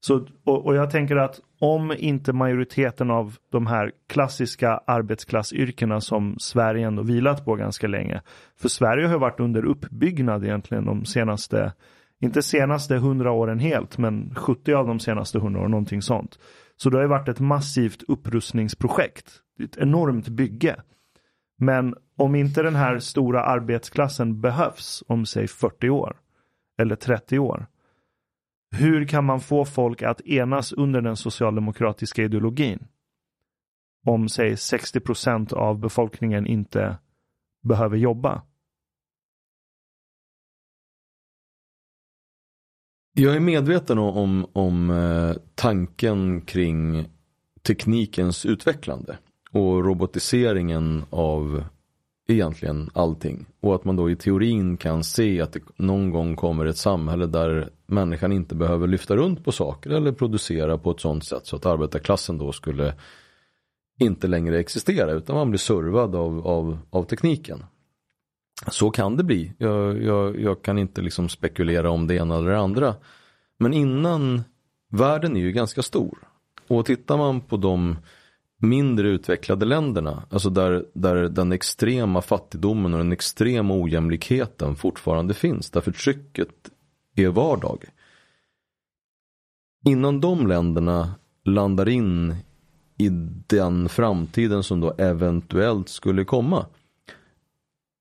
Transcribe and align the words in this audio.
Så, 0.00 0.26
och, 0.44 0.66
och 0.66 0.74
jag 0.74 0.90
tänker 0.90 1.16
att 1.16 1.40
om 1.60 1.92
inte 1.98 2.32
majoriteten 2.32 3.10
av 3.10 3.36
de 3.52 3.66
här 3.66 3.92
klassiska 4.08 4.80
arbetsklassyrkena 4.86 6.00
som 6.00 6.36
Sverige 6.38 6.86
ändå 6.86 7.02
vilat 7.02 7.44
på 7.44 7.54
ganska 7.54 7.86
länge. 7.86 8.22
För 8.60 8.68
Sverige 8.68 9.06
har 9.06 9.18
varit 9.18 9.40
under 9.40 9.64
uppbyggnad 9.64 10.44
egentligen 10.44 10.84
de 10.84 11.04
senaste, 11.04 11.72
inte 12.20 12.42
senaste 12.42 12.96
hundra 12.96 13.32
åren 13.32 13.58
helt, 13.58 13.98
men 13.98 14.34
70 14.34 14.72
av 14.72 14.86
de 14.86 15.00
senaste 15.00 15.38
hundra 15.38 15.60
åren, 15.60 15.70
någonting 15.70 16.02
sånt. 16.02 16.38
Så 16.76 16.90
det 16.90 16.96
har 16.96 17.02
ju 17.02 17.08
varit 17.08 17.28
ett 17.28 17.40
massivt 17.40 18.02
upprustningsprojekt. 18.08 19.32
Ett 19.64 19.76
enormt 19.76 20.28
bygge. 20.28 20.76
Men 21.58 21.94
om 22.16 22.34
inte 22.34 22.62
den 22.62 22.76
här 22.76 22.98
stora 22.98 23.44
arbetsklassen 23.44 24.40
behövs 24.40 25.04
om 25.06 25.26
säg 25.26 25.48
40 25.48 25.90
år 25.90 26.16
eller 26.78 26.96
30 26.96 27.38
år 27.38 27.66
hur 28.70 29.04
kan 29.04 29.24
man 29.24 29.40
få 29.40 29.64
folk 29.64 30.02
att 30.02 30.20
enas 30.20 30.72
under 30.72 31.00
den 31.00 31.16
socialdemokratiska 31.16 32.22
ideologin? 32.22 32.86
Om 34.06 34.28
säg 34.28 34.56
60 34.56 35.00
procent 35.00 35.52
av 35.52 35.78
befolkningen 35.78 36.46
inte 36.46 36.98
behöver 37.62 37.96
jobba. 37.96 38.42
Jag 43.12 43.36
är 43.36 43.40
medveten 43.40 43.98
om, 43.98 44.46
om 44.52 44.90
eh, 44.90 45.36
tanken 45.54 46.40
kring 46.40 47.08
teknikens 47.62 48.46
utvecklande 48.46 49.18
och 49.50 49.84
robotiseringen 49.84 51.04
av 51.10 51.64
egentligen 52.30 52.90
allting. 52.94 53.46
Och 53.60 53.74
att 53.74 53.84
man 53.84 53.96
då 53.96 54.10
i 54.10 54.16
teorin 54.16 54.76
kan 54.76 55.04
se 55.04 55.40
att 55.40 55.52
det 55.52 55.60
någon 55.76 56.10
gång 56.10 56.36
kommer 56.36 56.66
ett 56.66 56.76
samhälle 56.76 57.26
där 57.26 57.70
människan 57.86 58.32
inte 58.32 58.54
behöver 58.54 58.86
lyfta 58.86 59.16
runt 59.16 59.44
på 59.44 59.52
saker 59.52 59.90
eller 59.90 60.12
producera 60.12 60.78
på 60.78 60.90
ett 60.90 61.00
sånt 61.00 61.24
sätt 61.24 61.46
så 61.46 61.56
att 61.56 61.66
arbetarklassen 61.66 62.38
då 62.38 62.52
skulle 62.52 62.94
inte 63.98 64.26
längre 64.26 64.58
existera 64.58 65.12
utan 65.12 65.36
man 65.36 65.50
blir 65.50 65.58
servad 65.58 66.14
av, 66.14 66.46
av, 66.46 66.78
av 66.90 67.04
tekniken. 67.04 67.64
Så 68.68 68.90
kan 68.90 69.16
det 69.16 69.24
bli. 69.24 69.52
Jag, 69.58 70.02
jag, 70.02 70.40
jag 70.40 70.62
kan 70.62 70.78
inte 70.78 71.00
liksom 71.00 71.28
spekulera 71.28 71.90
om 71.90 72.06
det 72.06 72.14
ena 72.14 72.36
eller 72.36 72.50
det 72.50 72.58
andra. 72.58 72.94
Men 73.58 73.74
innan, 73.74 74.42
världen 74.88 75.36
är 75.36 75.40
ju 75.40 75.52
ganska 75.52 75.82
stor. 75.82 76.18
Och 76.68 76.86
tittar 76.86 77.16
man 77.16 77.40
på 77.40 77.56
de 77.56 77.96
mindre 78.60 79.08
utvecklade 79.08 79.66
länderna, 79.66 80.22
alltså 80.30 80.50
där, 80.50 80.86
där 80.92 81.28
den 81.28 81.52
extrema 81.52 82.22
fattigdomen 82.22 82.92
och 82.92 82.98
den 82.98 83.12
extrema 83.12 83.74
ojämlikheten 83.74 84.76
fortfarande 84.76 85.34
finns, 85.34 85.70
där 85.70 85.80
förtrycket 85.80 86.70
är 87.14 87.28
vardag. 87.28 87.84
Innan 89.86 90.20
de 90.20 90.46
länderna 90.46 91.14
landar 91.44 91.88
in 91.88 92.36
i 92.98 93.08
den 93.46 93.88
framtiden 93.88 94.62
som 94.62 94.80
då 94.80 94.94
eventuellt 94.98 95.88
skulle 95.88 96.24
komma. 96.24 96.66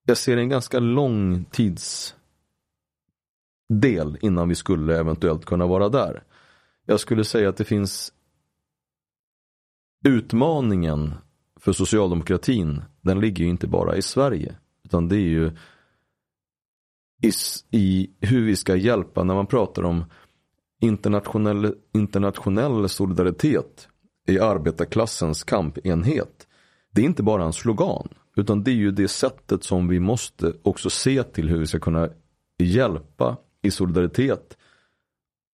Jag 0.06 0.18
ser 0.18 0.38
en 0.38 0.50
ganska 0.50 0.80
lång 0.80 1.46
tidsdel 1.52 2.18
innan 4.22 4.50
vi 4.50 4.56
skulle 4.56 5.00
eventuellt 5.00 5.46
kunna 5.46 5.68
vara 5.68 5.90
där. 5.90 6.24
Jag 6.86 7.00
skulle 7.00 7.24
säga 7.24 7.50
att 7.50 7.58
det 7.58 7.66
finns 7.66 8.14
utmaningen 10.06 11.14
för 11.60 11.72
socialdemokratin, 11.72 12.82
den 13.02 13.20
ligger 13.20 13.44
ju 13.44 13.50
inte 13.50 13.68
bara 13.68 13.98
i 13.98 14.02
Sverige. 14.02 14.56
Utan 14.84 15.08
det 15.08 15.16
är 15.16 15.30
ju 15.30 15.52
i, 17.22 17.32
i 17.72 18.10
hur 18.20 18.46
vi 18.46 18.56
ska 18.56 18.76
hjälpa 18.76 19.24
när 19.24 19.36
man 19.36 19.48
pratar 19.48 19.84
om 19.84 20.06
internationell, 20.82 21.76
internationell 21.94 22.90
solidaritet 22.90 23.88
i 24.28 24.40
arbetarklassens 24.40 25.44
kampenhet. 25.44 26.48
Det 26.92 27.02
är 27.02 27.06
inte 27.06 27.24
bara 27.24 27.44
en 27.44 27.54
slogan. 27.54 28.08
Utan 28.36 28.64
det 28.64 28.72
är 28.72 28.76
ju 28.76 28.92
det 28.92 29.08
sättet 29.08 29.64
som 29.64 29.88
vi 29.88 30.00
måste 30.00 30.54
också 30.64 30.90
se 30.90 31.24
till 31.24 31.50
hur 31.50 31.60
vi 31.60 31.68
ska 31.68 31.80
kunna 31.80 32.10
hjälpa 32.60 33.38
i 33.62 33.72
solidaritet 33.72 34.58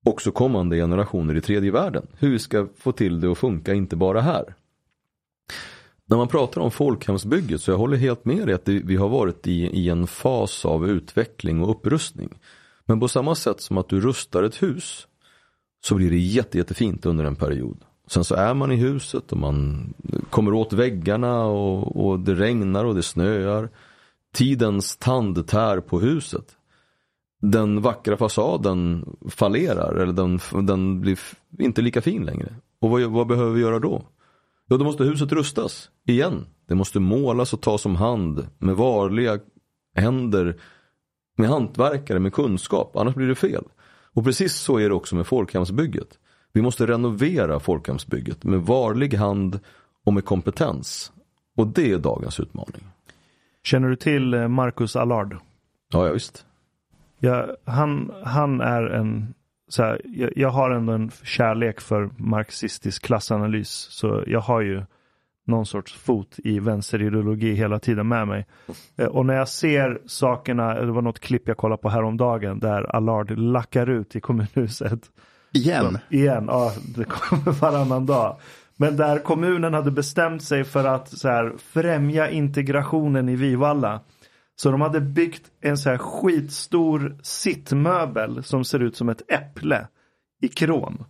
också 0.06 0.32
kommande 0.32 0.76
generationer 0.76 1.36
i 1.36 1.42
tredje 1.42 1.72
världen. 1.72 2.08
Hur 2.20 2.30
vi 2.30 2.40
ska 2.40 2.68
få 2.78 2.92
till 2.92 3.20
det 3.20 3.32
att 3.32 3.38
funka, 3.38 3.74
inte 3.74 3.96
bara 3.96 4.22
här. 4.22 4.56
När 6.06 6.18
man 6.18 6.28
pratar 6.28 6.62
om 6.62 6.72
folkhemsbygget 6.72 7.62
så 7.62 7.72
jag 7.72 7.78
håller 7.78 7.98
helt 7.98 8.26
med 8.26 8.48
dig 8.48 8.56
att 8.56 8.66
det, 8.66 8.72
vi 8.72 8.96
har 8.96 9.10
varit 9.10 9.48
i, 9.48 9.52
i 9.52 9.90
en 9.90 10.08
fas 10.08 10.66
av 10.66 10.90
utveckling 10.90 11.62
och 11.62 11.70
upprustning. 11.70 12.30
Men 12.86 13.00
på 13.00 13.08
samma 13.08 13.36
sätt 13.36 13.62
som 13.62 13.78
att 13.78 13.90
du 13.90 14.02
rustar 14.02 14.44
ett 14.44 14.64
hus 14.64 15.08
så 15.86 15.96
blir 15.96 16.10
det 16.10 16.18
jätte, 16.18 16.58
jättefint 16.58 17.06
under 17.06 17.26
en 17.26 17.36
period. 17.36 17.78
Sen 18.08 18.24
så 18.24 18.36
är 18.36 18.54
man 18.54 18.72
i 18.72 18.76
huset 18.76 19.32
och 19.32 19.38
man 19.38 19.94
kommer 20.30 20.54
åt 20.54 20.74
väggarna 20.74 21.46
och, 21.46 22.06
och 22.06 22.20
det 22.20 22.34
regnar 22.34 22.86
och 22.86 22.96
det 22.96 23.04
snöar. 23.04 23.70
Tidens 24.34 24.98
tand 24.98 25.48
tär 25.48 25.80
på 25.80 26.00
huset 26.00 26.55
den 27.42 27.82
vackra 27.82 28.18
fasaden 28.18 29.06
fallerar 29.30 29.96
eller 29.96 30.14
den, 30.14 30.40
den 30.66 31.02
blir 31.02 31.20
inte 31.60 31.82
lika 31.82 32.02
fin 32.02 32.26
längre. 32.26 32.56
Och 32.82 32.90
vad, 32.90 33.02
vad 33.02 33.28
behöver 33.28 33.52
vi 33.52 33.62
göra 33.62 33.80
då? 33.80 34.04
Ja, 34.68 34.78
då 34.78 34.86
måste 34.86 35.04
huset 35.04 35.32
rustas 35.32 35.90
igen. 36.06 36.46
Det 36.68 36.76
måste 36.76 37.00
målas 37.00 37.54
och 37.54 37.62
tas 37.62 37.86
om 37.86 37.96
hand 37.96 38.48
med 38.58 38.76
varliga 38.76 39.40
händer, 39.96 40.56
med 41.38 41.50
hantverkare, 41.50 42.20
med 42.20 42.34
kunskap. 42.34 42.96
Annars 42.96 43.16
blir 43.16 43.28
det 43.28 43.36
fel. 43.36 43.64
Och 44.14 44.24
precis 44.24 44.56
så 44.56 44.78
är 44.80 44.90
det 44.90 44.96
också 44.96 45.16
med 45.16 45.28
folkhemsbygget. 45.28 46.20
Vi 46.54 46.62
måste 46.62 46.88
renovera 46.88 47.60
folkhemsbygget 47.60 48.44
med 48.44 48.60
varlig 48.60 49.14
hand 49.14 49.60
och 50.06 50.14
med 50.14 50.26
kompetens. 50.26 51.12
Och 51.58 51.68
det 51.68 51.92
är 51.92 51.98
dagens 51.98 52.40
utmaning. 52.40 52.84
Känner 53.64 53.90
du 53.90 53.96
till 53.96 54.34
eh, 54.34 54.48
Marcus 54.48 54.96
Allard? 54.96 55.38
Ja, 55.92 56.08
ja 56.08 56.14
visst. 56.14 56.46
Jag, 57.20 57.50
han, 57.66 58.12
han 58.24 58.62
är 58.62 58.84
en, 58.84 59.34
så 59.68 59.84
här, 59.84 60.02
jag, 60.06 60.30
jag, 60.36 60.50
har 60.50 60.72
ändå 60.72 60.94
en 60.94 61.12
kärlek 61.24 61.82
för 61.82 62.10
marxistisk 62.18 63.06
klassanalys. 63.06 63.70
Så 63.70 64.24
jag 64.28 64.40
har 64.40 64.62
ju 64.62 64.84
någon 65.48 65.66
sorts 65.66 65.94
fot 65.94 66.36
i 66.44 66.60
vänsterideologi 66.60 67.54
hela 67.54 67.80
tiden 67.80 68.08
med 68.08 68.28
mig. 68.28 68.46
Eh, 68.98 69.08
och 69.08 69.26
när 69.26 69.34
jag 69.34 69.48
ser 69.48 70.02
sakerna, 70.06 70.74
det 70.74 70.92
var 70.92 71.02
något 71.02 71.20
klipp 71.20 71.48
jag 71.48 71.58
kollade 71.58 71.82
på 71.82 71.90
häromdagen 71.90 72.60
där 72.60 72.96
Allard 72.96 73.32
lackar 73.38 73.90
ut 73.90 74.16
i 74.16 74.22
kommunhuset. 74.22 75.00
Igen? 75.54 76.00
Så, 76.10 76.16
igen, 76.16 76.46
ja 76.48 76.74
det 76.96 77.04
kommer 77.04 77.52
varannan 77.62 78.06
dag. 78.06 78.38
Men 78.78 78.98
där 78.98 79.20
kommunen 79.20 79.74
hade 79.74 79.92
bestämt 79.92 80.44
sig 80.44 80.64
för 80.64 80.86
att 80.86 81.10
så 81.10 81.28
här, 81.28 81.54
främja 81.58 82.30
integrationen 82.30 83.30
i 83.30 83.36
Vivalla. 83.36 84.00
Så 84.56 84.72
de 84.72 84.82
hade 84.82 85.02
byggt 85.02 85.52
en 85.62 85.78
så 85.78 85.90
här 85.90 85.98
skitstor 85.98 87.18
sittmöbel 87.22 88.44
som 88.44 88.66
ser 88.66 88.80
ut 88.80 88.98
som 88.98 89.10
ett 89.10 89.32
äpple 89.32 89.88
i 90.42 90.48
krom. 90.48 91.06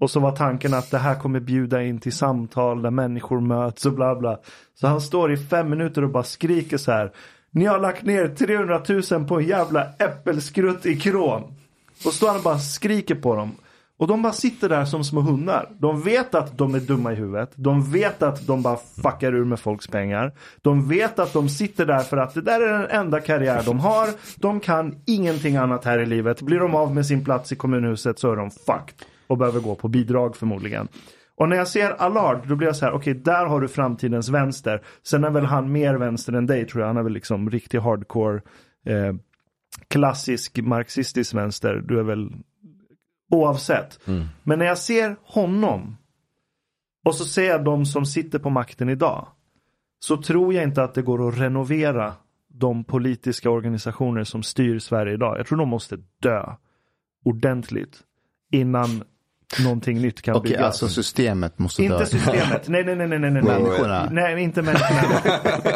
Och 0.00 0.10
så 0.10 0.20
var 0.20 0.36
tanken 0.36 0.74
att 0.74 0.90
det 0.90 0.98
här 0.98 1.14
kommer 1.14 1.40
bjuda 1.40 1.82
in 1.82 2.00
till 2.00 2.12
samtal 2.12 2.82
där 2.82 2.90
människor 2.90 3.40
möts 3.40 3.86
och 3.86 3.92
bla 3.92 4.16
bla. 4.16 4.38
Så 4.74 4.86
han 4.86 5.00
står 5.00 5.32
i 5.32 5.36
fem 5.36 5.70
minuter 5.70 6.04
och 6.04 6.10
bara 6.10 6.22
skriker 6.22 6.76
så 6.76 6.92
här. 6.92 7.12
Ni 7.50 7.64
har 7.64 7.78
lagt 7.78 8.04
ner 8.04 8.28
300 8.28 8.82
000 9.10 9.28
på 9.28 9.38
en 9.38 9.46
jävla 9.46 9.92
äppelskrutt 9.98 10.86
i 10.86 11.00
krom. 11.00 11.42
Och 12.06 12.12
står 12.12 12.26
han 12.26 12.36
och 12.36 12.42
bara 12.42 12.58
skriker 12.58 13.14
på 13.14 13.36
dem. 13.36 13.52
Och 14.00 14.06
de 14.06 14.22
bara 14.22 14.32
sitter 14.32 14.68
där 14.68 14.84
som 14.84 15.04
små 15.04 15.20
hundar. 15.20 15.68
De 15.78 16.02
vet 16.02 16.34
att 16.34 16.58
de 16.58 16.74
är 16.74 16.80
dumma 16.80 17.12
i 17.12 17.14
huvudet. 17.14 17.52
De 17.54 17.92
vet 17.92 18.22
att 18.22 18.46
de 18.46 18.62
bara 18.62 18.76
fuckar 18.76 19.34
ur 19.34 19.44
med 19.44 19.60
folks 19.60 19.86
pengar. 19.86 20.32
De 20.62 20.88
vet 20.88 21.18
att 21.18 21.32
de 21.32 21.48
sitter 21.48 21.86
där 21.86 22.00
för 22.00 22.16
att 22.16 22.34
det 22.34 22.40
där 22.40 22.60
är 22.60 22.78
den 22.78 22.90
enda 22.90 23.20
karriär 23.20 23.62
de 23.64 23.78
har. 23.80 24.08
De 24.36 24.60
kan 24.60 24.94
ingenting 25.06 25.56
annat 25.56 25.84
här 25.84 25.98
i 25.98 26.06
livet. 26.06 26.42
Blir 26.42 26.58
de 26.58 26.74
av 26.74 26.94
med 26.94 27.06
sin 27.06 27.24
plats 27.24 27.52
i 27.52 27.56
kommunhuset 27.56 28.18
så 28.18 28.32
är 28.32 28.36
de 28.36 28.50
fucked. 28.50 29.06
Och 29.26 29.38
behöver 29.38 29.60
gå 29.60 29.74
på 29.74 29.88
bidrag 29.88 30.36
förmodligen. 30.36 30.88
Och 31.36 31.48
när 31.48 31.56
jag 31.56 31.68
ser 31.68 31.90
Allard 31.90 32.48
då 32.48 32.56
blir 32.56 32.68
jag 32.68 32.76
så 32.76 32.84
här, 32.84 32.92
okej 32.92 33.12
okay, 33.12 33.22
där 33.22 33.46
har 33.46 33.60
du 33.60 33.68
framtidens 33.68 34.28
vänster. 34.28 34.82
Sen 35.02 35.24
är 35.24 35.30
väl 35.30 35.44
han 35.44 35.72
mer 35.72 35.94
vänster 35.94 36.32
än 36.32 36.46
dig 36.46 36.66
tror 36.66 36.80
jag. 36.80 36.88
Han 36.88 36.96
är 36.96 37.02
väl 37.02 37.12
liksom 37.12 37.50
riktig 37.50 37.78
hardcore 37.78 38.40
eh, 38.86 39.14
klassisk 39.88 40.58
marxistisk 40.58 41.34
vänster. 41.34 41.82
Du 41.88 41.98
är 41.98 42.02
väl 42.02 42.30
Oavsett. 43.30 44.08
Mm. 44.08 44.26
Men 44.42 44.58
när 44.58 44.66
jag 44.66 44.78
ser 44.78 45.16
honom 45.24 45.96
och 47.04 47.14
så 47.14 47.24
ser 47.24 47.48
jag 47.48 47.64
de 47.64 47.86
som 47.86 48.06
sitter 48.06 48.38
på 48.38 48.50
makten 48.50 48.88
idag. 48.88 49.28
Så 49.98 50.22
tror 50.22 50.54
jag 50.54 50.64
inte 50.64 50.82
att 50.82 50.94
det 50.94 51.02
går 51.02 51.28
att 51.28 51.38
renovera 51.38 52.12
de 52.48 52.84
politiska 52.84 53.50
organisationer 53.50 54.24
som 54.24 54.42
styr 54.42 54.78
Sverige 54.78 55.14
idag. 55.14 55.38
Jag 55.38 55.46
tror 55.46 55.58
de 55.58 55.68
måste 55.68 55.96
dö 56.22 56.54
ordentligt 57.24 57.98
innan 58.52 59.02
någonting 59.64 60.02
nytt 60.02 60.22
kan 60.22 60.36
Okej, 60.36 60.50
byggas. 60.50 60.64
alltså 60.64 60.88
systemet 60.88 61.58
måste 61.58 61.82
dö. 61.82 61.94
Inte 61.94 62.06
systemet, 62.06 62.68
nej 62.68 62.84
nej 62.84 62.96
nej 62.96 63.08
nej 63.08 63.18
nej. 63.18 63.30
nej. 63.30 63.42
Människorna. 63.42 64.08
Nej, 64.10 64.42
inte 64.42 64.62
människorna. 64.62 65.20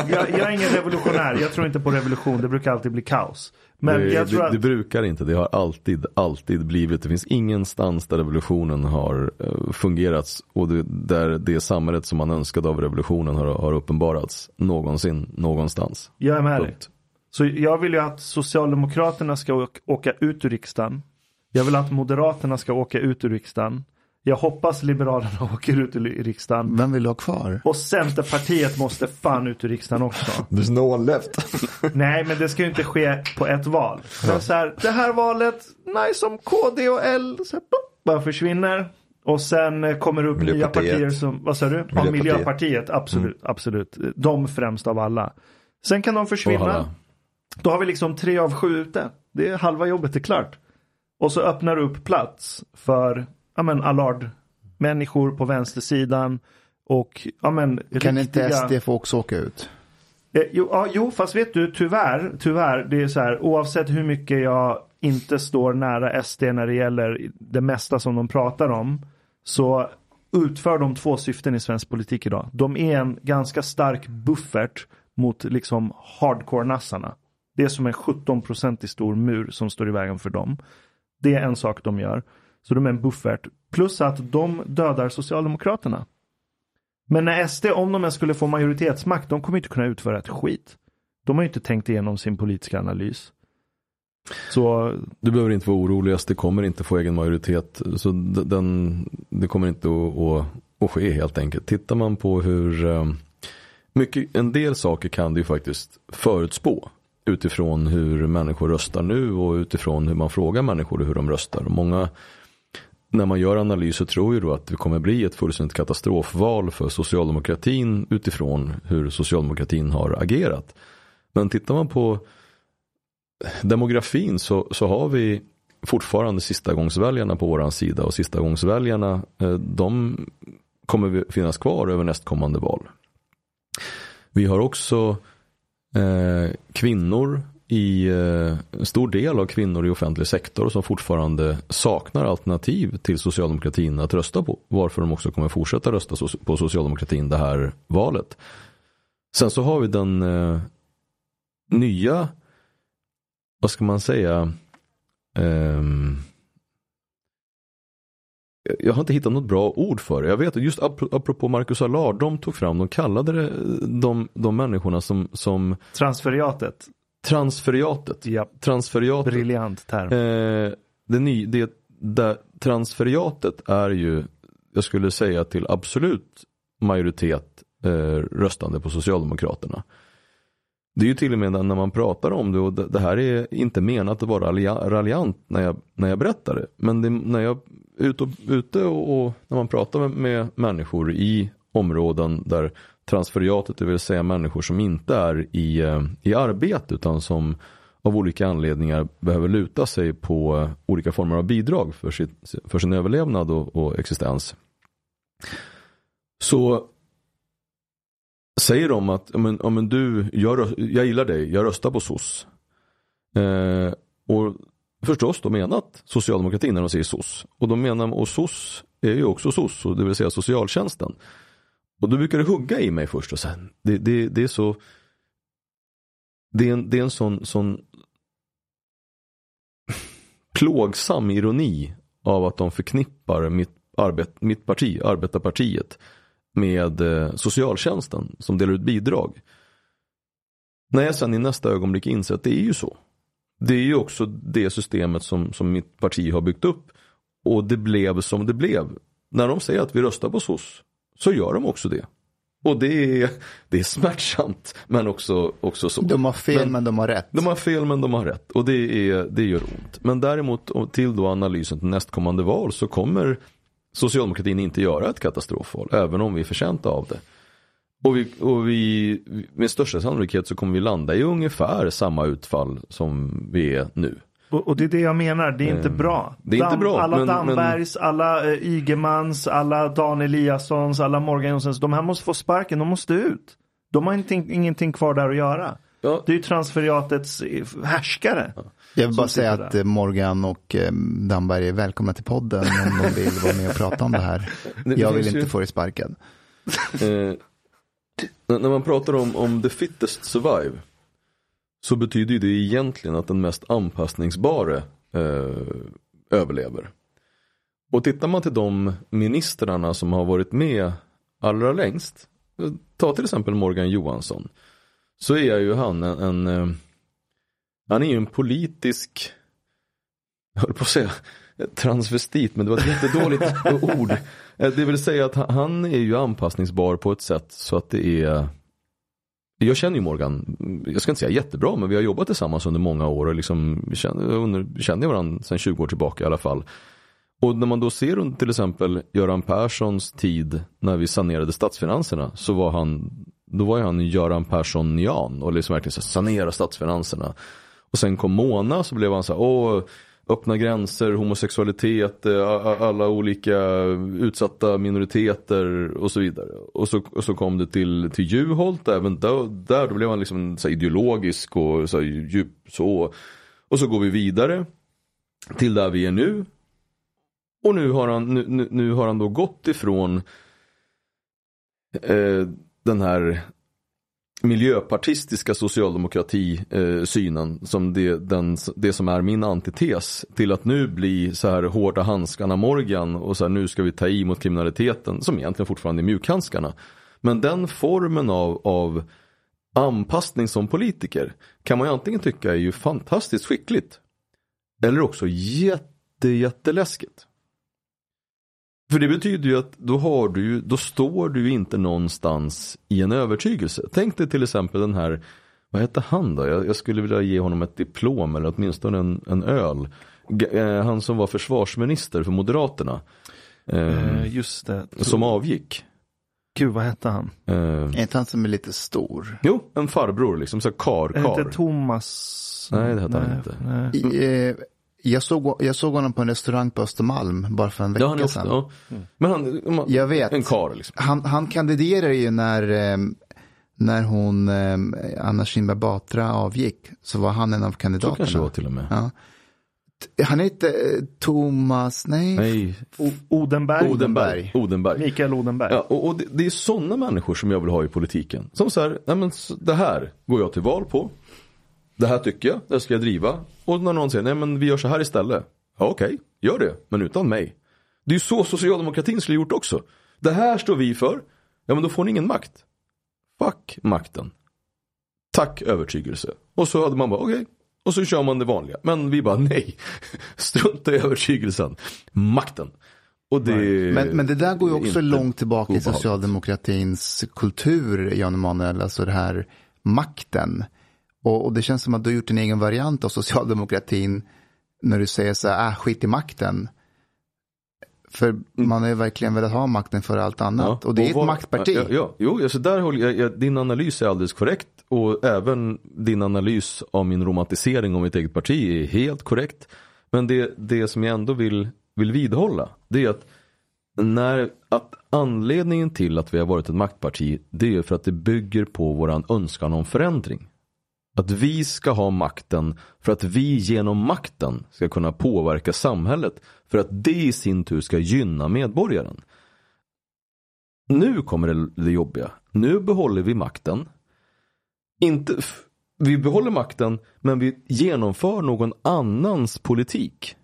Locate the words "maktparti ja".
491.27-491.85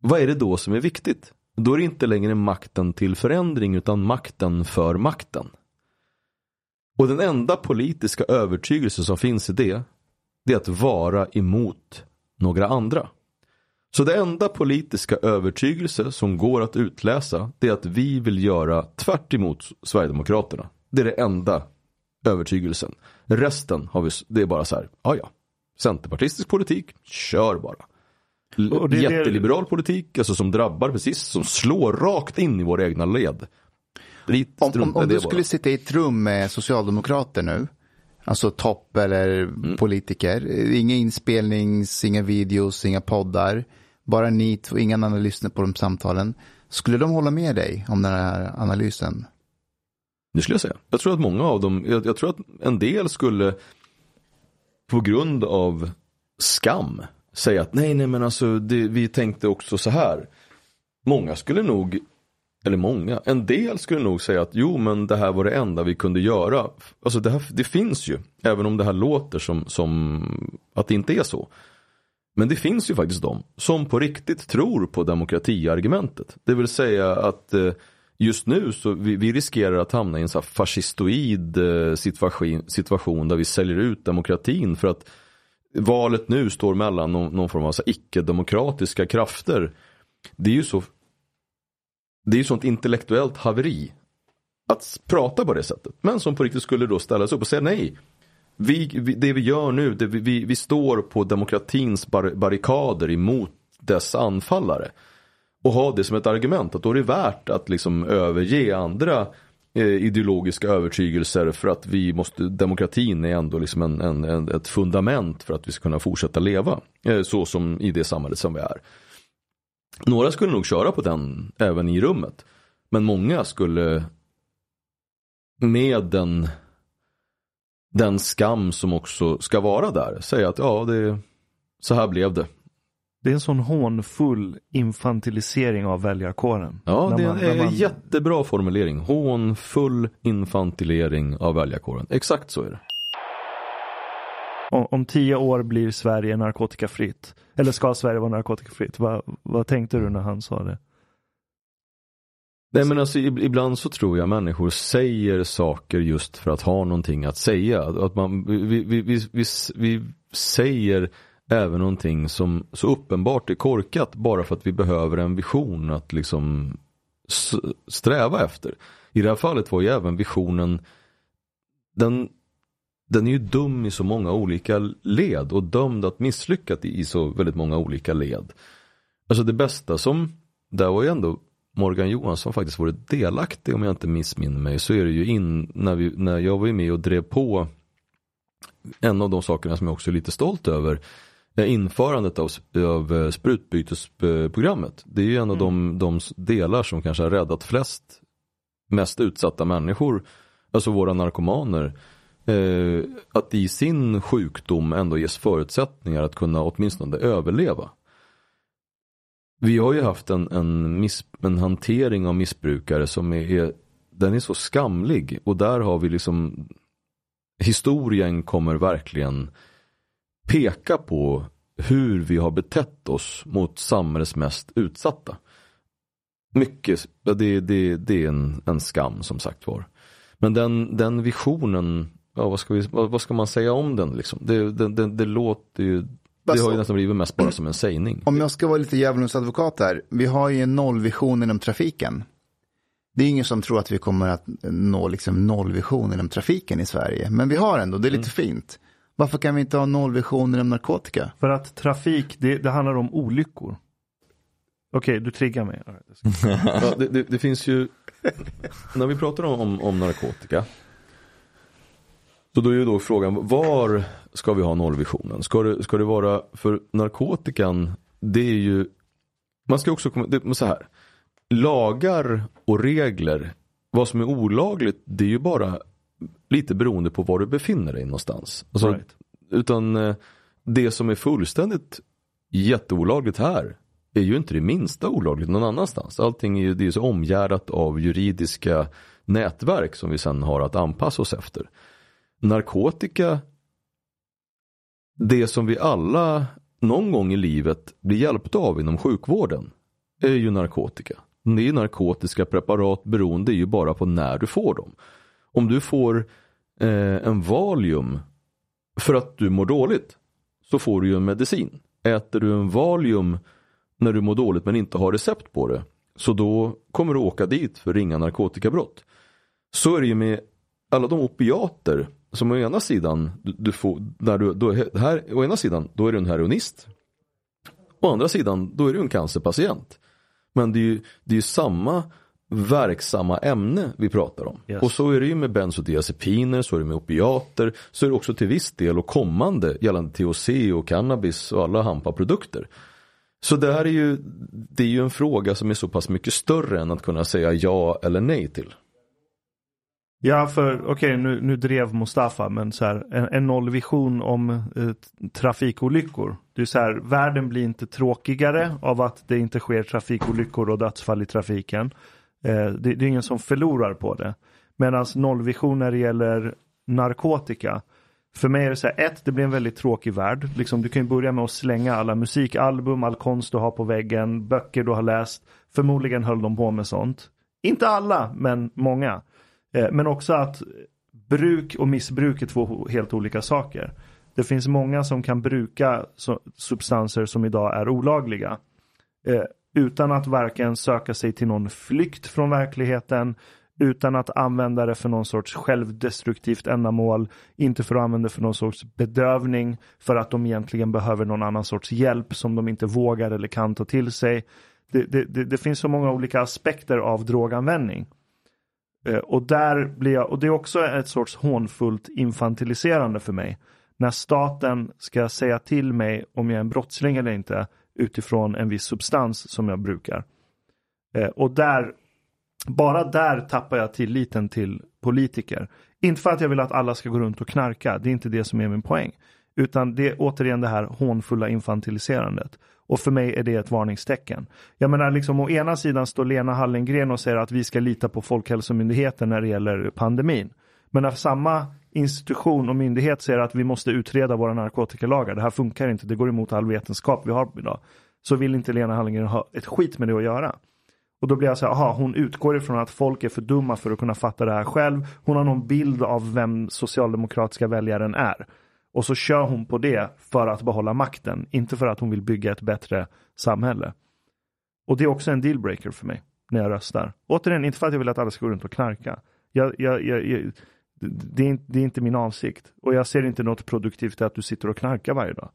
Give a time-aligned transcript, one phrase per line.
[0.00, 1.32] Vad är det då som är viktigt?
[1.56, 5.50] Då är det inte längre makten till förändring utan makten för makten.
[6.98, 9.82] Och den enda politiska övertygelse som finns i det,
[10.44, 12.04] det är att vara emot
[12.38, 13.08] några andra.
[13.96, 18.82] Så det enda politiska övertygelse som går att utläsa, det är att vi vill göra
[18.82, 20.70] tvärt emot Sverigedemokraterna.
[20.90, 21.62] Det är det enda
[22.26, 22.94] övertygelsen.
[23.24, 25.30] Resten har vi, det är bara så här, ja ja,
[25.78, 27.84] centerpartistisk politik, kör bara.
[28.90, 33.46] Jätteliberal politik, alltså som drabbar precis, som slår rakt in i våra egna led.
[34.28, 35.20] Rit, Om, om, om du bara.
[35.28, 37.66] skulle sitta i ett rum med socialdemokrater nu,
[38.24, 39.76] alltså topp eller Mm.
[39.76, 43.64] politiker, inga inspelnings, inga videos, inga poddar,
[44.04, 46.34] bara ni två, ingen annan lyssnar på de samtalen.
[46.68, 49.26] Skulle de hålla med dig om den här analysen?
[50.34, 50.76] Det skulle jag säga.
[50.90, 53.54] Jag tror att många av dem, jag, jag tror att en del skulle
[54.90, 55.90] på grund av
[56.38, 57.02] skam
[57.32, 60.28] säga att nej, nej men alltså det, vi tänkte också så här.
[61.06, 61.98] Många skulle nog,
[62.64, 65.82] eller många, en del skulle nog säga att jo men det här var det enda
[65.82, 66.70] vi kunde göra.
[67.04, 70.22] Alltså det, här, det finns ju, även om det här låter som, som
[70.74, 71.48] att det inte är så.
[72.36, 76.36] Men det finns ju faktiskt de som på riktigt tror på demokratiargumentet.
[76.44, 77.72] Det vill säga att eh,
[78.18, 83.28] just nu så vi, vi riskerar att hamna i en så fascistoid eh, situation, situation
[83.28, 85.10] där vi säljer ut demokratin för att
[85.74, 89.72] valet nu står mellan någon, någon form av icke-demokratiska krafter.
[90.36, 90.82] Det är ju så
[92.30, 93.92] det är ju sånt intellektuellt haveri
[94.68, 95.92] att prata på det sättet.
[96.00, 97.98] Men som på riktigt skulle då ställa sig upp och säga nej.
[98.56, 103.10] Vi, vi, det vi gör nu, det vi, vi, vi står på demokratins bar, barrikader
[103.10, 103.50] emot
[103.80, 104.90] dess anfallare.
[105.64, 109.26] Och ha det som ett argument att då är det värt att liksom överge andra
[109.74, 114.68] eh, ideologiska övertygelser för att vi måste, demokratin är ändå liksom en, en, en, ett
[114.68, 116.80] fundament för att vi ska kunna fortsätta leva.
[117.04, 118.80] Eh, så som i det samhället som vi är.
[120.06, 122.44] Några skulle nog köra på den även i rummet.
[122.90, 124.04] Men många skulle
[125.60, 126.48] med den,
[127.94, 131.18] den skam som också ska vara där säga att ja, det,
[131.80, 132.46] så här blev det.
[133.22, 136.80] Det är en sån hånfull infantilisering av väljarkåren.
[136.84, 138.98] Ja, det man- är en man- jättebra formulering.
[138.98, 142.06] Hånfull infantilering av väljarkåren.
[142.10, 142.80] Exakt så är det.
[144.70, 147.34] Om, om tio år blir Sverige narkotikafritt.
[147.54, 148.98] Eller ska Sverige vara narkotikafritt?
[148.98, 150.78] Va, vad tänkte du när han sa det?
[152.72, 157.24] Nej men alltså ibland så tror jag människor säger saker just för att ha någonting
[157.24, 157.82] att säga.
[157.82, 161.10] Att man, vi, vi, vi, vi, vi säger
[161.50, 166.12] även någonting som så uppenbart är korkat bara för att vi behöver en vision att
[166.12, 166.76] liksom
[167.88, 168.74] sträva efter.
[169.12, 170.80] I det här fallet var ju även visionen
[171.94, 172.28] den,
[173.08, 177.28] den är ju dum i så många olika led och dömd att misslyckas i, så
[177.28, 178.52] väldigt många olika led.
[179.28, 180.32] Alltså det bästa som,
[180.70, 181.38] där var ju ändå
[181.76, 185.72] Morgan Johansson faktiskt varit delaktig om jag inte missminner mig så är det ju in
[185.74, 187.66] när, vi, när jag var ju med och drev på
[189.00, 191.00] en av de sakerna som jag också är lite stolt över
[191.54, 195.04] är införandet av, av eh, sprutbytesprogrammet.
[195.06, 198.22] Det är ju en av de, de delar som kanske har räddat flest
[198.88, 200.24] mest utsatta människor,
[200.70, 201.98] alltså våra narkomaner,
[202.48, 207.90] eh, att i sin sjukdom ändå ges förutsättningar att kunna åtminstone överleva.
[209.60, 213.72] Vi har ju haft en, en, miss, en hantering av missbrukare som är, är,
[214.10, 216.68] den är så skamlig och där har vi liksom
[217.58, 219.50] historien kommer verkligen
[220.48, 221.46] peka på
[221.76, 225.36] hur vi har betett oss mot samhällets mest utsatta.
[226.54, 229.88] Mycket, det, det, det är en, en skam som sagt var.
[230.38, 234.10] Men den, den visionen, ja, vad, ska vi, vad, vad ska man säga om den
[234.16, 234.38] liksom?
[234.42, 236.08] Det, det, det, det låter ju, det
[236.52, 238.22] Alltså- har ju nästan blivit mest bara som en sägning.
[238.26, 240.02] Om jag ska vara lite djävulens advokat här.
[240.08, 242.24] Vi har ju en nollvision inom trafiken.
[243.14, 246.86] Det är ingen som tror att vi kommer att nå liksom nollvision inom trafiken i
[246.86, 247.30] Sverige.
[247.30, 248.78] Men vi har ändå, det är lite fint.
[249.16, 251.32] Varför kan vi inte ha nollvision inom narkotika?
[251.40, 253.76] För att trafik, det, det handlar om olyckor.
[254.92, 255.82] Okej, du triggar mig.
[256.64, 257.88] Ja, det, det, det finns ju,
[258.94, 260.64] när vi pratar om, om, om narkotika.
[262.54, 265.42] Så då är ju då frågan, var ska vi ha nollvisionen?
[265.42, 268.86] Ska det, ska det vara, för narkotikan, det är ju,
[269.68, 270.88] man ska också komma, det, så här.
[271.50, 273.54] Lagar och regler,
[273.90, 275.78] vad som är olagligt, det är ju bara
[276.50, 278.64] lite beroende på var du befinner dig någonstans.
[278.72, 279.16] Alltså, Right.
[279.50, 280.14] Utan eh,
[280.64, 282.00] det som är fullständigt
[282.50, 283.76] jätteolagligt här
[284.14, 286.20] är ju inte det minsta olagligt någon annanstans.
[286.20, 288.86] Allting är ju det är så omgärdat av juridiska
[289.24, 291.70] nätverk som vi sen har att anpassa oss efter.
[292.40, 293.38] Narkotika,
[295.16, 296.46] det som vi alla
[296.80, 299.70] någon gång i livet blir hjälpta av inom sjukvården
[300.22, 301.14] är ju narkotika.
[301.44, 304.94] Det är ju narkotiska preparat beroende ju bara på när du får dem.
[305.52, 306.28] Om du får
[306.80, 308.18] eh, en Valium
[309.00, 310.16] för att du mår dåligt
[310.70, 311.80] så får du ju en medicin.
[312.04, 313.38] Äter du en Valium
[313.96, 315.84] när du mår dåligt men inte har recept på det
[316.16, 319.04] så då kommer du åka dit för ringa narkotikabrott.
[319.70, 320.40] Så är det ju med
[320.90, 325.24] alla de opiater som å ena sidan du, du får, när du, då, är- här,
[325.34, 326.86] å ena sidan då är du en heroinist.
[328.00, 329.98] Å andra sidan då är du en cancerpatient.
[330.54, 332.02] Men det är ju, det är ju samma
[332.50, 334.60] verksamma ämne vi pratar om.
[334.68, 334.82] Yes.
[334.82, 338.16] Och så är det ju med bensodiazepiner, så är det med opiater, så är det
[338.16, 342.68] också till viss del och kommande gällande THC och cannabis och alla hampaprodukter.
[343.40, 344.16] Så det här är ju,
[344.52, 347.52] det är ju en fråga som är så pass mycket större än att kunna säga
[347.52, 348.74] ja eller nej till.
[350.20, 354.50] Ja, för okej, okay, nu, nu drev Mustafa, men så här, en, en nollvision om
[354.50, 356.36] eh, trafikolyckor.
[356.52, 360.78] Det är så här, världen blir inte tråkigare av att det inte sker trafikolyckor och
[360.78, 361.94] dödsfall i trafiken.
[362.44, 364.34] Eh, det, det, är ingen som förlorar på det.
[364.76, 366.54] Medan nollvision när det gäller
[366.86, 367.82] narkotika.
[368.36, 370.48] För mig är det så här, ett, det blir en väldigt tråkig värld.
[370.56, 373.84] Liksom, du kan ju börja med att slänga alla musikalbum, all konst du har på
[373.84, 375.42] väggen, böcker du har läst.
[375.74, 377.30] Förmodligen höll de på med sånt.
[377.62, 379.22] Inte alla, men många.
[379.74, 380.62] Eh, men också att
[381.28, 383.92] bruk och missbruk är två helt olika saker.
[384.34, 386.06] Det finns många som kan bruka
[386.56, 388.58] substanser som idag är olagliga.
[389.26, 389.42] Eh,
[389.74, 393.34] utan att varken söka sig till någon flykt från verkligheten
[393.80, 398.42] utan att använda det för någon sorts självdestruktivt ändamål, inte för att använda det för
[398.42, 402.86] någon sorts bedövning, för att de egentligen behöver någon annan sorts hjälp som de inte
[402.86, 404.44] vågar eller kan ta till sig.
[404.92, 408.06] Det, det, det, det finns så många olika aspekter av droganvändning.
[409.04, 413.58] Eh, och där blir jag, och det är också ett sorts hånfullt infantiliserande för mig.
[413.96, 418.68] När staten ska säga till mig om jag är en brottsling eller inte utifrån en
[418.68, 420.24] viss substans som jag brukar.
[421.14, 421.92] Eh, och där,
[422.66, 425.68] bara där tappar jag tilliten till politiker.
[426.00, 428.28] Inte för att jag vill att alla ska gå runt och knarka, det är inte
[428.28, 429.12] det som är min poäng.
[429.58, 432.58] Utan det är återigen det här hånfulla infantiliserandet.
[432.86, 434.46] Och för mig är det ett varningstecken.
[434.76, 438.08] Jag menar liksom å ena sidan står Lena Hallengren och säger att vi ska lita
[438.08, 440.50] på Folkhälsomyndigheten när det gäller pandemin.
[440.90, 445.50] Men när samma institution och myndighet säger att vi måste utreda våra narkotikalagar, det här
[445.50, 447.80] funkar inte, det går emot all vetenskap vi har idag.
[448.22, 450.56] Så vill inte Lena Hallengren ha ett skit med det att göra.
[451.20, 453.76] Och då blir jag så här, aha, hon utgår ifrån att folk är för dumma
[453.76, 455.06] för att kunna fatta det här själv.
[455.24, 458.46] Hon har någon bild av vem socialdemokratiska väljaren är.
[458.98, 462.22] Och så kör hon på det för att behålla makten, inte för att hon vill
[462.22, 463.06] bygga ett bättre
[463.36, 463.94] samhälle.
[464.86, 467.12] Och det är också en dealbreaker för mig när jag röstar.
[467.26, 469.20] Återigen, inte för att jag vill att alla ska gå runt och knarka.
[469.52, 470.52] Jag, jag, jag,
[471.10, 472.72] det, är, det är inte min avsikt.
[472.82, 475.50] Och jag ser inte något produktivt i att du sitter och knarkar varje dag.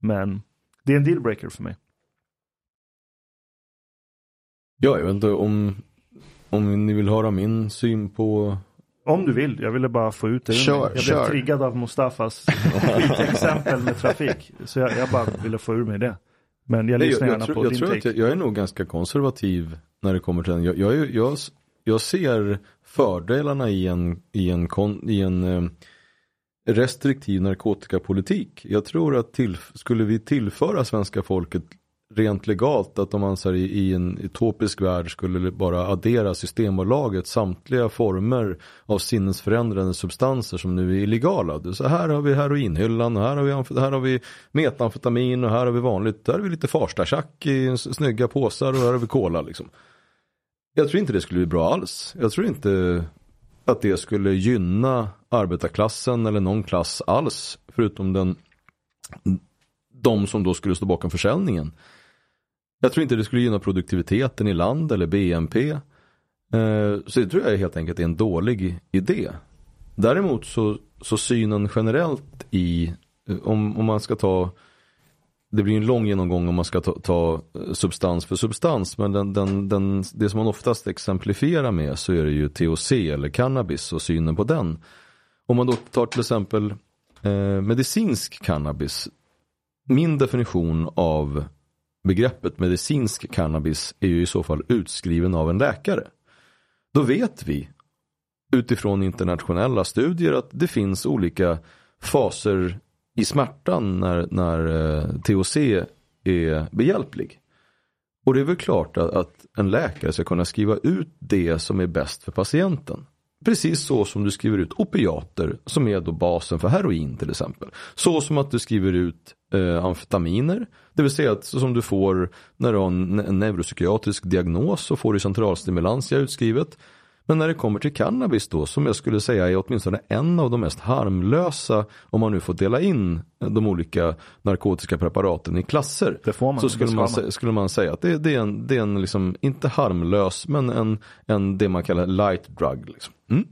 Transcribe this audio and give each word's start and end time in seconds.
Men 0.00 0.42
det 0.84 0.92
är 0.92 0.96
en 0.96 1.04
dealbreaker 1.04 1.48
för 1.48 1.62
mig. 1.62 1.76
Ja, 4.76 4.98
jag 4.98 5.06
vet 5.06 5.14
inte 5.14 5.30
om, 5.30 5.76
om 6.50 6.86
ni 6.86 6.92
vill 6.92 7.08
höra 7.08 7.30
min 7.30 7.70
syn 7.70 8.10
på 8.10 8.58
om 9.04 9.26
du 9.26 9.32
vill, 9.32 9.58
jag 9.60 9.70
ville 9.70 9.88
bara 9.88 10.12
få 10.12 10.28
ut 10.28 10.46
det. 10.46 10.52
Kör, 10.52 10.74
jag 10.74 10.92
blev 10.92 11.02
kör. 11.02 11.28
triggad 11.28 11.62
av 11.62 11.76
Mustafas 11.76 12.46
exempel 13.18 13.80
med 13.80 13.98
trafik. 13.98 14.52
Så 14.64 14.78
jag, 14.78 14.98
jag, 14.98 15.08
bara 15.08 15.26
ville 15.42 15.58
få 15.58 15.74
ur 15.74 15.84
mig 15.84 15.98
det. 15.98 16.16
Men 16.64 16.88
jag 16.88 17.00
lyssnar 17.00 17.26
jag, 17.26 17.32
gärna 17.32 17.46
tror, 17.46 17.54
på 17.54 17.64
jag 17.64 17.72
din 17.72 17.78
tror 17.78 17.88
take. 17.88 17.98
Att 17.98 18.04
jag, 18.04 18.16
jag, 18.16 18.30
är 18.30 18.36
nog 18.36 18.54
ganska 18.54 18.84
konservativ 18.84 19.78
när 20.02 20.14
det 20.14 20.20
kommer 20.20 20.42
till 20.42 20.52
den. 20.52 20.64
Jag, 20.64 20.78
jag, 20.78 21.10
jag, 21.10 21.36
jag 21.84 22.00
ser 22.00 22.58
fördelarna 22.84 23.70
i 23.70 23.86
en, 23.86 24.22
i 24.32 24.50
en, 24.50 24.68
kon, 24.68 25.10
i 25.10 25.20
en 25.20 25.44
eh, 25.44 25.70
restriktiv 26.66 27.42
narkotikapolitik. 27.42 28.66
Jag 28.68 28.84
tror 28.84 29.16
att 29.16 29.32
till, 29.32 29.56
skulle 29.74 30.04
vi 30.04 30.18
tillföra 30.18 30.84
svenska 30.84 31.22
folket 31.22 31.62
rent 32.16 32.46
legalt 32.46 32.98
att 32.98 33.14
om 33.14 33.20
man 33.20 33.36
här, 33.44 33.54
i, 33.54 33.62
i 33.62 33.94
en 33.94 34.18
utopisk 34.18 34.80
värld 34.80 35.10
skulle 35.10 35.50
bara 35.50 35.86
addera 35.86 36.34
Systembolaget 36.34 37.26
samtliga 37.26 37.88
former 37.88 38.58
av 38.86 38.98
sinnesförändrande 38.98 39.94
substanser 39.94 40.58
som 40.58 40.76
nu 40.76 40.96
är 40.96 41.02
illegala. 41.02 41.72
Så 41.72 41.88
här 41.88 42.08
har 42.08 42.22
vi 42.22 42.34
heroinhyllan, 42.34 43.16
här 43.16 43.36
har 43.36 43.42
vi, 43.44 43.80
här 43.80 43.92
har 43.92 44.00
vi 44.00 44.20
metamfetamin 44.52 45.44
och 45.44 45.50
här 45.50 45.66
har 45.66 45.72
vi 45.72 45.80
vanligt, 45.80 46.24
där 46.24 46.32
har 46.32 46.40
vi 46.40 46.48
lite 46.48 46.68
farstachack 46.68 47.46
i 47.46 47.76
snygga 47.76 48.28
påsar 48.28 48.72
och 48.72 48.78
här 48.78 48.92
har 48.92 48.98
vi 48.98 49.06
cola 49.06 49.42
liksom. 49.42 49.68
Jag 50.74 50.88
tror 50.88 51.00
inte 51.00 51.12
det 51.12 51.20
skulle 51.20 51.38
bli 51.38 51.46
bra 51.46 51.72
alls. 51.72 52.14
Jag 52.20 52.32
tror 52.32 52.46
inte 52.46 53.04
att 53.64 53.80
det 53.80 53.96
skulle 53.96 54.32
gynna 54.32 55.08
arbetarklassen 55.28 56.26
eller 56.26 56.40
någon 56.40 56.62
klass 56.62 57.02
alls 57.06 57.58
förutom 57.68 58.12
den 58.12 58.36
de 60.02 60.26
som 60.26 60.42
då 60.42 60.54
skulle 60.54 60.74
stå 60.74 60.86
bakom 60.86 61.10
försäljningen. 61.10 61.72
Jag 62.84 62.92
tror 62.92 63.02
inte 63.02 63.16
det 63.16 63.24
skulle 63.24 63.42
gynna 63.42 63.58
produktiviteten 63.58 64.48
i 64.48 64.54
land 64.54 64.92
eller 64.92 65.06
BNP. 65.06 65.70
Eh, 65.70 66.98
så 67.06 67.20
det 67.20 67.26
tror 67.26 67.42
jag 67.42 67.58
helt 67.58 67.76
enkelt 67.76 67.98
är 67.98 68.04
en 68.04 68.16
dålig 68.16 68.80
idé. 68.92 69.30
Däremot 69.94 70.44
så, 70.44 70.78
så 71.00 71.16
synen 71.16 71.68
generellt 71.76 72.46
i, 72.50 72.92
eh, 73.28 73.36
om, 73.42 73.78
om 73.78 73.84
man 73.84 74.00
ska 74.00 74.16
ta, 74.16 74.50
det 75.50 75.62
blir 75.62 75.76
en 75.76 75.86
lång 75.86 76.06
genomgång 76.06 76.48
om 76.48 76.54
man 76.54 76.64
ska 76.64 76.80
ta, 76.80 76.98
ta 77.02 77.42
eh, 77.54 77.72
substans 77.72 78.26
för 78.26 78.36
substans, 78.36 78.98
men 78.98 79.12
den, 79.12 79.32
den, 79.32 79.68
den, 79.68 80.04
det 80.14 80.30
som 80.30 80.38
man 80.38 80.46
oftast 80.46 80.86
exemplifierar 80.86 81.72
med 81.72 81.98
så 81.98 82.12
är 82.12 82.24
det 82.24 82.32
ju 82.32 82.48
THC 82.48 82.92
eller 82.92 83.28
cannabis 83.28 83.92
och 83.92 84.02
synen 84.02 84.36
på 84.36 84.44
den. 84.44 84.78
Om 85.46 85.56
man 85.56 85.66
då 85.66 85.72
tar 85.72 86.06
till 86.06 86.20
exempel 86.20 86.74
eh, 87.22 87.60
medicinsk 87.62 88.44
cannabis, 88.44 89.08
min 89.88 90.18
definition 90.18 90.90
av 90.94 91.44
begreppet 92.04 92.58
medicinsk 92.58 93.30
cannabis 93.30 93.94
är 94.00 94.08
ju 94.08 94.22
i 94.22 94.26
så 94.26 94.42
fall 94.42 94.62
utskriven 94.68 95.34
av 95.34 95.50
en 95.50 95.58
läkare. 95.58 96.08
Då 96.94 97.02
vet 97.02 97.46
vi 97.46 97.68
utifrån 98.52 99.02
internationella 99.02 99.84
studier 99.84 100.32
att 100.32 100.48
det 100.50 100.68
finns 100.68 101.06
olika 101.06 101.58
faser 102.02 102.78
i 103.16 103.24
smärtan 103.24 104.00
när, 104.00 104.28
när 104.30 104.66
eh, 104.66 105.20
THC 105.20 105.56
är 106.24 106.76
behjälplig. 106.76 107.38
Och 108.24 108.34
det 108.34 108.40
är 108.40 108.44
väl 108.44 108.56
klart 108.56 108.96
att, 108.96 109.10
att 109.10 109.46
en 109.56 109.70
läkare 109.70 110.12
ska 110.12 110.24
kunna 110.24 110.44
skriva 110.44 110.76
ut 110.82 111.16
det 111.18 111.58
som 111.58 111.80
är 111.80 111.86
bäst 111.86 112.22
för 112.22 112.32
patienten. 112.32 113.06
Precis 113.44 113.80
så 113.80 114.04
som 114.04 114.24
du 114.24 114.30
skriver 114.30 114.58
ut 114.58 114.72
opiater 114.72 115.58
som 115.66 115.88
är 115.88 116.00
då 116.00 116.12
basen 116.12 116.58
för 116.58 116.68
heroin 116.68 117.16
till 117.16 117.30
exempel. 117.30 117.68
Så 117.94 118.20
som 118.20 118.38
att 118.38 118.50
du 118.50 118.58
skriver 118.58 118.92
ut 118.92 119.34
eh, 119.54 119.84
amfetaminer. 119.84 120.66
Det 120.94 121.02
vill 121.02 121.10
säga 121.10 121.32
att 121.32 121.44
som 121.44 121.74
du 121.74 121.82
får 121.82 122.30
när 122.56 122.72
du 122.72 122.78
har 122.78 122.86
en, 122.86 123.18
en 123.18 123.38
neuropsykiatrisk 123.38 124.24
diagnos 124.24 124.80
så 124.80 124.96
får 124.96 125.12
du 125.12 125.20
centralstimulantia 125.20 126.18
utskrivet. 126.18 126.78
Men 127.26 127.38
när 127.38 127.48
det 127.48 127.54
kommer 127.54 127.78
till 127.78 127.94
cannabis 127.94 128.48
då, 128.48 128.66
som 128.66 128.86
jag 128.86 128.96
skulle 128.96 129.20
säga 129.20 129.48
är 129.48 129.62
åtminstone 129.66 130.00
en 130.08 130.40
av 130.40 130.50
de 130.50 130.60
mest 130.60 130.80
harmlösa, 130.80 131.84
om 132.02 132.20
man 132.20 132.32
nu 132.32 132.40
får 132.40 132.54
dela 132.54 132.80
in 132.80 133.20
de 133.38 133.66
olika 133.66 134.14
narkotiska 134.42 134.98
preparaten 134.98 135.58
i 135.58 135.62
klasser. 135.62 136.20
Det 136.24 136.32
får 136.32 136.52
man, 136.52 136.60
så 136.60 136.68
skulle, 136.68 136.92
man, 136.92 137.08
man. 137.16 137.32
skulle 137.32 137.52
man 137.52 137.68
säga 137.68 137.92
att 137.92 138.00
det, 138.00 138.18
det, 138.18 138.34
är 138.34 138.40
en, 138.40 138.66
det 138.66 138.76
är 138.76 138.80
en 138.80 139.00
liksom, 139.00 139.36
inte 139.40 139.68
harmlös, 139.68 140.48
men 140.48 140.70
en, 140.70 140.98
en 141.26 141.58
det 141.58 141.68
man 141.68 141.82
kallar 141.82 142.06
light 142.06 142.48
drug. 142.48 142.88
Liksom. 142.88 143.14
Mm. 143.30 143.44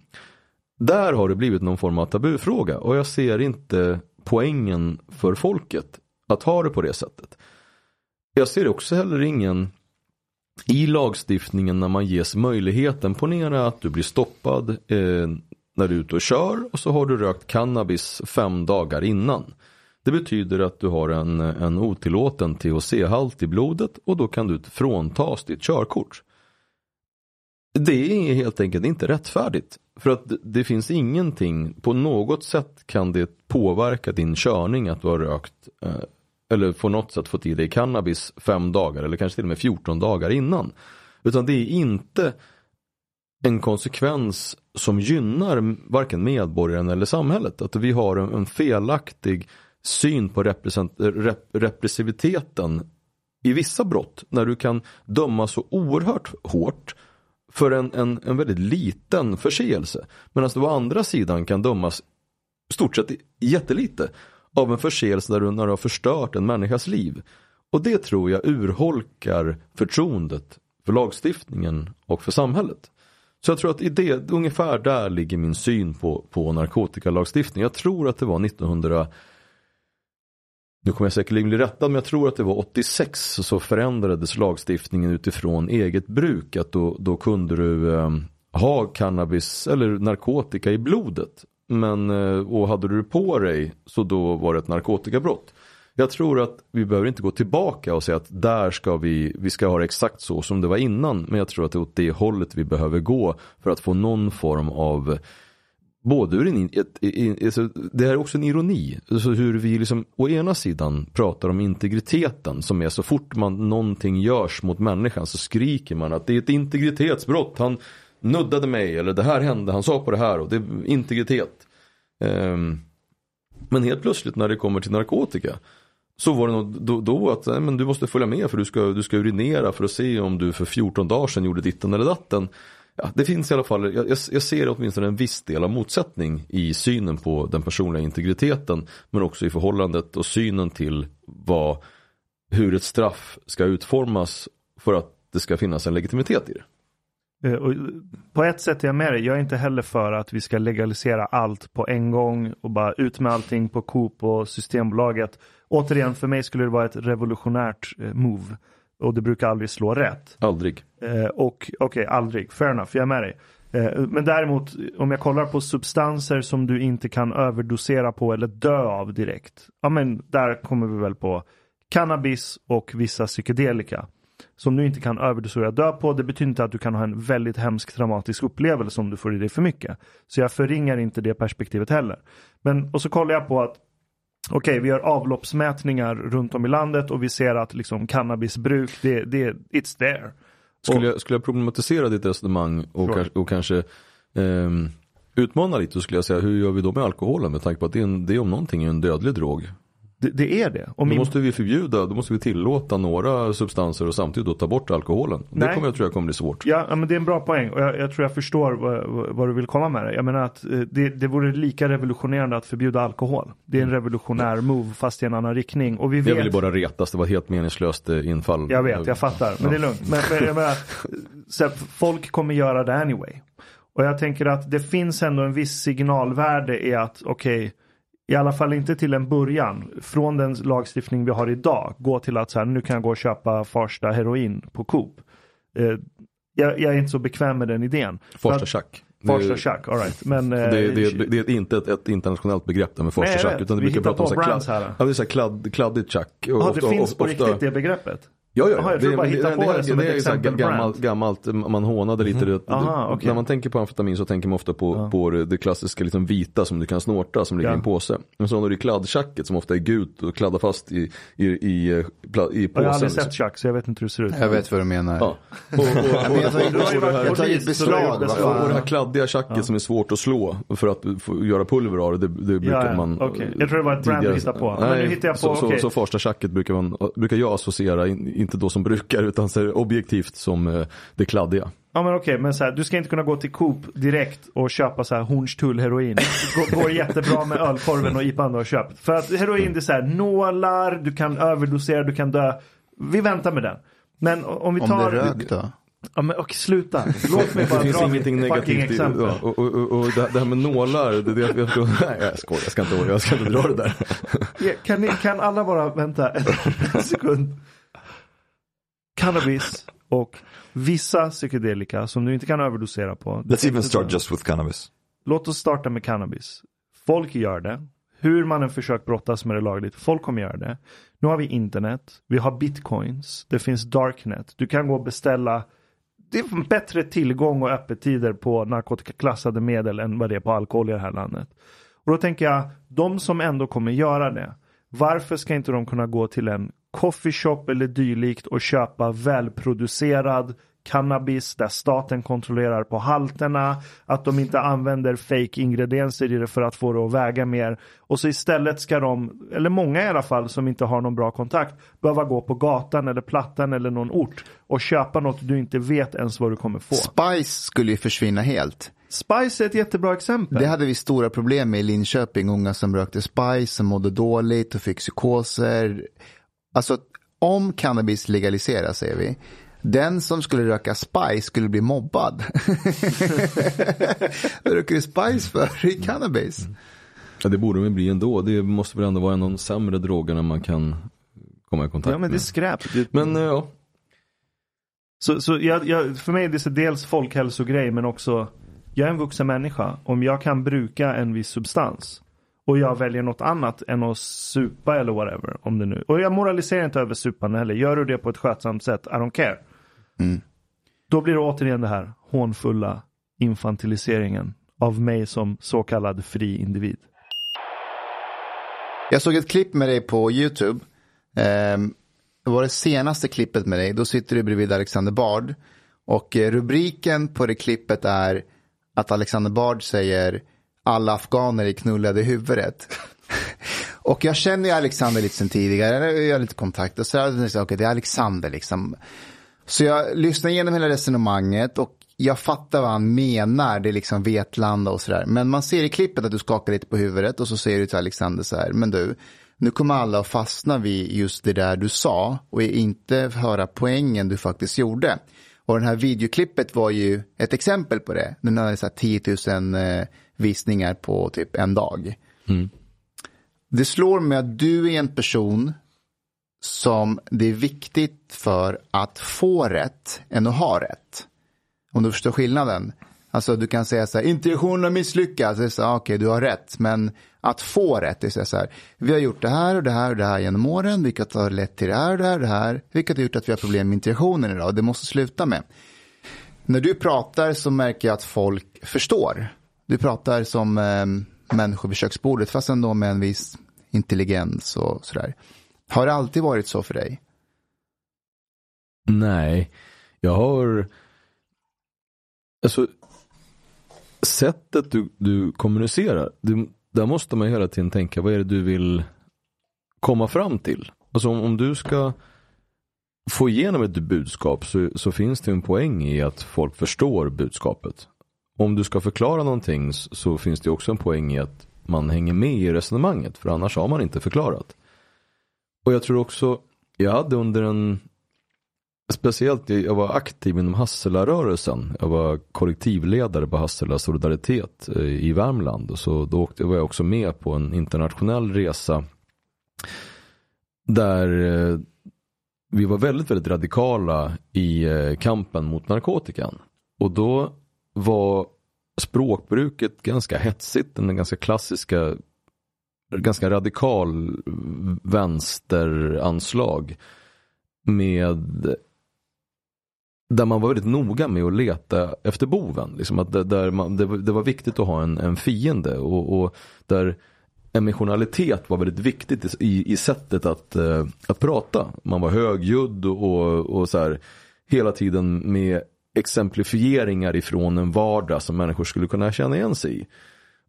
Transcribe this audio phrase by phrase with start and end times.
[0.79, 5.99] Där har det blivit någon form av tabufråga och jag ser inte poängen för folket
[6.29, 7.39] att ha det på det sättet.
[8.35, 9.69] Jag ser också heller ingen
[10.67, 15.29] i lagstiftningen när man ges möjligheten, ponera att du blir stoppad eh,
[15.77, 19.55] när du är ute och kör och så har du rökt cannabis fem dagar innan.
[20.05, 24.59] Det betyder att du har en, en otillåten THC-halt i blodet och då kan du
[24.59, 26.23] fråntas ditt körkort.
[27.75, 29.79] Det är helt enkelt inte rättfärdigt.
[30.01, 35.09] För att det, finns ingenting, på något sätt kan det påverka din körning att du
[35.09, 35.95] har rökt eh,
[36.51, 39.59] eller på något sätt fått i dig cannabis fem dagar eller kanske till och med
[39.59, 40.73] 14 dagar innan.
[41.23, 42.33] Utan det är inte
[43.45, 47.63] en konsekvens som gynnar varken medborgaren eller samhället.
[47.63, 49.49] Att vi har en, felaktig
[49.83, 50.67] syn på rep,
[51.53, 52.91] repressiviteten
[53.45, 56.95] i vissa brott när du kan döma så oerhört hårt
[57.53, 60.07] för en, en, en väldigt liten förseelse.
[60.33, 62.03] Medan du å andra sidan kan dömas
[62.73, 63.11] stort sett
[63.41, 64.11] jättelite
[64.57, 67.23] av en förseelse där du, när du har förstört en människas liv.
[67.73, 72.91] Och det tror jag urholkar förtroendet för lagstiftningen och för samhället.
[73.45, 77.63] Så jag tror att i det, ungefär där ligger min syn på, på narkotikalagstiftning.
[77.63, 79.07] Jag tror att det var 1900
[80.83, 84.37] nu kommer jag säkerligen bli rättad men jag tror att det var 86 så förändrades
[84.37, 86.57] lagstiftningen utifrån eget bruk.
[86.57, 88.11] Att då, då kunde du eh,
[88.53, 91.45] ha cannabis eller narkotika i blodet.
[91.71, 95.55] Men, eh, och hade du det på dig så då var det ett narkotikabrott.
[95.95, 99.51] Jag tror att vi behöver inte gå tillbaka och säga att där ska vi, vi
[99.51, 101.27] ska ha det exakt så som det var innan.
[101.29, 103.95] Men jag tror att det är åt det hållet vi behöver gå för att få
[103.95, 105.19] någon form av
[106.03, 106.71] Både ur en,
[107.45, 111.49] alltså, det här är också en ironi, så hur vi liksom å ena sidan pratar
[111.49, 116.27] om integriteten som är så fort man någonting görs mot människan så skriker man att
[116.27, 117.79] det är ett integritetsbrott, han
[118.21, 121.67] nuddade mig eller det här hände, han sa på det här och det är integritet.
[122.25, 122.81] Um,
[123.69, 125.59] men helt plötsligt när det kommer till narkotika
[126.17, 128.65] så var det nog då, då att nej, men du måste följa med för du
[128.65, 131.95] ska, du ska urinera för att se om du för 14 dagar sedan gjorde ditten
[131.95, 132.49] eller datten.
[132.97, 136.47] Ja, det finns i alla fall, jag, jag ser åtminstone en viss del av motsättning
[136.49, 141.77] i synen på den personliga integriteten men också i förhållandet och synen till vad,
[142.51, 144.49] hur ett straff ska utformas
[144.81, 146.63] för att det ska finnas en legitimitet i det.
[147.45, 147.75] Eh, och
[148.33, 149.25] på ett sätt är jag med dig.
[149.25, 152.93] Jag är inte heller för att vi ska legalisera allt på en gång och bara
[152.93, 155.39] ut med allting på Coop och Systembolaget.
[155.69, 158.57] Återigen, för mig skulle det vara ett revolutionärt eh, move.
[159.03, 160.37] Och det brukar aldrig slå rätt.
[160.41, 160.85] Aldrig.
[161.03, 162.53] Eh, och okej, okay, aldrig.
[162.53, 163.39] Fair enough, jag är med dig.
[163.73, 168.47] Eh, men däremot, om jag kollar på substanser som du inte kan överdosera på eller
[168.47, 169.69] dö av direkt.
[169.83, 171.43] Ja men där kommer vi väl på
[171.89, 174.07] cannabis och vissa psykedelika
[174.63, 176.13] som du inte kan överdosera dö på.
[176.13, 179.35] Det betyder inte att du kan ha en väldigt hemsk traumatisk upplevelse om du får
[179.35, 179.99] i dig för mycket.
[180.27, 182.19] Så jag förringar inte det perspektivet heller.
[182.63, 183.77] Men, och så kollar jag på att
[184.51, 188.91] Okej, okay, vi gör avloppsmätningar runt om i landet och vi ser att liksom cannabisbruk,
[189.03, 190.31] det, det, it's there.
[190.83, 193.77] Skulle, jag, skulle jag problematisera ditt resonemang och, kanske, och kanske
[194.35, 194.71] eh,
[195.35, 197.87] utmana lite så skulle jag säga hur gör vi då med alkoholen med tanke på
[197.87, 199.69] att det, är en, det om någonting är en dödlig drog.
[200.21, 200.89] Det, det, är det.
[200.97, 204.67] Om då måste vi förbjuda, då måste vi tillåta några substanser och samtidigt då ta
[204.67, 205.43] bort alkoholen.
[205.51, 205.69] Nej.
[205.69, 206.67] Det kommer jag tror jag kommer bli svårt.
[206.67, 209.07] Ja, men det är en bra poäng och jag, jag tror jag förstår vad,
[209.37, 210.15] vad, du vill komma med det.
[210.15, 213.53] Jag menar att eh, det, det vore lika revolutionerande att förbjuda alkohol.
[213.67, 215.99] Det är en revolutionär move fast i en annan riktning.
[215.99, 216.29] Och vi vet...
[216.29, 218.67] Jag ville bara retas, det var ett helt meningslöst eh, infall.
[218.71, 219.55] Jag vet, jag fattar.
[219.61, 220.11] Men det är lugnt.
[220.11, 220.75] Men, men jag menar,
[221.49, 223.33] så folk kommer göra det anyway.
[223.95, 227.71] Och jag tänker att det finns ändå en viss signalvärde i att okej okay,
[228.31, 232.37] i alla fall inte till en början, från den lagstiftning vi har idag, gå till
[232.37, 235.21] att så här, nu kan jag gå och köpa Farsta heroin på Coop.
[235.79, 235.85] Eh,
[236.55, 238.19] jag, jag, är inte så bekväm med den idén.
[238.39, 239.05] Farsta tjack.
[239.27, 240.25] Farsta tjack, alright.
[240.25, 243.61] Men, det, det, det, det, är inte ett, ett internationellt begrepp det med farsta tjack.
[243.61, 244.95] Utan det brukar prata om så kladd, här.
[244.99, 246.33] Ja, det är så kladd, kladdigt tjack.
[246.47, 248.29] Ja, det finns på ofta, riktigt det begreppet?
[248.53, 250.99] Ja, ja, Aha, jag det, bara hitta på det, det, som det, ett är gammalt,
[250.99, 252.45] gammalt, man hånade lite.
[252.45, 252.61] Mm.
[252.67, 253.27] Det, Aha, okay.
[253.27, 255.11] När man tänker på amfetamin så tänker man ofta på, ja.
[255.11, 257.75] på det klassiska liksom vita som du kan snorta som ligger ja.
[257.75, 258.19] i en påse.
[258.39, 262.05] Men så har du kladdtjacket som ofta är gult och kladdar fast i, i, i,
[262.53, 262.71] i, påsen.
[262.75, 264.35] Jag har aldrig sett tjack så jag vet inte hur det ser ut.
[264.41, 265.17] Jag vet vad du menar.
[265.21, 265.37] Ja.
[265.73, 266.43] Och, och, och, och,
[267.27, 268.23] jag tar ett beslag.
[268.23, 269.63] Och det här kladdiga tjacket ja.
[269.63, 271.05] som är svårt att slå för att
[271.43, 273.23] göra pulver av det, det brukar ja, man.
[273.23, 273.47] Okay.
[273.59, 274.77] Jag tror det var ett brand du hittade på.
[274.81, 275.79] Nej, Men nu hittar jag på, så, okay.
[275.79, 278.07] så, så första tjacket brukar, man, brukar jag associera,
[278.41, 281.71] inte då som brukar utan ser objektivt som eh, det kladdiga.
[281.93, 284.71] Ja men okej, men så här, du ska inte kunna gå till Coop direkt och
[284.71, 286.17] köpa så här Hornstull heroin.
[286.17, 288.99] Det går jättebra med ölkorven och IPan du har köpt.
[288.99, 292.53] För att heroin det är så här nålar, du kan överdosera, du kan dö.
[293.01, 293.77] Vi väntar med den.
[294.19, 295.07] Men om vi tar...
[295.07, 295.73] Om det är rök då?
[296.15, 297.05] Ja men och sluta.
[297.31, 299.13] Låt mig bara det finns ingenting negativt i det.
[299.19, 302.39] Ja, och, och, och, och det, här med nålar, det, det, jag, tror, nej jag
[302.39, 303.93] skojar, jag ska inte, jag ska inte dra det där.
[304.59, 307.61] Ja, kan, ni, kan alla bara vänta en sekund?
[309.15, 310.39] Cannabis och
[310.73, 313.43] vissa psykedelika som du inte kan överdosera på.
[313.43, 314.91] Let's even start just with cannabis.
[315.25, 316.63] Låt oss starta med cannabis.
[317.07, 317.87] Folk gör det.
[318.21, 319.95] Hur man än försökt brottas med det lagligt.
[319.95, 320.79] Folk kommer göra det.
[321.19, 322.13] Nu har vi internet.
[322.29, 323.47] Vi har bitcoins.
[323.49, 324.55] Det finns darknet.
[324.57, 325.65] Du kan gå och beställa
[326.31, 330.91] det är bättre tillgång och öppettider på narkotikaklassade medel än vad det är på alkohol
[330.91, 331.49] i det här landet.
[332.05, 334.55] Och då tänker jag, de som ändå kommer göra det,
[334.89, 341.55] varför ska inte de kunna gå till en coffeeshop eller dylikt och köpa välproducerad cannabis
[341.55, 346.75] där staten kontrollerar på halterna, att de inte använder fake ingredienser i det för att
[346.75, 347.79] få det att väga mer.
[347.99, 351.31] Och så istället ska de, eller många i alla fall som inte har någon bra
[351.31, 355.79] kontakt, behöva gå på gatan eller plattan eller någon ort och köpa något du inte
[355.79, 356.95] vet ens vad du kommer få.
[356.95, 358.93] Spice skulle ju försvinna helt.
[359.09, 360.59] Spice är ett jättebra exempel.
[360.59, 362.49] Det hade vi stora problem med i Linköping.
[362.49, 366.07] Unga som rökte Spice, som mådde dåligt och fick psykoser.
[366.73, 366.99] Alltså,
[367.39, 369.37] om cannabis legaliseras, säger vi,
[369.83, 372.43] den som skulle röka Spice skulle bli mobbad.
[374.65, 376.67] Vad röker du Spice för i cannabis?
[377.43, 378.43] Ja, det borde väl bli ändå.
[378.43, 380.97] Det måste väl ändå vara en av de sämre drogerna man kan
[381.71, 382.41] komma i kontakt Ja, men det är med.
[382.41, 382.81] skräp.
[382.95, 383.69] Det, Men eh, ja,
[385.19, 388.49] Så, så jag, jag, för mig är det så dels folkhälsogrej men också
[388.95, 389.99] jag är en vuxen människa.
[390.05, 392.23] Om jag kan bruka en viss substans
[392.71, 395.57] och jag väljer något annat än att supa eller whatever.
[395.63, 396.05] Om det nu.
[396.09, 397.75] Och jag moraliserar inte över supande heller.
[397.75, 399.59] Gör du det på ett skötsamt sätt, I don't care.
[401.11, 403.03] Då blir det återigen det här hånfulla
[403.39, 406.97] infantiliseringen av mig som så kallad fri individ.
[409.11, 410.81] Jag såg ett klipp med dig på YouTube.
[411.37, 411.95] Ehm,
[412.45, 413.93] det var det senaste klippet med dig.
[413.93, 415.55] Då sitter du bredvid Alexander Bard.
[416.07, 418.43] Och eh, rubriken på det klippet är
[418.97, 420.43] att Alexander Bard säger
[420.85, 422.99] alla afghaner är knullade i huvudet.
[424.03, 426.13] och jag känner ju Alexander lite sen tidigare.
[426.13, 426.99] Jag har lite kontakt.
[426.99, 428.97] Och så jag det, okay, det är Alexander liksom.
[429.67, 433.81] Så jag lyssnar igenom hela resonemanget och jag fattar vad han menar.
[433.81, 435.25] Det är liksom Vetlanda och sådär.
[435.27, 437.87] Men man ser i klippet att du skakar lite på huvudet och så säger du
[437.87, 438.73] till Alexander så här.
[438.73, 439.15] Men du,
[439.57, 444.29] nu kommer alla att fastna vid just det där du sa och inte höra poängen
[444.29, 445.19] du faktiskt gjorde.
[445.67, 448.35] Och det här videoklippet var ju ett exempel på det.
[448.41, 450.07] Den hade så här 10 000 eh,
[450.41, 452.19] visningar på typ en dag.
[453.69, 455.73] Det slår mig att du är en person
[456.61, 461.27] som det är viktigt för att få rätt än att ha rätt.
[461.93, 462.93] Om du förstår skillnaden.
[463.31, 465.79] Alltså du kan säga så här, integrationen har misslyckats.
[465.79, 466.79] Okej, du har rätt.
[466.79, 467.11] Men
[467.41, 470.11] att få rätt, det är så här, vi har gjort det här och det här
[470.11, 472.41] och det här genom åren, vilket har lett till det här och det här och
[472.41, 474.75] det här, vilket har gjort att vi har problem med integrationen idag.
[474.75, 475.63] Det måste sluta med.
[476.67, 479.49] När du pratar så märker jag att folk förstår.
[479.91, 481.07] Du pratar som eh,
[481.57, 483.59] människor vid köksbordet, fast ändå med en viss
[483.91, 485.35] intelligens och sådär.
[485.89, 487.21] Har det alltid varit så för dig?
[489.09, 489.71] nej.
[490.21, 490.89] Jag har...
[492.63, 492.87] Alltså,
[494.23, 498.63] sättet du, du kommunicerar, du, där måste man hela tiden tänka, vad är det du
[498.63, 499.05] vill
[500.01, 500.93] komma fram till?
[501.13, 502.13] Alltså om, om du ska
[503.31, 508.09] få igenom ett budskap så, så finns det en poäng i att folk förstår budskapet.
[508.61, 512.33] Om du ska förklara någonting så finns det också en poäng i att man hänger
[512.33, 514.77] med i resonemanget för annars har man inte förklarat.
[515.85, 516.61] Och jag tror också,
[516.97, 518.01] jag hade under en
[519.13, 521.97] Speciellt, jag var aktiv inom Hassela-rörelsen.
[522.01, 525.91] Jag var kollektivledare på Hassela Solidaritet eh, i Värmland.
[525.91, 529.05] Och så då åkte, var jag också med på en internationell resa.
[530.87, 531.79] Där eh,
[532.73, 536.59] vi var väldigt, väldigt radikala i eh, kampen mot narkotikan.
[536.99, 537.60] Och då
[537.93, 538.47] var
[539.01, 540.95] språkbruket ganska hetsigt.
[540.97, 542.17] Den ganska klassiska,
[543.17, 544.37] ganska radikal
[545.03, 546.97] vänsteranslag.
[547.83, 548.77] Med
[550.35, 552.95] där man var väldigt noga med att leta efter boven.
[552.99, 555.99] Liksom att det, där man, det, var- det var viktigt att ha en, en fiende
[555.99, 556.57] och, och
[556.87, 557.17] där
[557.73, 561.93] emotionalitet var väldigt viktigt i, i sättet att, eh, att prata.
[562.05, 564.21] Man var högljudd och, och så här,
[564.71, 565.83] hela tiden med
[566.15, 570.07] exemplifieringar ifrån en vardag som människor skulle kunna känna igen sig i.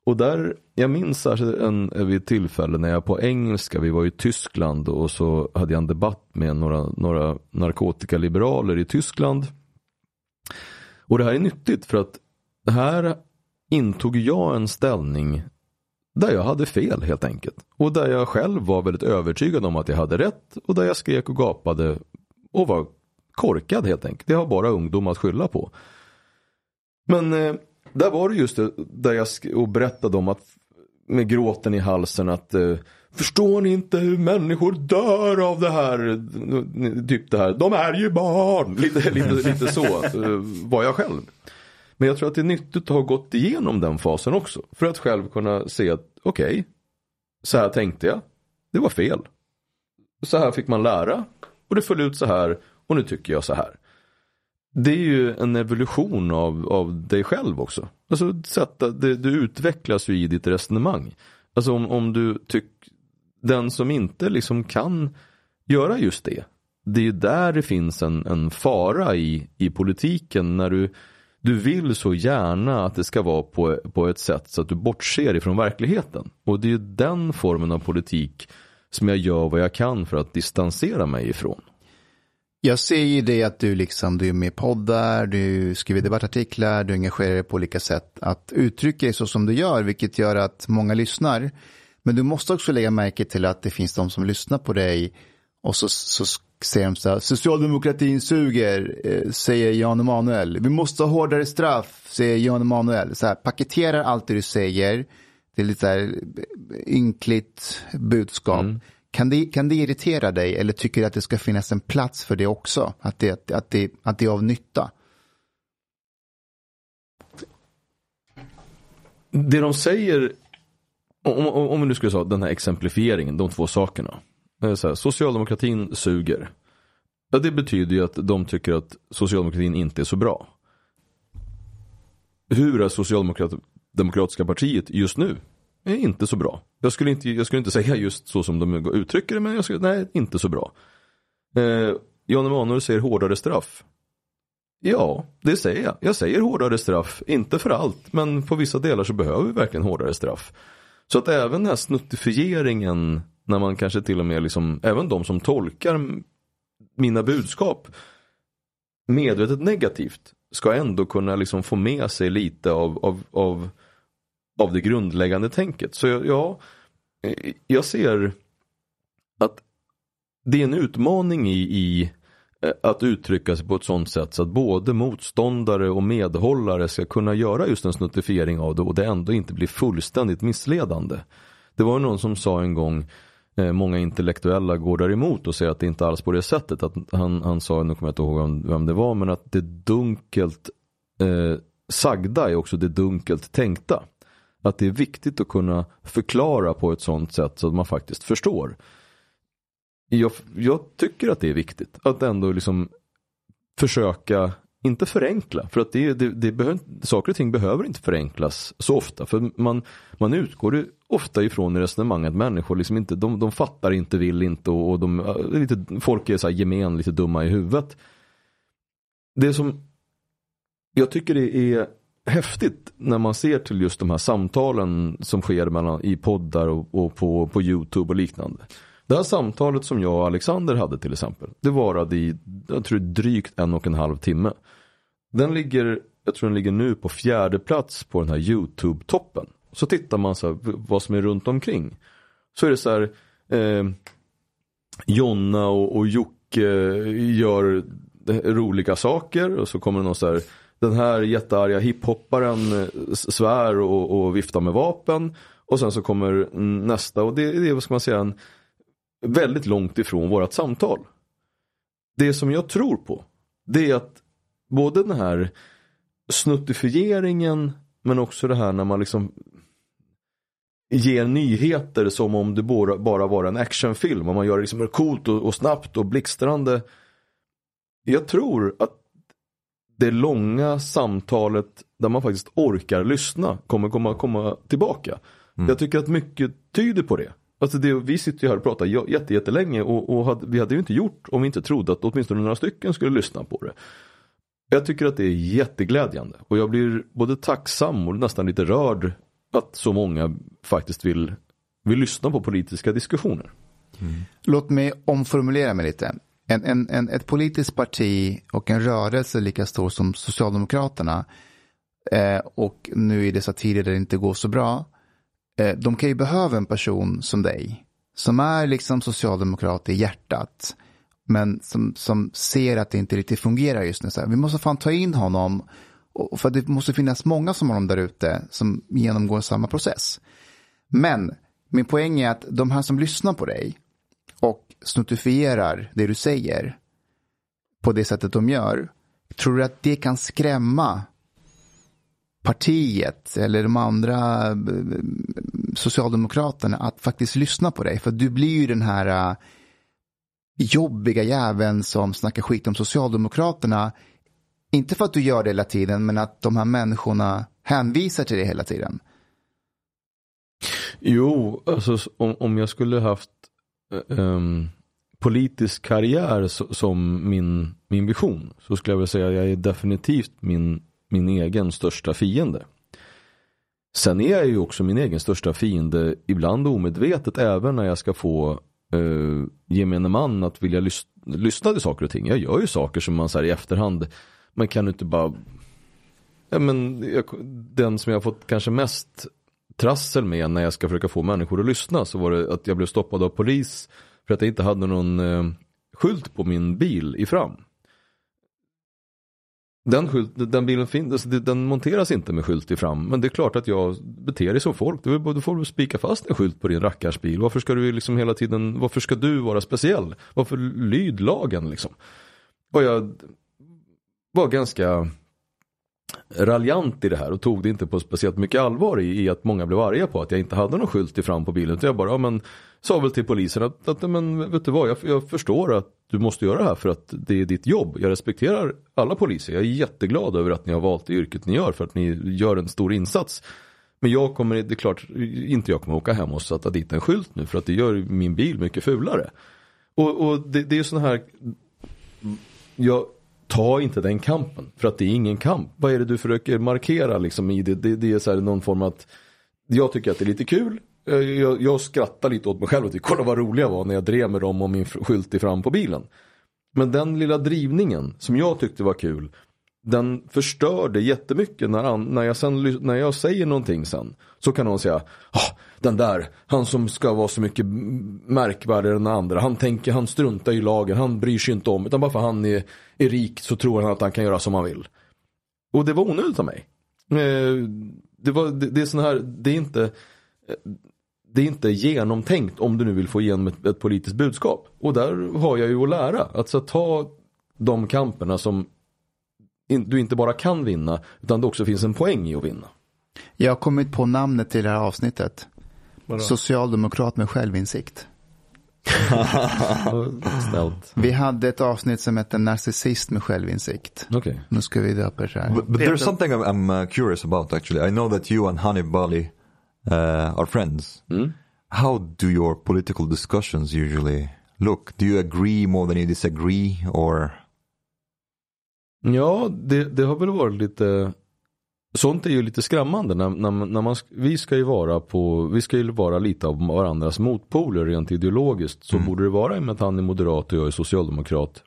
[0.03, 4.05] Och där, jag minns särskilt en, vid ett tillfälle när jag på engelska, vi var
[4.05, 9.45] i Tyskland och så hade jag en debatt med några, några narkotikaliberaler i Tyskland.
[10.99, 12.19] Och det här är nyttigt för att
[12.71, 13.15] här
[13.69, 15.43] intog jag en ställning
[16.15, 17.65] där jag hade fel helt enkelt.
[17.77, 20.97] Och där jag själv var väldigt övertygad om att jag hade rätt och där jag
[20.97, 21.99] skrek och gapade
[22.51, 22.87] och var
[23.31, 24.27] korkad helt enkelt.
[24.27, 25.71] Det har bara ungdom att skylla på.
[27.07, 27.55] Men eh,
[27.93, 30.41] där var det just det, där jag och berättade om att
[31.07, 32.75] med gråten i halsen att eh,
[33.13, 37.07] Förstår ni inte hur människor dör av det här?
[37.07, 38.75] Typ det här, de är ju barn.
[38.75, 41.21] Lite, lite, lite så eh, var jag själv.
[41.97, 44.61] Men jag tror att det är nyttigt att ha gått igenom den fasen också.
[44.71, 46.65] För att själv kunna se att okej,
[47.43, 48.21] så här tänkte jag.
[48.73, 49.19] Det var fel.
[50.21, 51.25] Så här fick man lära.
[51.69, 52.59] Och det föll ut så här.
[52.91, 53.75] Och nu tycker jag så här.
[54.73, 57.87] det är ju en evolution av, av dig själv också.
[58.09, 61.15] Alltså sätta, det, du utvecklas ju i ditt resonemang.
[61.53, 62.69] Alltså om, om du tycker,
[63.41, 65.15] den som inte liksom kan
[65.67, 66.43] göra just det.
[66.85, 70.93] Det är ju där det finns en, en fara i, i politiken när du,
[71.41, 74.75] du vill så gärna att det ska vara på, på ett sätt så att du
[74.75, 76.29] bortser ifrån verkligheten.
[76.45, 78.49] Och det är ju den formen av politik
[78.89, 81.61] som jag gör vad jag kan för att distansera mig ifrån.
[82.63, 86.83] Jag ser ju det att du liksom, du är med i poddar, du skriver debattartiklar,
[86.83, 90.35] du engagerar dig på olika sätt att uttrycka dig så som du gör, vilket gör
[90.35, 91.51] att många lyssnar.
[92.03, 95.13] Men du måste också lägga märke till att det finns de som lyssnar på dig
[95.63, 96.25] och så, så
[96.63, 100.59] säger de så här, socialdemokratin suger, eh, säger Jan Emanuel.
[100.59, 103.15] Vi måste ha hårdare straff, säger Jan Emanuel.
[103.15, 105.05] Så här, paketerar allt det du säger,
[105.55, 108.61] det är lite så här eh, ynkligt budskap.
[108.61, 108.79] Mm.
[109.11, 112.25] Kan det, kan det irritera dig eller tycker du att det ska finnas en plats
[112.25, 112.93] för det också?
[112.99, 114.91] Att det, att det, att det är av nytta?
[119.31, 120.31] Det de säger,
[121.23, 124.19] om, om, om vi nu skulle säga den här exemplifieringen, de två sakerna.
[124.75, 126.51] Så här, socialdemokratin suger.
[127.31, 130.47] Ja, det betyder ju att de tycker att socialdemokratin inte är så bra.
[132.49, 135.37] Hur är socialdemokratiska partiet just nu?
[135.83, 136.63] Är inte så bra.
[136.79, 139.63] Jag skulle inte, jag skulle inte säga just så som de uttrycker det, men jag
[139.63, 140.71] skulle, nej, inte så bra.
[141.55, 141.95] Eh,
[142.25, 143.83] Jan Emanuel säger hårdare straff.
[144.79, 145.97] Ja, det säger jag.
[146.01, 149.83] Jag säger hårdare straff, inte för allt, men på vissa delar så behöver vi verkligen
[149.83, 150.53] hårdare straff.
[151.07, 155.23] Så att även den här snuttifieringen, när man kanske till och med liksom, även de
[155.23, 155.99] som tolkar
[156.97, 157.87] mina budskap
[159.07, 163.69] medvetet negativt, ska ändå kunna liksom få med sig lite av, av, av
[164.61, 165.95] av det grundläggande tänket.
[165.95, 166.59] Så ja,
[167.23, 168.31] eh, jag ser
[169.39, 169.63] att
[170.45, 172.11] det är en utmaning i, i
[172.61, 177.05] eh, att uttrycka sig på ett sånt sätt så att både motståndare och medhållare ska
[177.05, 181.15] kunna göra just en snuttifiering av det och det ändå inte blir fullständigt missledande.
[181.75, 183.05] Det var någon som sa en gång
[183.55, 186.83] eh, många intellektuella går däremot och säger att det inte alls på det sättet.
[186.83, 189.61] Att han, han sa, nu kommer jag inte ihåg vem det var, men att det
[189.61, 190.69] dunkelt
[191.19, 191.59] eh,
[191.89, 194.03] sagda är också det dunkelt tänkta
[194.61, 198.23] att det är viktigt att kunna förklara på ett sånt sätt så att man faktiskt
[198.23, 198.77] förstår.
[200.09, 202.89] Jag, jag tycker att det är viktigt att ändå liksom
[203.79, 204.51] försöka,
[204.83, 208.97] inte förenkla, för att det, det, det behöver, saker och ting behöver inte förenklas så
[208.97, 209.25] ofta.
[209.25, 209.81] För man,
[210.17, 214.41] man utgår ofta ifrån i resonemang att människor liksom inte, de, de fattar inte, vill
[214.41, 217.97] inte och, och de, äh, lite, folk är så här gemen, lite dumma i huvudet.
[219.35, 219.83] Det som
[220.93, 221.87] jag tycker det är
[222.31, 226.95] häftigt när man ser till just de här samtalen som sker mellan, i poddar och,
[226.95, 228.63] och på, på YouTube och liknande.
[229.07, 232.35] Det här samtalet som jag och Alexander hade till exempel, det varade i,
[232.67, 234.53] jag tror drygt en och en halv timme.
[235.31, 239.45] Den ligger, jag tror den ligger nu på fjärde plats på den här YouTube-toppen.
[239.71, 241.97] Så tittar man så här, vad som är runt omkring.
[242.59, 243.11] Så är det så här,
[243.49, 243.83] eh,
[245.05, 246.61] Jonna och, och Jocke
[247.15, 247.83] gör
[248.27, 250.41] roliga saker och så kommer det någon så här
[250.81, 255.35] den här jättearga hiphopparen eh, svär och, och viftar med vapen.
[255.65, 256.49] Och sen så kommer
[256.85, 258.33] nästa och det, det är vad ska man säga en,
[259.25, 260.99] väldigt långt ifrån vårat samtal.
[262.17, 263.25] Det som jag tror på
[263.65, 264.23] det är att
[264.69, 265.49] både den här
[266.31, 267.71] snuttifieringen
[268.03, 269.31] men också det här när man liksom
[270.89, 274.87] ger nyheter som om det bara, bara var en actionfilm och man gör det liksom
[274.87, 276.81] coolt och, och snabbt och blixtrande.
[278.03, 279.00] Jag tror att
[280.01, 285.19] det långa samtalet där man faktiskt orkar lyssna kommer komma, komma tillbaka.
[285.57, 285.69] Mm.
[285.69, 287.33] Jag tycker att mycket tyder på det.
[287.59, 290.73] Alltså det, vi sitter ju här och pratar jätte, jättelänge och, och hade, vi hade
[290.73, 293.73] ju inte gjort om vi inte trodde att åtminstone några stycken skulle lyssna på det.
[294.69, 299.11] Jag tycker att det är jätteglädjande och jag blir både tacksam och nästan lite rörd
[299.53, 301.33] att så många faktiskt vill,
[301.83, 303.51] vill lyssna på politiska diskussioner.
[303.99, 304.13] Mm.
[304.43, 306.15] Låt mig omformulera mig lite
[306.47, 311.25] en, en, en, ett politiskt parti och en rörelse lika stor som Socialdemokraterna
[312.11, 314.85] eh, och nu i dessa tider där det inte går så bra,
[315.59, 317.85] eh, de kan ju behöva en person som dig
[318.15, 320.75] som är liksom socialdemokrat i hjärtat
[321.27, 324.09] men som, som ser att det inte riktigt fungerar just nu.
[324.09, 325.63] Så här, vi måste fan ta in honom
[326.13, 330.19] och, för det måste finnas många som honom där ute som genomgår samma process.
[330.87, 331.31] Men
[331.69, 333.77] min poäng är att de här som lyssnar på dig
[334.41, 336.77] och snuttifierar det du säger
[337.81, 338.91] på det sättet de gör,
[339.35, 341.01] tror du att det kan skrämma
[342.43, 344.55] partiet eller de andra eh,
[345.75, 347.99] socialdemokraterna att faktiskt lyssna på dig?
[347.99, 349.35] För du blir ju den här eh,
[350.57, 353.91] jobbiga jäveln som snackar skit om socialdemokraterna
[354.71, 358.37] Inte för att du gör det hela tiden, men att de här människorna hänvisar till
[358.37, 358.99] det hela tiden.
[360.99, 363.29] Jo, alltså om, om jag skulle haft
[364.07, 364.69] um,
[365.19, 370.31] politisk karriär som min, min vision så skulle jag vilja säga att jag är definitivt
[370.39, 372.65] min, min egen största fiende.
[373.95, 378.13] Sen är jag ju också min egen största fiende, ibland omedvetet, även när jag ska
[378.13, 378.59] få
[378.95, 382.27] uh, gemene man att vilja lys lyssna till saker och ting.
[382.27, 384.07] Jag gör ju saker som man säger i efterhand,
[384.53, 385.33] man kan inte bara
[386.53, 387.25] Ja, men jag,
[387.75, 389.27] den som jag har fått kanske mest
[389.75, 392.77] trassel med när jag ska försöka få människor att lyssna så var det att jag
[392.77, 393.89] blev stoppad av polis
[394.27, 395.43] för att jag inte hade någon eh,
[395.93, 397.51] skylt på min bil i fram.
[399.85, 403.07] Den, skylt, den bilen finns, alltså den monteras inte med skylt i fram.
[403.07, 405.03] Men det är klart att jag beter dig som folk.
[405.03, 407.41] Du, du får spika fast en skylt på din rackarsbil.
[407.41, 410.15] Varför ska du liksom hela tiden, varför ska du vara speciell?
[410.33, 411.93] Varför lyd lagen liksom?
[412.73, 413.13] Och jag
[414.31, 415.07] var ganska
[416.37, 419.43] raljant i det här och tog det inte på speciellt mycket allvar i, i, att
[419.43, 421.79] många blev arga på att jag inte hade någon skylt i fram på bilen.
[421.79, 422.41] Så jag bara, ja, men,
[422.81, 426.19] sa väl till polisen att, att men, vet du vad, jag, jag, förstår att du
[426.19, 427.97] måste göra det här för att det är ditt jobb.
[427.99, 429.53] Jag respekterar alla poliser.
[429.53, 432.19] Jag är jätteglad över att ni har valt det yrket ni gör för att ni
[432.23, 433.43] gör en stor insats.
[433.99, 435.09] Men jag kommer, det är klart,
[435.47, 437.93] inte jag kommer åka hem och sätta dit en skylt nu för att det gör
[437.93, 439.29] min bil mycket fulare.
[439.95, 441.21] Och, och det, det är ju sådana här,
[442.75, 443.05] jag,
[443.51, 444.71] ta inte den kampen.
[444.77, 445.69] För att det är ingen kamp.
[445.75, 447.75] Vad är det du försöker markera liksom i det?
[447.75, 449.07] Det, det är så här någon form att
[449.67, 450.79] jag tycker att det är lite kul.
[451.07, 453.85] Eh, jag, jag skrattar lite åt mig själv och tycker kolla vad rolig jag var
[453.85, 456.03] när jag drev med dem och min skylt i fram på bilen.
[456.75, 459.31] Men den lilla drivningen som jag tyckte var kul
[459.81, 464.15] den förstörde jättemycket när, när, jag sen, när jag säger någonting sen.
[464.39, 464.95] Så kan någon säga,
[465.33, 467.65] oh, den där, han som ska vara så mycket
[468.25, 469.39] märkvärdigare än andra.
[469.39, 471.85] Han tänker, han struntar i lagen, han bryr sig inte om.
[471.85, 472.63] Utan bara för att han är,
[472.97, 474.87] är rik så tror han att han kan göra som han vill.
[475.73, 476.67] Och det var onödigt av mig.
[477.11, 477.67] Eh,
[478.17, 480.71] det, var, det, det är sån här, det är inte eh,
[481.33, 484.67] det är inte genomtänkt om du nu vill få igenom ett, ett politiskt budskap.
[484.79, 486.23] Och där har jag ju att lära.
[486.23, 487.11] Att så ta
[487.57, 488.65] de kamperna som
[489.77, 492.67] du inte bara kan vinna utan det också finns en poäng i att vinna.
[493.37, 495.47] Jag har kommit på namnet till det här avsnittet.
[496.05, 496.21] Vadå?
[496.21, 498.07] Socialdemokrat med självinsikt.
[500.49, 500.91] Snällt.
[500.93, 504.07] Vi hade ett avsnitt som hette Narcissist med självinsikt.
[504.11, 504.35] Okay.
[504.49, 505.55] Nu ska vi döpa det här.
[505.55, 507.87] But, but there's something I'm, I'm uh, curious about actually.
[507.87, 509.31] I know that you and Hanif Bali
[509.91, 511.03] uh, are friends.
[511.09, 511.33] Mm.
[511.69, 514.97] How do your political discussions usually look?
[514.97, 517.31] Do you agree more than you disagree or?
[519.01, 521.13] Ja, det, det har väl varit lite
[521.93, 525.61] Sånt är ju lite skrämmande när, när, när man, vi ska ju vara på, vi
[525.61, 528.83] ska ju vara lite av varandras motpoler rent ideologiskt.
[528.83, 529.07] Så mm.
[529.07, 531.63] borde det vara i och med att han är moderat och jag är socialdemokrat.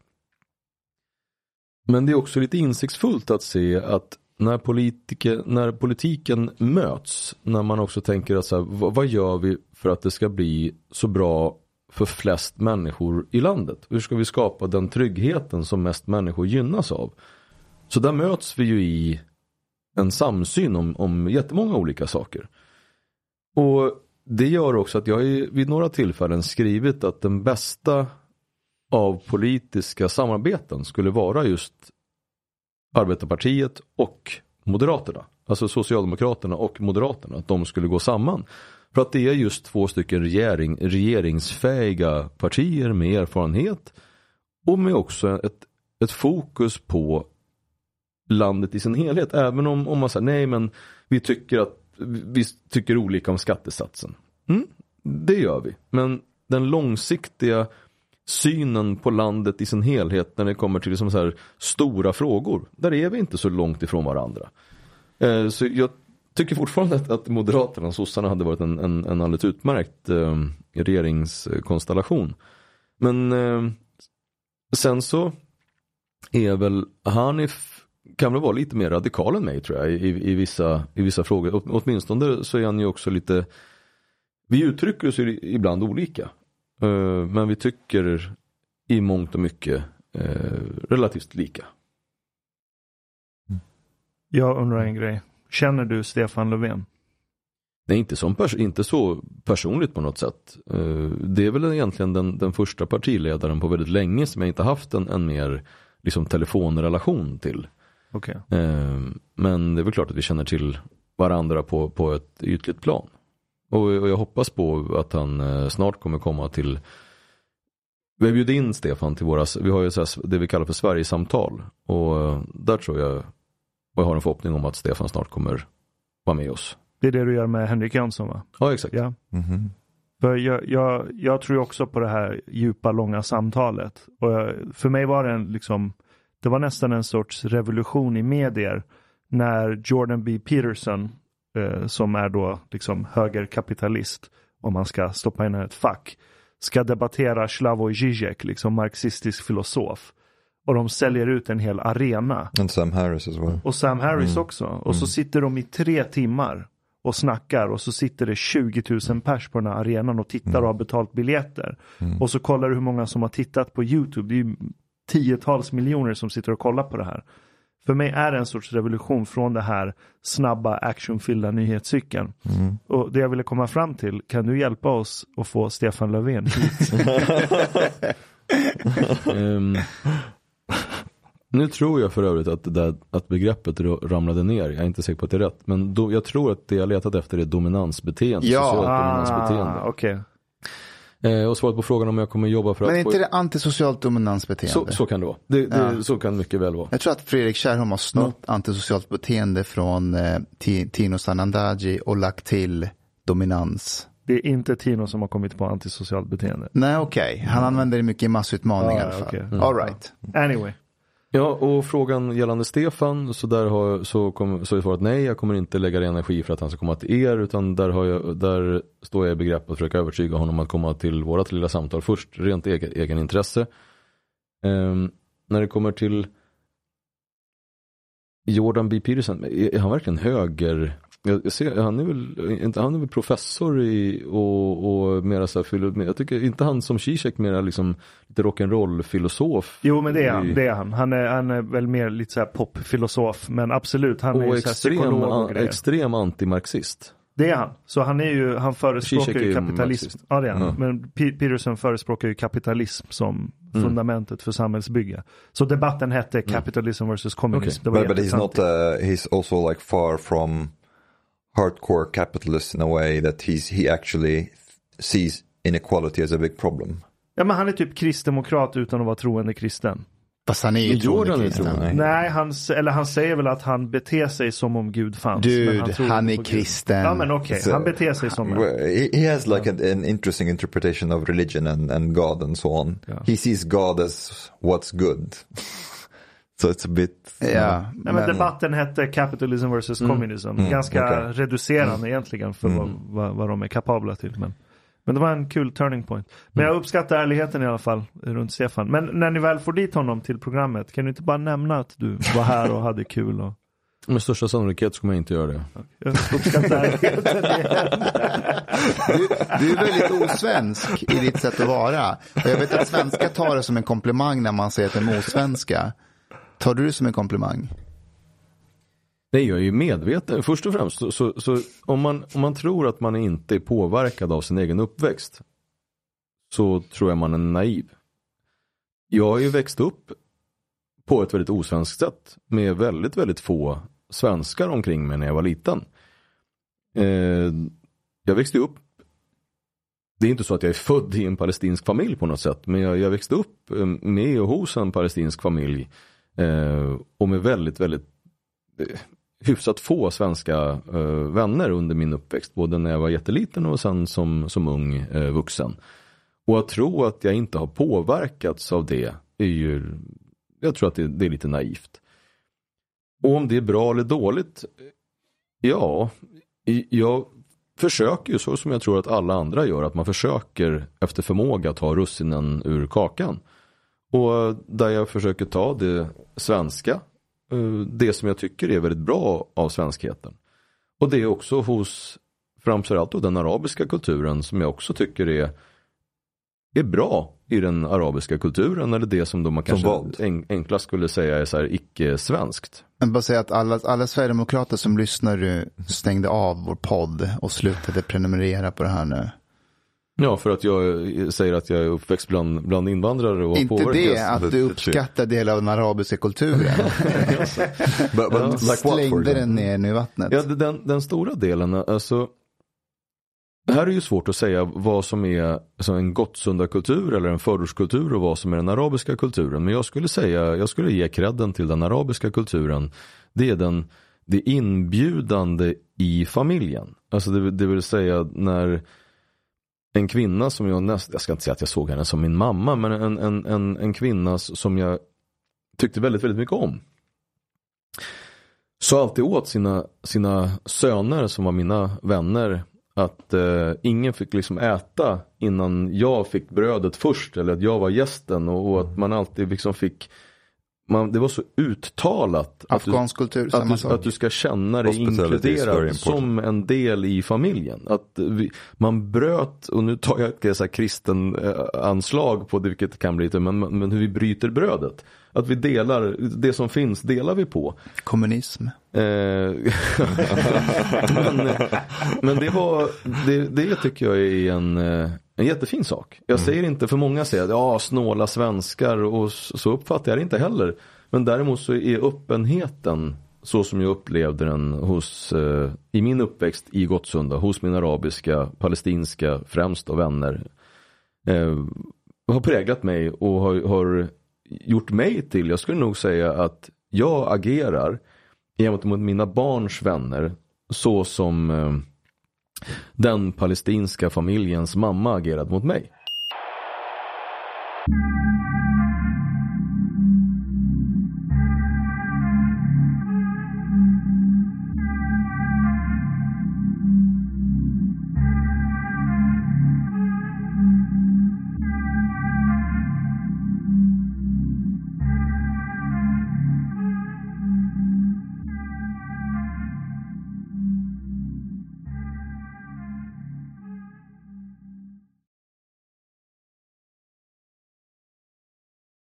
[1.86, 7.62] Men det är också lite insiktsfullt att se att när, politiker, när politiken möts, när
[7.62, 10.74] man också tänker att så här, vad, vad gör vi för att det ska bli
[10.90, 11.56] så bra
[11.94, 13.86] för flest människor i landet?
[13.90, 17.14] Hur ska vi skapa den tryggheten som mest människor gynnas av?
[17.88, 19.20] Så där möts vi ju i
[19.96, 22.48] en samsyn om, om jättemånga olika saker.
[23.56, 23.92] Och
[24.24, 25.18] det gör också att jag
[25.52, 28.06] vid några tillfällen skrivit att den bästa
[28.90, 31.74] av politiska samarbeten skulle vara just
[32.94, 34.32] Arbetarpartiet och
[34.64, 35.26] Moderaterna.
[35.46, 37.36] Alltså Socialdemokraterna och Moderaterna.
[37.36, 38.44] Att de skulle gå samman.
[38.94, 43.92] För att det är just två stycken regering, regeringsfähiga partier med erfarenhet
[44.66, 45.64] och med också ett,
[46.04, 47.26] ett fokus på
[48.28, 49.34] landet i sin helhet.
[49.34, 50.70] Även om, om man säger nej men
[51.08, 51.80] vi tycker att
[52.26, 54.14] vi tycker olika om skattesatsen.
[54.48, 54.66] Mm,
[55.02, 55.76] det gör vi.
[55.90, 57.66] Men den långsiktiga
[58.26, 62.68] synen på landet i sin helhet när det kommer till liksom så här stora frågor.
[62.70, 64.50] Där är vi inte så långt ifrån varandra.
[65.18, 65.90] Eh, så jag
[66.34, 70.36] tycker fortfarande att, att Moderaterna och sossarna hade varit en, en, en alldeles utmärkt eh,
[70.72, 72.34] regeringskonstellation.
[72.98, 73.70] Men eh,
[74.72, 75.32] sen så
[76.32, 77.84] är väl Hanif
[78.16, 81.24] kan väl vara lite mer radikal än mig tror jag i, i, vissa, i vissa
[81.24, 81.54] frågor.
[81.54, 83.46] Åt, åtminstone så är han ju också lite
[84.48, 86.30] Vi uttrycker oss ibland olika.
[86.82, 88.34] Uh, men vi tycker
[88.88, 89.84] i mångt och mycket
[90.18, 91.64] uh, relativt lika.
[94.28, 95.20] Jag undrar en grej.
[95.54, 96.86] Känner du Stefan Löfven?
[97.86, 100.56] Nej, inte, som inte så personligt på något sätt.
[100.74, 104.62] Uh, det är väl egentligen den, den första partiledaren på väldigt länge som jag inte
[104.62, 105.64] haft en, en mer
[106.02, 107.66] liksom, telefonrelation till.
[108.14, 108.34] Okay.
[108.34, 109.00] Eh,
[109.34, 110.78] men det är väl klart att vi känner till
[111.16, 113.08] varandra på, på ett ytligt plan.
[113.70, 116.80] Och, och jag hoppas på att han eh, snart kommer komma till
[118.18, 120.66] Vi har bjudit in Stefan till våra, vi har ju så här, det vi kallar
[120.66, 121.62] för Sverigesamtal.
[121.86, 123.22] Och eh, där tror jag,
[123.94, 125.66] och jag har en förhoppning om att Stefan snart kommer
[126.24, 126.78] vara med oss.
[127.00, 128.42] Det är det du gör med Henrik Jönsson va?
[128.58, 128.94] Ja, exakt.
[128.94, 129.12] Ja.
[129.30, 129.70] Mhm.
[130.20, 134.06] För jag, jag, jag tror också på det här djupa, långa samtalet.
[134.20, 135.92] Och jag, för mig var det en, liksom,
[136.42, 138.82] det var nästan en sorts revolution i medier
[139.28, 140.38] när Jordan B.
[140.38, 141.12] Peterson,
[141.56, 144.30] eh, som är då liksom högerkapitalist,
[144.60, 146.18] om man ska stoppa in ett fack,
[146.58, 150.12] ska debattera Slavoj Žižek, liksom marxistisk filosof.
[150.66, 152.50] Och de säljer ut en hel arena.
[152.60, 153.60] And Sam Harris as well.
[153.64, 154.64] Och Sam Harris också.
[154.64, 156.68] Och så sitter de i tre timmar
[157.04, 160.60] och snackar och så sitter det 20 000 pers på den här arenan och tittar
[160.60, 161.76] och har betalt biljetter.
[162.20, 164.28] Och så kollar du hur många som har tittat på YouTube.
[164.28, 164.56] Det är ju
[165.12, 167.24] tiotals miljoner som sitter och kollar på det här.
[167.86, 172.32] För mig är det en sorts revolution från det här snabba actionfyllda nyhetscykeln.
[172.86, 176.46] Och det jag ville komma fram till, kan du hjälpa oss att få Stefan Löfven
[176.46, 176.92] hit?
[179.26, 179.76] Ehm,
[181.48, 184.70] nu tror jag för övrigt att, det där, att begreppet ra- ramlade ner.
[184.70, 185.60] Jag är inte säker på att det är rätt.
[185.64, 188.46] Men då, jag tror att det jag letat efter är dominansbeteende.
[188.46, 188.60] Ja.
[188.62, 189.80] socialt dominansbeteende.
[189.80, 190.18] Ah, Okej.
[191.22, 193.08] Eh, och svaret på frågan om jag kommer jobba för Men att är få...
[193.08, 194.72] inte det antisocialt dominansbeteende?
[194.72, 195.36] så, så kan det vara.
[195.46, 196.88] Det, det, Så kan mycket väl vara.
[196.90, 202.16] Jag tror att Fredrik Kärrholm har snott antisocialt beteende från eh, Ti- Tino Sanandaji och
[202.16, 202.88] lagt till
[203.26, 204.06] dominans.
[204.26, 206.68] Det är inte Tino som har kommit på antisocialt beteende.
[206.72, 207.38] Nej, okej.
[207.48, 209.22] Han använder det mycket i massutmaning i Ja, alla fall.
[209.28, 209.58] okej.
[209.60, 210.12] All right.
[210.34, 210.72] Anyway.
[211.30, 215.36] Ja, och frågan gällande Stefan, så där har, så, kom, så är svaret nej, jag
[215.36, 218.36] kommer inte lägga energi för att han ska komma till er, utan där, har jag,
[218.36, 222.02] där står jag i begrepp att försöka övertyga honom att komma till vårat lilla samtal
[222.02, 223.66] först, rent egen, egen intresse.
[224.64, 225.10] Ehm,
[225.48, 226.26] när det kommer till
[228.46, 229.00] Jordan B.
[229.00, 230.98] Peterson, är är han verkligen höger?
[231.26, 235.46] Jag, jag ser, han är väl, inte, han är väl professor i, och, och mera
[235.46, 237.94] så här, jag tycker inte han som Zizek mera liksom
[238.26, 239.78] lite rock'n'roll filosof.
[239.82, 240.54] Jo men det är han.
[240.54, 240.92] Det är han.
[240.92, 243.48] Han, är, han är väl mer lite så här popfilosof.
[243.48, 245.66] Men absolut, han är Och ju så här extrem, psykolog och an, grejer.
[245.68, 247.14] extrem antimarxist.
[247.36, 247.70] Det är han.
[247.86, 250.04] Så han är ju, han förespråkar är ju kapitalism.
[250.06, 250.24] marxist.
[250.28, 250.62] Ja det är han.
[250.62, 250.74] Ja.
[250.78, 253.86] Men P- Peterson förespråkar ju kapitalism som Mm.
[253.88, 255.22] fundamentet för samhällsbygge.
[255.52, 257.80] Så debatten hette Capitalism versus Communism.
[257.88, 257.92] Okej.
[257.92, 258.58] Det var But, but he's not.
[258.58, 258.64] Uh,
[259.06, 260.68] he's also like far from
[261.56, 264.50] hardcore capitalist in a way that he's he actually
[264.98, 267.00] sees inequality as a big problem.
[267.36, 270.04] Ja men han är typ kristdemokrat utan att vara troende kristen.
[270.46, 271.96] Fast han är ju Jordan troende kristen.
[271.96, 275.42] Nej, han, eller han säger väl att han beter sig som om Gud fanns.
[275.42, 276.46] Dude, han inte är Gud.
[276.46, 277.04] kristen.
[277.04, 278.58] Ja men okej, Så- han beter sig som en.
[279.12, 282.98] He has like an, an interesting interpretation of religion and, and God and so on.
[283.08, 283.22] Yeah.
[283.26, 284.30] He sees God as
[284.62, 285.36] what's good.
[286.64, 287.34] so it's a bit.
[287.40, 290.56] Ja, Nej, men debatten hette Capitalism versus Communism.
[290.56, 291.32] Ganska okej.
[291.32, 294.38] reducerande egentligen för vad, vad, vad de är kapabla till.
[294.38, 294.54] Men,
[295.04, 296.28] men det var en kul turning point.
[296.52, 298.90] Men jag uppskattar ärligheten i alla fall runt Stefan.
[298.90, 301.94] Men när ni väl får dit honom till programmet, kan du inte bara nämna att
[301.96, 303.40] du var här och hade kul?
[303.40, 303.54] Och...
[304.06, 305.64] Med största sannolikhet så kommer jag inte göra det.
[305.98, 307.50] Jag uppskattar ärligheten.
[309.08, 309.28] Du,
[309.58, 312.12] du är väldigt osvensk i ditt sätt att vara.
[312.34, 315.08] Och jag vet att svenskar tar det som en komplimang när man säger att de
[315.08, 315.92] är osvenska.
[316.58, 317.68] Tar du det som en komplimang?
[319.32, 320.42] Nej, jag är ju medveten.
[320.42, 323.58] Först och främst, så, så, så om, man, om man tror att man inte är
[323.58, 325.40] påverkad av sin egen uppväxt,
[326.54, 327.90] så tror jag man är naiv.
[329.08, 330.12] Jag har ju växt upp
[331.04, 335.42] på ett väldigt osvenskt sätt, med väldigt, väldigt få svenskar omkring mig när jag var
[335.42, 335.84] liten.
[336.94, 337.52] Eh,
[338.24, 338.78] jag växte upp
[340.18, 342.66] det är inte så att jag är född i en palestinsk familj på något sätt.
[342.66, 345.88] Men jag, jag växte upp eh, med och hos en palestinsk familj.
[346.36, 348.06] Eh, och med väldigt, väldigt
[348.78, 348.98] eh,
[349.44, 352.54] hyfsat få svenska eh, vänner under min uppväxt.
[352.54, 355.76] Både när jag var jätteliten och sen som, som ung eh, vuxen.
[356.46, 359.98] Och att tro att jag inte har påverkats av det är ju,
[360.60, 362.00] jag tror att det, det är lite naivt.
[363.22, 364.64] Och om det är bra eller dåligt?
[364.78, 366.10] Eh, ja,
[366.88, 367.26] jag
[367.78, 371.72] försöker ju så som jag tror att alla andra gör, att man försöker efter förmåga
[371.72, 373.40] ta russinen ur kakan.
[374.14, 377.00] Och där jag försöker ta det svenska,
[377.52, 380.34] eh, det som jag tycker är väldigt bra av svenskheten.
[381.00, 382.18] Och det är också hos
[382.64, 385.50] framförallt då den arabiska kulturen som jag också tycker är,
[386.76, 388.94] är bra i den arabiska kulturen.
[388.94, 392.84] Eller det som då man Som kanske en, enklast skulle säga är så här icke-svenskt.
[392.98, 397.52] Jag bara säga att alla, alla Sverigedemokrater som lyssnar nu stängde av vår podd och
[397.52, 399.30] slutade prenumerera på det här nu.
[400.16, 404.18] Ja, för att jag säger att jag är uppväxt bland, bland invandrare och Inte det
[404.18, 406.60] att du uppskattar delar av den arabiska kulturen.
[408.16, 410.28] But, but for Slängde den ner nu i vattnet.
[410.32, 412.28] Ja, det- den, den stora delen, alltså
[413.72, 418.12] här är ju svårt att säga vad som är alltså en Gottsunda-kultur eller en förortskultur
[418.14, 419.64] och vad som är den arabiska kulturen.
[419.64, 422.92] Men jag skulle säga, jag skulle ge credden till den arabiska kulturen.
[423.32, 423.90] Det är den,
[424.26, 426.94] det inbjudande i familjen.
[427.10, 428.82] Alltså det, det vill säga när
[429.94, 432.36] en kvinna som jag nästan, jag ska inte säga att jag såg henne som min
[432.36, 434.98] mamma, men en, en, en, en kvinna som jag
[435.76, 436.80] tyckte väldigt, väldigt mycket om.
[438.82, 442.64] Sa alltid åt sina, sina söner som var mina vänner
[442.94, 447.90] att eh, ingen fick liksom äta innan jag fick brödet först eller att jag var
[447.90, 450.10] gästen och, och att man alltid liksom fick
[450.86, 453.90] man, det var så uttalat Afghansk att kultur, du, samma att, sak.
[453.90, 457.80] du, att du ska känna dig inkluderad som en del i familjen.
[457.86, 462.58] Att vi, man bröt, och nu tar jag ett så här kristen eh, anslag på
[462.58, 465.04] det, vilket kan bli lite, men, men hur vi bryter brödet.
[465.32, 467.74] Att vi delar, det som finns delar vi på.
[468.04, 468.66] Kommunism.
[468.92, 469.02] Eh,
[471.14, 471.50] men,
[472.22, 472.88] men det var,
[473.26, 476.20] det, det tycker jag är en, eh, en jättefin sak.
[476.26, 480.18] Jag säger inte, för många säger att ja, snåla svenskar och så så uppfattar jag
[480.18, 480.76] det inte heller.
[481.10, 486.68] Men däremot så är öppenheten så som jag upplevde den hos, eh, i min uppväxt
[486.72, 490.46] i Gottsunda, hos mina arabiska, palestinska främst och vänner.
[491.26, 491.64] Eh,
[492.32, 494.08] har präglat mig och har, har
[494.50, 497.98] gjort mig till, jag skulle nog säga att jag agerar
[498.58, 500.32] gentemot mina barns vänner
[500.70, 501.72] så som eh,
[502.96, 505.90] den palestinska familjens mamma agerat mot mig.